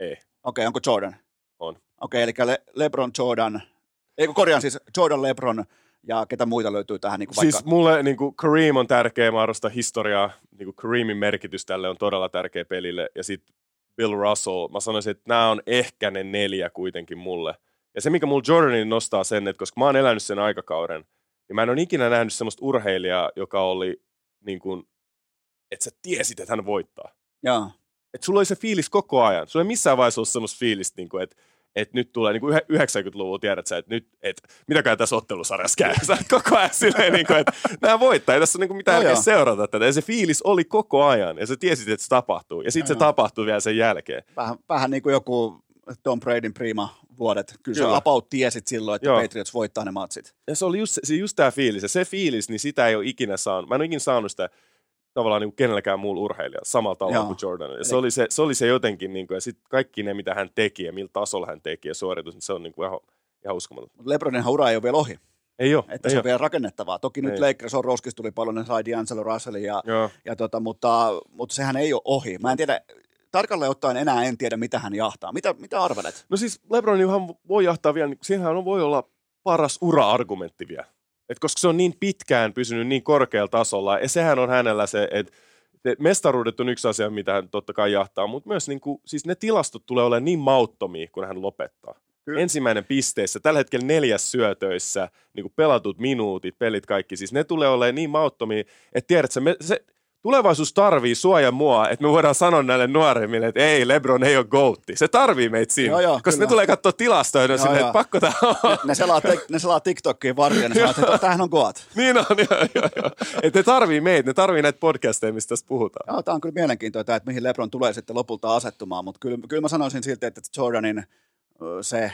Ei. 0.00 0.16
Okei, 0.44 0.66
onko 0.66 0.80
Jordan? 0.86 1.16
On. 1.58 1.76
Okei, 2.00 2.22
eli 2.22 2.32
Le- 2.44 2.62
LeBron, 2.74 3.10
Jordan, 3.18 3.62
ei 4.18 4.26
kun 4.26 4.34
korjaan 4.34 4.60
siis 4.62 4.78
Jordan, 4.96 5.22
LeBron 5.22 5.64
ja 6.08 6.26
ketä 6.28 6.46
muita 6.46 6.72
löytyy 6.72 6.98
tähän 6.98 7.20
niin 7.20 7.26
kuin 7.28 7.36
vaikka... 7.36 7.52
Siis 7.52 7.64
mulle 7.64 8.02
niin 8.02 8.16
kuin 8.16 8.34
Kareem 8.34 8.76
on 8.76 8.86
tärkeä, 8.86 9.30
mä 9.32 9.42
arvostan 9.42 9.70
historiaa. 9.70 10.30
Niin 10.58 10.64
kuin 10.64 10.74
Kareemin 10.74 11.16
merkitys 11.16 11.66
tälle 11.66 11.88
on 11.88 11.96
todella 11.98 12.28
tärkeä 12.28 12.64
pelille. 12.64 13.08
Ja 13.14 13.24
sitten 13.24 13.54
Bill 13.96 14.14
Russell, 14.14 14.68
mä 14.68 14.80
sanoisin, 14.80 15.10
että 15.10 15.24
nämä 15.28 15.50
on 15.50 15.62
ehkä 15.66 16.10
ne 16.10 16.24
neljä 16.24 16.70
kuitenkin 16.70 17.18
mulle. 17.18 17.54
Ja 17.94 18.00
se, 18.00 18.10
mikä 18.10 18.26
mulla 18.26 18.42
Jordanin 18.48 18.88
nostaa 18.88 19.24
sen, 19.24 19.48
että 19.48 19.58
koska 19.58 19.80
mä 19.80 19.84
oon 19.84 19.96
elänyt 19.96 20.22
sen 20.22 20.38
aikakauden, 20.38 21.04
niin 21.48 21.54
mä 21.54 21.62
en 21.62 21.70
ole 21.70 21.82
ikinä 21.82 22.08
nähnyt 22.08 22.32
semmoista 22.32 22.64
urheilijaa, 22.64 23.30
joka 23.36 23.62
oli 23.62 24.02
niin 24.40 24.58
kuin, 24.58 24.88
että 25.70 25.84
sä 25.84 25.90
tiesit, 26.02 26.40
että 26.40 26.52
hän 26.52 26.66
voittaa. 26.66 27.14
Joo. 27.42 27.70
Että 28.14 28.24
sulla 28.24 28.40
oli 28.40 28.44
se 28.44 28.56
fiilis 28.56 28.90
koko 28.90 29.22
ajan. 29.24 29.48
Sulla 29.48 29.62
ei 29.62 29.66
missään 29.66 29.96
vaiheessa 29.96 30.20
ollut 30.20 30.28
semmoista 30.28 30.58
fiilistä, 30.58 30.94
niin 30.96 31.08
kuin, 31.08 31.22
että 31.22 31.36
että 31.76 31.98
nyt 31.98 32.12
tulee 32.12 32.32
niin 32.32 32.40
kuin 32.40 32.54
90-luvulla, 32.54 33.38
tiedät 33.38 33.66
sä, 33.66 33.76
että 33.76 33.94
nyt, 33.94 34.08
että 34.22 34.48
mitäkään 34.66 34.98
tässä 34.98 35.16
ottelusarjassa 35.16 35.76
käy. 35.78 35.94
Sä 36.06 36.12
oot 36.12 36.42
koko 36.42 36.56
ajan 36.56 36.70
silleen, 36.72 37.12
niin 37.12 37.26
kuin, 37.26 37.38
että 37.38 37.52
nämä 37.80 38.00
voittaa, 38.00 38.34
ei 38.34 38.40
tässä 38.40 38.58
ole 38.58 38.66
niin 38.66 38.76
mitään 38.76 39.02
No 39.02 39.08
joo. 39.08 39.22
seurata 39.22 39.68
tätä. 39.68 39.84
Ja 39.86 39.92
se 39.92 40.02
fiilis 40.02 40.42
oli 40.42 40.64
koko 40.64 41.04
ajan, 41.04 41.38
ja 41.38 41.46
sä 41.46 41.56
tiesit, 41.56 41.88
että 41.88 42.04
se 42.04 42.08
tapahtuu. 42.08 42.62
Ja 42.62 42.72
sitten 42.72 42.86
se 42.86 42.92
Joo. 42.92 42.98
tapahtui 42.98 43.46
vielä 43.46 43.60
sen 43.60 43.76
jälkeen. 43.76 44.22
Vähän, 44.36 44.56
vähän 44.68 44.90
niin 44.90 45.02
kuin 45.02 45.12
joku 45.12 45.62
Tom 46.02 46.20
Bradyn 46.20 46.54
prima 46.54 46.94
vuodet. 47.18 47.54
Kyllä, 47.62 47.76
Kyllä. 47.76 47.90
se 47.90 47.96
about 47.96 48.28
tiesit 48.28 48.66
silloin, 48.66 48.96
että 48.96 49.08
Joo. 49.08 49.20
Patriots 49.22 49.54
voittaa 49.54 49.84
ne 49.84 49.90
matsit. 49.90 50.34
Ja 50.46 50.56
se 50.56 50.64
oli 50.64 50.78
just, 50.78 50.98
se, 51.02 51.14
just 51.14 51.36
tämä 51.36 51.50
fiilis. 51.50 51.82
Ja 51.82 51.88
se 51.88 52.04
fiilis, 52.04 52.48
niin 52.48 52.60
sitä 52.60 52.88
ei 52.88 52.96
ole 52.96 53.06
ikinä 53.06 53.36
saanut. 53.36 53.68
Mä 53.68 53.74
en 53.74 53.80
ole 53.80 53.84
ikinä 53.86 53.98
saanut 53.98 54.30
sitä 54.30 54.50
tavallaan 55.14 55.40
niin 55.40 55.50
kuin 55.50 55.56
kenelläkään 55.56 56.00
muulla 56.00 56.20
urheilijalla 56.20 56.64
samalla 56.64 56.96
tavalla 56.96 57.16
Joo. 57.16 57.26
kuin 57.26 57.38
Jordan. 57.42 57.70
Ja 57.78 57.84
se 57.84 57.96
oli 57.96 58.10
se, 58.10 58.26
se 58.30 58.42
oli 58.42 58.54
se 58.54 58.66
jotenkin, 58.66 59.12
niin 59.12 59.26
kuin, 59.26 59.36
ja 59.36 59.40
sitten 59.40 59.64
kaikki 59.70 60.02
ne, 60.02 60.14
mitä 60.14 60.34
hän 60.34 60.50
teki 60.54 60.84
ja 60.84 60.92
millä 60.92 61.10
tasolla 61.12 61.46
hän 61.46 61.60
teki 61.60 61.88
ja 61.88 61.94
suoritus, 61.94 62.34
niin 62.34 62.42
se 62.42 62.52
on 62.52 62.62
niin 62.62 62.72
kuin 62.72 62.88
ihan, 62.88 63.00
ihan 63.44 63.56
uskomaton. 63.56 63.90
Mutta 63.96 64.10
LeBronin 64.10 64.48
ura 64.48 64.70
ei 64.70 64.76
ole 64.76 64.82
vielä 64.82 64.96
ohi. 64.96 65.18
Ei 65.58 65.74
ole, 65.74 65.84
Että 65.88 66.08
ei 66.08 66.10
se 66.10 66.16
on 66.16 66.20
ole. 66.20 66.24
vielä 66.24 66.38
rakennettavaa. 66.38 66.98
Toki 66.98 67.22
nyt 67.22 67.34
Ei. 67.34 67.40
Lakers 67.40 67.74
on 67.74 67.84
Roskis 67.84 68.14
tuli 68.14 68.30
paljon, 68.30 68.54
ne 68.54 68.64
sai 68.64 68.82
D'Angelo 68.82 69.22
Russellin, 69.22 69.62
ja, 69.62 69.82
Joo. 69.86 70.10
ja 70.24 70.36
tota, 70.36 70.60
mutta, 70.60 71.08
mutta 71.30 71.54
sehän 71.54 71.76
ei 71.76 71.92
ole 71.92 72.02
ohi. 72.04 72.38
Mä 72.38 72.50
en 72.50 72.56
tiedä, 72.56 72.80
tarkalleen 73.30 73.70
ottaen 73.70 73.96
enää 73.96 74.24
en 74.24 74.38
tiedä, 74.38 74.56
mitä 74.56 74.78
hän 74.78 74.94
jahtaa. 74.94 75.32
Mitä, 75.32 75.54
mitä 75.58 75.82
arvelet? 75.82 76.24
No 76.28 76.36
siis 76.36 76.60
LeBronihan 76.70 77.34
voi 77.48 77.64
jahtaa 77.64 77.94
vielä, 77.94 78.08
niin 78.08 78.18
siinähän 78.22 78.56
on, 78.56 78.64
voi 78.64 78.82
olla 78.82 79.04
paras 79.42 79.78
ura-argumentti 79.80 80.68
vielä. 80.68 80.84
Et 81.32 81.38
koska 81.38 81.60
se 81.60 81.68
on 81.68 81.76
niin 81.76 81.94
pitkään 82.00 82.52
pysynyt 82.52 82.86
niin 82.86 83.02
korkealla 83.02 83.48
tasolla, 83.48 83.98
ja 83.98 84.08
sehän 84.08 84.38
on 84.38 84.48
hänellä 84.48 84.86
se, 84.86 85.08
että 85.10 85.32
et 85.84 85.98
mestaruudet 85.98 86.60
on 86.60 86.68
yksi 86.68 86.88
asia, 86.88 87.10
mitä 87.10 87.32
hän 87.32 87.48
totta 87.48 87.72
kai 87.72 87.92
jahtaa, 87.92 88.26
mutta 88.26 88.48
myös 88.48 88.68
niin 88.68 88.80
kuin, 88.80 89.00
siis 89.06 89.26
ne 89.26 89.34
tilastot 89.34 89.86
tulee 89.86 90.04
olemaan 90.04 90.24
niin 90.24 90.38
mauttomia, 90.38 91.08
kun 91.12 91.26
hän 91.26 91.42
lopettaa. 91.42 91.94
Kyllä. 92.24 92.40
Ensimmäinen 92.40 92.84
pisteissä, 92.84 93.40
tällä 93.40 93.58
hetkellä 93.58 93.86
neljäs 93.86 94.30
syötöissä, 94.30 95.08
niin 95.34 95.44
kuin 95.44 95.52
pelatut 95.56 95.98
minuutit, 95.98 96.58
pelit 96.58 96.86
kaikki, 96.86 97.16
siis 97.16 97.32
ne 97.32 97.44
tulee 97.44 97.68
olemaan 97.68 97.94
niin 97.94 98.10
mauttomia, 98.10 98.64
että 98.92 99.08
tiedätkö, 99.08 99.40
me, 99.40 99.56
se, 99.60 99.84
tulevaisuus 100.22 100.72
tarvii 100.72 101.14
sua 101.14 101.40
ja 101.40 101.52
mua, 101.52 101.88
että 101.88 102.04
me 102.04 102.10
voidaan 102.10 102.34
sanoa 102.34 102.62
näille 102.62 102.86
nuoremmille, 102.86 103.46
että 103.46 103.60
ei, 103.60 103.88
Lebron 103.88 104.24
ei 104.24 104.36
ole 104.36 104.44
goatti. 104.44 104.96
Se 104.96 105.08
tarvii 105.08 105.48
meitä 105.48 105.74
siinä, 105.74 105.90
Joo, 105.90 106.00
joo, 106.00 106.14
koska 106.14 106.30
kyllä. 106.30 106.44
ne 106.44 106.48
tulee 106.48 106.66
katsoa 106.66 106.92
tilastoja, 106.92 107.44
ja 107.44 107.48
ne 107.48 107.54
on 107.54 107.58
Joo, 107.58 107.66
silleen, 107.66 107.80
joo. 107.80 107.88
että 107.88 107.98
pakko 107.98 108.20
tämä 108.20 108.32
on. 108.62 108.78
Ne 108.84 108.94
selaa, 108.94 109.20
ne 109.50 109.58
selaa 109.58 109.80
TikTokiin 109.80 110.36
varten 110.36 110.70
ne 110.70 110.74
sanoo, 110.74 110.90
että 110.90 111.18
tämähän 111.18 111.40
on 111.40 111.48
Goat. 111.48 111.86
niin 111.96 112.18
on, 112.18 112.24
joo, 112.28 112.66
joo, 112.74 112.88
joo. 112.96 113.10
Että 113.42 113.58
ne 113.58 113.62
tarvii 113.62 114.00
meitä, 114.00 114.30
ne 114.30 114.34
tarvii 114.34 114.62
näitä 114.62 114.78
podcasteja, 114.80 115.32
mistä 115.32 115.48
tässä 115.48 115.66
puhutaan. 115.68 116.14
Joo, 116.14 116.22
tämä 116.22 116.34
on 116.34 116.40
kyllä 116.40 116.54
mielenkiintoista, 116.54 117.16
että 117.16 117.30
mihin 117.30 117.42
LeBron 117.42 117.70
tulee 117.70 117.92
sitten 117.92 118.16
lopulta 118.16 118.56
asettumaan, 118.56 119.04
mutta 119.04 119.18
kyllä, 119.18 119.38
kyllä 119.48 119.60
mä 119.60 119.68
sanoisin 119.68 120.02
silti, 120.02 120.26
että 120.26 120.40
Jordanin 120.56 121.04
se, 121.80 122.12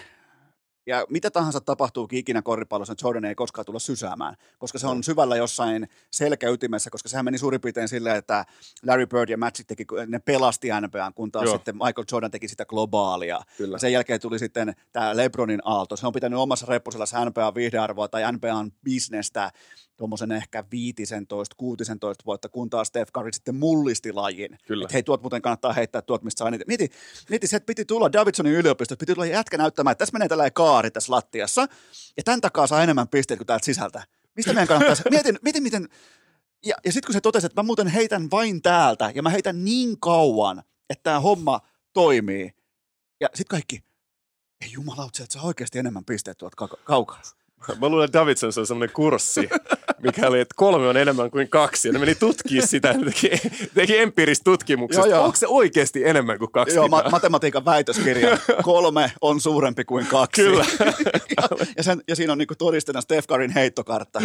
ja 0.89 1.07
mitä 1.09 1.31
tahansa 1.31 1.61
tapahtuukin 1.61 2.19
ikinä 2.19 2.43
koripallossa, 2.43 2.93
niin 2.93 2.99
Jordan 3.03 3.25
ei 3.25 3.35
koskaan 3.35 3.67
tulla 3.67 3.79
sysäämään, 3.79 4.35
koska 4.59 4.79
se 4.79 4.87
on 4.87 5.05
syvällä 5.05 5.37
jossain 5.37 5.89
selkäytimessä, 6.11 6.91
koska 6.91 7.09
sehän 7.09 7.25
meni 7.25 7.39
suurin 7.39 7.61
piirtein 7.61 7.89
silleen, 7.89 8.17
että 8.17 8.45
Larry 8.87 9.07
Bird 9.07 9.29
ja 9.29 9.39
Magic 9.39 9.67
teki, 9.67 9.87
ne 10.07 10.19
pelasti 10.19 10.69
NBAn, 10.81 11.15
kun 11.15 11.33
taas 11.33 11.45
Joo. 11.45 11.55
sitten 11.55 11.75
Michael 11.75 12.05
Jordan 12.13 12.31
teki 12.31 12.49
sitä 12.49 12.65
globaalia. 12.65 13.41
Kyllä. 13.57 13.75
Ja 13.75 13.79
sen 13.79 13.93
jälkeen 13.93 14.21
tuli 14.21 14.39
sitten 14.39 14.75
tämä 14.93 15.17
LeBronin 15.17 15.61
aalto. 15.65 15.97
Se 15.97 16.07
on 16.07 16.13
pitänyt 16.13 16.39
omassa 16.39 16.67
reppusellassa 16.69 17.25
NBAn 17.25 17.55
viihdearvoa 17.55 18.09
tai 18.09 18.33
NBAn 18.33 18.73
bisnestä 18.85 19.51
tuommoisen 19.99 20.33
ehkä 20.33 20.65
15, 20.71 21.57
16 21.57 22.25
vuotta, 22.27 22.49
kun 22.49 22.71
taas 22.71 22.89
Steph 22.89 23.13
Curry 23.13 23.33
sitten 23.33 23.57
mullisti 23.57 24.13
lajin. 24.13 24.59
Kyllä. 24.67 24.85
Et 24.85 24.93
hei, 24.93 25.03
tuot 25.03 25.23
muuten 25.23 25.43
kannattaa 25.43 25.73
heittää 25.73 26.03
tuot, 26.03 26.23
mistä 26.23 26.39
saa 26.39 26.49
eniten. 26.49 26.65
Mieti, 26.69 26.91
mieti 27.31 27.47
se, 27.47 27.57
että 27.57 27.67
piti 27.67 27.85
tulla 27.85 28.13
Davidsonin 28.13 28.53
yliopistosta, 28.53 29.01
piti 29.01 29.15
tulla 29.15 29.27
jätkä 29.27 29.57
näyttämään, 29.57 29.93
että 29.93 30.03
tässä 30.03 30.13
menee 30.13 30.29
tällainen 30.29 30.53
kaari 30.53 30.91
tässä 30.91 31.13
lattiassa, 31.13 31.67
ja 32.17 32.23
tämän 32.23 32.41
takaa 32.41 32.67
saa 32.67 32.83
enemmän 32.83 33.09
pisteitä 33.09 33.39
kuin 33.39 33.47
täältä 33.47 33.65
sisältä. 33.65 34.07
Mistä 34.37 34.53
meidän 34.53 34.69
kannattaisi? 34.69 35.03
Mietin, 35.11 35.39
mietin 35.43 35.63
miten... 35.63 35.89
Ja, 36.67 36.75
ja 36.85 36.93
sitten 36.93 37.07
kun 37.07 37.13
se 37.13 37.21
totesi, 37.21 37.47
että 37.47 37.63
mä 37.63 37.67
muuten 37.67 37.87
heitän 37.87 38.31
vain 38.31 38.63
täältä, 38.63 39.13
ja 39.15 39.23
mä 39.23 39.31
heitän 39.31 39.65
niin 39.65 40.01
kauan, 40.01 40.63
että 40.91 41.03
tämä 41.03 41.21
homma 41.21 41.61
toimii. 41.93 42.53
Ja 43.21 43.29
sitten 43.29 43.49
kaikki, 43.49 43.83
ei 44.61 44.73
jumalauta, 44.73 45.23
että 45.23 45.33
saa 45.33 45.43
oikeasti 45.43 45.79
enemmän 45.79 46.05
pisteitä 46.05 46.39
tuolta 46.39 46.67
kau- 46.67 46.81
kaukaa. 46.85 47.23
Mä 47.81 47.89
luulen, 47.89 48.05
että 48.05 48.19
Davidson 48.19 48.53
se 48.53 48.61
on 48.61 48.67
semmoinen 48.67 48.95
kurssi, 48.95 49.49
mikä 50.03 50.29
oli, 50.29 50.41
että 50.41 50.55
kolme 50.57 50.89
on 50.89 50.97
enemmän 50.97 51.31
kuin 51.31 51.49
kaksi. 51.49 51.89
Ja 51.89 51.93
ne 51.93 51.99
meni 51.99 52.15
tutkimaan 52.15 52.69
sitä, 52.69 52.93
ne 52.93 53.05
teki, 53.05 53.31
teki 53.75 53.99
empiiristä 53.99 54.45
tutkimuksesta. 54.45 55.07
Joo, 55.07 55.17
joo. 55.17 55.25
Onko 55.25 55.37
se 55.37 55.47
oikeasti 55.47 56.05
enemmän 56.05 56.39
kuin 56.39 56.53
kaksi? 56.53 56.75
Joo, 56.75 56.89
ma- 56.89 57.05
matematiikan 57.11 57.65
väitöskirja. 57.65 58.39
Kolme 58.63 59.13
on 59.21 59.41
suurempi 59.41 59.85
kuin 59.85 60.07
kaksi. 60.07 60.43
Kyllä. 60.43 60.65
ja, 61.37 61.49
ja, 61.77 61.83
sen, 61.83 62.03
ja 62.09 62.17
siinä 62.17 62.33
on 62.33 62.39
niinku 62.39 62.55
todisteena 62.55 63.01
Steph 63.01 63.29
Curryn 63.29 63.51
heittokartta. 63.51 64.23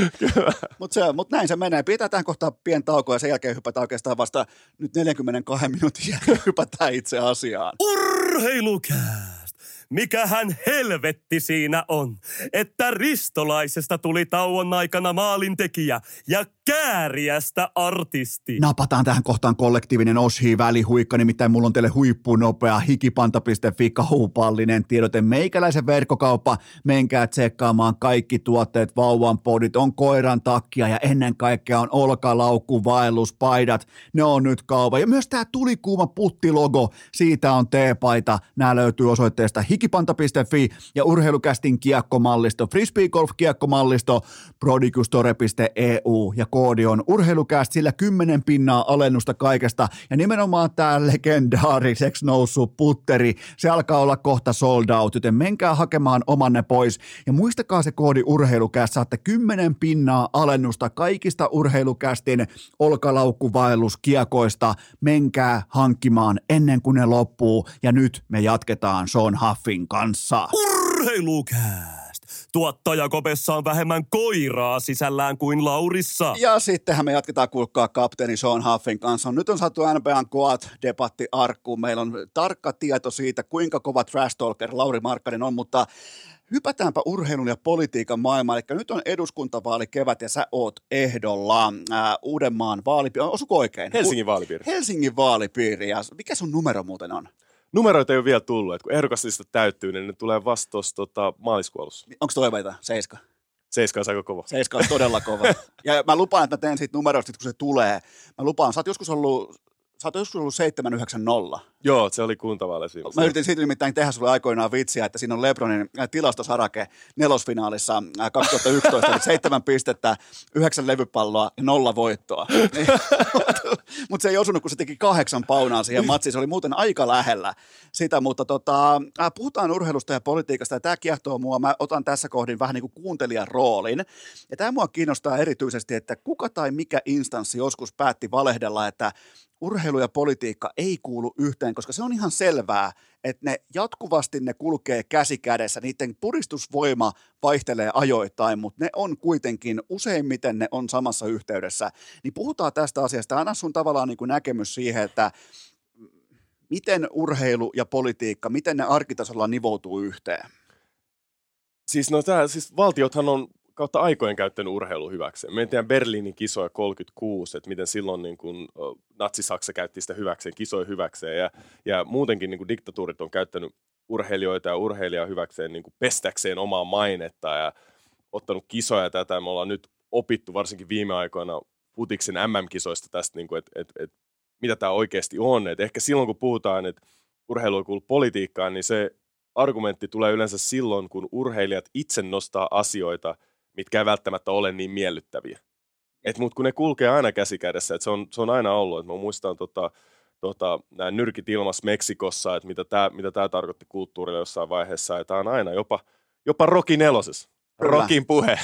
Mutta 0.80 1.14
mut 1.14 1.30
näin 1.30 1.48
se 1.48 1.56
menee. 1.56 1.84
Pitää 1.84 2.10
tähän 2.10 2.26
kohtaa 2.26 2.52
pien 2.52 2.84
tauko 2.84 3.14
ja 3.14 3.20
sen 3.20 3.30
jälkeen 3.30 3.56
hypätään 3.56 3.82
oikeastaan 3.82 4.18
vasta 4.18 4.46
nyt 4.78 4.96
42 4.96 5.70
minuutin 5.70 6.12
jälkeen 6.12 6.42
hypätään 6.46 6.94
itse 6.94 7.20
asiaan. 7.20 7.74
Urheilukääst! 7.80 9.33
Mikähän 9.94 10.58
helvetti 10.66 11.40
siinä 11.40 11.86
on, 11.88 12.20
että 12.54 12.92
ristolaisesta 12.92 13.98
tuli 13.98 14.26
tauon 14.26 14.74
aikana 14.74 15.14
maalintekijä 15.14 16.02
ja 16.28 16.46
kääriästä 16.66 17.70
artisti. 17.76 18.60
Napataan 18.60 19.06
tähän 19.06 19.24
kohtaan 19.24 19.56
kollektiivinen 19.56 20.18
oshi 20.18 20.58
välihuikka, 20.58 21.18
nimittäin 21.18 21.52
mulla 21.52 21.66
on 21.66 21.74
teille 21.74 21.90
huippunopea 21.90 22.80
hikipanta.fi 22.80 23.92
kaupallinen 23.92 24.86
tiedote. 24.86 25.22
Meikäläisen 25.22 25.86
verkkokauppa, 25.86 26.58
menkää 26.84 27.28
tsekkaamaan 27.28 27.96
kaikki 28.00 28.40
tuotteet, 28.40 28.96
vauvan 28.96 29.40
podit, 29.40 29.76
on 29.76 29.96
koiran 29.96 30.42
takkia 30.42 30.88
ja 30.88 30.98
ennen 30.98 31.36
kaikkea 31.38 31.80
on 31.80 31.88
olkalaukku, 31.92 32.84
vaelluspaidat, 32.84 33.88
ne 34.14 34.24
on 34.24 34.44
nyt 34.44 34.64
kaupa. 34.64 35.00
Ja 35.00 35.08
myös 35.08 35.28
tämä 35.28 35.46
tulikuuma 35.52 36.08
puttilogo, 36.08 36.94
siitä 37.12 37.54
on 37.54 37.68
T-paita, 37.68 38.40
nämä 38.56 38.76
löytyy 38.76 39.12
osoitteesta 39.12 39.62
hikipanta.fi 39.62 40.70
ja 40.96 41.04
urheilukästin 41.04 41.80
kiekkomallisto, 41.80 42.68
frisbee 42.68 43.10
golf 43.10 43.30
kiekkomallisto, 43.38 44.22
prodigustore.eu 44.60 46.34
ja 46.36 46.46
koodi 46.54 46.86
on 46.86 47.04
urheilukäst, 47.08 47.72
sillä 47.72 47.92
10 47.92 48.44
pinnaa 48.44 48.86
alennusta 48.88 49.34
kaikesta 49.34 49.88
ja 50.10 50.18
nimenomaan 50.18 50.70
tämä 50.76 51.08
legendaariseksi 51.08 52.26
noussut 52.26 52.78
putteri, 52.78 53.36
se 53.58 53.70
alkaa 53.70 54.00
olla 54.00 54.18
kohta 54.18 54.54
sold 54.54 54.90
out, 54.90 55.16
joten 55.16 55.36
menkää 55.36 55.76
hakemaan 55.76 56.24
omanne 56.28 56.62
pois 56.62 57.00
ja 57.28 57.34
muistakaa 57.34 57.84
se 57.84 57.92
koodi 57.92 58.24
urheilukäst, 58.26 58.94
saatte 58.94 59.18
10 59.18 59.76
pinnaa 59.76 60.30
alennusta 60.34 60.90
kaikista 60.90 61.50
urheilukästin 61.52 62.48
olkalaukkuvaelluskiekoista, 62.80 64.76
menkää 65.02 65.62
hankkimaan 65.68 66.40
ennen 66.50 66.82
kuin 66.82 66.96
ne 66.96 67.06
loppuu 67.06 67.68
ja 67.84 67.92
nyt 67.92 68.24
me 68.30 68.40
jatketaan 68.40 69.08
Sean 69.08 69.40
Huffin 69.42 69.88
kanssa. 69.88 70.50
Urheilukääst! 70.54 72.03
Tuottajakopessa 72.52 73.56
on 73.56 73.66
vähemmän 73.66 74.06
koiraa 74.10 74.80
sisällään 74.80 75.38
kuin 75.38 75.66
Laurissa. 75.66 76.36
Ja 76.40 76.60
sittenhän 76.60 77.06
me 77.06 77.12
jatketaan 77.12 77.50
kuulkaa 77.50 77.88
kapteeni 77.88 78.38
Sean 78.38 78.64
Huffin 78.66 79.00
kanssa. 79.00 79.32
Nyt 79.32 79.50
on 79.50 79.58
saatu 79.58 79.82
NBAn 79.94 80.30
koat 80.30 80.70
debatti 80.82 81.28
arkkuun. 81.32 81.82
Meillä 81.82 82.02
on 82.02 82.14
tarkka 82.34 82.74
tieto 82.74 83.12
siitä, 83.12 83.44
kuinka 83.44 83.80
kova 83.80 84.04
trash 84.04 84.36
talker 84.38 84.70
Lauri 84.72 85.00
Markkanen 85.00 85.44
on, 85.44 85.54
mutta 85.54 85.86
Hypätäänpä 86.52 87.02
urheilun 87.06 87.48
ja 87.48 87.58
politiikan 87.58 88.20
maailmaan. 88.20 88.62
Eli 88.70 88.78
nyt 88.78 88.92
on 88.92 89.02
eduskuntavaali 89.06 89.88
kevät 89.88 90.22
ja 90.22 90.30
sä 90.30 90.48
oot 90.52 90.80
ehdolla 90.92 91.74
ää, 91.92 92.16
Uudenmaan 92.22 92.82
vaalipiiri. 92.86 93.28
Osuko 93.28 93.58
oikein? 93.58 93.92
Helsingin 93.94 94.26
vaalipiiri. 94.26 94.66
Helsingin 94.66 95.16
vaalipiiri. 95.16 95.90
Ja 95.90 96.02
mikä 96.18 96.36
sun 96.36 96.52
numero 96.52 96.84
muuten 96.84 97.12
on? 97.12 97.30
Numeroita 97.74 98.14
ei 98.14 98.18
ole 98.18 98.26
vielä 98.26 98.40
tullut. 98.40 98.76
että 98.76 98.84
kun 98.84 98.94
ehdokaslista 98.94 99.44
täyttyy, 99.52 99.92
niin 99.92 100.08
ne 100.08 100.14
tulee 100.14 100.46
vasta 100.46 100.72
tuossa 100.72 100.96
tota, 100.96 101.34
maaliskuussa. 101.38 102.08
Onko 102.22 102.32
toiveita? 102.36 102.74
Seiska. 102.82 103.18
Seiska 103.70 104.00
on 104.00 104.06
aika 104.08 104.24
kova. 104.24 104.44
Seiska 104.46 104.78
on 104.78 104.84
todella 104.90 105.22
kova. 105.22 105.44
ja 105.84 106.04
mä 106.08 106.16
lupaan, 106.16 106.44
että 106.44 106.54
mä 106.54 106.58
teen 106.58 106.78
siitä 106.78 106.98
numeroista, 106.98 107.32
kun 107.32 107.52
se 107.52 107.54
tulee. 107.54 108.00
Mä 108.38 108.46
lupaan, 108.46 108.74
sä 108.74 108.80
oot 108.80 108.88
joskus 108.88 109.10
ollut 109.10 109.56
sä 110.04 110.08
oot 110.08 110.16
joskus 110.16 110.36
ollut 110.36 110.56
790. 110.56 111.74
Joo, 111.84 112.10
se 112.10 112.22
oli 112.24 112.36
kuntavaaleissa. 112.36 113.00
Mä 113.16 113.24
yritin 113.24 113.44
siitä 113.44 113.62
nimittäin 113.62 113.94
tehdä 113.94 114.12
sulle 114.12 114.30
aikoinaan 114.30 114.72
vitsiä, 114.72 115.06
että 115.06 115.18
siinä 115.18 115.34
on 115.34 115.42
Lebronin 115.42 115.90
äh, 116.00 116.10
tilastosarake 116.10 116.88
nelosfinaalissa 117.16 118.04
2011, 118.34 119.12
äh, 119.12 119.22
seitsemän 119.22 119.64
pistettä, 119.64 120.18
yhdeksän 120.56 120.88
levypalloa 120.88 121.52
ja 121.58 121.64
nolla 121.64 121.96
voittoa. 121.96 122.48
Mutta 124.10 124.22
se 124.22 124.30
ei 124.30 124.38
osunut, 124.38 124.62
kun 124.62 124.70
se 124.70 124.76
teki 124.76 124.98
kahdeksan 124.98 125.44
paunaa 125.48 125.84
siihen 125.84 126.08
matsiin. 126.08 126.34
Se 126.34 126.38
oli 126.38 126.48
muuten 126.48 126.78
aika 126.78 127.08
lähellä 127.08 127.54
sitä, 127.92 128.22
mutta 128.22 128.46
tota, 128.46 129.02
äh, 129.20 129.32
puhutaan 129.36 129.72
urheilusta 129.72 130.14
ja 130.14 130.22
politiikasta 130.22 130.76
ja 130.76 130.80
tämä 130.80 130.98
kiehtoo 130.98 131.40
mua. 131.40 131.60
Mä 131.60 131.76
otan 131.80 132.04
tässä 132.04 132.30
kohdin 132.30 132.60
vähän 132.60 132.74
niin 132.74 132.82
kuin 132.82 133.04
kuuntelijan 133.04 133.48
roolin. 133.48 134.06
Ja 134.52 134.58
tämä 134.58 134.72
mua 134.72 134.88
kiinnostaa 134.88 135.38
erityisesti, 135.38 135.96
että 135.96 136.16
kuka 136.16 136.50
tai 136.50 136.72
mikä 136.72 137.00
instanssi 137.06 137.58
joskus 137.58 137.94
päätti 137.94 138.32
valehdella, 138.32 138.88
että 138.88 139.12
urheilu 139.64 140.00
ja 140.00 140.08
politiikka 140.08 140.74
ei 140.78 140.98
kuulu 141.04 141.34
yhteen, 141.38 141.74
koska 141.74 141.94
se 141.94 142.04
on 142.04 142.14
ihan 142.14 142.32
selvää, 142.32 142.92
että 143.24 143.52
ne 143.52 143.56
jatkuvasti 143.74 144.40
ne 144.40 144.54
kulkee 144.54 145.04
käsi 145.04 145.38
kädessä, 145.38 145.80
niiden 145.82 146.16
puristusvoima 146.22 147.12
vaihtelee 147.44 147.92
ajoittain, 147.94 148.60
mutta 148.60 148.84
ne 148.84 148.90
on 148.96 149.18
kuitenkin, 149.18 149.82
useimmiten 149.90 150.60
ne 150.60 150.68
on 150.72 150.90
samassa 150.90 151.28
yhteydessä. 151.28 151.90
Niin 152.24 152.34
puhutaan 152.34 152.74
tästä 152.74 153.04
asiasta, 153.04 153.40
anna 153.40 153.54
sun 153.54 153.74
tavallaan 153.74 154.08
niin 154.08 154.18
kuin 154.18 154.30
näkemys 154.30 154.76
siihen, 154.76 155.04
että 155.04 155.32
miten 156.70 157.08
urheilu 157.12 157.72
ja 157.76 157.86
politiikka, 157.86 158.50
miten 158.50 158.78
ne 158.78 158.84
arkitasolla 158.84 159.48
nivoutuu 159.48 160.00
yhteen? 160.00 160.50
Siis 161.88 162.12
no 162.12 162.24
tää, 162.24 162.48
siis 162.48 162.76
valtiothan 162.78 163.30
on 163.30 163.48
kautta 163.74 164.00
aikojen 164.00 164.36
käyttänyt 164.36 164.74
urheilu 164.74 165.10
hyväkseen. 165.10 165.54
Me 165.54 165.66
tiedän 165.66 165.88
Berliinin 165.88 166.36
kisoja 166.36 166.70
36, 166.70 167.58
että 167.58 167.70
miten 167.70 167.88
silloin 167.88 168.22
niin 168.22 168.38
kuin, 168.38 168.68
Natsi-Saksa 169.20 169.74
käytti 169.74 170.02
sitä 170.02 170.14
hyväkseen, 170.14 170.56
kisoja 170.56 170.86
hyväkseen. 170.86 171.38
Ja, 171.38 171.52
ja 171.86 172.04
muutenkin 172.04 172.50
niin 172.50 172.58
kuin 172.58 172.68
diktatuurit 172.68 173.22
on 173.22 173.32
käyttänyt 173.32 173.76
urheilijoita 174.10 174.70
ja 174.70 174.78
urheilijaa 174.78 175.26
hyväkseen 175.26 175.74
niin 175.74 175.84
kuin 175.84 175.94
pestäkseen 176.00 176.58
omaa 176.58 176.84
mainetta 176.84 177.48
ja 177.48 177.74
ottanut 178.32 178.66
kisoja 178.68 179.10
tätä. 179.10 179.42
Me 179.42 179.50
ollaan 179.50 179.68
nyt 179.68 179.88
opittu 180.12 180.54
varsinkin 180.54 180.90
viime 180.90 181.14
aikoina 181.14 181.62
futiksen 181.96 182.36
MM-kisoista 182.36 183.08
tästä, 183.12 183.38
niin 183.38 183.58
että, 183.58 183.72
että, 183.76 184.04
että 184.04 184.16
mitä 184.62 184.76
tämä 184.76 184.92
oikeasti 184.92 185.40
on. 185.40 185.68
Et 185.68 185.80
ehkä 185.80 186.00
silloin, 186.00 186.26
kun 186.26 186.38
puhutaan, 186.38 186.86
että 186.86 187.02
urheilu 187.50 187.78
ei 187.78 187.84
kuulu 187.84 188.02
politiikkaan, 188.02 188.74
niin 188.74 188.84
se 188.84 189.12
argumentti 189.56 190.08
tulee 190.08 190.32
yleensä 190.32 190.58
silloin, 190.58 191.10
kun 191.10 191.30
urheilijat 191.32 191.90
itse 191.94 192.22
nostaa 192.22 192.68
asioita– 192.72 193.36
mitkä 193.78 194.00
ei 194.00 194.06
välttämättä 194.06 194.52
ole 194.52 194.72
niin 194.72 194.92
miellyttäviä. 194.92 195.60
Et, 196.24 196.38
mut 196.38 196.54
kun 196.54 196.66
ne 196.66 196.72
kulkee 196.72 197.10
aina 197.10 197.32
käsi 197.32 197.58
kädessä, 197.58 197.96
että 197.96 198.04
se 198.04 198.10
on, 198.10 198.28
se 198.32 198.42
on 198.42 198.50
aina 198.50 198.74
ollut. 198.74 199.00
Et 199.00 199.06
mä 199.06 199.14
muistan 199.14 199.58
tota, 199.58 199.92
tota, 200.42 200.80
nämä 200.92 201.12
nyrkit 201.12 201.50
ilmas 201.50 201.84
Meksikossa, 201.84 202.56
että 202.56 202.68
mitä 202.68 202.84
tämä 202.86 203.10
mitä 203.14 203.32
tää 203.32 203.50
tarkoitti 203.50 203.86
kulttuurille 203.90 204.40
jossain 204.40 204.70
vaiheessa. 204.70 205.18
Ja 205.18 205.26
tämä 205.26 205.40
on 205.40 205.48
aina 205.48 205.74
jopa, 205.74 206.00
jopa 206.46 206.66
Rocky 206.66 206.98
nelosessa. 206.98 207.50
Kyllä. 207.84 207.98
Rockin 207.98 208.26
puhe. 208.26 208.60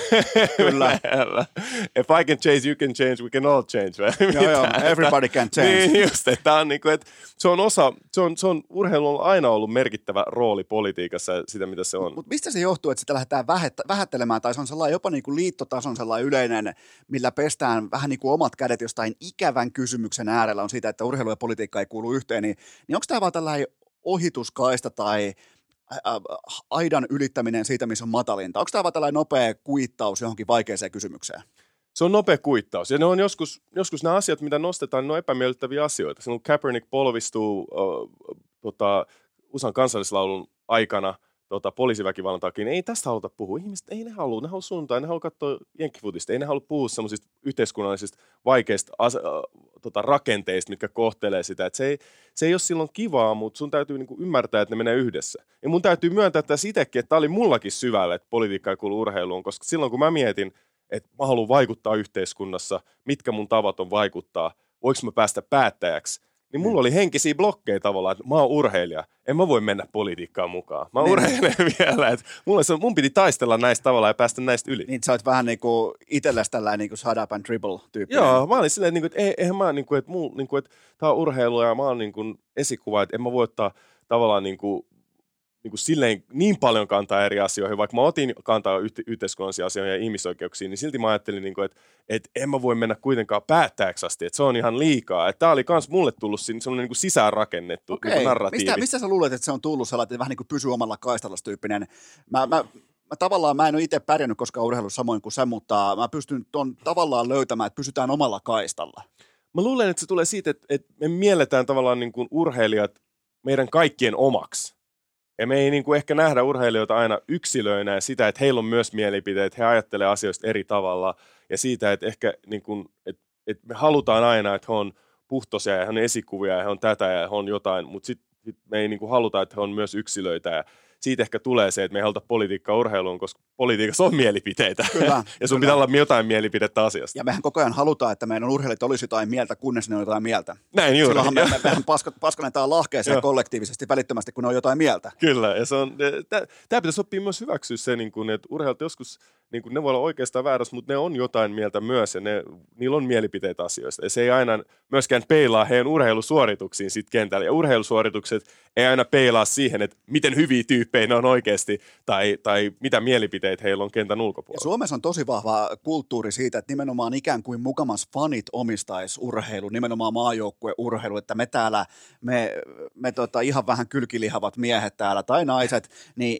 Kyllä. 0.57 0.99
If 1.99 2.07
I 2.21 2.25
can 2.25 2.37
change, 2.37 2.67
you 2.67 2.75
can 2.75 2.93
change, 2.93 3.23
we 3.23 3.29
can 3.29 3.45
all 3.45 3.61
change. 3.61 3.93
joo, 4.33 4.51
joo, 4.51 4.67
everybody 4.83 5.29
can 5.29 5.49
change. 5.55 5.87
Niin, 5.87 6.01
just, 6.01 6.27
että 6.27 6.53
on, 6.53 6.67
niin 6.67 6.81
kuin, 6.81 6.93
että 6.93 7.07
se 7.37 7.47
on 7.47 7.59
osa, 7.59 7.93
se 8.11 8.21
on, 8.21 8.37
se 8.37 8.47
on, 8.47 8.63
urheilu 8.69 9.19
on 9.19 9.25
aina 9.25 9.49
ollut 9.49 9.73
merkittävä 9.73 10.23
rooli 10.27 10.63
politiikassa 10.63 11.33
ja 11.33 11.43
sitä, 11.47 11.65
mitä 11.65 11.83
se 11.83 11.97
on. 11.97 12.15
Mutta 12.15 12.29
mistä 12.29 12.51
se 12.51 12.59
johtuu, 12.59 12.91
että 12.91 12.99
sitä 12.99 13.13
lähdetään 13.13 13.47
vähettä, 13.47 13.83
vähättelemään, 13.87 14.41
tai 14.41 14.53
se 14.53 14.61
on 14.61 14.67
sellainen 14.67 14.93
jopa 14.93 15.09
niin 15.09 15.23
kuin 15.23 15.35
liittotason 15.35 15.95
sellainen 15.95 16.27
yleinen, 16.27 16.73
millä 17.07 17.31
pestään 17.31 17.91
vähän 17.91 18.09
niin 18.09 18.19
kuin 18.19 18.33
omat 18.33 18.55
kädet 18.55 18.81
jostain 18.81 19.15
ikävän 19.19 19.71
kysymyksen 19.71 20.29
äärellä 20.29 20.63
on 20.63 20.69
siitä, 20.69 20.89
että 20.89 21.05
urheilu 21.05 21.29
ja 21.29 21.35
politiikka 21.35 21.79
ei 21.79 21.85
kuulu 21.85 22.13
yhteen, 22.13 22.43
niin, 22.43 22.55
niin 22.87 22.95
onko 22.95 23.05
tämä 23.07 23.21
vaan 23.21 23.31
tällainen 23.31 23.67
ohituskaista 24.03 24.89
tai 24.89 25.33
aidan 26.69 27.05
ylittäminen 27.09 27.65
siitä, 27.65 27.85
missä 27.85 28.05
on 28.05 28.09
matalinta? 28.09 28.59
Onko 28.59 28.69
tämä 28.71 28.91
tällainen 28.91 29.13
nopea 29.13 29.53
kuittaus 29.63 30.21
johonkin 30.21 30.47
vaikeaseen 30.47 30.91
kysymykseen? 30.91 31.41
Se 31.93 32.03
on 32.03 32.11
nopea 32.11 32.37
kuittaus. 32.37 32.91
Ja 32.91 32.97
ne 32.97 33.05
on 33.05 33.19
joskus, 33.19 33.61
joskus 33.75 34.03
nämä 34.03 34.15
asiat, 34.15 34.41
mitä 34.41 34.59
nostetaan, 34.59 35.07
ne 35.07 35.13
on 35.13 35.19
epämiellyttäviä 35.19 35.83
asioita. 35.83 36.21
Silloin 36.21 36.43
Kaepernick 36.43 36.89
polvistuu 36.89 37.67
uh, 37.71 38.09
tota, 38.61 39.05
USAn 39.53 39.73
kansallislaulun 39.73 40.47
aikana– 40.67 41.15
tota, 41.49 41.71
poliisiväkivallan 41.71 42.39
takia, 42.39 42.65
niin 42.65 42.75
ei 42.75 42.83
tästä 42.83 43.09
haluta 43.09 43.29
puhua. 43.29 43.57
Ihmiset 43.57 43.87
ei 43.89 44.03
ne 44.03 44.11
halua, 44.11 44.41
ne 44.41 44.47
haluaa 44.47 44.61
suuntaan, 44.61 45.01
ne 45.01 45.07
haluaa 45.07 45.19
katsoa 45.19 45.57
jenkkifutista, 45.79 46.33
ei 46.33 46.39
ne 46.39 46.45
halua 46.45 46.65
puhua 46.67 46.89
semmoisista 46.89 47.27
yhteiskunnallisista 47.43 48.17
vaikeista 48.45 48.91
as, 48.97 49.15
äh, 49.15 49.21
tota, 49.81 50.01
rakenteista, 50.01 50.69
mitkä 50.69 50.87
kohtelee 50.87 51.43
sitä. 51.43 51.65
Et 51.65 51.75
se, 51.75 51.87
ei, 51.87 51.97
se 52.35 52.45
ei 52.45 52.53
ole 52.53 52.59
silloin 52.59 52.89
kivaa, 52.93 53.33
mutta 53.33 53.57
sun 53.57 53.71
täytyy 53.71 53.97
niinku 53.97 54.17
ymmärtää, 54.19 54.61
että 54.61 54.75
ne 54.75 54.77
menee 54.77 54.95
yhdessä. 54.95 55.43
Ja 55.61 55.69
mun 55.69 55.81
täytyy 55.81 56.09
myöntää 56.09 56.41
tässä 56.41 56.67
itsekin, 56.67 56.99
että 56.99 57.09
tämä 57.09 57.17
oli 57.17 57.27
mullakin 57.27 57.71
syvällä, 57.71 58.15
että 58.15 58.27
politiikka 58.29 58.69
ei 58.69 58.77
kuulu 58.77 58.99
urheiluun, 58.99 59.43
koska 59.43 59.63
silloin 59.63 59.91
kun 59.91 59.99
mä 59.99 60.11
mietin, 60.11 60.53
että 60.89 61.09
mä 61.19 61.27
haluan 61.27 61.47
vaikuttaa 61.47 61.95
yhteiskunnassa, 61.95 62.81
mitkä 63.05 63.31
mun 63.31 63.47
tavat 63.47 63.79
on 63.79 63.89
vaikuttaa, 63.89 64.51
voiko 64.83 64.99
mä 65.03 65.11
päästä 65.11 65.41
päättäjäksi, 65.41 66.21
niin 66.53 66.61
mulla 66.61 66.73
niin. 66.73 66.79
oli 66.79 66.93
henkisiä 66.93 67.35
blokkeja 67.35 67.79
tavallaan, 67.79 68.11
että 68.11 68.23
mä 68.27 68.35
oon 68.35 68.47
urheilija, 68.47 69.03
en 69.27 69.37
mä 69.37 69.47
voi 69.47 69.61
mennä 69.61 69.85
politiikkaan 69.91 70.49
mukaan. 70.49 70.87
Mä 70.93 71.01
niin. 71.01 71.11
urheilen 71.11 71.55
vielä, 71.79 72.07
että 72.07 72.25
mulla 72.45 72.63
se, 72.63 72.75
mun 72.75 72.95
piti 72.95 73.09
taistella 73.09 73.57
näistä 73.57 73.83
tavallaan 73.83 74.09
ja 74.09 74.13
päästä 74.13 74.41
näistä 74.41 74.71
yli. 74.71 74.85
Niin 74.87 75.03
sä 75.03 75.11
oot 75.11 75.25
vähän 75.25 75.45
niin 75.45 75.59
kuin 75.59 75.93
itsellesi 76.09 76.51
tällainen 76.51 76.79
niin 76.79 76.89
kuin 76.89 76.97
shut 76.97 77.17
up 77.23 77.33
and 77.33 77.45
dribble 77.45 77.79
tyyppi. 77.91 78.15
Joo, 78.15 78.47
mä 78.47 78.59
olin 78.59 78.69
silleen, 78.69 78.97
että, 78.97 79.07
että 79.07 79.41
eihän 79.41 79.55
mä, 79.55 79.73
niin 79.73 79.85
kuin, 79.85 79.99
että, 79.99 80.11
mul, 80.11 80.29
niin 80.35 80.47
kuin, 80.47 80.57
että 80.57 80.69
tää 80.97 81.11
on 81.11 81.17
urheilu 81.17 81.61
ja 81.61 81.75
mä 81.75 81.83
oon 81.83 81.97
niin 81.97 82.13
kuin 82.13 82.39
esikuva, 82.57 83.03
että 83.03 83.15
en 83.15 83.21
mä 83.21 83.31
voi 83.31 83.43
ottaa 83.43 83.71
tavallaan 84.07 84.43
niin 84.43 84.57
kuin 84.57 84.85
niin, 85.63 85.71
kuin 85.71 85.79
silleen 85.79 86.23
niin 86.33 86.57
paljon 86.59 86.87
kantaa 86.87 87.25
eri 87.25 87.39
asioihin, 87.39 87.77
vaikka 87.77 87.95
mä 87.95 88.01
otin 88.01 88.33
kantaa 88.43 88.79
yhte- 88.79 89.03
yhteiskunnallisiin 89.07 89.65
asioihin 89.65 89.93
ja 89.93 90.03
ihmisoikeuksiin, 90.03 90.69
niin 90.69 90.77
silti 90.77 90.97
mä 90.97 91.07
ajattelin, 91.07 91.43
niin 91.43 91.53
kuin, 91.53 91.65
että, 91.65 91.81
että 92.09 92.29
en 92.35 92.49
mä 92.49 92.61
voi 92.61 92.75
mennä 92.75 92.95
kuitenkaan 92.95 93.41
päättäjäksi 93.47 94.05
asti, 94.05 94.25
että 94.25 94.37
se 94.37 94.43
on 94.43 94.55
ihan 94.55 94.79
liikaa. 94.79 95.29
Että 95.29 95.39
tämä 95.39 95.51
oli 95.51 95.65
myös 95.69 95.89
mulle 95.89 96.11
tullut 96.11 96.41
sellainen 96.41 96.77
niin 96.77 96.87
kuin 96.87 96.95
sisäänrakennettu 96.95 97.93
okay. 97.93 98.11
niin 98.11 98.23
narratiivi. 98.23 98.63
Mistä, 98.63 98.79
mistä 98.79 98.99
sä 98.99 99.07
luulet, 99.07 99.33
että 99.33 99.45
se 99.45 99.51
on 99.51 99.61
tullut 99.61 99.89
sellainen, 99.89 100.19
vähän 100.19 100.29
niin 100.29 100.37
kuin 100.37 100.47
pysy 100.47 100.67
omalla 100.67 100.97
kaistalla 100.97 101.35
tyyppinen? 101.43 101.87
Mä, 102.31 102.47
mä, 102.47 102.65
mä 103.09 103.15
tavallaan, 103.19 103.55
mä 103.55 103.67
en 103.67 103.75
ole 103.75 103.83
itse 103.83 103.99
pärjännyt 103.99 104.37
koskaan 104.37 104.65
urheilussa 104.65 104.95
samoin 104.95 105.21
kuin 105.21 105.33
sä, 105.33 105.45
mutta 105.45 105.95
mä 105.95 106.07
pystyn 106.07 106.45
tuon 106.51 106.75
tavallaan 106.75 107.29
löytämään, 107.29 107.67
että 107.67 107.75
pysytään 107.75 108.11
omalla 108.11 108.39
kaistalla. 108.39 109.03
Mä 109.53 109.61
luulen, 109.61 109.89
että 109.89 109.99
se 109.99 110.07
tulee 110.07 110.25
siitä, 110.25 110.49
että, 110.49 110.65
että 110.69 110.93
me 110.99 111.07
mielletään 111.07 111.65
tavallaan 111.65 111.99
niin 111.99 112.11
kuin 112.11 112.27
urheilijat 112.31 112.91
meidän 113.43 113.69
kaikkien 113.69 114.15
omaksi 114.15 114.78
ja 115.39 115.47
me 115.47 115.59
ei 115.59 115.71
niin 115.71 115.83
kuin 115.83 115.97
ehkä 115.97 116.15
nähdä 116.15 116.43
urheilijoita 116.43 116.95
aina 116.95 117.19
yksilöinä 117.27 117.93
ja 117.93 118.01
sitä, 118.01 118.27
että 118.27 118.39
heillä 118.39 118.59
on 118.59 118.65
myös 118.65 118.93
mielipiteet, 118.93 119.57
he 119.57 119.65
ajattelee 119.65 120.07
asioista 120.07 120.47
eri 120.47 120.63
tavalla. 120.63 121.15
Ja 121.49 121.57
siitä, 121.57 121.91
että 121.91 122.05
ehkä 122.05 122.33
niin 122.47 122.61
kuin, 122.61 122.85
että, 123.05 123.21
että 123.47 123.67
me 123.67 123.75
halutaan 123.75 124.23
aina, 124.23 124.55
että 124.55 124.65
he 124.69 124.73
on 124.73 124.93
puhtoisia 125.27 125.73
ja 125.73 125.83
he 125.83 125.89
on 125.89 125.97
esikuvia 125.97 126.53
ja 126.53 126.63
he 126.63 126.69
on 126.69 126.79
tätä 126.79 127.05
ja 127.05 127.29
he 127.29 127.35
on 127.35 127.47
jotain, 127.47 127.85
mutta 127.85 128.07
sitten 128.07 128.29
sit 128.45 128.57
me 128.71 128.79
ei 128.79 128.87
niin 128.87 128.99
kuin 128.99 129.11
haluta, 129.11 129.41
että 129.41 129.55
he 129.55 129.61
on 129.61 129.69
myös 129.69 129.95
yksilöitä 129.95 130.49
ja 130.49 130.63
siitä 130.99 131.23
ehkä 131.23 131.39
tulee 131.39 131.71
se, 131.71 131.83
että 131.83 131.93
me 131.93 131.99
ei 131.99 132.01
haluta 132.01 132.21
politiikkaa 132.21 132.75
urheiluun, 132.75 133.19
koska 133.19 133.41
politiikassa 133.57 134.03
on 134.03 134.15
mielipiteitä. 134.15 134.85
Kyllä, 134.91 135.05
ja 135.41 135.47
sun 135.47 135.55
kyllä. 135.55 135.59
pitää 135.59 135.75
olla 135.75 135.97
jotain 135.97 136.25
mielipidettä 136.25 136.85
asiasta. 136.85 137.19
Ja 137.19 137.23
mehän 137.23 137.41
koko 137.41 137.59
ajan 137.59 137.73
halutaan, 137.73 138.11
että 138.11 138.25
meidän 138.25 138.49
urheilijat 138.49 138.83
olisi 138.83 139.03
jotain 139.03 139.29
mieltä, 139.29 139.55
kunnes 139.55 139.89
ne 139.89 139.95
on 139.95 140.01
jotain 140.01 140.23
mieltä. 140.23 140.55
Näin 140.75 140.99
juuri. 140.99 141.09
Silloinhan 141.09 141.33
me, 141.33 141.45
me, 141.45 141.59
mehän 141.63 141.83
paskanetaan 142.19 142.69
lahkeeseen 142.69 143.21
kollektiivisesti 143.21 143.85
välittömästi, 143.89 144.31
kun 144.31 144.43
ne 144.43 144.47
on 144.47 144.53
jotain 144.53 144.77
mieltä. 144.77 145.11
Kyllä, 145.19 145.55
ja 145.55 145.65
se 145.65 145.75
on, 145.75 145.97
tämä 146.69 146.81
pitäisi 146.81 147.01
oppia 147.01 147.21
myös 147.21 147.41
hyväksyä 147.41 147.77
se, 147.77 147.95
niin 147.95 148.11
kuin, 148.11 148.29
että 148.29 148.47
urheilijat 148.51 148.81
joskus, 148.81 149.19
niin 149.51 149.63
kuin, 149.63 149.73
ne 149.73 149.83
voi 149.83 149.89
olla 149.89 149.99
oikeastaan 149.99 150.45
väärässä, 150.45 150.75
mutta 150.75 150.93
ne 150.93 150.97
on 150.97 151.15
jotain 151.15 151.51
mieltä 151.51 151.81
myös, 151.81 152.15
ja 152.15 152.21
ne, 152.21 152.43
niillä 152.75 152.97
on 152.97 153.05
mielipiteitä 153.05 153.63
asioista. 153.63 154.05
Ja 154.05 154.09
se 154.09 154.21
ei 154.21 154.29
aina 154.29 154.63
myöskään 154.91 155.23
peilaa 155.27 155.65
heidän 155.65 155.87
urheilusuorituksiin 155.87 156.91
sit 156.91 157.09
kentällä. 157.09 157.45
Ja 157.45 157.51
urheilusuoritukset 157.51 158.43
ei 158.77 158.85
aina 158.85 159.05
peilaa 159.05 159.45
siihen, 159.45 159.81
että 159.81 159.97
miten 160.07 160.35
hyviä 160.35 160.63
tyyppejä 160.67 160.88
tyyppejä 160.89 161.07
ne 161.07 161.15
on 161.15 161.25
oikeasti, 161.25 161.79
tai, 162.05 162.37
tai 162.43 162.71
mitä 162.79 162.99
mielipiteitä 162.99 163.63
heillä 163.63 163.83
on 163.83 163.91
kentän 163.91 164.17
Ja 164.17 164.23
ulkopuolella. 164.23 164.63
Suomessa 164.63 164.95
on 164.95 165.01
tosi 165.01 165.27
vahva 165.27 165.69
kulttuuri 165.83 166.31
siitä, 166.31 166.57
että 166.57 166.71
nimenomaan 166.71 167.13
ikään 167.13 167.43
kuin 167.43 167.61
mukamas 167.61 168.07
fanit 168.13 168.45
omistaisi 168.53 169.19
urheilu, 169.23 169.69
nimenomaan 169.69 170.13
maajoukkueurheilu, 170.13 171.17
että 171.17 171.35
me 171.35 171.45
täällä, 171.45 171.85
me, 172.21 172.53
me 172.95 173.11
tota, 173.11 173.41
ihan 173.41 173.67
vähän 173.67 173.87
kylkilihavat 173.87 174.57
miehet 174.57 174.97
täällä 174.97 175.23
tai 175.23 175.45
naiset, 175.45 175.89
niin 176.15 176.37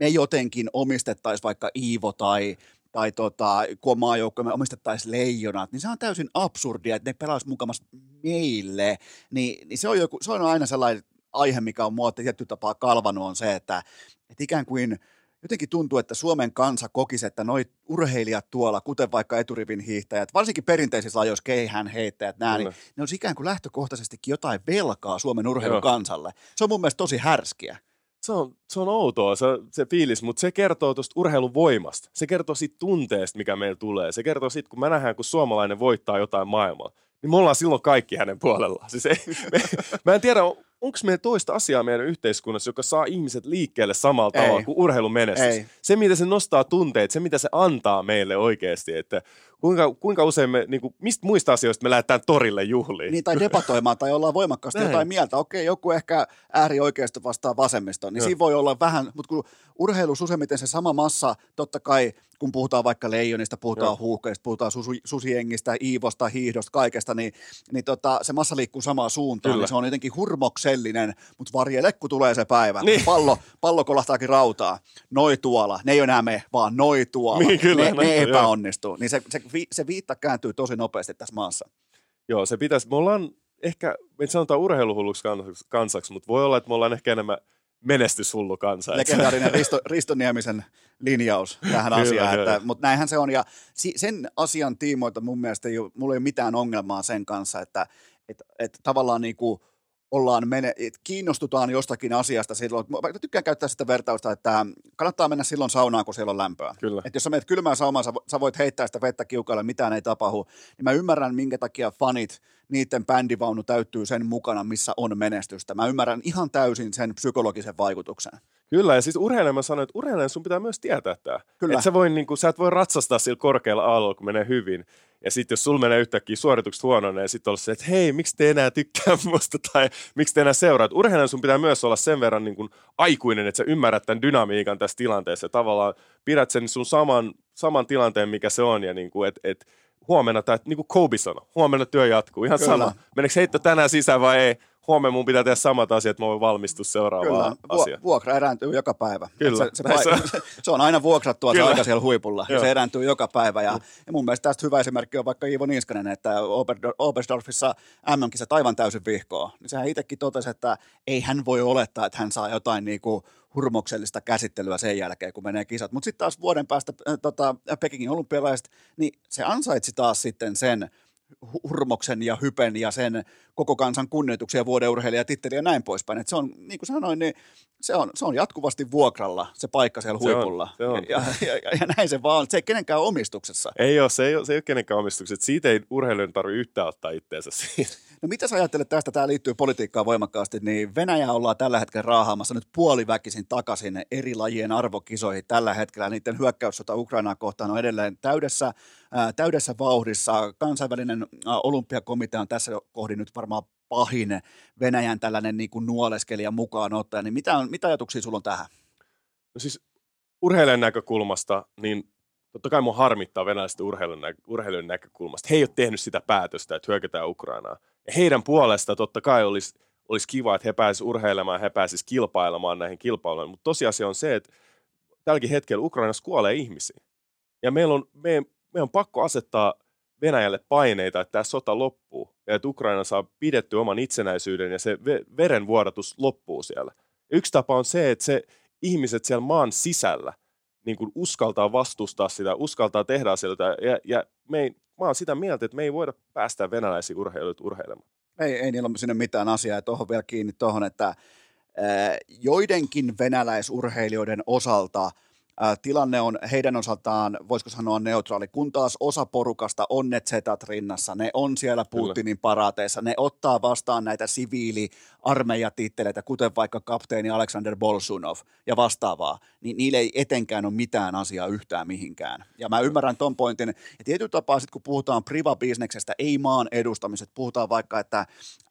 me 0.00 0.08
jotenkin 0.08 0.70
omistettaisiin 0.72 1.44
vaikka 1.44 1.70
Iivo 1.76 2.12
tai 2.12 2.56
tai 2.92 3.12
tota, 3.12 3.64
kun 3.80 3.92
on 3.92 3.98
maajoukkue, 3.98 4.44
me 4.44 4.52
omistettaisiin 4.52 5.12
leijonat, 5.12 5.72
niin 5.72 5.80
se 5.80 5.88
on 5.88 5.98
täysin 5.98 6.30
absurdia, 6.34 6.96
että 6.96 7.10
ne 7.10 7.14
pelaisi 7.14 7.48
mukamas 7.48 7.82
meille. 8.22 8.98
Ni, 9.30 9.58
niin 9.64 9.78
se, 9.78 9.88
on 9.88 9.98
joku, 9.98 10.18
se 10.20 10.32
on 10.32 10.42
aina 10.42 10.66
sellainen 10.66 11.02
aihe, 11.32 11.60
mikä 11.60 11.86
on 11.86 11.94
mua 11.94 12.12
tietty 12.12 12.46
tapaa 12.46 12.74
kalvanut, 12.74 13.24
on 13.24 13.36
se, 13.36 13.54
että, 13.54 13.82
että 14.30 14.44
ikään 14.44 14.66
kuin 14.66 14.98
jotenkin 15.42 15.68
tuntuu, 15.68 15.98
että 15.98 16.14
Suomen 16.14 16.52
kansa 16.52 16.88
kokisi, 16.88 17.26
että 17.26 17.44
noi 17.44 17.64
urheilijat 17.88 18.50
tuolla, 18.50 18.80
kuten 18.80 19.12
vaikka 19.12 19.38
eturivin 19.38 19.80
hiihtäjät, 19.80 20.34
varsinkin 20.34 20.64
perinteisissä 20.64 21.18
lajoissa 21.18 21.42
keihään 21.42 21.86
heittäjät, 21.86 22.38
nämä, 22.38 22.58
niin 22.58 22.68
ne 22.68 23.02
olisi 23.02 23.14
ikään 23.14 23.34
kuin 23.34 23.46
lähtökohtaisestikin 23.46 24.32
jotain 24.32 24.60
velkaa 24.66 25.18
Suomen 25.18 25.48
urheilukansalle. 25.48 26.32
Se 26.56 26.64
on 26.64 26.70
mun 26.70 26.80
mielestä 26.80 26.98
tosi 26.98 27.16
härskiä. 27.16 27.78
Se 28.22 28.32
on, 28.32 28.54
se 28.68 28.80
on 28.80 28.88
outoa 28.88 29.36
se, 29.36 29.46
se 29.70 29.86
fiilis, 29.86 30.22
mutta 30.22 30.40
se 30.40 30.52
kertoo 30.52 30.94
tuosta 30.94 31.12
urheilun 31.16 31.54
voimasta. 31.54 32.10
Se 32.12 32.26
kertoo 32.26 32.54
siitä 32.54 32.76
tunteesta, 32.78 33.38
mikä 33.38 33.56
meillä 33.56 33.76
tulee. 33.76 34.12
Se 34.12 34.22
kertoo 34.22 34.50
siitä, 34.50 34.68
kun 34.68 34.80
mä 34.80 34.88
nähdään, 34.88 35.16
kun 35.16 35.24
suomalainen 35.24 35.78
voittaa 35.78 36.18
jotain 36.18 36.48
maailmaa, 36.48 36.90
niin 37.22 37.30
me 37.30 37.36
ollaan 37.36 37.56
silloin 37.56 37.82
kaikki 37.82 38.16
hänen 38.16 38.38
puolellaan. 38.38 38.90
Siis 38.90 39.06
ei, 39.06 39.16
me, 39.52 39.60
mä 40.04 40.14
en 40.14 40.20
tiedä, 40.20 40.40
onko 40.82 40.98
meillä 41.04 41.18
toista 41.18 41.52
asiaa 41.52 41.82
meidän 41.82 42.06
yhteiskunnassa, 42.06 42.68
joka 42.68 42.82
saa 42.82 43.04
ihmiset 43.04 43.46
liikkeelle 43.46 43.94
samalla 43.94 44.30
Ei. 44.34 44.42
tavalla 44.42 44.64
kuin 44.64 44.78
urheilun 44.78 45.12
menestys. 45.12 45.54
Ei. 45.54 45.66
Se, 45.82 45.96
mitä 45.96 46.14
se 46.14 46.24
nostaa 46.24 46.64
tunteet, 46.64 47.10
se, 47.10 47.20
mitä 47.20 47.38
se 47.38 47.48
antaa 47.52 48.02
meille 48.02 48.36
oikeasti, 48.36 48.96
että 48.96 49.22
kuinka, 49.62 49.94
kuinka 50.00 50.24
usein 50.24 50.50
me, 50.50 50.64
niin 50.68 50.80
kuin, 50.80 50.94
mistä 50.98 51.26
muista 51.26 51.52
asioista 51.52 51.84
me 51.84 51.90
lähdetään 51.90 52.20
torille 52.26 52.62
juhliin. 52.62 53.12
Niin, 53.12 53.24
tai 53.24 53.38
debatoimaan 53.40 53.98
tai 53.98 54.12
ollaan 54.12 54.34
voimakkaasti 54.34 54.78
Näin. 54.78 54.90
jotain 54.90 55.08
mieltä. 55.08 55.36
Okei, 55.36 55.64
joku 55.64 55.90
ehkä 55.90 56.26
äärioikeisto 56.52 57.22
vastaa 57.22 57.56
vasemmista, 57.56 58.10
niin 58.10 58.18
Joo. 58.18 58.24
siinä 58.24 58.38
voi 58.38 58.54
olla 58.54 58.76
vähän, 58.80 59.10
mutta 59.14 59.28
kun 59.28 59.44
urheilussa 59.78 60.24
useimmiten 60.24 60.58
se 60.58 60.66
sama 60.66 60.92
massa, 60.92 61.34
totta 61.56 61.80
kai 61.80 62.12
kun 62.42 62.52
puhutaan 62.52 62.84
vaikka 62.84 63.10
leijonista, 63.10 63.56
puhutaan 63.56 63.86
Joo. 63.86 63.96
huuhkeista, 63.96 64.42
puhutaan 64.42 64.70
susu, 64.70 64.90
susiengistä, 65.04 65.76
iivosta, 65.82 66.28
hiihdosta, 66.28 66.70
kaikesta, 66.70 67.14
niin, 67.14 67.32
niin 67.72 67.84
tota, 67.84 68.18
se 68.22 68.32
massa 68.32 68.56
liikkuu 68.56 68.82
samaan 68.82 69.10
suuntaan, 69.10 69.52
Kyllä. 69.52 69.62
niin 69.62 69.68
se 69.68 69.74
on 69.74 69.84
jotenkin 69.84 70.16
hurmoksellinen, 70.16 71.14
mutta 71.38 71.58
varjele, 71.58 71.92
kun 71.92 72.10
tulee 72.10 72.34
se 72.34 72.44
päivä. 72.44 72.82
Niin. 72.82 73.04
Pallo, 73.04 73.38
pallo 73.60 73.84
kolahtaakin 73.84 74.28
rautaa. 74.28 74.78
Noi 75.10 75.36
tuolla, 75.36 75.80
ne 75.84 75.92
ei 75.92 76.00
ole 76.00 76.04
enää 76.04 76.22
me, 76.22 76.42
vaan 76.52 76.76
noi 76.76 77.06
tuolla. 77.06 77.46
Niin, 77.46 77.60
kyllä, 77.60 77.84
ne, 77.84 77.90
ne 77.90 78.16
joo. 78.16 78.28
epäonnistuu. 78.28 78.96
Niin 78.96 79.10
se, 79.10 79.22
se, 79.28 79.42
vi- 79.52 79.66
se 79.72 79.86
viitta 79.86 80.16
kääntyy 80.16 80.52
tosi 80.52 80.76
nopeasti 80.76 81.14
tässä 81.14 81.34
maassa. 81.34 81.68
Joo, 82.28 82.46
se 82.46 82.56
pitäisi, 82.56 82.88
me 82.88 82.96
ollaan 82.96 83.30
ehkä, 83.62 83.94
me 84.18 84.26
sanotaan 84.26 84.60
urheiluhulluksi 84.60 85.22
kansaksi, 85.68 86.12
mutta 86.12 86.28
voi 86.28 86.44
olla, 86.44 86.56
että 86.56 86.68
me 86.68 86.74
ollaan 86.74 86.92
ehkä 86.92 87.12
enemmän 87.12 87.38
menestyshullu 87.84 88.56
kansa. 88.56 88.96
legendaarinen 88.96 89.52
Risto, 89.52 89.80
Risto 89.86 90.14
Niemisen 90.14 90.64
linjaus 91.00 91.58
tähän 91.72 91.92
asiaan, 92.02 92.36
kyllä. 92.36 92.54
että, 92.54 92.66
mutta 92.66 92.86
näinhän 92.86 93.08
se 93.08 93.18
on, 93.18 93.30
ja 93.30 93.44
si, 93.74 93.92
sen 93.96 94.30
asian 94.36 94.78
tiimoilta 94.78 95.20
mun 95.20 95.40
mielestä 95.40 95.68
ei 95.68 95.78
ole, 95.78 95.90
mulla 95.94 96.14
ei 96.14 96.16
ole 96.16 96.22
mitään 96.22 96.54
ongelmaa 96.54 97.02
sen 97.02 97.26
kanssa, 97.26 97.60
että 97.60 97.86
et, 98.28 98.42
et 98.58 98.78
tavallaan 98.82 99.20
niin 99.20 99.36
kuin 99.36 99.60
ollaan 100.12 100.48
mene, 100.48 100.72
et 100.76 100.94
kiinnostutaan 101.04 101.70
jostakin 101.70 102.12
asiasta 102.12 102.54
silloin, 102.54 102.86
mä 102.88 103.18
tykkään 103.20 103.44
käyttää 103.44 103.68
sitä 103.68 103.86
vertausta, 103.86 104.32
että 104.32 104.66
kannattaa 104.96 105.28
mennä 105.28 105.44
silloin 105.44 105.70
saunaan, 105.70 106.04
kun 106.04 106.14
siellä 106.14 106.30
on 106.30 106.38
lämpöä. 106.38 106.74
Kyllä. 106.80 107.02
Et 107.04 107.14
jos 107.14 107.24
sä 107.24 107.30
menet 107.30 107.44
kylmään 107.44 107.76
saumaan, 107.76 108.04
sä, 108.04 108.10
vo- 108.10 108.24
sä 108.30 108.40
voit 108.40 108.58
heittää 108.58 108.86
sitä 108.86 109.00
vettä 109.00 109.24
kiukalle, 109.24 109.62
mitään 109.62 109.92
ei 109.92 110.02
tapahdu, 110.02 110.46
niin 110.76 110.84
mä 110.84 110.92
ymmärrän, 110.92 111.34
minkä 111.34 111.58
takia 111.58 111.90
fanit, 111.90 112.40
niiden 112.68 113.06
bändivaunu 113.06 113.62
täyttyy 113.62 114.06
sen 114.06 114.26
mukana, 114.26 114.64
missä 114.64 114.92
on 114.96 115.18
menestystä. 115.18 115.74
Mä 115.74 115.86
ymmärrän 115.86 116.20
ihan 116.24 116.50
täysin 116.50 116.92
sen 116.92 117.14
psykologisen 117.14 117.74
vaikutuksen. 117.78 118.32
Kyllä, 118.70 118.94
ja 118.94 119.02
siis 119.02 119.16
urheilijan 119.16 119.54
mä 119.54 119.62
sanoin, 119.62 119.82
että 119.82 119.98
urheilijan 119.98 120.30
sun 120.30 120.42
pitää 120.42 120.60
myös 120.60 120.80
tietää 120.80 121.16
tämä. 121.22 121.40
Kyllä. 121.58 121.74
Et 121.74 121.84
sä, 121.84 121.92
voi, 121.92 122.10
niin 122.10 122.26
kuin, 122.26 122.38
sä 122.38 122.48
et 122.48 122.58
voi 122.58 122.70
ratsastaa 122.70 123.18
sillä 123.18 123.36
korkealla 123.36 123.84
aallolla, 123.84 124.14
kun 124.14 124.26
menee 124.26 124.48
hyvin. 124.48 124.86
Ja 125.24 125.30
sitten 125.30 125.52
jos 125.52 125.64
sulla 125.64 125.78
menee 125.78 126.00
yhtäkkiä 126.00 126.36
suoritukset 126.36 126.82
huonona, 126.82 127.20
ja 127.20 127.28
sitten 127.28 127.50
olla 127.50 127.56
se, 127.56 127.72
että 127.72 127.84
hei, 127.84 128.12
miksi 128.12 128.36
te 128.36 128.50
enää 128.50 128.70
tykkää 128.70 129.18
musta, 129.32 129.58
tai 129.72 129.90
miksi 130.14 130.34
te 130.34 130.40
enää 130.40 130.52
seuraat. 130.52 130.92
Urheilijan 130.92 131.28
sun 131.28 131.40
pitää 131.40 131.58
myös 131.58 131.84
olla 131.84 131.96
sen 131.96 132.20
verran 132.20 132.44
niin 132.44 132.56
kuin, 132.56 132.68
aikuinen, 132.98 133.46
että 133.46 133.56
sä 133.56 133.64
ymmärrät 133.66 134.02
tämän 134.06 134.22
dynamiikan 134.22 134.78
tässä 134.78 134.96
tilanteessa, 134.96 135.44
ja 135.44 135.48
tavallaan 135.48 135.94
pidät 136.24 136.50
sen 136.50 136.68
sun 136.68 136.86
saman, 136.86 137.34
saman 137.54 137.86
tilanteen, 137.86 138.28
mikä 138.28 138.50
se 138.50 138.62
on, 138.62 138.84
ja 138.84 138.94
niin 138.94 139.10
kuin, 139.10 139.28
et, 139.28 139.40
et, 139.44 139.66
huomenna, 140.08 140.42
tai 140.42 140.58
niin 140.64 140.76
kuin 140.76 140.88
Kobe 140.88 141.18
sanoi, 141.18 141.46
huomenna 141.54 141.86
työ 141.86 142.06
jatkuu, 142.06 142.44
ihan 142.44 142.58
Kyllä. 142.58 142.72
sama. 142.72 142.92
Meneekö 143.16 143.32
heitto 143.36 143.58
tänään 143.58 143.88
sisään 143.88 144.20
vai 144.20 144.38
ei? 144.38 144.56
Huomenna 144.86 145.12
mun 145.12 145.24
pitää 145.24 145.44
tehdä 145.44 145.54
samat 145.54 145.92
asiat, 145.92 146.10
että 146.10 146.22
mä 146.22 146.26
voin 146.26 146.40
valmistua 146.40 146.84
seuraavaan 146.84 147.56
Kyllä, 147.56 147.82
asiaan. 147.82 148.02
vuokra 148.02 148.36
erääntyy 148.36 148.72
joka 148.74 148.94
päivä. 148.94 149.28
Kyllä. 149.38 149.64
Se, 149.64 149.70
se, 149.74 149.82
se 149.82 149.88
paik- 149.88 150.42
se, 150.64 150.70
on 150.70 150.80
aina 150.80 151.02
vuokrattua 151.02 151.52
se 151.54 151.62
aika 151.62 151.84
siellä 151.84 152.00
huipulla, 152.00 152.46
ja 152.48 152.54
Joo. 152.54 152.64
se 152.64 152.70
erääntyy 152.70 153.04
joka 153.04 153.28
päivä. 153.28 153.62
Ja, 153.62 153.78
ja 154.06 154.12
mun 154.12 154.24
mielestä 154.24 154.48
tästä 154.48 154.66
hyvä 154.66 154.80
esimerkki 154.80 155.18
on 155.18 155.24
vaikka 155.24 155.46
Iivo 155.46 155.66
Niskanen, 155.66 156.06
että 156.06 156.30
Ober- 156.40 156.94
Oberstdorfissa 156.98 157.74
MM-kisat 158.16 158.52
aivan 158.52 158.76
täysin 158.76 159.04
vihkoa. 159.06 159.50
Niin 159.60 159.68
sehän 159.68 159.88
itsekin 159.88 160.18
totesi, 160.18 160.50
että 160.50 160.78
ei 161.06 161.20
hän 161.20 161.44
voi 161.44 161.60
olettaa, 161.60 162.06
että 162.06 162.18
hän 162.18 162.32
saa 162.32 162.48
jotain 162.48 162.84
niinku 162.84 163.22
hurmoksellista 163.54 164.20
käsittelyä 164.20 164.78
sen 164.78 164.98
jälkeen, 164.98 165.32
kun 165.32 165.44
menee 165.44 165.64
kisat. 165.64 165.92
Mutta 165.92 166.04
sitten 166.04 166.18
taas 166.18 166.40
vuoden 166.40 166.66
päästä 166.66 166.92
äh, 167.08 167.18
tota, 167.22 167.54
Pekingin 167.80 168.10
olympialaiset, 168.10 168.70
niin 168.96 169.12
se 169.28 169.42
ansaitsi 169.44 169.92
taas 169.92 170.22
sitten 170.22 170.56
sen 170.56 170.90
hurmoksen 171.70 172.22
ja 172.22 172.38
hypen 172.42 172.76
ja 172.76 172.90
sen 172.90 173.24
koko 173.54 173.76
kansan 173.76 174.08
kunnioituksen 174.08 174.58
ja 174.58 174.66
vuoden 174.66 174.90
urheilijatitteli 174.90 175.54
ja 175.54 175.62
näin 175.62 175.82
poispäin. 175.82 176.18
Et 176.18 176.28
se 176.28 176.36
on, 176.36 176.50
niin 176.56 176.78
kuin 176.78 176.86
sanoin, 176.86 177.18
niin 177.18 177.34
se 177.80 177.94
on, 177.94 178.10
se 178.14 178.24
on 178.24 178.34
jatkuvasti 178.34 178.90
vuokralla 178.90 179.46
se 179.54 179.68
paikka 179.68 180.00
siellä 180.00 180.20
Se 180.20 180.28
on, 180.28 180.34
huipulla. 180.34 180.68
se 180.76 180.86
on. 180.86 181.02
Ja, 181.08 181.22
ja, 181.40 181.56
ja, 181.56 181.70
ja, 181.80 181.86
näin 181.96 182.08
se 182.08 182.22
vaan, 182.22 182.46
se 182.48 182.56
ei 182.56 182.62
kenenkään 182.62 183.00
omistuksessa. 183.00 183.72
Ei 183.78 184.00
ole, 184.00 184.10
se 184.10 184.26
ei 184.26 184.36
ole, 184.36 184.44
se 184.44 184.52
ei 184.52 184.56
ole 184.56 184.62
kenenkään 184.62 185.00
omistukset. 185.00 185.40
Siitä 185.40 185.68
ei 185.68 185.80
urheilijan 185.90 186.32
tarvitse 186.32 186.58
yhtään 186.58 186.88
ottaa 186.88 187.10
itteensä 187.10 187.50
siihen. 187.50 187.92
No 188.22 188.28
mitä 188.28 188.48
sä 188.48 188.56
ajattelet 188.56 188.88
tästä, 188.88 189.10
tämä 189.12 189.28
liittyy 189.28 189.54
politiikkaan 189.54 190.06
voimakkaasti, 190.06 190.58
niin 190.62 190.94
Venäjä 190.94 191.32
ollaan 191.32 191.56
tällä 191.56 191.78
hetkellä 191.78 192.02
raahaamassa 192.02 192.54
nyt 192.54 192.68
puoliväkisin 192.74 193.46
takaisin 193.48 194.02
eri 194.10 194.34
lajien 194.34 194.72
arvokisoihin 194.72 195.44
tällä 195.48 195.74
hetkellä. 195.74 196.10
Niiden 196.10 196.38
hyökkäyssota 196.38 196.94
Ukrainaa 196.94 197.34
kohtaan 197.34 197.70
on 197.70 197.78
edelleen 197.78 198.18
täydessä, 198.20 198.72
täydessä 199.36 199.74
vauhdissa. 199.78 200.52
Kansainvälinen 200.58 201.26
olympiakomitea 201.46 202.40
on 202.40 202.48
tässä 202.48 202.72
kohdin 202.92 203.18
nyt 203.18 203.30
varmaan 203.36 203.62
pahin 203.88 204.40
Venäjän 204.80 205.20
tällainen 205.20 205.56
niin 205.56 205.70
kuin 205.70 205.86
nuoleskelija 205.86 206.50
mukaan 206.50 206.92
ottaja. 206.92 207.22
Niin 207.22 207.34
mitä, 207.34 207.56
on, 207.56 207.70
mitä 207.70 207.86
ajatuksia 207.88 208.22
sulla 208.22 208.36
on 208.36 208.42
tähän? 208.42 208.66
No 209.54 209.58
siis 209.58 209.80
urheilijan 210.42 210.80
näkökulmasta, 210.80 211.66
niin 211.80 212.12
totta 212.52 212.70
kai 212.70 212.80
mun 212.80 212.96
harmittaa 212.96 213.46
venäläisten 213.46 213.86
urheilun, 213.86 214.20
nä- 214.20 214.34
urheilijan 214.46 214.86
näkökulmasta. 214.86 215.48
He 215.50 215.56
ei 215.56 215.62
ole 215.62 215.70
tehnyt 215.76 216.00
sitä 216.00 216.20
päätöstä, 216.20 216.76
että 216.76 216.92
hyökätään 216.92 217.28
Ukrainaa. 217.28 217.76
Ja 218.06 218.12
heidän 218.16 218.42
puolesta 218.42 218.96
totta 218.96 219.20
kai 219.20 219.44
olisi, 219.44 219.74
olisi 220.08 220.28
kiva, 220.28 220.54
että 220.54 220.68
he 220.68 220.72
pääsisivät 220.72 221.08
urheilemaan, 221.08 221.60
he 221.60 221.70
pääsisivät 221.70 222.08
kilpailemaan 222.08 222.78
näihin 222.78 222.98
kilpailuihin. 222.98 223.50
Mutta 223.50 223.64
tosiasia 223.64 224.08
on 224.08 224.14
se, 224.14 224.34
että 224.34 224.52
tälläkin 225.24 225.50
hetkellä 225.50 225.84
Ukrainassa 225.84 226.22
kuolee 226.22 226.54
ihmisiä. 226.54 226.96
Ja 227.62 227.70
meillä 227.70 227.94
on, 227.94 228.04
me, 228.12 228.42
me 228.74 228.82
on 228.82 228.90
pakko 228.90 229.22
asettaa 229.22 229.74
Venäjälle 230.20 230.60
paineita, 230.68 231.20
että 231.20 231.32
tämä 231.32 231.44
sota 231.44 231.78
loppuu 231.78 232.34
ja 232.46 232.54
että 232.54 232.68
Ukraina 232.68 233.04
saa 233.04 233.24
pidetty 233.38 233.76
oman 233.76 233.98
itsenäisyyden 233.98 234.72
ja 234.72 234.78
se 234.78 234.94
ve- 234.94 235.36
verenvuodatus 235.36 236.14
loppuu 236.18 236.62
siellä. 236.62 236.92
Yksi 237.32 237.52
tapa 237.52 237.76
on 237.76 237.84
se, 237.84 238.10
että 238.10 238.24
se 238.24 238.42
ihmiset 238.82 239.24
siellä 239.24 239.40
maan 239.40 239.72
sisällä 239.72 240.32
niin 240.86 240.96
kuin 240.96 241.12
uskaltaa 241.14 241.72
vastustaa 241.72 242.28
sitä, 242.28 242.54
uskaltaa 242.54 243.04
tehdä 243.04 243.30
asioita 243.30 243.64
ja, 243.64 243.98
ja 244.04 244.24
me 244.48 244.60
ei, 244.60 244.70
mä 244.70 245.06
oon 245.06 245.14
sitä 245.14 245.34
mieltä, 245.34 245.64
että 245.64 245.76
me 245.76 245.82
ei 245.82 245.92
voida 245.92 246.12
päästä 246.32 246.70
venäläisiä 246.70 247.16
urheilijoita 247.16 247.64
urheilemaan. 247.64 248.08
Ei, 248.40 248.54
ei 248.54 248.72
niillä 248.72 248.86
ole 248.86 248.98
sinne 248.98 249.14
mitään 249.14 249.48
asiaa. 249.48 249.76
Ja 249.76 249.82
tuohon 249.82 250.08
vielä 250.08 250.22
kiinni 250.22 250.52
tuohon, 250.52 250.84
että 250.84 251.14
ää, 251.76 252.18
joidenkin 252.28 253.18
venäläisurheilijoiden 253.18 254.42
osalta 254.46 255.10
tilanne 255.82 256.20
on 256.20 256.38
heidän 256.50 256.76
osaltaan, 256.76 257.38
voisiko 257.48 257.70
sanoa 257.70 257.98
neutraali, 257.98 258.48
kun 258.48 258.72
taas 258.72 258.96
osa 259.00 259.26
porukasta 259.26 259.86
on 259.88 260.10
ne 260.10 260.20
zetat 260.20 260.62
rinnassa, 260.62 261.14
ne 261.14 261.30
on 261.34 261.56
siellä 261.56 261.84
Putinin 261.90 262.38
paraateissa, 262.38 263.02
ne 263.02 263.14
ottaa 263.16 263.62
vastaan 263.62 264.04
näitä 264.04 264.26
siviili-armeijatitteleitä, 264.26 266.22
kuten 266.22 266.50
vaikka 266.56 266.80
kapteeni 266.80 267.30
Alexander 267.30 267.76
Bolsunov 267.76 268.36
ja 268.66 268.76
vastaavaa, 268.76 269.38
niin 269.60 269.76
niille 269.76 269.98
ei 269.98 270.12
etenkään 270.14 270.64
ole 270.64 270.72
mitään 270.72 271.14
asiaa 271.14 271.46
yhtään 271.46 271.86
mihinkään. 271.86 272.44
Ja 272.58 272.68
mä 272.68 272.80
ymmärrän 272.80 273.16
ton 273.16 273.36
pointin, 273.36 273.68
ja 273.68 274.04
tietyllä 274.04 274.28
tapaa 274.28 274.60
sitten 274.60 274.72
kun 274.72 274.82
puhutaan 274.82 275.24
priva-bisneksestä, 275.24 276.12
ei 276.18 276.38
maan 276.38 276.68
edustamiset, 276.72 277.30
puhutaan 277.34 277.68
vaikka, 277.68 278.00
että 278.00 278.26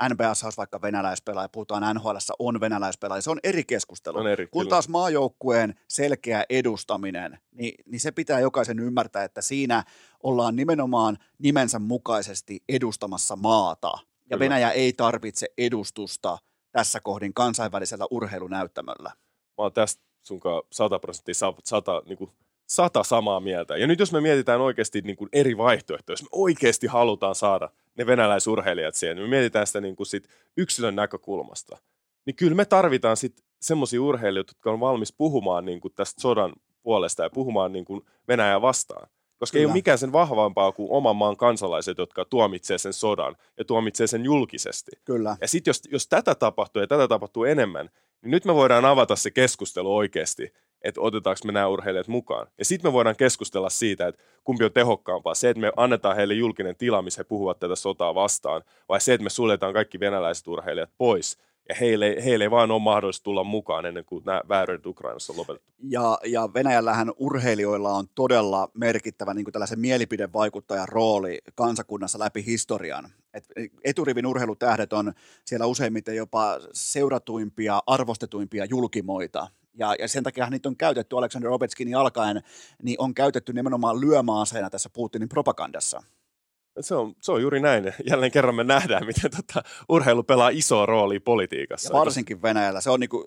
NBS 0.09 0.43
olisi 0.43 0.57
vaikka 0.57 0.81
venäläispelaaja, 0.81 1.49
puhutaan 1.49 1.95
NHL 1.95 2.17
on 2.39 2.59
venäläispelaaja, 2.59 3.21
se 3.21 3.31
on 3.31 3.39
eri 3.43 3.63
keskustelu. 3.63 4.17
On 4.17 4.27
eri, 4.27 4.47
kun 4.47 4.67
taas 4.67 4.89
maajoukkueen 4.89 5.75
selkeä 5.87 6.45
edustaminen, 6.71 7.39
niin, 7.51 7.73
niin 7.85 7.99
se 7.99 8.11
pitää 8.11 8.39
jokaisen 8.39 8.79
ymmärtää, 8.79 9.23
että 9.23 9.41
siinä 9.41 9.83
ollaan 10.23 10.55
nimenomaan 10.55 11.17
nimensä 11.37 11.79
mukaisesti 11.79 12.63
edustamassa 12.69 13.35
maata. 13.35 13.87
Ja 13.87 14.03
Kyllä. 14.23 14.39
Venäjä 14.39 14.71
ei 14.71 14.93
tarvitse 14.93 15.47
edustusta 15.57 16.37
tässä 16.71 16.99
kohdin 16.99 17.33
kansainvälisellä 17.33 18.05
urheilunäyttämöllä. 18.11 19.09
Mä 19.57 19.63
oon 19.63 19.73
tästä 19.73 20.03
sunkaan 20.21 20.61
100 20.71 20.99
prosenttia 20.99 21.33
sa- 21.33 21.53
sata, 21.63 22.01
niin 22.05 22.17
kuin, 22.17 22.31
sata 22.67 23.03
samaa 23.03 23.39
mieltä. 23.39 23.77
Ja 23.77 23.87
nyt 23.87 23.99
jos 23.99 24.11
me 24.11 24.21
mietitään 24.21 24.61
oikeasti 24.61 25.01
niin 25.01 25.17
kuin 25.17 25.29
eri 25.33 25.57
vaihtoehtoja, 25.57 26.13
jos 26.13 26.23
me 26.23 26.29
oikeasti 26.31 26.87
halutaan 26.87 27.35
saada 27.35 27.69
ne 27.97 28.05
venäläisurheilijat 28.05 28.95
siihen, 28.95 29.17
niin 29.17 29.25
me 29.25 29.29
mietitään 29.29 29.67
sitä 29.67 29.81
niin 29.81 29.95
kuin 29.95 30.07
sit 30.07 30.27
yksilön 30.57 30.95
näkökulmasta, 30.95 31.77
niin 32.25 32.35
kyllä 32.35 32.55
me 32.55 32.65
tarvitaan 32.65 33.17
sitten 33.17 33.45
semmoisia 33.61 34.01
urheilijoita, 34.01 34.51
jotka 34.51 34.71
on 34.71 34.79
valmis 34.79 35.13
puhumaan 35.13 35.65
niin 35.65 35.81
kuin 35.81 35.93
tästä 35.95 36.21
sodan 36.21 36.53
puolesta 36.83 37.23
ja 37.23 37.29
puhumaan 37.29 37.71
niin 37.71 37.85
kuin 37.85 38.01
Venäjää 38.27 38.61
vastaan. 38.61 39.07
Koska 39.39 39.57
ei 39.57 39.61
Kyllä. 39.61 39.71
ole 39.71 39.77
mikään 39.77 39.97
sen 39.97 40.11
vahvampaa 40.11 40.71
kuin 40.71 40.91
oman 40.91 41.15
maan 41.15 41.37
kansalaiset, 41.37 41.97
jotka 41.97 42.25
tuomitsee 42.25 42.77
sen 42.77 42.93
sodan 42.93 43.35
ja 43.57 43.65
tuomitsee 43.65 44.07
sen 44.07 44.25
julkisesti. 44.25 44.91
Kyllä. 45.05 45.37
Ja 45.41 45.47
sitten 45.47 45.69
jos, 45.69 45.81
jos 45.91 46.07
tätä 46.07 46.35
tapahtuu 46.35 46.81
ja 46.81 46.87
tätä 46.87 47.07
tapahtuu 47.07 47.43
enemmän, 47.43 47.89
niin 48.21 48.31
nyt 48.31 48.45
me 48.45 48.55
voidaan 48.55 48.85
avata 48.85 49.15
se 49.15 49.31
keskustelu 49.31 49.95
oikeasti, 49.95 50.53
että 50.81 51.01
otetaanko 51.01 51.39
me 51.45 51.51
nämä 51.51 51.67
urheilijat 51.67 52.07
mukaan. 52.07 52.47
Ja 52.57 52.65
sitten 52.65 52.89
me 52.89 52.93
voidaan 52.93 53.15
keskustella 53.15 53.69
siitä, 53.69 54.07
että 54.07 54.23
kumpi 54.43 54.65
on 54.65 54.71
tehokkaampaa. 54.71 55.35
Se, 55.35 55.49
että 55.49 55.61
me 55.61 55.71
annetaan 55.77 56.15
heille 56.15 56.33
julkinen 56.33 56.75
tila, 56.75 57.01
missä 57.01 57.19
he 57.19 57.23
puhuvat 57.23 57.59
tätä 57.59 57.75
sotaa 57.75 58.15
vastaan, 58.15 58.61
vai 58.89 59.01
se, 59.01 59.13
että 59.13 59.23
me 59.23 59.29
suljetaan 59.29 59.73
kaikki 59.73 59.99
venäläiset 59.99 60.47
urheilijat 60.47 60.89
pois. 60.97 61.37
Ja 61.69 61.75
heille, 61.79 62.15
heille 62.23 62.43
ei 62.43 62.51
vaan 62.51 62.71
ole 62.71 62.81
mahdollista 62.81 63.23
tulla 63.23 63.43
mukaan 63.43 63.85
ennen 63.85 64.05
kuin 64.05 64.23
nämä 64.25 64.41
vääryydet 64.49 64.85
Ukrainassa 64.85 65.33
on 65.33 65.37
lopetettu. 65.37 65.71
Ja, 65.79 66.17
ja 66.25 66.49
Venäjällähän 66.53 67.11
urheilijoilla 67.17 67.93
on 67.93 68.07
todella 68.15 68.69
merkittävä 68.73 69.33
niin 69.33 69.45
kuin 69.45 69.53
tällaisen 69.53 69.79
mielipidevaikuttajan 69.79 70.87
rooli 70.89 71.39
kansakunnassa 71.55 72.19
läpi 72.19 72.45
historian. 72.45 73.09
Et 73.33 73.45
eturivin 73.83 74.25
urheilutähdet 74.25 74.93
on 74.93 75.13
siellä 75.45 75.65
useimmiten 75.65 76.15
jopa 76.15 76.59
seuratuimpia, 76.73 77.79
arvostetuimpia 77.87 78.65
julkimoita. 78.65 79.47
Ja, 79.73 79.95
ja 79.99 80.07
sen 80.07 80.23
takia 80.23 80.49
niitä 80.49 80.69
on 80.69 80.77
käytetty 80.77 81.17
Alexander 81.17 81.49
Ovechkinin 81.49 81.97
alkaen, 81.97 82.41
niin 82.83 82.95
on 83.01 83.13
käytetty 83.13 83.53
nimenomaan 83.53 84.01
lyömäaseena 84.01 84.69
tässä 84.69 84.89
Putinin 84.93 85.29
propagandassa. 85.29 86.03
Se 86.79 86.95
on, 86.95 87.13
se 87.21 87.31
on 87.31 87.41
juuri 87.41 87.59
näin. 87.59 87.93
Jälleen 88.09 88.31
kerran 88.31 88.55
me 88.55 88.63
nähdään, 88.63 89.05
miten 89.05 89.31
tota, 89.31 89.63
urheilu 89.89 90.23
pelaa 90.23 90.49
isoa 90.49 90.85
roolia 90.85 91.21
politiikassa. 91.21 91.93
Ja 91.93 91.99
varsinkin 91.99 92.41
Venäjällä. 92.41 92.81
Se 92.81 92.89
on 92.89 92.99
niin 92.99 93.09
kuin 93.09 93.25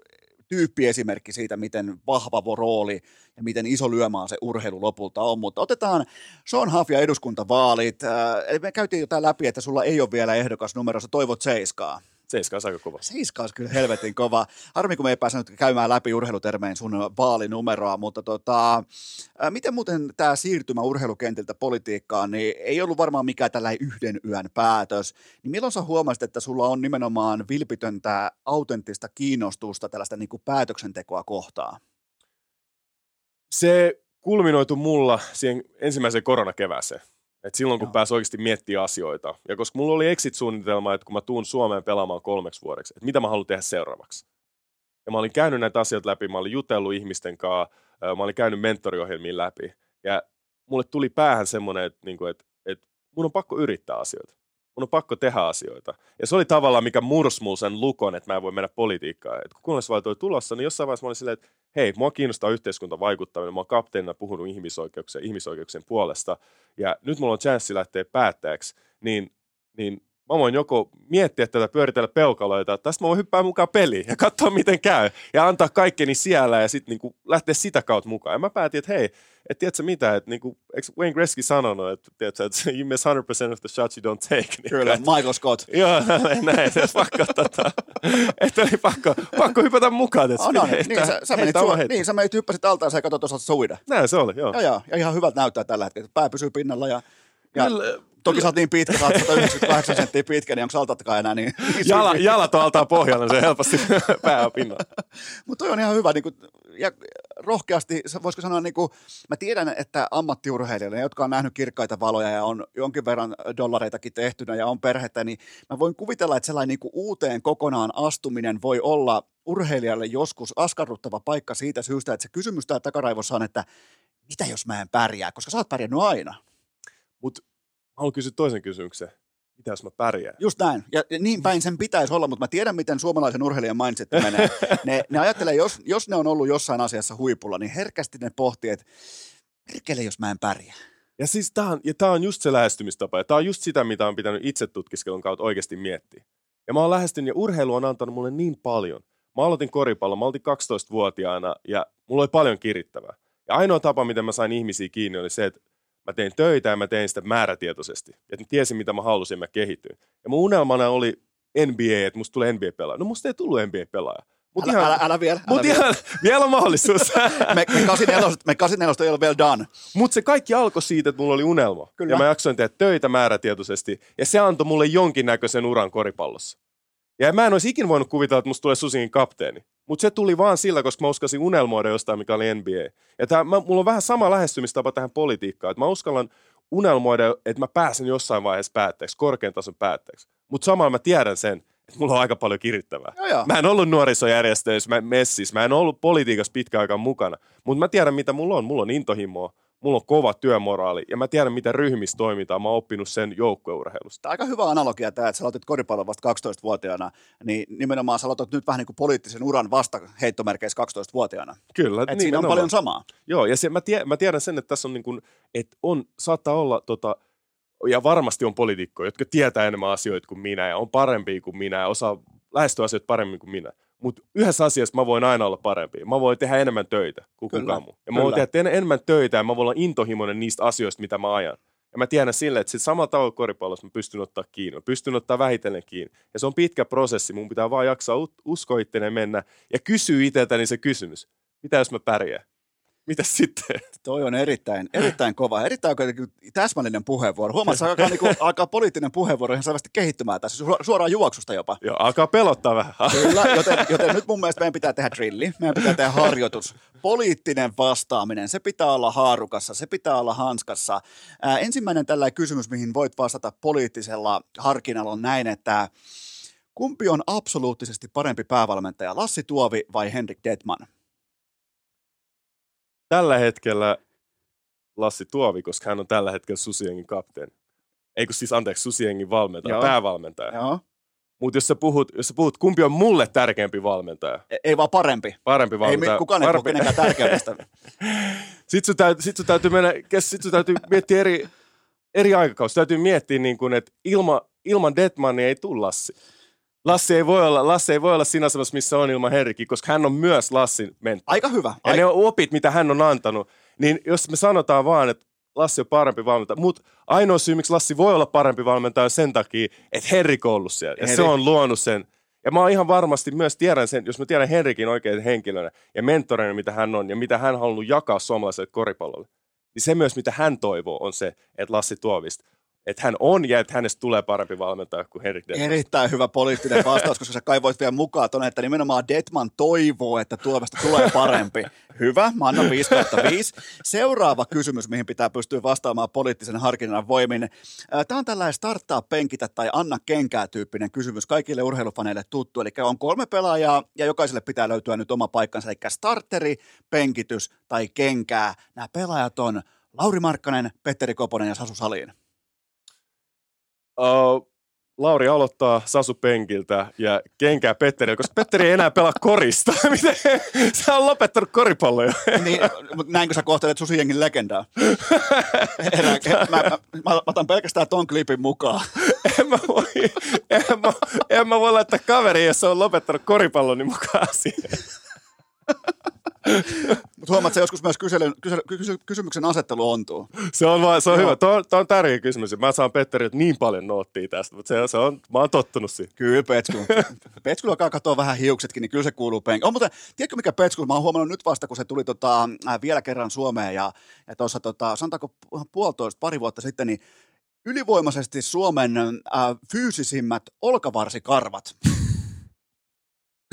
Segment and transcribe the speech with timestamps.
[0.49, 3.01] tyyppiesimerkki siitä, miten vahva rooli
[3.37, 5.39] ja miten iso lyömaa se urheilu lopulta on.
[5.39, 6.07] Mutta otetaan
[6.47, 8.05] Sean Huff ja eduskuntavaalit.
[8.05, 8.11] Äh,
[8.49, 12.01] Eli me käytiin jo tää läpi, että sulla ei ole vielä ehdokas numerossa, toivot seiskaa.
[12.29, 12.99] Seiska on aika kova.
[13.01, 14.47] Seiska olisi kyllä helvetin kova.
[14.75, 18.85] Harmi, kun me ei päässyt käymään läpi urheilutermein sun vaalinumeroa, mutta tota,
[19.51, 25.15] miten muuten tämä siirtymä urheilukentiltä politiikkaan, niin ei ollut varmaan mikään tällainen yhden yön päätös.
[25.43, 31.25] Niin milloin sä huomasit, että sulla on nimenomaan vilpitöntä, autenttista kiinnostusta tällaista niin kuin päätöksentekoa
[31.25, 31.81] kohtaan?
[33.55, 37.01] Se kulminoitu mulla siihen ensimmäiseen koronakevääseen.
[37.45, 37.93] Et silloin, kun Joo.
[37.93, 39.35] pääsi oikeasti miettimään asioita.
[39.49, 43.21] Ja koska mulla oli exit-suunnitelma, että kun mä tuun Suomeen pelaamaan kolmeksi vuodeksi, että mitä
[43.21, 44.27] mä haluan tehdä seuraavaksi.
[45.07, 47.75] Ja mä olin käynyt näitä asioita läpi, mä olin jutellut ihmisten kanssa,
[48.17, 49.75] mä olin käynyt mentoriohjelmiin läpi.
[50.05, 50.23] Ja
[50.67, 54.35] mulle tuli päähän semmoinen, että, niin kuin, että, että mun on pakko yrittää asioita.
[54.77, 55.95] Mun on pakko tehdä asioita.
[56.21, 59.41] Ja se oli tavallaan, mikä murs mulla sen lukon, että mä en voi mennä politiikkaan.
[59.45, 62.51] Et kun kunnallisvaalit oli tulossa, niin jossain vaiheessa mä olin silleen, että hei, mua kiinnostaa
[62.51, 63.55] yhteiskunta vaikuttaminen.
[63.55, 66.37] Mä oon kapteenina puhunut ihmisoikeuksien, ihmisoikeuksien puolesta.
[66.77, 69.33] Ja nyt mulla on chanssi lähteä päättäjäksi, niin,
[69.77, 70.03] niin
[70.33, 74.17] mä voin joko miettiä tätä, pyöritellä peukaloita, että tästä mä voin hyppää mukaan peliin ja
[74.17, 75.11] katsoa miten käy.
[75.35, 78.35] Ja antaa kaikkeni siellä ja sitten niinku lähteä sitä kautta mukaan.
[78.35, 79.09] Ja mä päätin, että hei,
[79.51, 83.53] et tiedätkö mitä, että niinku, eikö Wayne Gretzky sanonut, että, tiedätkö, että you miss 100%
[83.53, 84.63] of the shots you don't take.
[84.63, 85.65] Niin Kyllä, Michael Scott.
[85.73, 86.01] Joo,
[86.43, 87.71] näin, että pakko, tota,
[88.41, 90.31] että oli pakko, pakko hypätä mukaan.
[90.33, 93.03] Että Oh, no, heittää- niin, sä, sä, menit, sua, niin, sä menit hyppäsit altaansa ja
[93.03, 93.77] katsot osat suida.
[93.89, 94.53] Näin se oli, joo.
[94.53, 96.09] Joo, joo, ja ihan hyvältä näyttää tällä hetkellä.
[96.15, 97.03] Pää pysyy pinnalla ja,
[97.55, 97.85] ja Kyllä,
[98.25, 101.53] toki sä oot niin pitkä, sä oot 198 senttiä pitkä, niin onko altattakaan enää niin?
[101.75, 103.81] niin Jala, jalat on altaan pohjalla, se helposti
[104.23, 104.85] pää on pinnalla.
[105.47, 106.37] Mutta toi on ihan hyvä, niin kuin,
[106.79, 106.93] ja
[107.37, 108.89] rohkeasti, voisiko sanoa, niin kuin,
[109.31, 114.55] mä tiedän, että ammattiurheilijoille, jotka on nähnyt kirkkaita valoja ja on jonkin verran dollareitakin tehtynä
[114.55, 115.39] ja on perhettä, niin
[115.71, 121.21] mä voin kuvitella, että sellainen niin kuin uuteen kokonaan astuminen voi olla urheilijalle joskus askarruttava
[121.21, 123.65] paikka siitä syystä, että se kysymys täällä takaraivossa on, että
[124.29, 126.35] mitä jos mä en pärjää, koska sä oot pärjännyt aina.
[127.23, 127.43] Mutta
[127.97, 129.09] haluan kysyä toisen kysymyksen.
[129.57, 130.37] Mitä jos mä pärjään?
[130.41, 130.85] Just näin.
[130.93, 134.51] Ja niin päin sen pitäisi olla, mutta mä tiedän, miten suomalaisen urheilijan mindset menee.
[134.85, 138.71] Ne, ne ajattelee, jos, jos ne on ollut jossain asiassa huipulla, niin herkästi ne pohtii,
[138.71, 138.85] että
[139.73, 140.75] perkele, jos mä en pärjää.
[141.19, 143.19] Ja siis tää on, ja tää on just se lähestymistapa.
[143.19, 146.25] Ja tää on just sitä, mitä on pitänyt itse tutkiskelun kautta oikeasti miettiä.
[146.67, 149.01] Ja mä oon lähestynyt, ja urheilu on antanut mulle niin paljon.
[149.37, 153.17] Mä aloitin koripallon, mä olin 12-vuotiaana, ja mulla oli paljon kirittävää.
[153.49, 155.61] Ja ainoa tapa, miten mä sain ihmisiä kiinni, oli se, että
[156.07, 158.13] mä tein töitä ja mä tein sitä määrätietoisesti.
[158.31, 159.99] Ja mä tiesin, mitä mä halusin, mä kehityin.
[160.25, 161.13] Ja mun unelmana oli
[161.67, 162.99] NBA, että musta tulee NBA-pelaaja.
[162.99, 164.25] No musta ei tullut NBA-pelaaja.
[164.55, 165.41] Mut Älä, ihan, älä, älä vielä.
[165.41, 165.79] Älä mut vielä.
[165.79, 167.13] ihan, vielä on mahdollisuus.
[167.55, 169.65] Me, me 84 me 84 ei ole vielä done.
[169.95, 171.87] Mutta se kaikki alkoi siitä, että mulla oli unelma.
[171.97, 172.13] Kyllä.
[172.13, 174.01] Ja mä jaksoin tehdä töitä määrätietoisesti.
[174.19, 176.59] Ja se antoi mulle jonkinnäköisen uran koripallossa.
[177.19, 179.65] Ja mä en olisi ikinä voinut kuvitella, että musta tulee Susingin kapteeni.
[179.87, 182.91] Mutta se tuli vaan sillä, koska mä uskasin unelmoida jostain, mikä oli NBA.
[183.19, 186.29] Ja tää, mä, mulla on vähän sama lähestymistapa tähän politiikkaan, että mä uskallan
[186.71, 190.29] unelmoida, että mä pääsen jossain vaiheessa päätteeksi, korkean tason päätteeksi.
[190.49, 191.59] Mutta samalla mä tiedän sen,
[191.89, 193.13] että mulla on aika paljon kirittävää.
[193.17, 193.45] Joo, joo.
[193.47, 197.89] Mä en ollut nuorisojärjestöissä, mä messissä, mä en ollut politiikassa pitkä aikaa mukana, mutta mä
[197.89, 198.65] tiedän mitä mulla on.
[198.65, 199.53] Mulla on intohimoa,
[199.85, 202.63] mulla on kova työmoraali ja mä tiedän miten ryhmissä toimitaan.
[202.63, 204.23] Mä oon oppinut sen joukkueurheilusta.
[204.23, 207.11] Tämä on aika hyvä analogia tämä, että sä aloitit koripallon vasta 12-vuotiaana,
[207.45, 211.57] niin nimenomaan sä aloitat nyt vähän niin kuin poliittisen uran vasta heittomerkeissä 12-vuotiaana.
[211.75, 213.05] Kyllä, Et siinä on paljon samaa.
[213.27, 215.23] Joo, ja se, mä, tie, mä tiedän sen, että tässä on niin kuin,
[215.55, 217.17] että on, saattaa olla tota,
[217.89, 221.77] ja varmasti on poliitikkoja, jotka tietää enemmän asioita kuin minä ja on parempia kuin minä
[221.77, 222.17] ja osaa
[222.55, 223.73] lähestyä asioita paremmin kuin minä.
[224.05, 226.05] Mutta yhdessä asiassa mä voin aina olla parempi.
[226.05, 227.99] Mä voin tehdä enemmän töitä kuin Kyllä, kukaan muu.
[228.07, 228.23] Ja mä kyllä.
[228.23, 231.57] voin tehdä en- enemmän töitä ja mä voin olla intohimoinen niistä asioista, mitä mä ajan.
[231.93, 234.77] Ja mä tiedän sille, että sit samalla tavalla koripallossa mä pystyn ottaa kiinni.
[234.77, 236.13] Mä pystyn ottaa vähitellen kiinni.
[236.35, 237.33] Ja se on pitkä prosessi.
[237.33, 241.29] Mun pitää vaan jaksaa uskoa itteneen mennä ja kysyä itseltäni se kysymys.
[241.63, 242.45] Mitä jos mä pärjään?
[243.07, 243.81] Mitäs sitten?
[244.03, 247.55] Toi on erittäin, erittäin kova, erittäin oikein täsmällinen puheenvuoro.
[247.55, 251.77] Huomaat, että alkaa, niinku, alkaa poliittinen puheenvuoro ihan selvästi kehittymään tässä, su- suoraan juoksusta jopa.
[251.83, 252.95] Joo, alkaa pelottaa vähän.
[253.11, 256.75] Kyllä, joten, joten nyt mun mielestä meidän pitää tehdä drilli, meidän pitää tehdä harjoitus.
[257.03, 261.01] Poliittinen vastaaminen, se pitää olla haarukassa, se pitää olla hanskassa.
[261.43, 265.89] Ää, ensimmäinen tällainen kysymys, mihin voit vastata poliittisella harkinnalla on näin, että
[266.75, 270.87] kumpi on absoluuttisesti parempi päävalmentaja, Lassi Tuovi vai Henrik Detman?
[273.09, 273.97] Tällä hetkellä
[274.97, 277.53] Lassi Tuovi, koska hän on tällä hetkellä Susiengin kapteeni.
[278.17, 279.83] Ei kun siis, anteeksi, Susiengin valmentaja, Joo.
[279.83, 280.55] päävalmentaja.
[280.55, 280.79] Joo.
[281.41, 284.91] Mutta jos, sä puhut, jos sä puhut, kumpi on mulle tärkeämpi valmentaja, E- Ei vaan
[284.91, 285.35] parempi.
[285.45, 286.13] parempi Ei valmentaja.
[286.13, 287.57] mi- kukaan ei puhu parempi- kenenkään tärkeydestä.
[288.69, 291.49] Sitten sun, täytyy, sit sun täytyy mennä, kes- sit sun täytyy miettiä eri,
[292.15, 292.75] eri aikakausi.
[292.75, 296.13] Täytyy miettiä, niin kuin, että ilma, ilman Detmania ei tule Lassi.
[296.85, 299.93] Lassi ei, voi olla, Lassi ei voi olla siinä asemassa, missä on ilman Henrikin, koska
[299.93, 301.25] hän on myös Lassin mentori.
[301.27, 301.69] Aika hyvä.
[301.69, 303.49] Ja Ai- ne opit, mitä hän on antanut,
[303.79, 307.97] niin jos me sanotaan vaan, että Lassi on parempi valmentaja, mutta ainoa syy, miksi Lassi
[307.97, 310.97] voi olla parempi valmentaja on sen takia, että Henrik on ollut siellä.
[311.01, 311.33] Ja se Henrik.
[311.33, 312.07] on luonut sen.
[312.45, 316.03] Ja mä oon ihan varmasti myös tiedän sen, jos mä tiedän Henrikin oikein henkilönä ja
[316.03, 319.29] mentorina, mitä hän on ja mitä hän on halunnut jakaa suomalaiselle koripallolle,
[319.75, 322.45] niin se myös, mitä hän toivoo, on se, että Lassi Tuovista,
[322.87, 325.65] että hän on ja että hänestä tulee parempi valmentaja kuin Henrik Detman.
[325.65, 330.37] Erittäin hyvä poliittinen vastaus, koska sä kaivoit vielä mukaan tuonne, että nimenomaan Detman toivoo, että
[330.37, 331.63] Tuovesta tulee parempi.
[332.01, 333.55] Hyvä, mä annan 5 kautta 5.
[333.85, 337.49] Seuraava kysymys, mihin pitää pystyä vastaamaan poliittisen harkinnan voimin.
[338.09, 342.61] Tämä on tällainen starttaa penkitä tai anna kenkää tyyppinen kysymys kaikille urheilufaneille tuttu.
[342.61, 346.57] Eli on kolme pelaajaa ja jokaiselle pitää löytyä nyt oma paikkansa, eli starteri,
[346.91, 348.55] penkitys tai kenkää.
[348.75, 349.63] Nämä pelaajat on
[349.99, 352.13] Lauri Markkanen, Petteri Koponen ja Sasu Salin.
[354.01, 354.55] Uh,
[354.99, 359.73] Lauri aloittaa Sasu penkiltä ja kenkää Petterille, koska Petteri ei enää pelaa korista.
[359.91, 360.17] Miten?
[360.73, 362.13] Se on lopettanut koripalloja.
[362.45, 362.61] Niin,
[362.95, 364.65] mutta näinkö sä kohtelet Susijengin legendaa?
[365.93, 366.19] Erä,
[366.51, 368.81] mä, mä, mä, otan pelkästään ton klipin mukaan.
[369.39, 369.85] en, mä voi,
[370.51, 370.93] en, mä,
[371.31, 374.71] en mä voi laittaa kaveri, jos on lopettanut koripallon, niin mukaan siihen.
[377.19, 380.29] Mutta huomaat, että joskus myös kysely, kysely, kysy, kysymyksen asettelu ontuu.
[380.53, 381.27] Se on, vaan, se on Joo.
[381.27, 381.37] hyvä.
[381.37, 382.59] Tuo on, tärkeä kysymys.
[382.59, 386.13] Mä saan Petteriltä niin paljon noottia tästä, mutta se, se on, mä oon tottunut siihen.
[386.17, 386.79] Kyllä, Petsku.
[387.43, 389.67] Petsku alkaa katsoa vähän hiuksetkin, niin kyllä se kuuluu penki.
[389.67, 392.81] On muuten, tiedätkö mikä Petsku, mä oon huomannut nyt vasta, kun se tuli tota, äh,
[392.83, 393.93] vielä kerran Suomeen ja,
[394.27, 397.01] ja tuossa, tota, sanotaanko pu- puolitoista, pari vuotta sitten, niin
[397.67, 401.77] ylivoimaisesti Suomen äh, fyysisimmät olkavarsikarvat.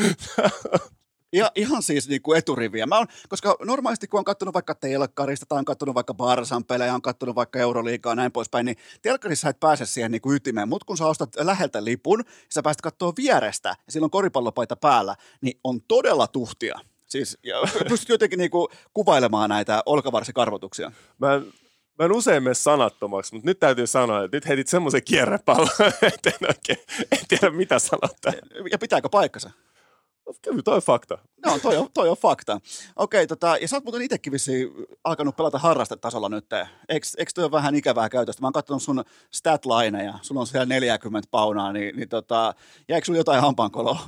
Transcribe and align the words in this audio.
Ja 1.34 1.52
ihan 1.56 1.84
siis 1.84 2.10
niin 2.10 2.22
kuin 2.22 2.38
eturiviä. 2.38 2.86
Mä 2.86 3.00
on, 3.00 3.08
koska 3.30 3.56
normaalisti 3.66 4.08
kun 4.08 4.18
on 4.18 4.24
katsonut 4.24 4.54
vaikka 4.54 4.76
telkkarista 4.76 5.46
tai 5.46 5.60
on 5.60 5.66
katsonut 5.66 5.96
vaikka 5.96 6.14
Barsan 6.14 6.64
pelejä, 6.64 6.94
on 6.94 7.02
katsonut 7.02 7.36
vaikka 7.36 7.60
Euroliigaa 7.60 8.12
ja 8.12 8.16
näin 8.16 8.32
poispäin, 8.32 8.66
niin 8.66 8.78
telkkarissa 9.02 9.50
et 9.50 9.60
pääse 9.60 9.86
siihen 9.86 10.12
niin 10.12 10.22
kuin 10.22 10.36
ytimeen. 10.36 10.70
Mutta 10.70 10.86
kun 10.86 10.98
sä 10.98 11.06
ostat 11.06 11.36
läheltä 11.40 11.84
lipun 11.84 12.20
ja 12.28 12.34
sä 12.50 12.64
pääset 12.64 12.82
katsoa 12.82 13.14
vierestä 13.18 13.70
ja 13.70 13.92
silloin 13.92 14.12
koripallopaita 14.12 14.76
päällä, 14.76 15.16
niin 15.42 15.60
on 15.64 15.82
todella 15.82 16.28
tuhtia. 16.28 16.80
Siis 17.08 17.38
ja 17.44 17.56
pystyt 17.90 18.10
jotenkin 18.10 18.40
niin 18.40 18.52
kuin 18.52 18.68
kuvailemaan 18.94 19.50
näitä 19.50 19.84
olkavarsikarvotuksia. 19.86 20.92
Mä 21.18 21.34
en, 21.34 21.54
mä 22.00 22.06
en 22.06 22.12
usein 22.12 22.44
mene 22.44 22.54
sanattomaksi, 22.54 23.34
mutta 23.34 23.50
nyt 23.50 23.60
täytyy 23.60 23.88
sanoa, 23.88 24.24
että 24.24 24.38
nyt 24.38 24.48
heitit 24.48 24.68
semmoisen 24.68 25.04
kierrepallon, 25.04 25.70
että 26.14 26.30
en 26.30 26.48
oikein 26.50 26.80
en 27.12 27.28
tiedä 27.28 27.50
mitä 27.50 27.80
sanoa. 27.80 28.10
Ja 28.72 28.78
pitääkö 28.78 29.10
paikkansa? 29.10 29.52
Kyllä 30.42 30.62
toi 30.62 30.76
on 30.76 30.82
fakta. 30.82 31.18
No, 31.46 31.60
toi 31.60 31.78
on, 31.78 31.88
toi 31.94 32.10
on 32.10 32.18
fakta. 32.18 32.60
Okei, 32.96 33.28
tota, 33.28 33.58
ja 33.62 33.68
sä 33.68 33.76
oot 33.76 33.84
muuten 33.84 34.02
itsekin 34.02 34.34
vissiin 34.34 34.70
alkanut 35.04 35.36
pelata 35.36 35.60
harrastetasolla 35.60 36.30
nyt. 36.30 36.46
Eikö, 36.90 37.32
toi 37.36 37.44
ole 37.44 37.52
vähän 37.52 37.76
ikävää 37.76 38.10
käytöstä? 38.10 38.42
Mä 38.42 38.46
oon 38.48 38.54
katsonut 38.54 38.84
sun 38.84 39.04
statlineja, 39.32 40.14
sulla 40.22 40.42
on 40.42 40.48
siellä 40.48 40.66
40 40.66 41.28
paunaa, 41.32 41.74
niin, 41.74 41.96
niin 41.96 42.10
tota, 42.10 42.54
jäikö 42.90 43.06
sulla 43.06 43.20
jotain 43.20 43.42
hampaankoloa 43.42 44.00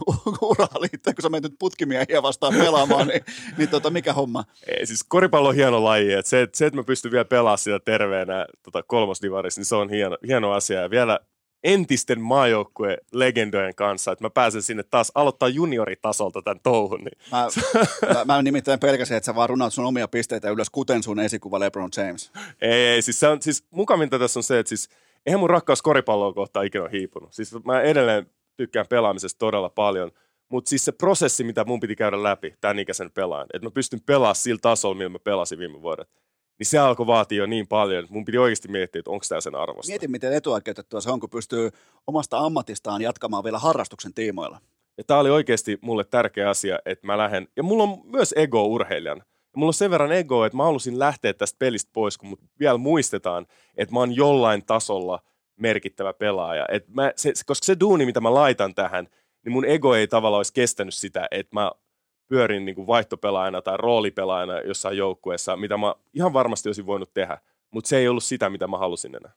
uraa 0.42 0.82
liittyen, 0.82 1.16
kun 1.16 1.22
sä 1.22 1.30
menet 1.30 1.44
nyt 1.52 1.60
putkimiehiä 1.60 2.24
vastaan 2.24 2.54
pelaamaan, 2.54 3.08
niin, 3.08 3.22
niin 3.58 3.70
tota, 3.70 3.90
mikä 3.90 4.14
homma? 4.14 4.44
Ei, 4.68 4.86
siis 4.86 5.04
koripallo 5.04 5.50
on 5.50 5.56
hieno 5.56 5.84
laji, 5.84 6.14
että 6.14 6.30
se, 6.30 6.42
että 6.42 6.58
se, 6.58 6.66
että 6.66 6.78
mä 6.78 6.84
pystyn 6.84 7.12
vielä 7.12 7.26
pelaamaan 7.26 7.58
sitä 7.58 7.80
terveenä 7.80 8.46
tota, 8.64 8.84
kolmosdivarissa, 8.84 9.62
niin 9.62 9.66
se 9.66 9.76
on 9.76 9.90
hieno, 9.90 10.18
hieno 10.28 10.52
asia. 10.52 10.82
Ja 10.82 10.90
vielä 10.90 11.20
entisten 11.64 12.22
maajoukkueen 12.22 12.98
legendojen 13.12 13.76
kanssa, 13.76 14.12
että 14.12 14.26
mä 14.26 14.30
pääsen 14.30 14.62
sinne 14.62 14.84
taas 14.84 15.12
aloittaa 15.16 15.50
junioritasolta 15.50 16.42
tämän 16.42 16.60
touhun. 16.64 17.00
Niin. 17.00 17.18
Mä, 17.32 17.48
mä, 18.14 18.26
mä 18.26 18.42
nimittäin 18.42 18.80
pelkäsin, 18.80 19.18
että 19.18 19.26
sä 19.26 19.36
vaan 19.36 19.50
runaat 19.50 19.74
sun 19.74 19.86
omia 19.86 20.08
pisteitä 20.08 20.50
ylös, 20.50 20.70
kuten 20.70 21.04
sun 21.04 21.20
esikuva 21.20 21.60
LeBron 21.60 21.90
James. 21.98 22.32
Ei, 22.62 22.72
ei, 22.72 23.02
siis, 23.02 23.20
se 23.20 23.28
on, 23.28 23.42
siis 23.42 23.66
mukavinta 23.72 24.20
tässä 24.20 24.40
on 24.40 24.44
se, 24.44 24.60
että 24.60 24.70
siis 24.70 24.90
eihän 25.26 25.40
mun 25.40 25.50
rakkaus 25.50 25.82
koripalloa 25.82 26.34
kohtaan 26.34 26.66
ikinä 26.66 26.84
ole 26.84 26.92
hiipunut. 26.92 27.34
Siis 27.34 27.54
mä 27.66 27.82
edelleen 27.82 28.26
tykkään 28.58 28.88
pelaamisesta 28.90 29.40
todella 29.40 29.70
paljon. 29.70 30.12
Mutta 30.50 30.70
siis 30.70 30.86
se 30.86 30.92
prosessi, 30.92 31.44
mitä 31.44 31.66
mun 31.66 31.80
piti 31.80 31.96
käydä 31.96 32.24
läpi 32.24 32.56
tämän 32.62 32.80
ikäisen 32.80 33.12
pelaajan, 33.12 33.48
että 33.54 33.68
mä 33.68 33.72
pystyn 33.72 34.02
pelaamaan 34.06 34.36
sillä 34.36 34.60
tasolla, 34.62 34.96
millä 34.96 35.10
mä 35.10 35.20
pelasin 35.20 35.60
viime 35.60 35.82
vuodet, 35.82 36.10
niin 36.60 36.68
se 36.68 36.78
alkoi 36.78 37.08
vaatia 37.08 37.38
jo 37.38 37.46
niin 37.46 37.68
paljon, 37.68 38.04
että 38.04 38.14
mun 38.14 38.26
piti 38.26 38.38
oikeasti 38.38 38.68
miettiä, 38.68 39.00
että 39.00 39.12
onko 39.12 39.26
tämä 39.30 39.42
sen 39.42 39.56
arvosta. 39.56 39.92
Mietin, 39.92 40.12
miten 40.12 40.34
etuoikeutettua 40.34 41.02
se 41.02 41.12
on, 41.12 41.20
kun 41.20 41.30
pystyy 41.30 41.70
omasta 42.08 42.38
ammatistaan 42.38 43.02
jatkamaan 43.02 43.44
vielä 43.44 43.60
harrastuksen 43.60 44.14
tiimoilla. 44.14 44.60
Ja 44.98 45.04
tämä 45.04 45.20
oli 45.20 45.30
oikeasti 45.30 45.78
mulle 45.82 46.04
tärkeä 46.04 46.50
asia, 46.50 46.80
että 46.86 47.08
mä 47.08 47.18
lähden, 47.18 47.48
ja 47.56 47.64
mulla 47.64 47.84
on 47.84 48.02
myös 48.06 48.34
ego 48.38 48.66
urheilijan. 48.66 49.18
Ja 49.18 49.58
mulla 49.58 49.70
on 49.70 49.74
sen 49.74 49.92
verran 49.92 50.12
ego, 50.12 50.46
että 50.46 50.58
mä 50.58 50.64
halusin 50.64 51.00
lähteä 51.00 51.34
tästä 51.34 51.60
pelistä 51.60 51.90
pois, 51.94 52.18
kun 52.18 52.30
mut 52.30 52.40
vielä 52.60 52.78
muistetaan, 52.78 53.46
että 53.78 53.94
mä 53.94 54.00
oon 54.00 54.16
jollain 54.16 54.66
tasolla 54.66 55.20
merkittävä 55.60 56.14
pelaaja. 56.14 56.66
Et 56.72 56.88
mä, 56.88 57.12
se, 57.16 57.34
koska 57.46 57.66
se 57.66 57.80
duuni, 57.80 58.06
mitä 58.06 58.22
mä 58.22 58.34
laitan 58.34 58.76
tähän, 58.76 59.08
niin 59.46 59.54
mun 59.54 59.66
ego 59.66 59.96
ei 59.96 60.08
tavallaan 60.08 60.40
olisi 60.40 60.54
kestänyt 60.54 60.94
sitä, 60.94 61.28
että 61.32 61.56
mä 61.56 61.72
pyörin 62.28 62.66
niin 62.66 62.76
kuin 62.76 62.88
vaihtopelaajana 62.88 63.62
tai 63.62 63.78
roolipelaajana 63.78 64.60
jossain 64.60 64.98
joukkueessa, 64.98 65.58
mitä 65.58 65.78
mä 65.78 65.96
ihan 66.14 66.34
varmasti 66.34 66.70
olisin 66.70 66.86
voinut 66.86 67.14
tehdä 67.14 67.38
mutta 67.74 67.88
se 67.88 67.98
ei 67.98 68.08
ollut 68.08 68.24
sitä, 68.24 68.50
mitä 68.50 68.68
mä 68.68 68.78
halusin 68.78 69.16
enää. 69.16 69.32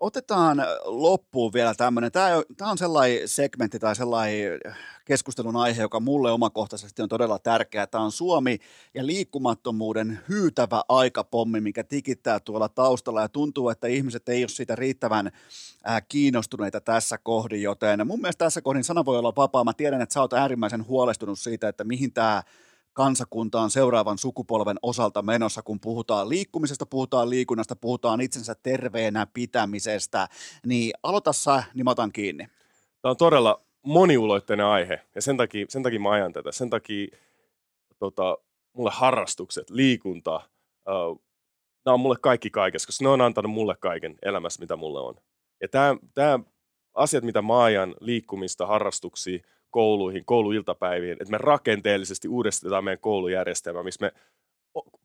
Otetaan 0.00 0.64
loppuun 0.84 1.52
vielä 1.52 1.74
tämmöinen. 1.74 2.12
Tämä 2.12 2.70
on 2.70 2.78
sellainen 2.78 3.28
segmentti 3.28 3.78
tai 3.78 3.96
sellainen 3.96 4.60
keskustelun 5.04 5.56
aihe, 5.56 5.82
joka 5.82 6.00
mulle 6.00 6.32
omakohtaisesti 6.32 7.02
on 7.02 7.08
todella 7.08 7.38
tärkeä. 7.38 7.86
Tämä 7.86 8.04
on 8.04 8.12
Suomi 8.12 8.58
ja 8.94 9.06
liikkumattomuuden 9.06 10.20
hyytävä 10.28 10.82
aikapommi, 10.88 11.60
mikä 11.60 11.84
tikittää 11.84 12.40
tuolla 12.40 12.68
taustalla 12.68 13.20
ja 13.20 13.28
tuntuu, 13.28 13.68
että 13.68 13.86
ihmiset 13.86 14.28
ei 14.28 14.42
ole 14.42 14.48
siitä 14.48 14.76
riittävän 14.76 15.30
kiinnostuneita 16.08 16.80
tässä 16.80 17.18
kohdin, 17.18 17.62
joten 17.62 18.06
mun 18.06 18.20
mielestä 18.20 18.44
tässä 18.44 18.62
kohdin 18.62 18.84
sana 18.84 19.04
voi 19.04 19.18
olla 19.18 19.32
vapaa. 19.36 19.64
Mä 19.64 19.72
tiedän, 19.72 20.02
että 20.02 20.12
sä 20.12 20.20
oot 20.20 20.32
äärimmäisen 20.32 20.86
huolestunut 20.86 21.38
siitä, 21.38 21.68
että 21.68 21.84
mihin 21.84 22.12
tämä 22.12 22.42
kansakunta 22.96 23.60
on 23.60 23.70
seuraavan 23.70 24.18
sukupolven 24.18 24.76
osalta 24.82 25.22
menossa, 25.22 25.62
kun 25.62 25.80
puhutaan 25.80 26.28
liikkumisesta, 26.28 26.86
puhutaan 26.86 27.30
liikunnasta, 27.30 27.76
puhutaan 27.76 28.20
itsensä 28.20 28.54
terveenä 28.62 29.26
pitämisestä, 29.34 30.28
niin 30.66 30.92
aloita 31.02 31.32
sä, 31.32 31.64
niin 31.74 31.84
mä 31.84 31.90
otan 31.90 32.12
kiinni. 32.12 32.46
Tämä 33.02 33.10
on 33.10 33.16
todella 33.16 33.60
moniuloitteinen 33.82 34.66
aihe, 34.66 35.00
ja 35.14 35.22
sen 35.22 35.36
takia, 35.36 35.66
sen 35.68 35.82
takia 35.82 36.00
mä 36.00 36.10
ajan 36.10 36.32
tätä. 36.32 36.52
Sen 36.52 36.70
takia 36.70 37.06
tota, 37.98 38.38
mulle 38.72 38.90
harrastukset, 38.94 39.70
liikunta, 39.70 40.40
uh, 40.88 41.22
nämä 41.86 41.94
on 41.94 42.00
mulle 42.00 42.16
kaikki 42.20 42.50
kaikessa, 42.50 42.86
koska 42.86 43.04
ne 43.04 43.08
on 43.08 43.20
antanut 43.20 43.52
mulle 43.52 43.76
kaiken 43.80 44.14
elämässä, 44.22 44.60
mitä 44.60 44.76
mulle 44.76 45.00
on. 45.00 45.14
Ja 45.60 45.68
tämä, 45.68 45.96
tämä 46.14 46.38
asiat, 46.94 47.24
mitä 47.24 47.42
mä 47.42 47.62
ajan, 47.62 47.94
liikkumista, 48.00 48.66
harrastuksia, 48.66 49.38
kouluihin, 49.70 50.24
kouluiltapäiviin, 50.24 51.12
että 51.12 51.30
me 51.30 51.38
rakenteellisesti 51.38 52.28
uudistetaan 52.28 52.84
meidän 52.84 53.00
koulujärjestelmä, 53.00 53.82
missä 53.82 54.06
me 54.06 54.12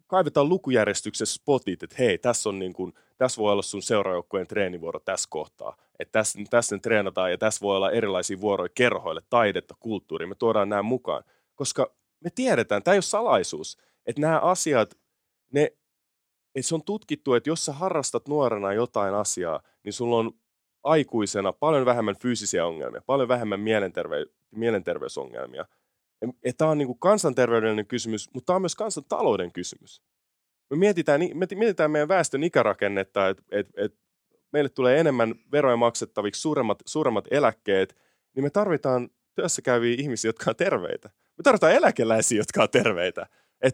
kaivetaan 0.08 0.50
lukujärjestyksessä 0.50 1.36
spotit, 1.36 1.84
että 1.84 1.96
hei, 2.00 2.18
tässä, 2.18 2.50
on 2.50 2.60
niin 2.60 2.74
kuin, 2.74 2.94
tässä 3.18 3.42
voi 3.42 3.52
olla 3.52 3.62
sun 3.62 3.82
seuraajoukkueen 3.82 4.48
treenivuoro 4.48 5.00
tässä 5.00 5.28
kohtaa. 5.30 5.76
Että 6.00 6.12
tässä, 6.12 6.40
tässä 6.50 6.78
treenataan 6.78 7.32
ja 7.32 7.38
tässä 7.38 7.62
voi 7.62 7.78
olla 7.78 7.92
erilaisia 7.92 8.42
vuoroja 8.42 8.70
kerhoille, 8.76 9.22
taidetta, 9.30 9.76
kulttuuria. 9.80 10.28
Me 10.28 10.36
tuodaan 10.36 10.70
nämä 10.70 10.84
mukaan, 10.84 11.24
koska 11.56 11.94
me 12.20 12.30
tiedetään, 12.36 12.84
tämä 12.84 12.94
ei 12.94 12.98
ole 12.98 13.02
salaisuus, 13.02 13.78
että 14.06 14.22
nämä 14.22 14.40
asiat, 14.40 14.98
ne, 15.54 15.64
että 16.56 16.68
se 16.68 16.76
on 16.76 16.84
tutkittu, 16.84 17.34
että 17.34 17.50
jos 17.50 17.66
sä 17.66 17.74
harrastat 17.74 18.28
nuorena 18.28 18.74
jotain 18.74 19.14
asiaa, 19.14 19.62
niin 19.84 19.94
sulla 19.94 20.18
on 20.18 20.32
aikuisena 20.84 21.54
paljon 21.54 21.86
vähemmän 21.86 22.16
fyysisiä 22.22 22.66
ongelmia, 22.66 23.02
paljon 23.06 23.28
vähemmän 23.28 23.60
mielenterve- 23.60 24.41
mielenterveysongelmia. 24.52 25.66
Tämä 26.58 26.72
on 26.72 26.78
niin 26.78 26.88
kuin 26.88 27.00
kansanterveydellinen 27.00 27.88
kysymys, 27.88 28.30
mutta 28.34 28.46
tämä 28.46 28.56
on 28.56 28.62
myös 28.62 28.76
kansantalouden 28.76 29.52
kysymys. 29.52 30.02
Me 30.70 30.78
mietitään, 30.78 31.22
me 31.34 31.48
mietitään 31.56 31.92
meidän 31.92 32.08
väestön 32.08 32.44
ikärakennetta, 32.44 33.30
että 33.30 33.44
et, 33.52 33.68
et 33.78 33.96
meille 34.54 34.70
tulee 34.70 35.00
enemmän 35.00 35.36
veroja 35.52 35.78
maksettaviksi, 35.78 36.42
suuremmat, 36.42 36.80
suuremmat 36.86 37.28
eläkkeet, 37.32 37.96
niin 38.36 38.44
me 38.44 38.50
tarvitaan 38.50 39.10
työssä 39.36 39.62
käyviä 39.62 39.96
ihmisiä, 40.00 40.30
jotka 40.30 40.50
on 40.52 40.56
terveitä. 40.56 41.10
Me 41.38 41.44
tarvitaan 41.44 41.74
eläkeläisiä, 41.74 42.38
jotka 42.38 42.64
on 42.64 42.70
terveitä. 42.70 43.28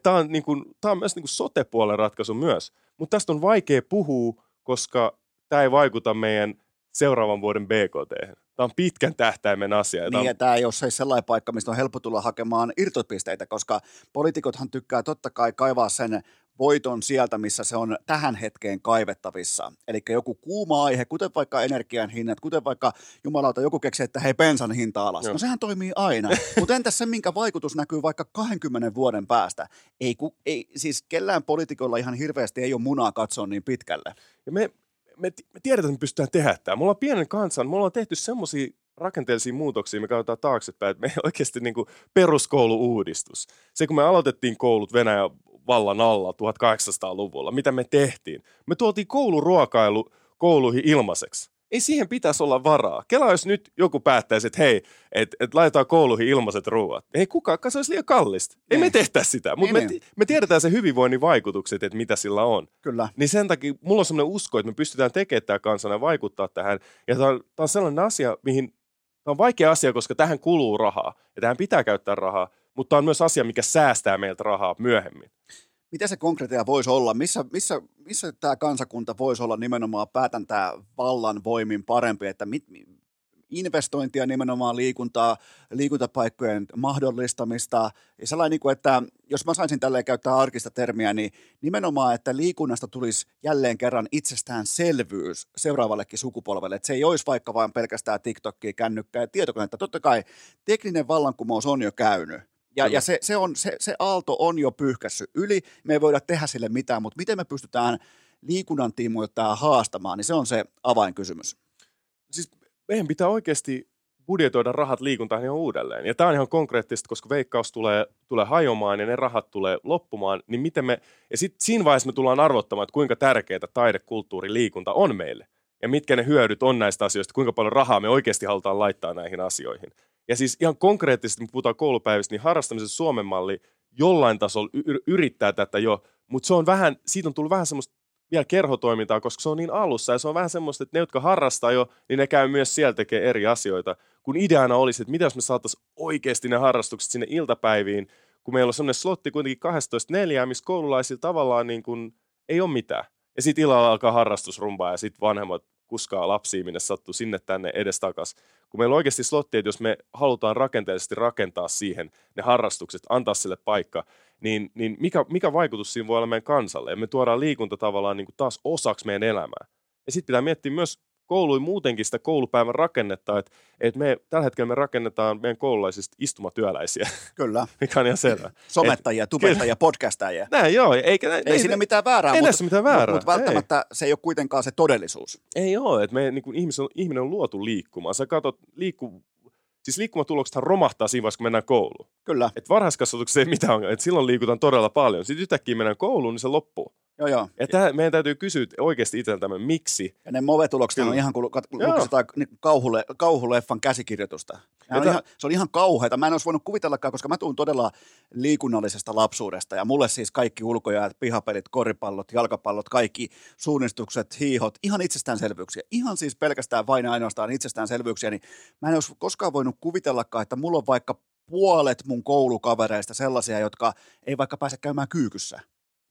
Tämä 0.04 0.16
on, 0.16 0.32
niin 0.32 0.44
kuin, 0.44 0.66
tämä 0.82 0.92
on 0.92 1.00
myös 1.00 1.16
niin 1.16 1.24
kuin 1.24 1.30
sote-puolen 1.30 2.00
ratkaisu 2.00 2.34
myös. 2.34 2.74
Mutta 2.98 3.18
tästä 3.18 3.32
on 3.32 3.42
vaikea 3.42 3.82
puhua, 3.90 4.44
koska 4.64 5.20
tämä 5.50 5.64
ei 5.64 5.72
vaikuta 5.72 6.14
meidän 6.14 6.54
seuraavan 6.94 7.42
vuoden 7.42 7.68
BKT. 7.68 8.38
Tämä 8.56 8.66
on 8.66 8.76
pitkän 8.76 9.16
tähtäimen 9.16 9.74
asia. 9.74 10.04
Niin, 10.04 10.16
on... 10.16 10.26
ja 10.26 10.36
tämä 10.36 10.56
ei 10.56 10.66
ole 10.66 10.74
se 10.74 10.92
sellainen 10.92 11.24
paikka, 11.24 11.52
mistä 11.52 11.72
on 11.72 11.78
helppo 11.78 12.00
tulla 12.00 12.22
hakemaan 12.22 12.74
irtopisteitä, 12.78 13.46
koska 13.46 13.80
poliitikothan 14.14 14.72
tykkää 14.72 15.04
totta 15.04 15.30
kai 15.30 15.54
kaivaa 15.54 15.90
sen 15.90 16.22
voiton 16.60 17.04
sieltä, 17.04 17.38
missä 17.38 17.64
se 17.64 17.78
on 17.78 17.98
tähän 18.06 18.36
hetkeen 18.36 18.82
kaivettavissa. 18.82 19.72
Eli 19.88 20.02
joku 20.10 20.36
kuuma 20.36 20.84
aihe, 20.84 21.06
kuten 21.06 21.30
vaikka 21.36 21.62
energian 21.62 22.10
hinnat, 22.10 22.40
kuten 22.40 22.64
vaikka 22.64 22.92
jumalauta 23.24 23.62
joku 23.62 23.80
keksi, 23.80 24.04
että 24.04 24.20
hei 24.20 24.34
bensan 24.34 24.72
hinta 24.72 25.08
alas. 25.08 25.26
Joo. 25.26 25.34
No 25.34 25.38
sehän 25.38 25.60
toimii 25.60 25.92
aina. 25.96 26.30
Mutta 26.60 26.76
entäs 26.76 26.98
se, 26.98 27.06
minkä 27.06 27.34
vaikutus 27.34 27.76
näkyy 27.76 28.02
vaikka 28.02 28.26
20 28.26 28.94
vuoden 28.94 29.28
päästä? 29.28 29.68
Ei, 30.02 30.16
ku, 30.16 30.36
ei 30.46 30.70
siis 30.76 31.06
kellään 31.10 31.44
poliitikolla 31.44 31.98
ihan 31.98 32.14
hirveästi 32.14 32.62
ei 32.62 32.74
ole 32.74 32.82
munaa 32.82 33.12
katsoa 33.12 33.48
niin 33.48 33.64
pitkälle. 33.64 34.14
Ja 34.46 34.52
me, 34.52 34.70
me, 35.18 35.32
me 35.54 35.60
tiedetään, 35.64 35.90
että 35.90 35.98
me 35.98 36.00
pystytään 36.00 36.30
tehdä 36.32 36.58
tämä. 36.64 36.76
Mulla 36.76 36.92
on 36.92 36.98
pienen 36.98 37.28
kansan, 37.28 37.68
mulla 37.68 37.86
on 37.86 37.92
tehty 37.92 38.16
semmoisia 38.16 38.68
rakenteellisia 38.98 39.54
muutoksia, 39.54 40.02
me 40.02 40.08
katsotaan 40.08 40.38
taaksepäin, 40.42 40.92
että 40.92 41.08
me 41.08 41.14
oikeasti 41.24 41.60
niin 41.60 41.74
kuin 41.74 41.88
peruskoulu-uudistus. 42.14 43.48
Se, 43.74 43.88
kun 43.88 43.96
me 43.96 44.04
aloitettiin 44.04 44.58
koulut 44.58 44.94
Venäjän 44.94 45.30
vallan 45.68 46.02
alla 46.02 46.32
1800-luvulla, 46.32 47.52
mitä 47.52 47.72
me 47.72 47.84
tehtiin? 47.84 48.44
Me 48.66 48.76
tuotiin 48.76 49.08
kouluruokailu 49.08 50.12
kouluihin 50.38 50.82
ilmaiseksi 50.86 51.57
ei 51.72 51.80
siihen 51.80 52.10
pitäisi 52.10 52.44
olla 52.44 52.64
varaa. 52.64 53.04
Kela 53.08 53.32
jos 53.32 53.46
nyt 53.46 53.72
joku 53.78 54.00
päättäisi, 54.00 54.48
että 54.48 54.62
hei, 54.62 54.84
että 55.12 55.38
et 55.40 55.54
laitetaan 55.54 55.86
kouluihin 55.86 56.28
ilmaiset 56.28 56.68
ruoat. 56.68 57.06
Ei 57.14 57.28
kukaan, 57.28 57.60
se 57.70 57.78
olisi 57.78 57.92
liian 57.92 58.06
kallista. 58.06 58.56
Ei, 58.58 58.62
ei 58.72 58.78
me 58.78 58.86
niin. 58.86 58.94
tehtäisi 58.94 59.32
sitä, 59.32 59.56
mutta 59.56 59.74
me, 59.74 59.86
niin. 59.86 60.02
me 60.16 60.26
tiedetään 60.26 60.62
se 60.62 60.72
hyvinvoinnin 60.72 61.22
vaikutukset, 61.22 61.84
että 61.84 61.98
mitä 61.98 62.16
sillä 62.16 62.44
on. 62.44 62.68
Kyllä. 62.82 63.10
Niin 63.16 63.30
sen 63.30 63.48
takia 63.48 63.74
mulla 63.82 64.02
on 64.02 64.06
sellainen 64.06 64.34
usko, 64.34 64.60
että 64.60 64.72
me 64.72 64.76
pystytään 64.76 65.12
tekemään 65.12 65.44
tämä 65.46 65.60
kansana 65.60 65.96
ja 65.96 66.02
vaikuttaa 66.02 66.48
tähän. 66.48 66.80
Ja 67.08 67.16
tämä 67.16 67.28
on, 67.28 67.40
tämä 67.56 67.64
on 67.64 67.70
sellainen 67.70 68.06
asia, 68.06 68.38
mihin 68.44 68.68
tämä 69.24 69.32
on 69.32 69.38
vaikea 69.38 69.72
asia, 69.72 69.94
koska 69.94 70.16
tähän 70.16 70.40
kuluu 70.40 70.78
rahaa 70.78 71.14
ja 71.36 71.42
tähän 71.42 71.58
pitää 71.58 71.84
käyttää 71.84 72.16
rahaa, 72.16 72.50
mutta 72.76 72.90
tämä 72.90 72.98
on 72.98 73.06
myös 73.06 73.22
asia, 73.22 73.44
mikä 73.44 73.62
säästää 73.62 74.18
meiltä 74.18 74.44
rahaa 74.44 74.76
myöhemmin 74.80 75.32
mitä 75.92 76.08
se 76.08 76.18
konkreettia 76.18 76.66
voisi 76.66 76.90
olla? 76.90 77.14
Missä, 77.14 77.46
missä, 77.52 77.82
missä 78.06 78.32
tämä 78.32 78.56
kansakunta 78.56 79.16
voisi 79.18 79.44
olla 79.44 79.58
nimenomaan 79.58 80.08
päätäntää 80.10 80.74
vallan 80.98 81.44
voimin 81.44 81.84
parempi, 81.84 82.28
että 82.28 82.46
mit, 82.46 82.66
investointia 83.50 84.26
nimenomaan 84.26 84.76
liikuntaa, 84.76 85.38
liikuntapaikkojen 85.72 86.66
mahdollistamista. 86.76 87.92
Ja 88.22 88.28
sellainen, 88.28 88.52
niin 88.52 88.60
kuin, 88.60 88.74
että 88.74 89.04
jos 89.30 89.46
mä 89.46 89.54
saisin 89.54 89.80
tälleen 89.80 90.06
käyttää 90.06 90.38
arkista 90.38 90.72
termiä, 90.72 91.14
niin 91.14 91.32
nimenomaan, 91.62 92.16
että 92.16 92.36
liikunnasta 92.36 92.88
tulisi 92.88 93.28
jälleen 93.44 93.78
kerran 93.78 94.08
itsestäänselvyys 94.12 95.48
seuraavallekin 95.58 96.20
sukupolvelle. 96.20 96.76
Että 96.76 96.88
se 96.88 96.94
ei 96.94 97.04
olisi 97.04 97.24
vaikka 97.28 97.54
vain 97.54 97.74
pelkästään 97.74 98.22
TikTokia, 98.22 98.74
kännykkää 98.74 99.22
ja 99.24 99.28
tietokonetta. 99.28 99.78
Totta 99.78 100.00
kai 100.00 100.24
tekninen 100.66 101.08
vallankumous 101.08 101.66
on 101.66 101.82
jo 101.82 101.92
käynyt 101.92 102.42
ja, 102.78 102.88
ja 102.88 103.02
se, 103.02 103.18
se, 103.22 103.38
on, 103.38 103.56
se, 103.56 103.76
se 103.80 103.96
aalto 104.00 104.36
on 104.40 104.60
jo 104.60 104.72
pyyhkässyt 104.72 105.30
yli, 105.36 105.62
me 105.84 105.94
ei 105.94 106.02
voida 106.02 106.20
tehdä 106.20 106.48
sille 106.48 106.70
mitään, 106.70 107.02
mutta 107.02 107.18
miten 107.18 107.38
me 107.38 107.44
pystytään 107.46 107.98
liikunnan 108.42 108.94
tiimoilta 108.94 109.56
haastamaan, 109.56 110.18
niin 110.18 110.26
se 110.26 110.34
on 110.34 110.46
se 110.46 110.66
avainkysymys. 110.84 111.58
Siis 112.32 112.52
meidän 112.88 113.08
pitää 113.08 113.28
oikeasti 113.28 113.90
budjetoida 114.28 114.72
rahat 114.72 115.02
liikuntaan 115.02 115.44
ihan 115.44 115.56
uudelleen. 115.56 116.06
Ja 116.06 116.16
tämä 116.16 116.28
on 116.28 116.34
ihan 116.34 116.48
konkreettista, 116.48 117.10
koska 117.10 117.30
veikkaus 117.30 117.72
tulee, 117.72 118.06
tulee 118.28 118.46
hajoamaan 118.46 119.00
ja 119.00 119.06
ne 119.06 119.16
rahat 119.16 119.52
tulee 119.52 119.78
loppumaan, 119.84 120.44
niin 120.48 120.62
miten 120.62 120.86
me, 120.86 121.02
ja 121.32 121.38
sitten 121.38 121.66
siinä 121.66 121.84
vaiheessa 121.84 122.08
me 122.08 122.14
tullaan 122.14 122.40
arvottamaan, 122.40 122.84
että 122.84 122.94
kuinka 122.94 123.16
tärkeää 123.16 123.60
taide, 123.74 124.00
kulttuuri, 124.00 124.54
liikunta 124.54 124.94
on 124.94 125.16
meille. 125.16 125.48
Ja 125.82 125.90
mitkä 125.90 126.16
ne 126.16 126.26
hyödyt 126.26 126.64
on 126.64 126.80
näistä 126.80 127.06
asioista, 127.06 127.34
kuinka 127.34 127.54
paljon 127.54 127.74
rahaa 127.74 128.00
me 128.00 128.10
oikeasti 128.10 128.46
halutaan 128.46 128.80
laittaa 128.80 129.14
näihin 129.14 129.40
asioihin. 129.40 129.90
Ja 130.28 130.36
siis 130.36 130.58
ihan 130.62 130.78
konkreettisesti, 130.78 131.42
kun 131.42 131.52
puhutaan 131.52 131.76
koulupäivistä, 131.76 132.34
niin 132.34 132.42
harrastamisen 132.42 132.88
Suomen 132.88 133.26
malli 133.26 133.62
jollain 133.92 134.40
tasolla 134.40 134.70
yrittää 135.08 135.54
tätä 135.54 135.80
jo, 135.80 136.04
mutta 136.28 136.48
se 136.48 136.54
on 136.54 136.66
vähän, 136.66 136.96
siitä 137.06 137.30
on 137.30 137.34
tullut 137.34 137.50
vähän 137.50 137.66
semmoista 137.66 137.96
vielä 138.32 138.46
kerhotoimintaa, 138.46 139.22
koska 139.22 139.42
se 139.42 139.50
on 139.50 139.58
niin 139.58 139.74
alussa 139.74 140.12
ja 140.12 140.18
se 140.18 140.28
on 140.28 140.34
vähän 140.34 140.50
semmoista, 140.50 140.84
että 140.84 140.98
ne, 140.98 141.00
jotka 141.00 141.20
harrastaa 141.20 141.72
jo, 141.72 141.90
niin 142.10 142.18
ne 142.18 142.28
käy 142.28 142.48
myös 142.48 142.76
siellä 142.76 142.94
tekee 142.94 143.30
eri 143.30 143.48
asioita. 143.48 143.96
Kun 144.24 144.38
ideana 144.38 144.76
olisi, 144.76 145.04
että 145.04 145.12
mitä 145.12 145.26
jos 145.26 145.36
me 145.36 145.42
saataisiin 145.42 145.84
oikeasti 145.96 146.50
ne 146.50 146.58
harrastukset 146.58 147.12
sinne 147.12 147.28
iltapäiviin, 147.30 148.08
kun 148.44 148.54
meillä 148.54 148.70
on 148.70 148.74
semmoinen 148.74 148.94
slotti 148.94 149.32
kuitenkin 149.32 149.72
12.4, 150.42 150.46
missä 150.46 150.64
koululaisilla 150.66 151.20
tavallaan 151.20 151.68
niin 151.68 151.84
kuin 151.84 152.14
ei 152.50 152.62
ole 152.62 152.70
mitään. 152.70 153.06
Ja 153.36 153.42
sitten 153.42 153.62
illalla 153.62 153.92
alkaa 153.92 154.12
harrastusrumpaa 154.12 154.92
ja 154.92 154.98
sitten 154.98 155.22
vanhemmat 155.22 155.64
kuskaa 155.88 156.28
lapsia, 156.28 156.64
minne 156.64 156.80
sattuu 156.80 157.14
sinne 157.14 157.40
tänne 157.40 157.72
edestakas. 157.74 158.36
Kun 158.70 158.80
meillä 158.80 158.94
on 158.94 158.98
oikeasti 158.98 159.24
slotti, 159.24 159.58
että 159.58 159.68
jos 159.68 159.80
me 159.80 159.98
halutaan 160.14 160.56
rakenteellisesti 160.56 161.16
rakentaa 161.16 161.68
siihen 161.68 162.12
ne 162.36 162.44
harrastukset, 162.44 163.02
antaa 163.10 163.34
sille 163.34 163.58
paikka, 163.66 164.04
niin, 164.40 164.72
niin 164.74 164.98
mikä, 165.00 165.26
mikä 165.30 165.54
vaikutus 165.54 165.94
siinä 165.94 166.08
voi 166.08 166.18
olla 166.18 166.28
meidän 166.28 166.44
kansalle? 166.44 166.92
Ja 166.92 166.98
me 166.98 167.08
tuodaan 167.08 167.40
liikunta 167.40 167.78
tavallaan 167.78 168.18
niin 168.18 168.26
kuin 168.26 168.36
taas 168.38 168.60
osaksi 168.64 169.06
meidän 169.06 169.24
elämää. 169.24 169.68
Ja 170.06 170.12
sitten 170.12 170.28
pitää 170.28 170.42
miettiä 170.42 170.72
myös 170.72 171.00
kouluin 171.28 171.62
muutenkin 171.62 172.06
sitä 172.06 172.20
koulupäivän 172.20 172.76
rakennetta, 172.76 173.40
että, 173.40 173.52
että 173.80 174.00
me 174.00 174.18
tällä 174.30 174.44
hetkellä 174.44 174.68
me 174.68 174.76
rakennetaan 174.76 175.42
meidän 175.42 175.58
koululaisista 175.58 176.16
istumatyöläisiä, 176.20 177.10
Kyllä. 177.36 177.68
mikä 177.82 178.00
on 178.00 178.06
ihan 178.06 178.18
selvä. 178.18 178.52
Somettajia, 178.68 179.28
tubettajia, 179.28 179.76
podcastajia. 179.76 180.48
Näin 180.52 180.74
joo, 180.74 180.94
eikä, 180.94 181.36
Ei, 181.36 181.44
ei 181.46 181.60
siinä 181.60 181.78
mitään 181.78 182.06
väärää, 182.06 182.34
ei 182.34 182.42
mutta, 182.42 182.64
mitään 182.64 182.84
väärää, 182.84 183.16
mutta 183.16 183.32
välttämättä 183.32 183.86
se 183.92 184.06
ei 184.06 184.12
ole 184.12 184.20
kuitenkaan 184.22 184.64
se 184.64 184.72
todellisuus. 184.72 185.42
Ei 185.56 185.78
ole, 185.78 186.04
että 186.04 186.14
me, 186.14 186.32
niin 186.32 186.44
kuin 186.44 186.56
ihmisen, 186.56 186.88
ihminen 186.96 187.24
on 187.24 187.30
luotu 187.30 187.66
liikkumaan. 187.66 188.16
Sä 188.16 188.26
katsot, 188.26 188.58
liikku, 188.76 189.24
siis 189.84 189.98
liikkumatuloksethan 189.98 190.64
romahtaa 190.64 191.08
siinä 191.08 191.24
vaiheessa, 191.24 191.38
kun 191.38 191.46
mennään 191.46 191.64
kouluun. 191.64 192.10
Kyllä, 192.24 192.50
Et 192.56 192.70
varhaiskasvatuksessa 192.70 193.40
ei 193.40 193.46
mitään 193.46 193.74
ongelmaa, 193.74 193.94
että 193.94 194.04
silloin 194.04 194.28
liikutaan 194.28 194.60
todella 194.60 194.90
paljon. 194.90 195.26
Sitten 195.26 195.42
yhtäkkiä 195.42 195.76
mennään 195.76 195.98
kouluun, 195.98 196.34
niin 196.34 196.40
se 196.40 196.48
loppuu. 196.48 196.94
Joo 197.20 197.28
joo. 197.28 197.50
Ja 197.60 197.68
tähän, 197.68 197.96
meidän 197.96 198.12
täytyy 198.12 198.36
kysyä 198.36 198.66
oikeasti 198.80 199.20
itseltämme, 199.20 199.58
miksi. 199.58 200.16
Ja 200.26 200.32
ne 200.32 200.42
movetulokset 200.42 201.08
on 201.08 201.16
ihan 201.16 201.34
kuin 201.34 201.50
niin 202.36 202.48
kauhule, 202.60 203.06
kauhuleffan 203.18 203.82
käsikirjoitusta. 203.82 204.60
Jota- 204.96 205.10
ihan, 205.10 205.22
se 205.38 205.48
on 205.48 205.52
ihan 205.52 205.70
kauheata. 205.70 206.18
Mä 206.18 206.28
en 206.28 206.34
olisi 206.34 206.46
voinut 206.46 206.62
kuvitellakaan, 206.66 207.12
koska 207.12 207.28
mä 207.28 207.38
tuun 207.38 207.56
todella 207.56 207.92
liikunnallisesta 208.34 209.16
lapsuudesta. 209.16 209.76
Ja 209.76 209.86
mulle 209.86 210.08
siis 210.08 210.32
kaikki 210.32 210.64
ulkojäät, 210.64 211.20
pihapelit, 211.20 211.66
koripallot, 211.70 212.32
jalkapallot, 212.32 212.90
kaikki 212.90 213.30
suunnistukset, 213.58 214.40
hiihot, 214.40 214.78
ihan 214.84 215.02
itsestäänselvyyksiä. 215.02 215.84
Ihan 215.92 216.18
siis 216.18 216.36
pelkästään 216.36 216.88
vain 216.88 217.06
ja 217.06 217.12
ainoastaan 217.12 217.52
itsestäänselvyyksiä. 217.52 218.30
Niin 218.30 218.42
mä 218.82 218.90
en 218.90 218.94
olisi 218.94 219.14
koskaan 219.18 219.54
voinut 219.54 219.76
kuvitellakaan, 219.82 220.44
että 220.44 220.56
mulla 220.56 220.78
on 220.78 220.88
vaikka 220.88 221.20
puolet 221.50 222.04
mun 222.06 222.24
koulukavereista 222.24 223.14
sellaisia, 223.14 223.60
jotka 223.60 223.94
ei 224.28 224.38
vaikka 224.38 224.58
pääse 224.58 224.78
käymään 224.78 225.08
kyykyssä, 225.08 225.60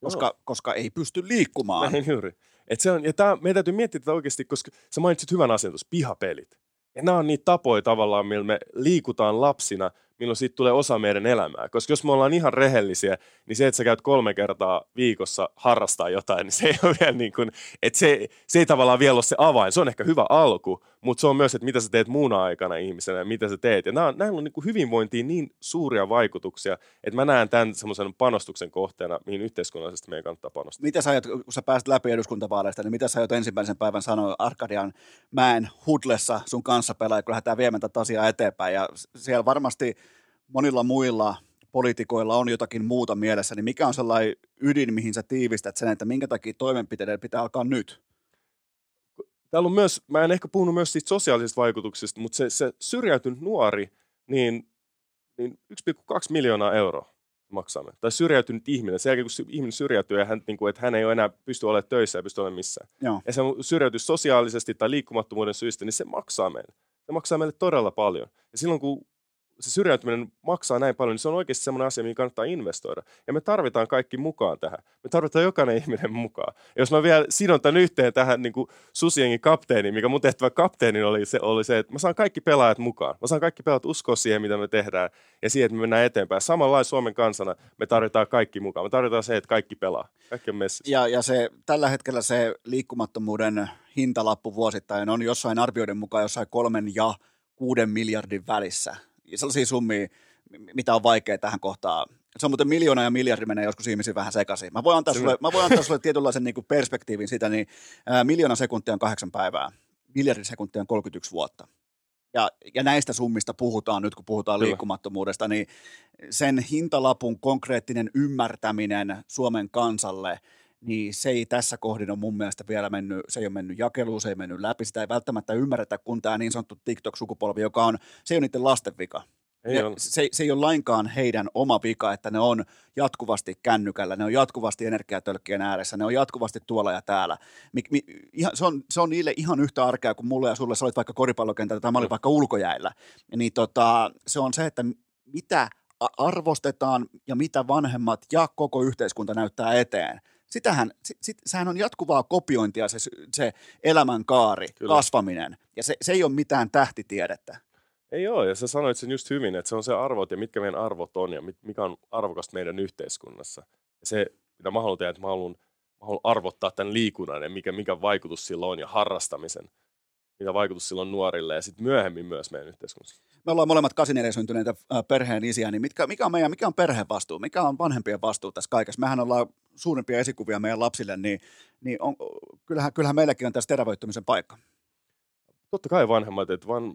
koska, 0.00 0.38
koska 0.44 0.74
ei 0.74 0.90
pysty 0.90 1.28
liikkumaan. 1.28 1.92
Näin 1.92 2.04
juuri. 2.06 2.32
Et 2.68 2.80
se 2.80 2.90
on, 2.90 3.04
ja 3.04 3.12
tää, 3.12 3.36
meidän 3.36 3.54
täytyy 3.54 3.74
miettiä 3.74 4.00
tätä 4.00 4.12
oikeasti, 4.12 4.44
koska 4.44 4.70
sä 4.94 5.00
mainitsit 5.00 5.30
hyvän 5.30 5.50
asian 5.50 5.72
tuossa, 5.72 5.86
pihapelit. 5.90 6.58
Ja 6.94 7.02
nämä 7.02 7.18
on 7.18 7.26
niitä 7.26 7.44
tapoja 7.44 7.82
tavallaan, 7.82 8.26
millä 8.26 8.44
me 8.44 8.58
liikutaan 8.74 9.40
lapsina, 9.40 9.90
milloin 10.18 10.36
siitä 10.36 10.56
tulee 10.56 10.72
osa 10.72 10.98
meidän 10.98 11.26
elämää. 11.26 11.68
Koska 11.68 11.92
jos 11.92 12.04
me 12.04 12.12
ollaan 12.12 12.34
ihan 12.34 12.52
rehellisiä, 12.52 13.18
niin 13.46 13.56
se, 13.56 13.66
että 13.66 13.76
sä 13.76 13.84
käyt 13.84 14.00
kolme 14.00 14.34
kertaa 14.34 14.82
viikossa 14.96 15.48
harrastaa 15.56 16.10
jotain, 16.10 16.44
niin 16.44 16.52
se 16.52 16.66
ei 16.66 16.78
ole 16.82 16.96
vielä 17.00 17.12
niin 17.12 17.32
kuin, 17.32 17.52
että 17.82 17.98
se, 17.98 18.28
se 18.46 18.58
ei 18.58 18.66
tavallaan 18.66 18.98
vielä 18.98 19.14
ole 19.14 19.22
se 19.22 19.36
avain. 19.38 19.72
Se 19.72 19.80
on 19.80 19.88
ehkä 19.88 20.04
hyvä 20.04 20.26
alku, 20.28 20.82
mutta 21.00 21.20
se 21.20 21.26
on 21.26 21.36
myös, 21.36 21.54
että 21.54 21.64
mitä 21.64 21.80
sä 21.80 21.88
teet 21.88 22.08
muuna 22.08 22.42
aikana 22.42 22.76
ihmisenä 22.76 23.18
ja 23.18 23.24
mitä 23.24 23.48
sä 23.48 23.56
teet. 23.56 23.86
Ja 23.86 23.92
nämä, 23.92 24.14
näillä 24.16 24.38
on 24.38 24.44
niin 24.44 24.52
kuin 24.52 24.64
hyvinvointiin 24.64 25.28
niin 25.28 25.54
suuria 25.60 26.08
vaikutuksia, 26.08 26.78
että 27.04 27.16
mä 27.16 27.24
näen 27.24 27.48
tämän 27.48 27.74
semmoisen 27.74 28.14
panostuksen 28.14 28.70
kohteena, 28.70 29.20
mihin 29.26 29.40
yhteiskunnallisesti 29.40 30.10
meidän 30.10 30.24
kannattaa 30.24 30.50
panostaa. 30.50 30.82
mitä 30.82 31.02
sä 31.02 31.10
aiot, 31.10 31.26
kun 31.26 31.44
sä 31.48 31.62
pääset 31.62 31.88
läpi 31.88 32.10
eduskuntavaaleista, 32.10 32.82
niin 32.82 32.90
mitä 32.90 33.08
sä 33.08 33.18
aiot 33.20 33.32
ensimmäisen 33.32 33.76
päivän 33.76 34.02
sanoa 34.02 34.36
Arkadian 34.38 34.92
mäen 35.30 35.68
hudlessa 35.86 36.40
sun 36.46 36.62
kanssa 36.62 36.94
pelaa, 36.94 37.22
kun 37.22 37.32
lähdetään 37.32 37.56
viemään 37.56 37.80
tätä 37.80 38.00
asiaa 38.00 38.28
eteenpäin. 38.28 38.74
Ja 38.74 38.88
siellä 39.16 39.44
varmasti 39.44 39.96
monilla 40.48 40.82
muilla 40.82 41.36
poliitikoilla 41.72 42.36
on 42.36 42.48
jotakin 42.48 42.84
muuta 42.84 43.14
mielessä, 43.14 43.54
niin 43.54 43.64
mikä 43.64 43.86
on 43.86 43.94
sellainen 43.94 44.36
ydin, 44.60 44.94
mihin 44.94 45.14
sä 45.14 45.22
tiivistät 45.22 45.76
sen, 45.76 45.88
että 45.88 46.04
minkä 46.04 46.28
takia 46.28 46.54
toimenpiteiden 46.58 47.20
pitää 47.20 47.40
alkaa 47.40 47.64
nyt? 47.64 48.00
täällä 49.50 49.66
on 49.66 49.72
myös, 49.72 50.02
mä 50.08 50.24
en 50.24 50.30
ehkä 50.30 50.48
puhunut 50.48 50.74
myös 50.74 50.92
siitä 50.92 51.08
sosiaalisista 51.08 51.60
vaikutuksista, 51.60 52.20
mutta 52.20 52.36
se, 52.36 52.50
se 52.50 52.72
syrjäytynyt 52.80 53.40
nuori, 53.40 53.90
niin, 54.26 54.68
niin 55.38 55.58
1,2 55.90 55.96
miljoonaa 56.30 56.74
euroa 56.74 57.14
maksaa 57.48 57.82
me. 57.82 57.90
Tai 58.00 58.12
syrjäytynyt 58.12 58.68
ihminen, 58.68 58.98
sen 58.98 59.10
jälkeen 59.10 59.26
kun 59.36 59.46
ihminen 59.54 59.72
syrjäytyy 59.72 60.18
ja 60.18 60.24
hän, 60.24 60.42
niin 60.46 60.56
kuin, 60.56 60.70
että 60.70 60.82
hän 60.82 60.94
ei 60.94 61.04
ole 61.04 61.12
enää 61.12 61.28
pysty 61.28 61.66
olemaan 61.66 61.88
töissä 61.88 62.18
ja 62.18 62.22
pysty 62.22 62.40
olemaan 62.40 62.56
missään. 62.56 62.88
Joo. 63.00 63.22
Ja 63.26 63.32
se 63.32 63.40
syrjäytyy 63.60 63.98
sosiaalisesti 63.98 64.74
tai 64.74 64.90
liikkumattomuuden 64.90 65.54
syistä, 65.54 65.84
niin 65.84 65.92
se 65.92 66.04
maksaa 66.04 66.50
meille. 66.50 66.74
Se 67.06 67.12
maksaa 67.12 67.38
meille 67.38 67.52
todella 67.52 67.90
paljon. 67.90 68.28
Ja 68.52 68.58
silloin 68.58 68.80
kun 68.80 69.06
se 69.60 69.70
syrjäytyminen 69.70 70.32
maksaa 70.42 70.78
näin 70.78 70.96
paljon, 70.96 71.14
niin 71.14 71.18
se 71.18 71.28
on 71.28 71.34
oikeasti 71.34 71.64
semmoinen 71.64 71.86
asia, 71.86 72.04
mihin 72.04 72.14
kannattaa 72.14 72.44
investoida. 72.44 73.02
Ja 73.26 73.32
me 73.32 73.40
tarvitaan 73.40 73.88
kaikki 73.88 74.16
mukaan 74.16 74.58
tähän. 74.58 74.78
Me 75.04 75.10
tarvitaan 75.10 75.44
jokainen 75.44 75.76
ihminen 75.82 76.12
mukaan. 76.12 76.54
Ja 76.76 76.82
jos 76.82 76.90
mä 76.90 77.02
vielä 77.02 77.26
sidon 77.28 77.60
tämän 77.60 77.80
yhteen 77.80 78.12
tähän 78.12 78.42
niin 78.42 78.52
kuin 78.52 78.68
Susiengin 78.92 79.40
kapteeniin, 79.40 79.94
mikä 79.94 80.08
mun 80.08 80.20
tehtävä 80.20 80.50
kapteenin 80.50 81.04
oli 81.04 81.26
se, 81.26 81.38
oli 81.42 81.64
se, 81.64 81.78
että 81.78 81.92
mä 81.92 81.98
saan 81.98 82.14
kaikki 82.14 82.40
pelaajat 82.40 82.78
mukaan. 82.78 83.14
Mä 83.20 83.26
saan 83.26 83.40
kaikki 83.40 83.62
pelaajat 83.62 83.86
uskoa 83.86 84.16
siihen, 84.16 84.42
mitä 84.42 84.56
me 84.56 84.68
tehdään 84.68 85.10
ja 85.42 85.50
siihen, 85.50 85.66
että 85.66 85.74
me 85.74 85.80
mennään 85.80 86.04
eteenpäin. 86.04 86.40
Samalla 86.40 86.84
Suomen 86.84 87.14
kansana 87.14 87.54
me 87.78 87.86
tarvitaan 87.86 88.26
kaikki 88.26 88.60
mukaan. 88.60 88.86
Me 88.86 88.90
tarvitaan 88.90 89.22
se, 89.22 89.36
että 89.36 89.48
kaikki 89.48 89.76
pelaa. 89.76 90.08
Kaikki 90.30 90.50
on 90.50 90.56
messissä. 90.56 90.92
Ja, 90.92 91.08
ja 91.08 91.22
se, 91.22 91.50
tällä 91.66 91.88
hetkellä 91.88 92.22
se 92.22 92.54
liikkumattomuuden 92.64 93.70
hintalappu 93.96 94.54
vuosittain 94.54 95.08
on 95.08 95.22
jossain 95.22 95.58
arvioiden 95.58 95.96
mukaan 95.96 96.24
jossain 96.24 96.46
kolmen 96.50 96.94
ja 96.94 97.14
kuuden 97.56 97.90
miljardin 97.90 98.46
välissä. 98.46 98.96
Sellaisia 99.34 99.66
summia, 99.66 100.08
mi- 100.50 100.72
mitä 100.74 100.94
on 100.94 101.02
vaikea 101.02 101.38
tähän 101.38 101.60
kohtaan. 101.60 102.06
Se 102.38 102.46
on 102.46 102.50
muuten 102.50 102.68
miljoona 102.68 103.02
ja 103.02 103.10
miljardi 103.10 103.46
menee 103.46 103.64
joskus 103.64 103.86
ihmisiin 103.86 104.14
vähän 104.14 104.32
sekaisin. 104.32 104.72
Mä 104.72 104.84
voin 104.84 104.98
antaa 104.98 105.14
sulle, 105.14 105.38
mä 105.40 105.52
voin 105.52 105.64
antaa 105.64 105.82
sulle 105.82 105.98
tietynlaisen 105.98 106.44
niin 106.44 106.54
kuin 106.54 106.64
perspektiivin 106.64 107.28
siitä, 107.28 107.48
niin 107.48 107.66
ää, 108.06 108.24
miljoona 108.24 108.54
sekuntia 108.54 108.94
on 108.94 108.98
kahdeksan 108.98 109.30
päivää, 109.30 109.70
miljardi 110.14 110.44
sekuntia 110.44 110.80
on 110.80 110.86
31 110.86 111.30
vuotta. 111.30 111.68
Ja, 112.34 112.50
ja 112.74 112.82
näistä 112.82 113.12
summista 113.12 113.54
puhutaan 113.54 114.02
nyt, 114.02 114.14
kun 114.14 114.24
puhutaan 114.24 114.58
Kyllä. 114.58 114.68
liikkumattomuudesta, 114.68 115.48
niin 115.48 115.66
sen 116.30 116.58
hintalapun 116.58 117.40
konkreettinen 117.40 118.10
ymmärtäminen 118.14 119.24
Suomen 119.26 119.70
kansalle, 119.70 120.40
niin 120.80 121.14
se 121.14 121.30
ei 121.30 121.46
tässä 121.46 121.76
kohdin 121.76 122.10
ole 122.10 122.18
mun 122.18 122.36
mielestä 122.36 122.64
vielä 122.68 122.90
mennyt, 122.90 123.20
se 123.28 123.40
ei 123.40 123.46
ole 123.46 123.52
mennyt 123.52 123.78
jakeluun, 123.78 124.20
se 124.20 124.28
ei 124.28 124.34
mennyt 124.34 124.60
läpi, 124.60 124.84
sitä 124.84 125.00
ei 125.00 125.08
välttämättä 125.08 125.52
ymmärretä, 125.52 125.98
kun 125.98 126.22
tämä 126.22 126.38
niin 126.38 126.52
sanottu 126.52 126.78
TikTok-sukupolvi, 126.84 127.60
joka 127.60 127.84
on, 127.84 127.98
se 128.24 128.34
ei 128.34 128.38
ole 128.38 128.46
niiden 128.46 128.64
lasten 128.64 128.94
vika. 128.98 129.22
Ei 129.64 129.82
Ne, 129.82 129.94
se, 129.98 130.28
se 130.32 130.42
ei 130.42 130.50
ole 130.50 130.60
lainkaan 130.60 131.06
heidän 131.06 131.48
oma 131.54 131.80
vika, 131.82 132.12
että 132.12 132.30
ne 132.30 132.38
on 132.38 132.64
jatkuvasti 132.96 133.58
kännykällä, 133.62 134.16
ne 134.16 134.24
on 134.24 134.32
jatkuvasti 134.32 134.86
energiatölkkien 134.86 135.62
ääressä, 135.62 135.96
ne 135.96 136.04
on 136.04 136.14
jatkuvasti 136.14 136.58
tuolla 136.66 136.92
ja 136.92 137.02
täällä. 137.02 137.36
Mi, 137.72 137.82
mi, 137.90 138.00
ihan, 138.32 138.56
se, 138.56 138.64
on, 138.64 138.84
se 138.90 139.00
on 139.00 139.10
niille 139.10 139.34
ihan 139.36 139.60
yhtä 139.60 139.84
arkea 139.84 140.14
kuin 140.14 140.26
mulle 140.26 140.48
ja 140.48 140.54
sulle, 140.54 140.74
sä 140.74 140.84
olit 140.84 140.96
vaikka 140.96 141.12
koripallokentällä 141.12 141.80
tai 141.80 141.92
mä 141.92 141.98
olin 141.98 142.06
Mm. 142.06 142.10
vaikka 142.10 142.28
ulkojäillä. 142.28 142.92
Niin 143.36 143.52
tota, 143.52 144.10
se 144.26 144.40
on 144.40 144.54
se, 144.54 144.66
että 144.66 144.84
mitä 145.32 145.68
arvostetaan 146.18 147.06
ja 147.26 147.36
mitä 147.36 147.66
vanhemmat 147.68 148.26
ja 148.32 148.48
koko 148.54 148.82
yhteiskunta 148.82 149.34
näyttää 149.34 149.74
eteen. 149.74 150.20
Sitähän, 150.46 150.90
sit, 151.04 151.18
sit, 151.20 151.38
sehän 151.46 151.68
on 151.68 151.76
jatkuvaa 151.76 152.22
kopiointia 152.22 152.88
se, 152.88 152.98
se 153.34 153.52
elämänkaari, 153.84 154.66
Kyllä. 154.74 154.94
kasvaminen. 154.94 155.56
Ja 155.76 155.82
se, 155.82 155.94
se 156.02 156.12
ei 156.12 156.24
ole 156.24 156.32
mitään 156.32 156.70
tähtitiedettä. 156.70 157.60
Ei 158.12 158.28
ole, 158.28 158.48
ja 158.48 158.54
sä 158.54 158.66
sanoit 158.66 158.96
sen 158.96 159.10
just 159.10 159.30
hyvin, 159.30 159.54
että 159.54 159.68
se 159.68 159.76
on 159.76 159.84
se 159.84 159.94
arvot 159.94 160.30
ja 160.30 160.36
mitkä 160.36 160.60
meidän 160.60 160.80
arvot 160.80 161.16
on 161.16 161.32
ja 161.32 161.42
mit- 161.42 161.62
mikä 161.62 161.84
on 161.84 161.96
arvokasta 162.10 162.54
meidän 162.54 162.78
yhteiskunnassa. 162.78 163.62
Ja 164.00 164.06
se, 164.06 164.26
mitä 164.58 164.70
mä 164.70 164.80
haluan 164.80 164.98
tehdä, 164.98 165.10
että 165.10 165.22
mä 165.22 165.28
haluan, 165.28 165.52
mä 165.52 166.06
haluan 166.06 166.20
arvottaa 166.24 166.70
tämän 166.70 166.92
liikunnan 166.92 167.42
ja 167.42 167.48
mikä, 167.50 167.72
mikä 167.72 168.00
vaikutus 168.00 168.46
sillä 168.46 168.66
on 168.66 168.78
ja 168.78 168.86
harrastamisen, 168.86 169.70
mitä 170.38 170.54
vaikutus 170.54 170.88
sillä 170.88 171.02
on 171.02 171.12
nuorille 171.12 171.54
ja 171.54 171.62
sitten 171.62 171.84
myöhemmin 171.84 172.26
myös 172.26 172.50
meidän 172.50 172.68
yhteiskunnassa. 172.68 173.22
me 173.46 173.52
ollaan 173.52 173.68
molemmat 173.68 173.94
84 173.94 174.32
syntyneitä 174.32 174.74
äh, 174.94 175.04
perheen 175.08 175.44
isiä, 175.44 175.70
niin 175.70 175.82
mitkä, 175.82 176.06
mikä 176.06 176.26
on 176.26 176.32
meidän, 176.32 176.50
mikä 176.50 176.66
on 176.66 176.74
perheen 176.74 177.06
vastuu, 177.08 177.38
mikä 177.38 177.62
on 177.62 177.78
vanhempien 177.78 178.20
vastuu 178.22 178.52
tässä 178.52 178.70
kaikessa? 178.70 179.00
Mehän 179.00 179.20
ollaan 179.20 179.46
suurimpia 179.74 180.18
esikuvia 180.18 180.60
meidän 180.60 180.80
lapsille, 180.80 181.16
niin, 181.16 181.40
niin 181.80 182.02
on, 182.02 182.16
kyllähän, 182.66 182.92
kyllähän 182.92 183.16
meilläkin 183.16 183.46
on 183.46 183.52
tässä 183.52 183.68
terävöittymisen 183.68 184.24
paikka. 184.24 184.56
Totta 185.70 185.88
kai 185.88 186.08
vanhemmat, 186.08 186.50
että 186.50 186.68
van, 186.68 186.94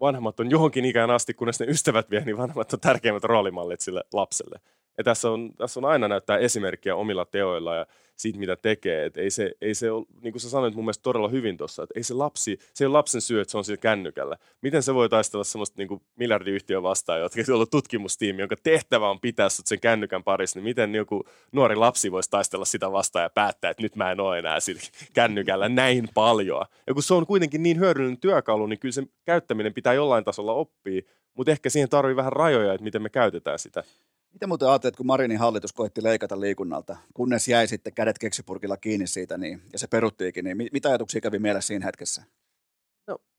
vanhemmat 0.00 0.40
on 0.40 0.50
johonkin 0.50 0.84
ikään 0.84 1.10
asti, 1.10 1.34
kunnes 1.34 1.60
ne 1.60 1.66
ystävät 1.66 2.10
vie, 2.10 2.20
niin 2.20 2.36
vanhemmat 2.36 2.72
on 2.72 2.80
tärkeimmät 2.80 3.24
roolimallit 3.24 3.80
sille 3.80 4.04
lapselle. 4.12 4.60
Ja 4.98 5.04
tässä 5.04 5.30
on, 5.30 5.52
tässä 5.56 5.80
on 5.80 5.84
aina 5.84 6.08
näyttää 6.08 6.38
esimerkkiä 6.38 6.96
omilla 6.96 7.24
teoilla 7.24 7.74
ja 7.74 7.86
siitä, 8.16 8.38
mitä 8.38 8.56
tekee. 8.56 9.04
Et 9.04 9.16
ei 9.16 9.30
se, 9.30 9.52
ei 9.60 9.74
se 9.74 9.90
ole, 9.90 10.06
niin 10.22 10.32
kuin 10.32 10.40
sä 10.40 10.50
sanoit 10.50 10.74
mun 10.74 10.84
mielestä 10.84 11.02
todella 11.02 11.28
hyvin 11.28 11.56
tuossa, 11.56 11.82
että 11.82 11.92
ei 11.96 12.02
se 12.02 12.14
lapsi, 12.14 12.58
se 12.74 12.84
ei 12.84 12.86
ole 12.86 12.92
lapsen 12.92 13.20
syy, 13.20 13.40
että 13.40 13.52
se 13.52 13.58
on 13.58 13.64
sillä 13.64 13.76
kännykällä. 13.76 14.36
Miten 14.62 14.82
se 14.82 14.94
voi 14.94 15.08
taistella 15.08 15.44
semmoista 15.44 15.74
niin 15.78 16.00
miljardiyhtiöä 16.16 16.82
vastaan, 16.82 17.20
jotka 17.20 17.40
on 17.48 17.54
ollut 17.54 17.70
tutkimustiimi, 17.70 18.42
jonka 18.42 18.56
tehtävä 18.62 19.10
on 19.10 19.20
pitää 19.20 19.48
sut 19.48 19.66
sen 19.66 19.80
kännykän 19.80 20.24
parissa, 20.24 20.58
niin 20.58 20.64
miten 20.64 20.94
joku 20.94 21.24
nuori 21.52 21.76
lapsi 21.76 22.12
voisi 22.12 22.30
taistella 22.30 22.64
sitä 22.64 22.92
vastaan 22.92 23.22
ja 23.22 23.30
päättää, 23.30 23.70
että 23.70 23.82
nyt 23.82 23.96
mä 23.96 24.12
en 24.12 24.20
ole 24.20 24.38
enää 24.38 24.60
sillä 24.60 24.80
kännykällä 25.12 25.68
näin 25.68 26.08
paljon. 26.14 26.64
Ja 26.86 26.94
kun 26.94 27.02
se 27.02 27.14
on 27.14 27.26
kuitenkin 27.26 27.62
niin 27.62 27.78
hyödyllinen 27.78 28.20
työkalu, 28.20 28.66
niin 28.66 28.78
kyllä 28.78 28.92
sen 28.92 29.08
käyttäminen 29.24 29.74
pitää 29.74 29.94
jollain 29.94 30.24
tasolla 30.24 30.52
oppia, 30.52 31.02
mutta 31.34 31.52
ehkä 31.52 31.70
siihen 31.70 31.88
tarvii 31.88 32.16
vähän 32.16 32.32
rajoja, 32.32 32.72
että 32.72 32.84
miten 32.84 33.02
me 33.02 33.08
käytetään 33.08 33.58
sitä. 33.58 33.84
Mitä 34.34 34.46
muuten 34.46 34.68
ajattelet, 34.68 34.96
kun 34.96 35.06
Marinin 35.06 35.38
hallitus 35.38 35.72
koitti 35.72 36.02
leikata 36.02 36.40
liikunnalta, 36.40 36.96
kunnes 37.14 37.48
jäi 37.48 37.66
sitten 37.66 37.92
kädet 37.92 38.18
keksipurkilla 38.18 38.76
kiinni 38.76 39.06
siitä, 39.06 39.38
niin, 39.38 39.62
ja 39.72 39.78
se 39.78 39.86
peruttiikin, 39.86 40.44
niin 40.44 40.56
mi- 40.56 40.68
mitä 40.72 40.88
ajatuksia 40.88 41.20
kävi 41.20 41.38
mielessä 41.38 41.66
siinä 41.66 41.84
hetkessä? 41.84 42.22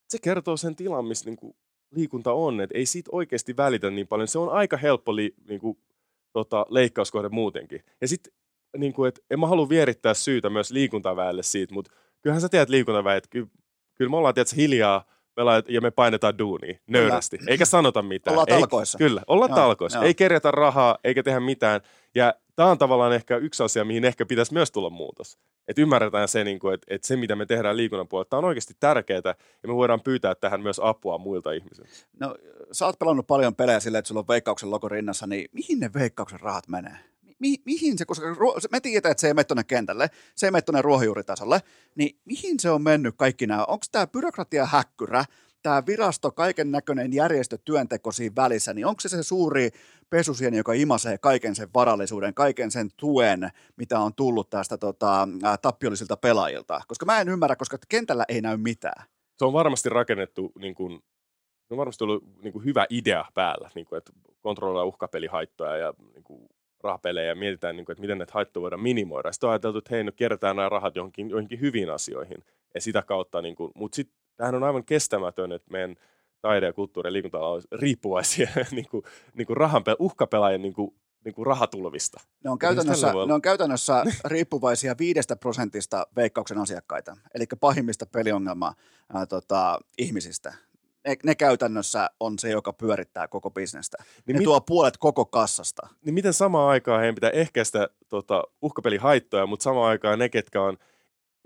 se 0.09 0.17
kertoo 0.21 0.57
sen 0.57 0.75
tilan, 0.75 1.05
missä 1.05 1.25
niin 1.25 1.37
kuin 1.37 1.55
liikunta 1.91 2.33
on, 2.33 2.61
että 2.61 2.77
ei 2.77 2.85
siitä 2.85 3.09
oikeasti 3.13 3.57
välitä 3.57 3.89
niin 3.89 4.07
paljon. 4.07 4.27
Se 4.27 4.39
on 4.39 4.49
aika 4.49 4.77
helppo 4.77 5.15
li, 5.15 5.33
niin 5.47 5.59
kuin, 5.59 5.77
tota, 6.33 6.65
leikkauskohde 6.69 7.29
muutenkin. 7.29 7.83
Ja 8.01 8.07
sitten, 8.07 8.33
niin 8.77 8.93
kuin, 8.93 9.07
että 9.07 9.21
en 9.29 9.39
mä 9.39 9.47
halua 9.47 9.69
vierittää 9.69 10.13
syytä 10.13 10.49
myös 10.49 10.71
liikuntaväelle 10.71 11.43
siitä, 11.43 11.73
mutta 11.73 11.91
kyllähän 12.21 12.41
sä 12.41 12.49
tiedät 12.49 12.69
liikuntaväelle, 12.69 13.17
että 13.17 13.29
kyllä, 13.29 13.47
kyllä 13.95 14.09
me 14.09 14.17
ollaan 14.17 14.33
tietysti 14.33 14.57
hiljaa 14.57 15.05
pelaajat, 15.35 15.69
ja 15.69 15.81
me 15.81 15.91
painetaan 15.91 16.37
duunia 16.37 16.79
nöyrästi, 16.87 17.39
eikä 17.47 17.65
sanota 17.65 18.01
mitään. 18.01 18.33
Ollaan 18.33 18.49
ei, 18.49 18.59
talkoissa. 18.59 18.97
Kyllä, 18.97 19.21
ollaan 19.27 19.49
Joo, 19.49 19.55
talkoissa. 19.55 19.99
joo. 19.99 20.05
Ei 20.05 20.13
kerjätä 20.13 20.51
rahaa, 20.51 20.97
eikä 21.03 21.23
tehdä 21.23 21.39
mitään. 21.39 21.81
Ja 22.15 22.33
tämä 22.55 22.69
on 22.69 22.77
tavallaan 22.77 23.13
ehkä 23.13 23.37
yksi 23.37 23.63
asia, 23.63 23.85
mihin 23.85 24.05
ehkä 24.05 24.25
pitäisi 24.25 24.53
myös 24.53 24.71
tulla 24.71 24.89
muutos. 24.89 25.37
Että 25.67 25.81
ymmärretään 25.81 26.27
se, 26.27 26.43
niin 26.43 26.59
kuin, 26.59 26.73
että, 26.73 26.87
että 26.89 27.07
se, 27.07 27.15
mitä 27.15 27.35
me 27.35 27.45
tehdään 27.45 27.77
liikunnan 27.77 28.07
puolella, 28.07 28.29
tämä 28.29 28.37
on 28.37 28.45
oikeasti 28.45 28.73
tärkeää, 28.79 29.21
ja 29.63 29.67
me 29.67 29.75
voidaan 29.75 30.01
pyytää 30.01 30.35
tähän 30.35 30.61
myös 30.61 30.81
apua 30.83 31.17
muilta 31.17 31.51
ihmisiltä. 31.51 31.89
No, 32.19 32.35
sä 32.71 32.85
oot 32.85 32.99
pelannut 32.99 33.27
paljon 33.27 33.55
pelejä 33.55 33.79
silleen, 33.79 33.99
että 33.99 34.07
sulla 34.07 34.19
on 34.19 34.27
veikkauksen 34.27 34.71
logo 34.71 34.89
rinnassa, 34.89 35.27
niin 35.27 35.49
mihin 35.51 35.79
ne 35.79 35.89
veikkauksen 35.93 36.39
rahat 36.39 36.67
menee? 36.67 36.97
Mi- 37.39 37.61
mihin 37.65 37.97
se, 37.97 38.05
koska 38.05 38.25
me 38.71 38.79
tiedetään, 38.79 39.11
että 39.11 39.21
se 39.21 39.27
ei 39.27 39.33
mene 39.33 39.43
tuonne 39.43 39.63
kentälle, 39.63 40.09
se 40.35 40.47
ei 40.47 40.51
mene 40.51 40.61
tuonne 40.61 40.81
ruohonjuuritasolle, 40.81 41.61
niin 41.95 42.19
mihin 42.25 42.59
se 42.59 42.69
on 42.69 42.81
mennyt 42.81 43.15
kaikki 43.17 43.47
nämä? 43.47 43.63
Onko 43.63 43.85
tämä 43.91 44.07
byrokratia 44.07 44.65
häkkyrä, 44.65 45.25
tämä 45.61 45.83
virasto, 45.85 46.31
kaiken 46.31 46.71
näköinen 46.71 47.13
järjestö, 47.13 47.57
työnteko 47.65 48.11
siinä 48.11 48.35
välissä, 48.35 48.73
niin 48.73 48.85
onko 48.85 48.99
se 48.99 49.09
se 49.09 49.23
suuri 49.23 49.69
pesusieni, 50.09 50.57
joka 50.57 50.73
imasee 50.73 51.17
kaiken 51.17 51.55
sen 51.55 51.69
varallisuuden, 51.73 52.33
kaiken 52.33 52.71
sen 52.71 52.89
tuen, 52.97 53.49
mitä 53.75 53.99
on 53.99 54.13
tullut 54.13 54.49
tästä 54.49 54.77
tota, 54.77 55.27
tappiollisilta 55.61 56.17
pelaajilta? 56.17 56.81
Koska 56.87 57.05
mä 57.05 57.21
en 57.21 57.29
ymmärrä, 57.29 57.55
koska 57.55 57.77
kentällä 57.89 58.25
ei 58.27 58.41
näy 58.41 58.57
mitään. 58.57 59.05
Se 59.37 59.45
on 59.45 59.53
varmasti 59.53 59.89
rakennettu, 59.89 60.51
niin 60.59 60.75
kuin, 60.75 60.99
se 61.67 61.73
on 61.73 61.77
varmasti 61.77 62.03
ollut 62.03 62.23
niin 62.41 62.65
hyvä 62.65 62.85
idea 62.89 63.25
päällä, 63.33 63.69
niin 63.75 63.85
kuin, 63.85 63.97
että 63.97 64.13
kontrolloidaan 64.41 64.87
uhkapelihaittoja 64.87 65.77
ja 65.77 65.93
niin 66.13 66.23
kuin, 66.23 66.49
rahapelejä 66.85 67.27
ja 67.27 67.35
mietitään, 67.35 67.75
niin 67.75 67.85
kuin, 67.85 67.93
että 67.93 68.01
miten 68.01 68.17
näitä 68.17 68.33
haittoja 68.33 68.61
voidaan 68.61 68.81
minimoida. 68.81 69.31
Sitten 69.31 69.47
on 69.47 69.51
ajateltu, 69.51 69.77
että 69.77 69.95
hei, 69.95 70.03
nyt 70.03 70.15
kerätään 70.15 70.55
nämä 70.55 70.69
rahat 70.69 70.95
johonkin, 70.95 71.29
johonkin 71.29 71.61
hyviin 71.61 71.89
asioihin 71.89 72.37
ja 72.73 72.81
sitä 72.81 73.01
kautta, 73.01 73.41
niin 73.41 73.55
kuin, 73.55 73.71
mutta 73.75 73.95
sitten 73.95 74.17
tämähän 74.35 74.55
on 74.55 74.63
aivan 74.63 74.85
kestämätön, 74.85 75.51
että 75.51 75.71
meidän 75.71 75.95
taide- 76.41 76.65
ja 76.65 76.73
kulttuuri- 76.73 77.07
ja 77.07 77.13
liikunta 77.13 77.39
on 77.39 77.61
riippuvaisia 77.71 78.49
niin 78.71 78.87
kuin, 78.91 79.03
niin 79.33 79.47
kuin 79.47 79.57
rahanpe- 79.57 79.95
uhkapelaajien 79.99 80.61
niin 80.61 80.73
kuin, 80.73 80.95
niin 81.25 81.35
kuin 81.35 81.45
rahatulvista. 81.45 82.19
Ne 82.43 82.49
on, 82.49 82.59
käytännössä, 82.59 83.13
ne 83.27 83.33
on 83.33 83.41
käytännössä 83.41 84.03
riippuvaisia 84.25 84.95
viidestä 84.99 85.35
prosentista 85.35 86.07
veikkauksen 86.15 86.57
asiakkaita, 86.57 87.17
eli 87.33 87.45
pahimmista 87.59 88.05
peliongelma 88.05 88.73
ää, 89.13 89.25
tota, 89.25 89.79
ihmisistä. 89.97 90.53
Ne, 91.05 91.15
ne 91.23 91.35
käytännössä 91.35 92.09
on 92.19 92.39
se, 92.39 92.49
joka 92.49 92.73
pyörittää 92.73 93.27
koko 93.27 93.51
bisnestä. 93.51 93.97
Niin 94.25 94.33
Ne 94.33 94.37
mit- 94.39 94.43
tuo 94.43 94.61
puolet 94.61 94.97
koko 94.97 95.25
kassasta. 95.25 95.87
niin 96.05 96.13
miten 96.13 96.33
samaan 96.33 96.69
aikaan 96.69 96.99
heidän 96.99 97.15
pitää 97.15 97.29
ehkäistä 97.29 97.89
tota, 98.09 98.43
uhkapelihaittoja, 98.61 99.45
mutta 99.47 99.63
samaan 99.63 99.89
aikaan 99.89 100.19
ne, 100.19 100.29
ketkä 100.29 100.61
on 100.61 100.77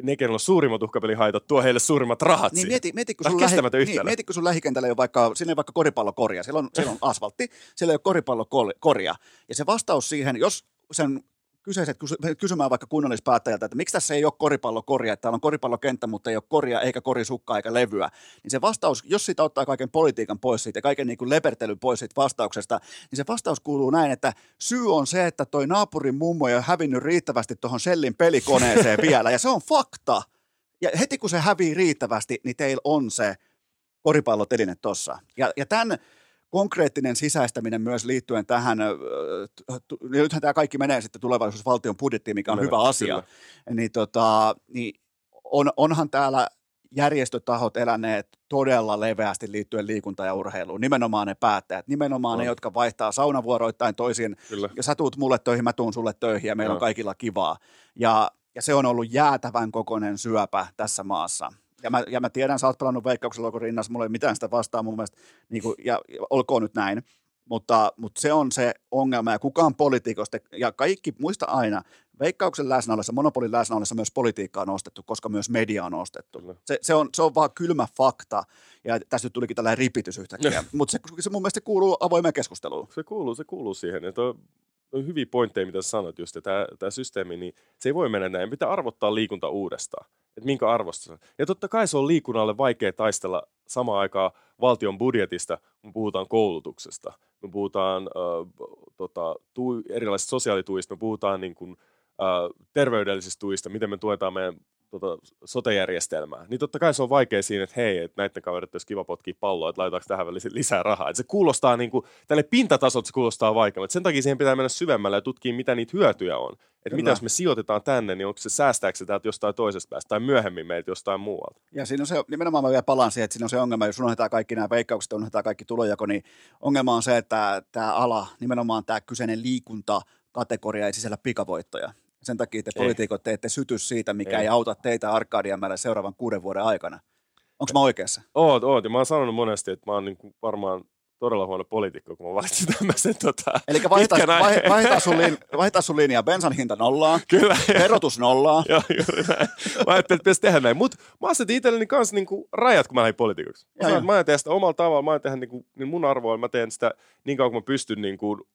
ne, 0.04 0.16
kenellä 0.16 0.36
on 0.36 0.40
suurimmat 0.40 0.84
uhkapelihaitat, 0.84 1.48
tuo 1.48 1.62
heille 1.62 1.80
suurimmat 1.80 2.22
rahat 2.22 2.52
Niin 2.54 2.58
siihen. 2.62 2.72
mieti, 2.72 2.92
mieti, 2.96 3.16
kun 3.16 3.32
sun 3.32 3.42
lähi, 3.42 3.56
niin, 3.86 4.06
mieti, 4.06 4.24
kun 4.24 4.34
sun 4.34 4.44
lähikentällä 4.44 4.88
ei 4.88 4.92
ole 4.92 4.98
vaikka, 4.98 5.32
siinä 5.36 5.52
ei 5.52 5.56
vaikka 5.56 5.74
koripallokorja, 5.74 6.44
siellä 6.44 6.60
on, 6.60 6.70
siellä 6.74 6.92
on 6.92 6.98
asfaltti, 7.02 7.50
siellä 7.76 7.92
ei 7.92 7.96
ole 7.96 8.00
koripallokorja. 8.04 9.16
Ja 9.50 9.56
se 9.56 9.66
vastaus 9.66 10.10
siihen, 10.10 10.36
jos 10.38 10.66
sen 10.92 11.24
kyseiset 11.64 11.98
kysy- 11.98 12.36
kysymään 12.38 12.70
vaikka 12.70 12.88
kunnallispäättäjältä, 12.88 13.66
että 13.66 13.78
miksi 13.78 13.94
tässä 13.94 14.14
ei 14.14 14.26
ole 14.26 14.34
koripallokorja, 14.38 15.14
että 15.14 15.22
täällä 15.22 15.36
on 15.36 15.42
koripallokenttä, 15.42 16.08
mutta 16.08 16.30
ei 16.30 16.36
ole 16.36 16.44
korja, 16.48 16.82
eikä 16.82 17.02
korisukkaa, 17.02 17.58
eikä 17.58 17.74
levyä, 17.74 18.10
niin 18.44 18.52
se 18.52 18.62
vastaus, 18.62 19.04
jos 19.06 19.26
siitä 19.26 19.44
ottaa 19.44 19.66
kaiken 19.66 19.90
politiikan 19.90 20.40
pois 20.40 20.64
siitä 20.64 20.78
ja 20.78 20.82
kaiken 20.82 21.08
niin 21.08 21.18
kuin 21.18 21.30
lepertelyn 21.30 21.80
pois 21.80 22.00
siitä 22.00 22.14
vastauksesta, 22.18 22.80
niin 23.12 23.18
se 23.18 23.24
vastaus 23.28 23.60
kuuluu 23.60 23.90
näin, 23.90 24.12
että 24.12 24.34
syy 24.60 24.96
on 24.96 25.08
se, 25.08 25.28
että 25.28 25.46
toi 25.46 25.68
naapurin 25.68 26.16
mummo 26.16 26.48
ei 26.48 26.56
ole 26.56 26.64
hävinnyt 26.68 27.04
riittävästi 27.04 27.56
tuohon 27.56 27.80
Shellin 27.80 28.16
pelikoneeseen 28.16 29.00
vielä, 29.10 29.32
ja 29.32 29.40
se 29.40 29.50
on 29.50 29.62
fakta. 29.62 30.22
Ja 30.82 30.90
heti 31.00 31.18
kun 31.18 31.30
se 31.30 31.40
hävii 31.40 31.74
riittävästi, 31.74 32.42
niin 32.44 32.56
teillä 32.56 32.82
on 32.84 33.12
se 33.12 33.36
koripalloteline 34.02 34.76
tossa. 34.76 35.20
Ja, 35.38 35.52
ja 35.58 35.66
tämän 35.66 35.98
konkreettinen 36.50 37.16
sisäistäminen 37.16 37.82
myös 37.82 38.06
liittyen 38.06 38.46
tähän, 38.46 38.78
t- 39.56 39.84
t- 39.88 40.10
nythän 40.10 40.42
tämä 40.42 40.54
kaikki 40.54 40.78
menee 40.78 41.02
sitten 41.02 41.22
tulevaisuusvaltion 41.22 41.98
budjettiin, 41.98 42.36
mikä 42.36 42.52
on 42.52 42.58
Menee, 42.58 42.68
hyvä 42.68 42.82
asia, 42.84 43.24
niin, 43.70 43.92
tota, 43.92 44.56
niin 44.68 45.02
on, 45.44 45.72
onhan 45.78 46.10
täällä 46.10 46.48
järjestötahot 46.92 47.78
eläneet 47.78 48.28
todella 48.50 49.00
leveästi 49.00 49.52
liittyen 49.52 49.88
liikunta- 49.88 50.26
ja 50.26 50.34
urheiluun. 50.34 50.82
Nimenomaan 50.82 51.28
ne 51.28 51.36
päättäjät, 51.36 51.88
nimenomaan 51.88 52.34
On. 52.34 52.40
ne, 52.40 52.46
jotka 52.46 52.74
vaihtaa 52.74 53.12
saunavuoroittain 53.12 53.96
toisiin 53.96 54.36
Kyllä. 54.50 54.70
ja 54.76 54.84
sä 54.84 54.96
tuut 54.96 55.18
mulle 55.18 55.40
töihin, 55.40 55.64
mä 55.64 55.74
tuun 55.74 55.94
sulle 55.94 56.14
töihin 56.20 56.48
ja 56.48 56.56
meillä 56.56 56.74
on 56.74 56.76
Joo. 56.76 56.80
kaikilla 56.80 57.16
kivaa. 57.16 57.58
Ja, 57.96 58.32
ja 58.56 58.62
se 58.62 58.74
on 58.74 58.86
ollut 58.86 59.14
jäätävän 59.14 59.72
kokoinen 59.72 60.18
syöpä 60.18 60.68
tässä 60.78 61.04
maassa. 61.04 61.50
Ja 61.84 61.90
mä, 61.90 62.04
ja 62.08 62.20
mä 62.20 62.30
tiedän, 62.30 62.60
sä 62.60 62.68
oot 62.68 62.78
pelannut 62.78 63.04
veikkauksen 63.04 63.44
logon 63.44 63.62
rinnassa, 63.62 63.92
mulla 63.92 64.06
ei 64.06 64.10
mitään 64.10 64.36
sitä 64.36 64.52
vastaa 64.52 64.84
mun 64.84 64.96
mielestä, 64.96 65.18
niin 65.50 65.64
kuin, 65.64 65.76
ja, 65.86 66.02
ja 66.10 66.20
olkoon 66.30 66.62
nyt 66.62 66.74
näin. 66.74 67.04
Mutta, 67.46 67.94
mutta 67.98 68.22
se 68.22 68.34
on 68.34 68.52
se 68.52 68.74
ongelma, 68.92 69.32
ja 69.32 69.40
kukaan 69.40 69.76
poliitikosta, 69.76 70.38
ja 70.52 70.72
kaikki, 70.72 71.14
muista 71.20 71.46
aina, 71.46 71.82
veikkauksen 72.20 72.70
läsnä 72.70 72.94
ollessa, 72.94 73.14
monopolin 73.14 73.52
läsnä 73.52 73.76
ollessa 73.76 73.96
myös 73.96 74.12
politiikka 74.12 74.62
on 74.62 74.70
ostettu, 74.70 75.04
koska 75.04 75.30
myös 75.30 75.50
media 75.50 75.86
on 75.86 75.94
ostettu. 75.94 76.56
Se, 76.66 76.80
se, 76.82 76.94
on, 76.94 77.10
se 77.14 77.22
on 77.22 77.36
vaan 77.36 77.50
kylmä 77.56 77.88
fakta, 77.98 78.44
ja 78.84 79.00
tästä 79.10 79.26
nyt 79.26 79.34
tulikin 79.34 79.56
tällainen 79.56 79.78
ripitys 79.78 80.18
yhtäkkiä, 80.18 80.64
mutta 80.72 80.92
se, 80.92 81.00
se 81.20 81.30
mun 81.30 81.42
mielestä 81.42 81.62
kuuluu 81.62 81.98
avoimeen 82.00 82.34
keskusteluun. 82.34 82.88
Se 82.96 83.04
kuuluu, 83.04 83.36
se 83.36 83.44
kuuluu 83.44 83.74
siihen. 83.74 84.04
Ja 84.04 84.14
toi, 84.14 84.36
on 84.92 85.08
hyviä 85.08 85.26
pointteja, 85.32 85.66
mitä 85.66 85.82
sanoit 85.82 86.20
just, 86.20 86.36
että 86.36 86.50
tämä, 86.50 86.68
tämä 86.80 86.92
systeemi, 86.92 87.38
niin 87.38 87.54
se 87.80 87.90
ei 87.90 87.94
voi 87.94 88.10
mennä 88.10 88.30
näin. 88.30 88.50
Pitää 88.50 88.70
arvottaa 88.70 89.16
liikunta 89.16 89.50
uudestaan. 89.50 90.10
Että 90.40 90.46
minkä 90.46 90.70
arvosta 90.70 91.04
se 91.06 91.12
on. 91.12 91.20
Ja 91.38 91.46
totta 91.46 91.68
kai 91.68 91.88
se 91.88 91.98
on 91.98 92.08
liikunnalle 92.08 92.58
vaikea 92.58 92.94
taistella 92.94 93.44
samaan 93.68 94.00
aikaan 94.00 94.32
valtion 94.62 94.98
budjetista, 94.98 95.58
kun 95.82 95.94
puhutaan 95.94 96.28
koulutuksesta. 96.28 97.14
Me 97.42 97.50
puhutaan 97.52 98.04
äh, 98.04 98.68
tota, 98.98 99.36
erilaisista 99.90 100.30
sosiaalituista, 100.30 100.94
me 100.94 101.00
puhutaan 101.00 101.42
niin 101.42 101.56
kuin, 101.56 101.78
äh, 102.22 102.68
terveydellisistä 102.74 103.40
tuista, 103.40 103.70
miten 103.70 103.90
me 103.90 103.98
tuetaan 103.98 104.34
meidän 104.34 104.56
tota, 104.90 105.18
sote-järjestelmää. 105.46 106.46
Niin 106.50 106.60
totta 106.60 106.80
kai 106.80 106.94
se 106.94 107.04
on 107.04 107.10
vaikea 107.10 107.44
siinä, 107.44 107.64
että 107.64 107.74
hei, 107.76 107.98
että 107.98 108.22
näiden 108.22 108.44
kaverit 108.44 108.76
olisi 108.76 108.88
kiva 108.88 109.04
potkia 109.04 109.34
palloa, 109.40 109.70
että 109.70 109.82
laitetaanko 109.82 110.06
tähän 110.08 110.28
väliin 110.28 110.42
lisää 110.52 110.84
rahaa. 110.84 111.10
Että 111.10 111.18
se 111.18 111.24
kuulostaa 111.28 111.78
niin 111.78 111.92
kuin, 111.92 112.06
tälle 112.28 112.44
pintatasolta 112.44 113.08
se 113.08 113.14
kuulostaa 113.14 113.56
vaikeammalta. 113.56 113.94
Sen 113.94 114.04
takia 114.04 114.22
siihen 114.22 114.38
pitää 114.38 114.56
mennä 114.56 114.70
syvemmälle 114.70 115.18
ja 115.18 115.22
tutkia, 115.22 115.54
mitä 115.54 115.76
niitä 115.76 115.98
hyötyjä 115.98 116.38
on. 116.38 116.54
Että 116.86 116.96
mitä 116.96 117.10
jos 117.10 117.22
me 117.22 117.30
sijoitetaan 117.30 117.84
tänne, 117.84 118.16
niin 118.16 118.28
onko 118.28 118.38
se 118.38 118.50
säästääkö 118.50 118.98
se 118.98 119.06
täältä 119.06 119.28
jostain 119.28 119.56
toisesta 119.56 119.90
päästä 119.90 120.10
tai 120.10 120.20
myöhemmin 120.20 120.68
meiltä 120.68 120.92
jostain 120.92 121.22
muualta. 121.22 121.62
Ja 121.72 121.86
siinä 121.86 122.02
on 122.02 122.08
se, 122.08 122.24
nimenomaan 122.28 122.64
mä 122.64 122.70
vielä 122.70 122.84
palaan 122.84 123.12
siihen, 123.12 123.26
että 123.26 123.34
siinä 123.34 123.46
on 123.46 123.50
se 123.50 123.60
ongelma, 123.60 123.86
jos 123.86 124.00
unohdetaan 124.00 124.30
kaikki 124.30 124.56
nämä 124.56 124.70
veikkaukset, 124.70 125.14
unohdetaan 125.14 125.44
kaikki 125.44 125.66
tulojako, 125.66 126.06
niin 126.06 126.24
ongelma 126.62 126.96
on 126.96 127.04
se, 127.04 127.18
että 127.18 127.62
tämä 127.72 127.94
ala, 127.94 128.28
nimenomaan 128.40 128.86
tämä 128.86 129.02
kyseinen 129.02 129.44
liikuntakategoria 129.44 130.86
ei 130.86 130.94
sisällä 130.94 131.18
pikavoittoja. 131.18 131.94
Sen 132.24 132.38
takia 132.38 132.64
te 132.64 132.72
poliitikot 132.78 133.24
teette 133.24 133.50
sytys 133.50 133.88
siitä, 133.90 134.14
mikä 134.14 134.38
ei, 134.38 134.42
Ei. 134.44 134.48
auta 134.48 134.76
teitä 134.76 135.12
Arkadianmäellä 135.12 135.78
seuraavan 135.78 136.14
kuuden 136.18 136.44
vuoden 136.44 136.64
aikana. 136.64 137.00
Onko 137.60 137.72
mä 137.74 137.80
oikeassa? 137.80 138.22
Oot, 138.36 138.64
oot. 138.64 138.84
Ja 138.84 138.90
mä 138.90 138.98
oon 138.98 139.06
sanonut 139.06 139.36
monesti, 139.36 139.72
että 139.72 139.84
mä 139.86 139.94
oon 139.94 140.06
niin 140.06 140.18
kuin 140.18 140.36
varmaan 140.42 140.84
todella 141.20 141.46
huono 141.46 141.64
poliitikko, 141.64 142.16
kun 142.16 142.28
mä 142.28 142.34
valitsin 142.34 142.68
tämmöisen 142.78 143.16
tota, 143.22 143.52
Eli 143.68 143.82
vaihdetaan, 143.90 144.20
pitkän 144.22 144.40
vai, 144.40 144.56
ajan- 144.56 144.70
vaihdetaan, 144.70 145.02
sun 145.02 145.18
lin, 145.18 145.38
vaihdetaan 145.58 145.84
sun 145.84 145.98
linjaa, 145.98 146.24
bensan 146.24 146.54
hinta 146.54 146.76
nollaan, 146.76 147.20
Kyllä. 147.30 147.58
verotus 147.74 148.20
nollaan. 148.20 148.64
Joo, 148.70 148.82
juuri 148.90 149.24
näin. 149.28 149.48
Mä 149.88 149.94
ajattelin, 149.94 150.00
että 150.00 150.18
pitäisi 150.18 150.42
tehdä 150.42 150.60
näin. 150.60 150.78
Mutta 150.78 150.98
mä 151.22 151.28
asetin 151.28 151.56
itselleni 151.56 151.88
kanssa 151.88 152.16
niinku 152.16 152.48
rajat, 152.54 152.88
kun 152.88 152.96
mä 152.96 153.02
lähdin 153.02 153.16
poliitikoksi. 153.16 153.68
Mä, 153.82 153.88
sanoin, 153.88 154.06
mä 154.06 154.12
aion 154.12 154.26
tehdä 154.26 154.38
sitä 154.38 154.50
omalla 154.52 154.74
tavalla, 154.74 155.02
mä 155.02 155.12
aion 155.12 155.22
tehdä 155.22 155.36
niinku, 155.36 155.66
niin 155.76 155.88
mun 155.88 156.06
arvoilla, 156.06 156.38
mä 156.38 156.50
teen 156.50 156.72
sitä 156.72 156.92
niin 157.24 157.38
kauan 157.38 157.52
kuin 157.52 157.62
mä 157.62 157.66
pystyn 157.66 158.02
niinku, 158.02 158.48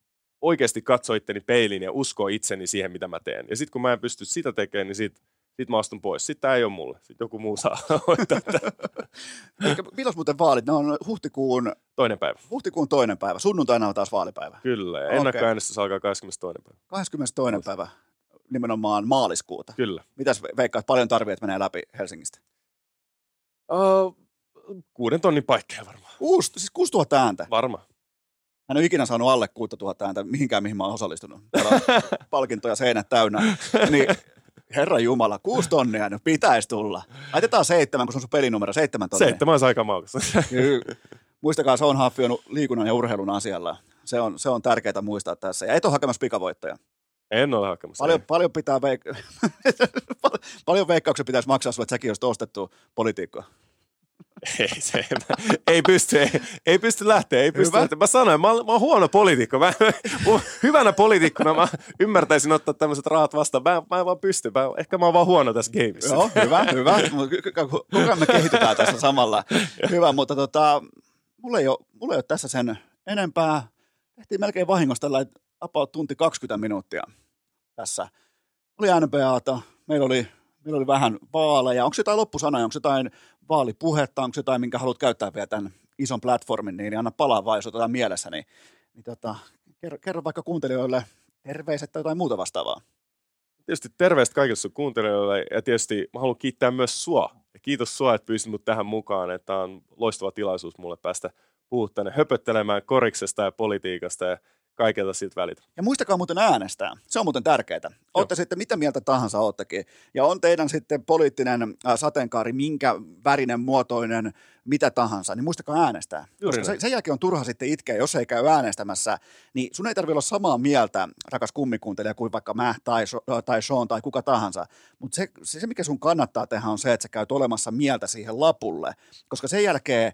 oikeasti 0.45 0.81
katsoa 0.81 1.15
itteni 1.15 1.39
peiliin 1.39 1.83
ja 1.83 1.91
uskoa 1.91 2.29
itseni 2.29 2.67
siihen, 2.67 2.91
mitä 2.91 3.07
mä 3.07 3.19
teen. 3.19 3.45
Ja 3.49 3.55
sitten 3.55 3.71
kun 3.71 3.81
mä 3.81 3.93
en 3.93 3.99
pysty 3.99 4.25
sitä 4.25 4.53
tekemään, 4.53 4.87
niin 4.87 4.95
sit, 4.95 5.21
sit 5.53 5.69
mä 5.69 5.77
astun 5.79 6.01
pois. 6.01 6.25
Sitten 6.25 6.41
tää 6.41 6.55
ei 6.55 6.63
ole 6.63 6.71
mulle. 6.73 6.97
Sitten 7.01 7.25
joku 7.25 7.39
muu 7.39 7.57
saa 7.57 7.77
hoitaa 8.07 8.39
milloin 9.97 10.15
muuten 10.15 10.37
vaalit? 10.37 10.65
Ne 10.65 10.71
on 10.73 10.97
huhtikuun, 11.07 11.71
Toinen 11.95 12.19
päivä. 12.19 12.39
huhtikuun 12.49 12.89
toinen 12.89 13.17
päivä. 13.17 13.39
Sunnuntaina 13.39 13.87
on 13.87 13.93
taas 13.93 14.11
vaalipäivä. 14.11 14.59
Kyllä. 14.63 14.99
Ja 14.99 15.05
Okei. 15.05 15.17
ennakkoäänestys 15.17 15.77
alkaa 15.77 15.99
22. 15.99 16.61
päivä. 16.63 16.79
22. 16.87 17.61
päivä 17.65 17.87
nimenomaan 18.49 19.07
maaliskuuta. 19.07 19.73
Kyllä. 19.73 20.03
Mitäs 20.15 20.41
veikkaat, 20.57 20.85
paljon 20.85 21.07
tarvii, 21.07 21.33
että 21.33 21.45
menee 21.45 21.59
läpi 21.59 21.81
Helsingistä? 21.99 22.39
Uh, 23.71 24.17
kuuden 24.93 25.21
tonnin 25.21 25.43
paikkeja 25.43 25.85
varmaan. 25.85 26.13
Kuusi, 26.17 26.51
siis 26.57 26.71
6000 26.71 27.23
ääntä. 27.23 27.47
Varma. 27.49 27.85
Hän 28.69 28.77
ei 28.77 28.79
ole 28.79 28.85
ikinä 28.85 29.05
saanut 29.05 29.29
alle 29.29 29.47
6000 29.47 30.05
ääntä 30.05 30.23
mihinkään, 30.23 30.63
mihin 30.63 30.77
mä 30.77 30.83
oon 30.83 30.93
osallistunut. 30.93 31.41
Täällä 31.51 31.69
on 31.71 31.81
palkintoja 32.29 32.75
seinät 32.75 33.09
täynnä. 33.09 33.57
Niin, 33.89 34.07
Herra 34.75 34.99
Jumala, 34.99 35.39
kuusi 35.39 35.69
tonnia, 35.69 36.09
no 36.09 36.19
pitäisi 36.23 36.67
tulla. 36.67 37.01
Laitetaan 37.33 37.65
seitsemän, 37.65 38.07
kun 38.07 38.13
se 38.13 38.17
on 38.17 38.21
sun 38.21 38.29
pelinumero, 38.29 38.73
seitsemän 38.73 39.09
tonnia. 39.09 39.27
Seitsemän 39.27 39.53
olisi 39.53 39.65
aika 39.65 39.83
maukas. 39.83 40.11
Muistakaa, 41.41 41.77
se 41.77 41.85
on 41.85 41.97
Haffi 41.97 42.25
on 42.25 42.37
liikunnan 42.49 42.87
ja 42.87 42.93
urheilun 42.93 43.29
asialla. 43.29 43.77
Se 44.05 44.19
on, 44.19 44.39
se 44.39 44.49
on 44.49 44.61
tärkeää 44.61 45.01
muistaa 45.01 45.35
tässä. 45.35 45.65
Ja 45.65 45.73
et 45.73 45.85
ole 45.85 45.91
hakemassa 45.91 46.19
pikavoittoja. 46.19 46.77
En 47.31 47.53
ole 47.53 47.67
hakemassa. 47.67 48.03
Paljon, 48.03 48.21
paljon, 48.21 48.51
pitää 48.51 48.77
veik- 48.77 49.17
paljon 50.65 50.87
veikkauksia 50.87 51.25
pitäisi 51.25 51.47
maksaa 51.47 51.71
sulle, 51.71 51.83
että 51.83 51.93
säkin 51.93 52.09
olisit 52.09 52.23
ostettu 52.23 52.73
poliitikkoa. 52.95 53.43
Ei, 54.59 54.81
se, 54.81 55.05
ei 55.67 55.81
pysty, 55.81 56.19
ei, 56.19 56.29
ei 56.65 56.79
pysty 56.79 57.07
lähteä, 57.07 57.41
ei 57.43 57.51
pysty 57.51 57.71
Hyvä. 57.71 57.79
lähteä. 57.79 57.97
Mä 57.97 58.07
sanoin, 58.07 58.41
mä, 58.41 58.51
oon- 58.51 58.65
mä 58.65 58.71
oon 58.71 58.81
huono 58.81 59.07
poliitikko. 59.09 59.59
Mä, 59.59 59.73
mä, 60.31 60.39
hyvänä 60.63 60.93
poliitikkona 60.93 61.53
mä 61.53 61.67
ymmärtäisin 61.99 62.51
ottaa 62.51 62.73
tämmöiset 62.73 63.05
rahat 63.05 63.33
vastaan. 63.33 63.63
Mä, 63.63 63.81
mä 63.91 63.99
en 63.99 64.05
vaan 64.05 64.19
pysty. 64.19 64.51
Mä, 64.55 64.61
ehkä 64.77 64.97
mä 64.97 65.05
oon 65.05 65.13
vaan 65.13 65.25
huono 65.25 65.53
tässä 65.53 65.71
gameissa. 65.71 66.15
Joo, 66.15 66.29
hyvä, 66.43 66.63
hyvä. 66.71 66.99
Koko 67.69 67.85
ajan 67.93 68.19
me 68.19 68.25
kehitytään 68.37 68.77
tässä 68.77 68.99
samalla. 68.99 69.43
Hyvä, 69.89 70.11
mutta 70.11 70.35
tota, 70.35 70.81
mulla, 71.41 71.59
ei 71.59 71.67
ole, 71.67 71.77
mulla 71.93 72.13
ei 72.13 72.17
ole 72.17 72.23
tässä 72.23 72.47
sen 72.47 72.77
enempää. 73.07 73.67
Tehtiin 74.15 74.39
melkein 74.39 74.67
vahingossa 74.67 75.01
tällä 75.01 75.25
about 75.61 75.91
tunti 75.91 76.15
20 76.15 76.57
minuuttia 76.57 77.03
tässä. 77.75 78.07
Oli 78.79 78.87
NBAta, 78.99 79.59
meillä 79.87 80.05
oli, 80.05 80.27
meillä 80.65 80.77
oli 80.77 80.87
vähän 80.87 81.19
vaaleja. 81.33 81.85
Onko 81.85 81.95
jotain 81.97 82.17
loppusanoja, 82.17 82.63
onko 82.63 82.73
jotain 82.75 83.11
vaalipuhetta, 83.49 84.21
onko 84.21 84.33
jotain, 84.37 84.61
minkä 84.61 84.77
haluat 84.77 84.97
käyttää 84.97 85.33
vielä 85.33 85.47
tämän 85.47 85.73
ison 85.99 86.21
platformin, 86.21 86.77
niin 86.77 86.97
anna 86.97 87.11
palaa 87.11 87.45
vaan, 87.45 87.57
jos 87.57 87.67
otetaan 87.67 87.91
mielessä, 87.91 88.29
niin, 88.29 88.45
niin 88.93 89.03
tota, 89.03 89.35
kerro, 89.81 89.97
kerro 90.01 90.23
vaikka 90.23 90.43
kuuntelijoille 90.43 91.05
terveiset 91.43 91.91
tai 91.91 91.99
jotain 91.99 92.17
muuta 92.17 92.37
vastaavaa. 92.37 92.81
Tietysti 93.65 93.89
terveistä 93.97 94.35
kaikille 94.35 94.55
sun 94.55 94.71
kuuntelijoille 94.71 95.45
ja 95.51 95.61
tietysti 95.61 96.09
mä 96.13 96.19
haluan 96.19 96.37
kiittää 96.37 96.71
myös 96.71 97.03
sua. 97.03 97.29
Ja 97.53 97.59
kiitos 97.59 97.97
sua, 97.97 98.15
että 98.15 98.25
pyysit 98.25 98.51
mut 98.51 98.65
tähän 98.65 98.85
mukaan. 98.85 99.31
Että 99.31 99.55
on 99.55 99.81
loistava 99.95 100.31
tilaisuus 100.31 100.77
mulle 100.77 100.97
päästä 100.97 101.29
puhua 101.69 101.89
tänne 101.95 102.11
höpöttelemään 102.15 102.81
koriksesta 102.85 103.43
ja 103.43 103.51
politiikasta 103.51 104.25
ja 104.25 104.37
kaikelta 104.75 105.13
siltä 105.13 105.41
välitä. 105.41 105.63
Ja 105.77 105.83
muistakaa 105.83 106.17
muuten 106.17 106.37
äänestää. 106.37 106.93
Se 107.07 107.19
on 107.19 107.25
muuten 107.25 107.43
tärkeää. 107.43 107.91
Olette 108.13 108.35
sitten 108.35 108.57
mitä 108.57 108.77
mieltä 108.77 109.01
tahansa 109.01 109.39
oottekin. 109.39 109.85
Ja 110.13 110.25
on 110.25 110.41
teidän 110.41 110.69
sitten 110.69 111.05
poliittinen 111.05 111.77
sateenkaari, 111.95 112.53
minkä 112.53 112.95
värinen, 113.25 113.59
muotoinen, 113.59 114.33
mitä 114.65 114.91
tahansa, 114.91 115.35
niin 115.35 115.43
muistakaa 115.43 115.85
äänestää. 115.85 116.27
Juuri 116.41 116.57
Koska 116.57 116.73
se, 116.73 116.79
sen 116.79 116.91
jälkeen 116.91 117.13
on 117.13 117.19
turha 117.19 117.43
sitten 117.43 117.69
itkeä, 117.69 117.95
jos 117.95 118.15
ei 118.15 118.25
käy 118.25 118.47
äänestämässä. 118.47 119.17
Niin 119.53 119.69
sun 119.75 119.87
ei 119.87 119.95
tarvitse 119.95 120.11
olla 120.11 120.21
samaa 120.21 120.57
mieltä, 120.57 121.07
rakas 121.31 121.51
kummikuuntelija, 121.51 122.13
kuin 122.13 122.31
vaikka 122.31 122.53
mä 122.53 122.75
tai, 122.83 123.07
So- 123.07 123.23
tai 123.45 123.61
Sean 123.61 123.87
tai 123.87 124.01
kuka 124.01 124.21
tahansa. 124.21 124.65
Mutta 124.99 125.15
se, 125.15 125.29
se, 125.43 125.67
mikä 125.67 125.83
sun 125.83 125.99
kannattaa 125.99 126.47
tehdä, 126.47 126.67
on 126.67 126.77
se, 126.77 126.93
että 126.93 127.03
sä 127.03 127.09
käyt 127.09 127.31
olemassa 127.31 127.71
mieltä 127.71 128.07
siihen 128.07 128.39
lapulle. 128.39 128.93
Koska 129.27 129.47
sen 129.47 129.63
jälkeen 129.63 130.13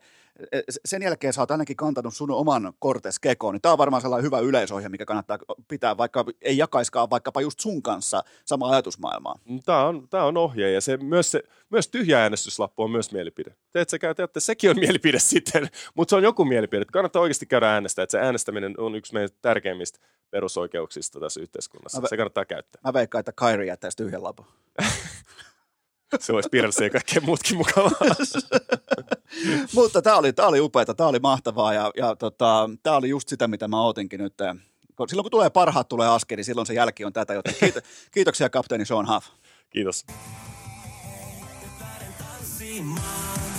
sen 0.85 1.01
jälkeen 1.01 1.33
sä 1.33 1.41
oot 1.41 1.51
ainakin 1.51 1.75
kantanut 1.75 2.13
sun 2.15 2.31
oman 2.31 2.73
kortes 2.79 3.19
kekoon, 3.19 3.53
niin 3.53 3.61
tämä 3.61 3.71
on 3.73 3.77
varmaan 3.77 4.01
sellainen 4.01 4.25
hyvä 4.25 4.39
yleisohje, 4.39 4.89
mikä 4.89 5.05
kannattaa 5.05 5.37
pitää, 5.67 5.97
vaikka 5.97 6.25
ei 6.41 6.57
jakaiskaan 6.57 7.09
vaikkapa 7.09 7.41
just 7.41 7.59
sun 7.59 7.81
kanssa 7.83 8.23
samaa 8.45 8.71
ajatusmaailmaa. 8.71 9.35
Tämä 9.65 9.85
on, 9.87 10.07
tää 10.09 10.25
on 10.25 10.37
ohje 10.37 10.71
ja 10.71 10.81
se, 10.81 10.97
myös, 10.97 11.31
se, 11.31 11.43
myös 11.69 11.87
tyhjä 11.87 12.21
äänestyslappu 12.21 12.83
on 12.83 12.91
myös 12.91 13.11
mielipide. 13.11 13.55
Te, 13.71 13.81
että 13.81 13.99
käy, 13.99 14.15
teette, 14.15 14.39
sekin 14.39 14.69
on 14.69 14.79
mielipide 14.85 15.19
sitten, 15.19 15.67
mutta 15.95 16.09
se 16.09 16.15
on 16.15 16.23
joku 16.23 16.45
mielipide. 16.45 16.85
Kannattaa 16.91 17.21
oikeasti 17.21 17.45
käydä 17.45 17.73
äänestää, 17.73 18.03
että 18.03 18.11
se 18.11 18.19
äänestäminen 18.19 18.73
on 18.77 18.95
yksi 18.95 19.13
meidän 19.13 19.29
tärkeimmistä 19.41 19.99
perusoikeuksista 20.29 21.19
tässä 21.19 21.41
yhteiskunnassa. 21.41 22.01
Mä- 22.01 22.07
Se 22.07 22.17
kannattaa 22.17 22.45
käyttää. 22.45 22.81
Mä 22.85 22.93
veikkaan, 22.93 23.19
että 23.19 23.31
Kairi 23.35 23.67
jättäisi 23.67 23.97
tyhjän 23.97 24.23
lapun. 24.23 24.45
Se 26.19 26.33
olisi 26.33 26.49
Pirelsi 26.49 26.83
ja 26.83 26.89
kaikkea 26.89 27.21
muutkin 27.21 27.57
mukavaa. 27.57 27.91
Mutta 29.75 30.01
tämä 30.01 30.17
oli, 30.17 30.33
tää 30.33 30.47
oli 30.47 30.59
upeata, 30.59 30.93
tämä 30.93 31.09
oli 31.09 31.19
mahtavaa 31.19 31.73
ja, 31.73 31.91
ja 31.97 32.15
tota, 32.15 32.69
tämä 32.83 32.95
oli 32.95 33.09
just 33.09 33.29
sitä, 33.29 33.47
mitä 33.47 33.67
mä 33.67 33.81
ootinkin 33.81 34.19
nyt. 34.19 34.33
Kun- 34.95 35.09
Silloin 35.09 35.23
kun 35.23 35.31
tulee 35.31 35.49
parhaat, 35.49 35.87
tulee 35.87 36.07
askeri, 36.09 36.39
niin 36.39 36.45
silloin 36.45 36.67
se 36.67 36.73
jälki 36.73 37.05
on 37.05 37.13
tätä, 37.13 37.33
joten 37.33 37.55
kiito, 37.59 37.79
kiitoksia 38.13 38.49
kapteeni 38.49 38.85
Sean 38.85 39.07
Huff. 39.07 39.27
Kiitos. 39.69 40.05
Cha 42.57 43.50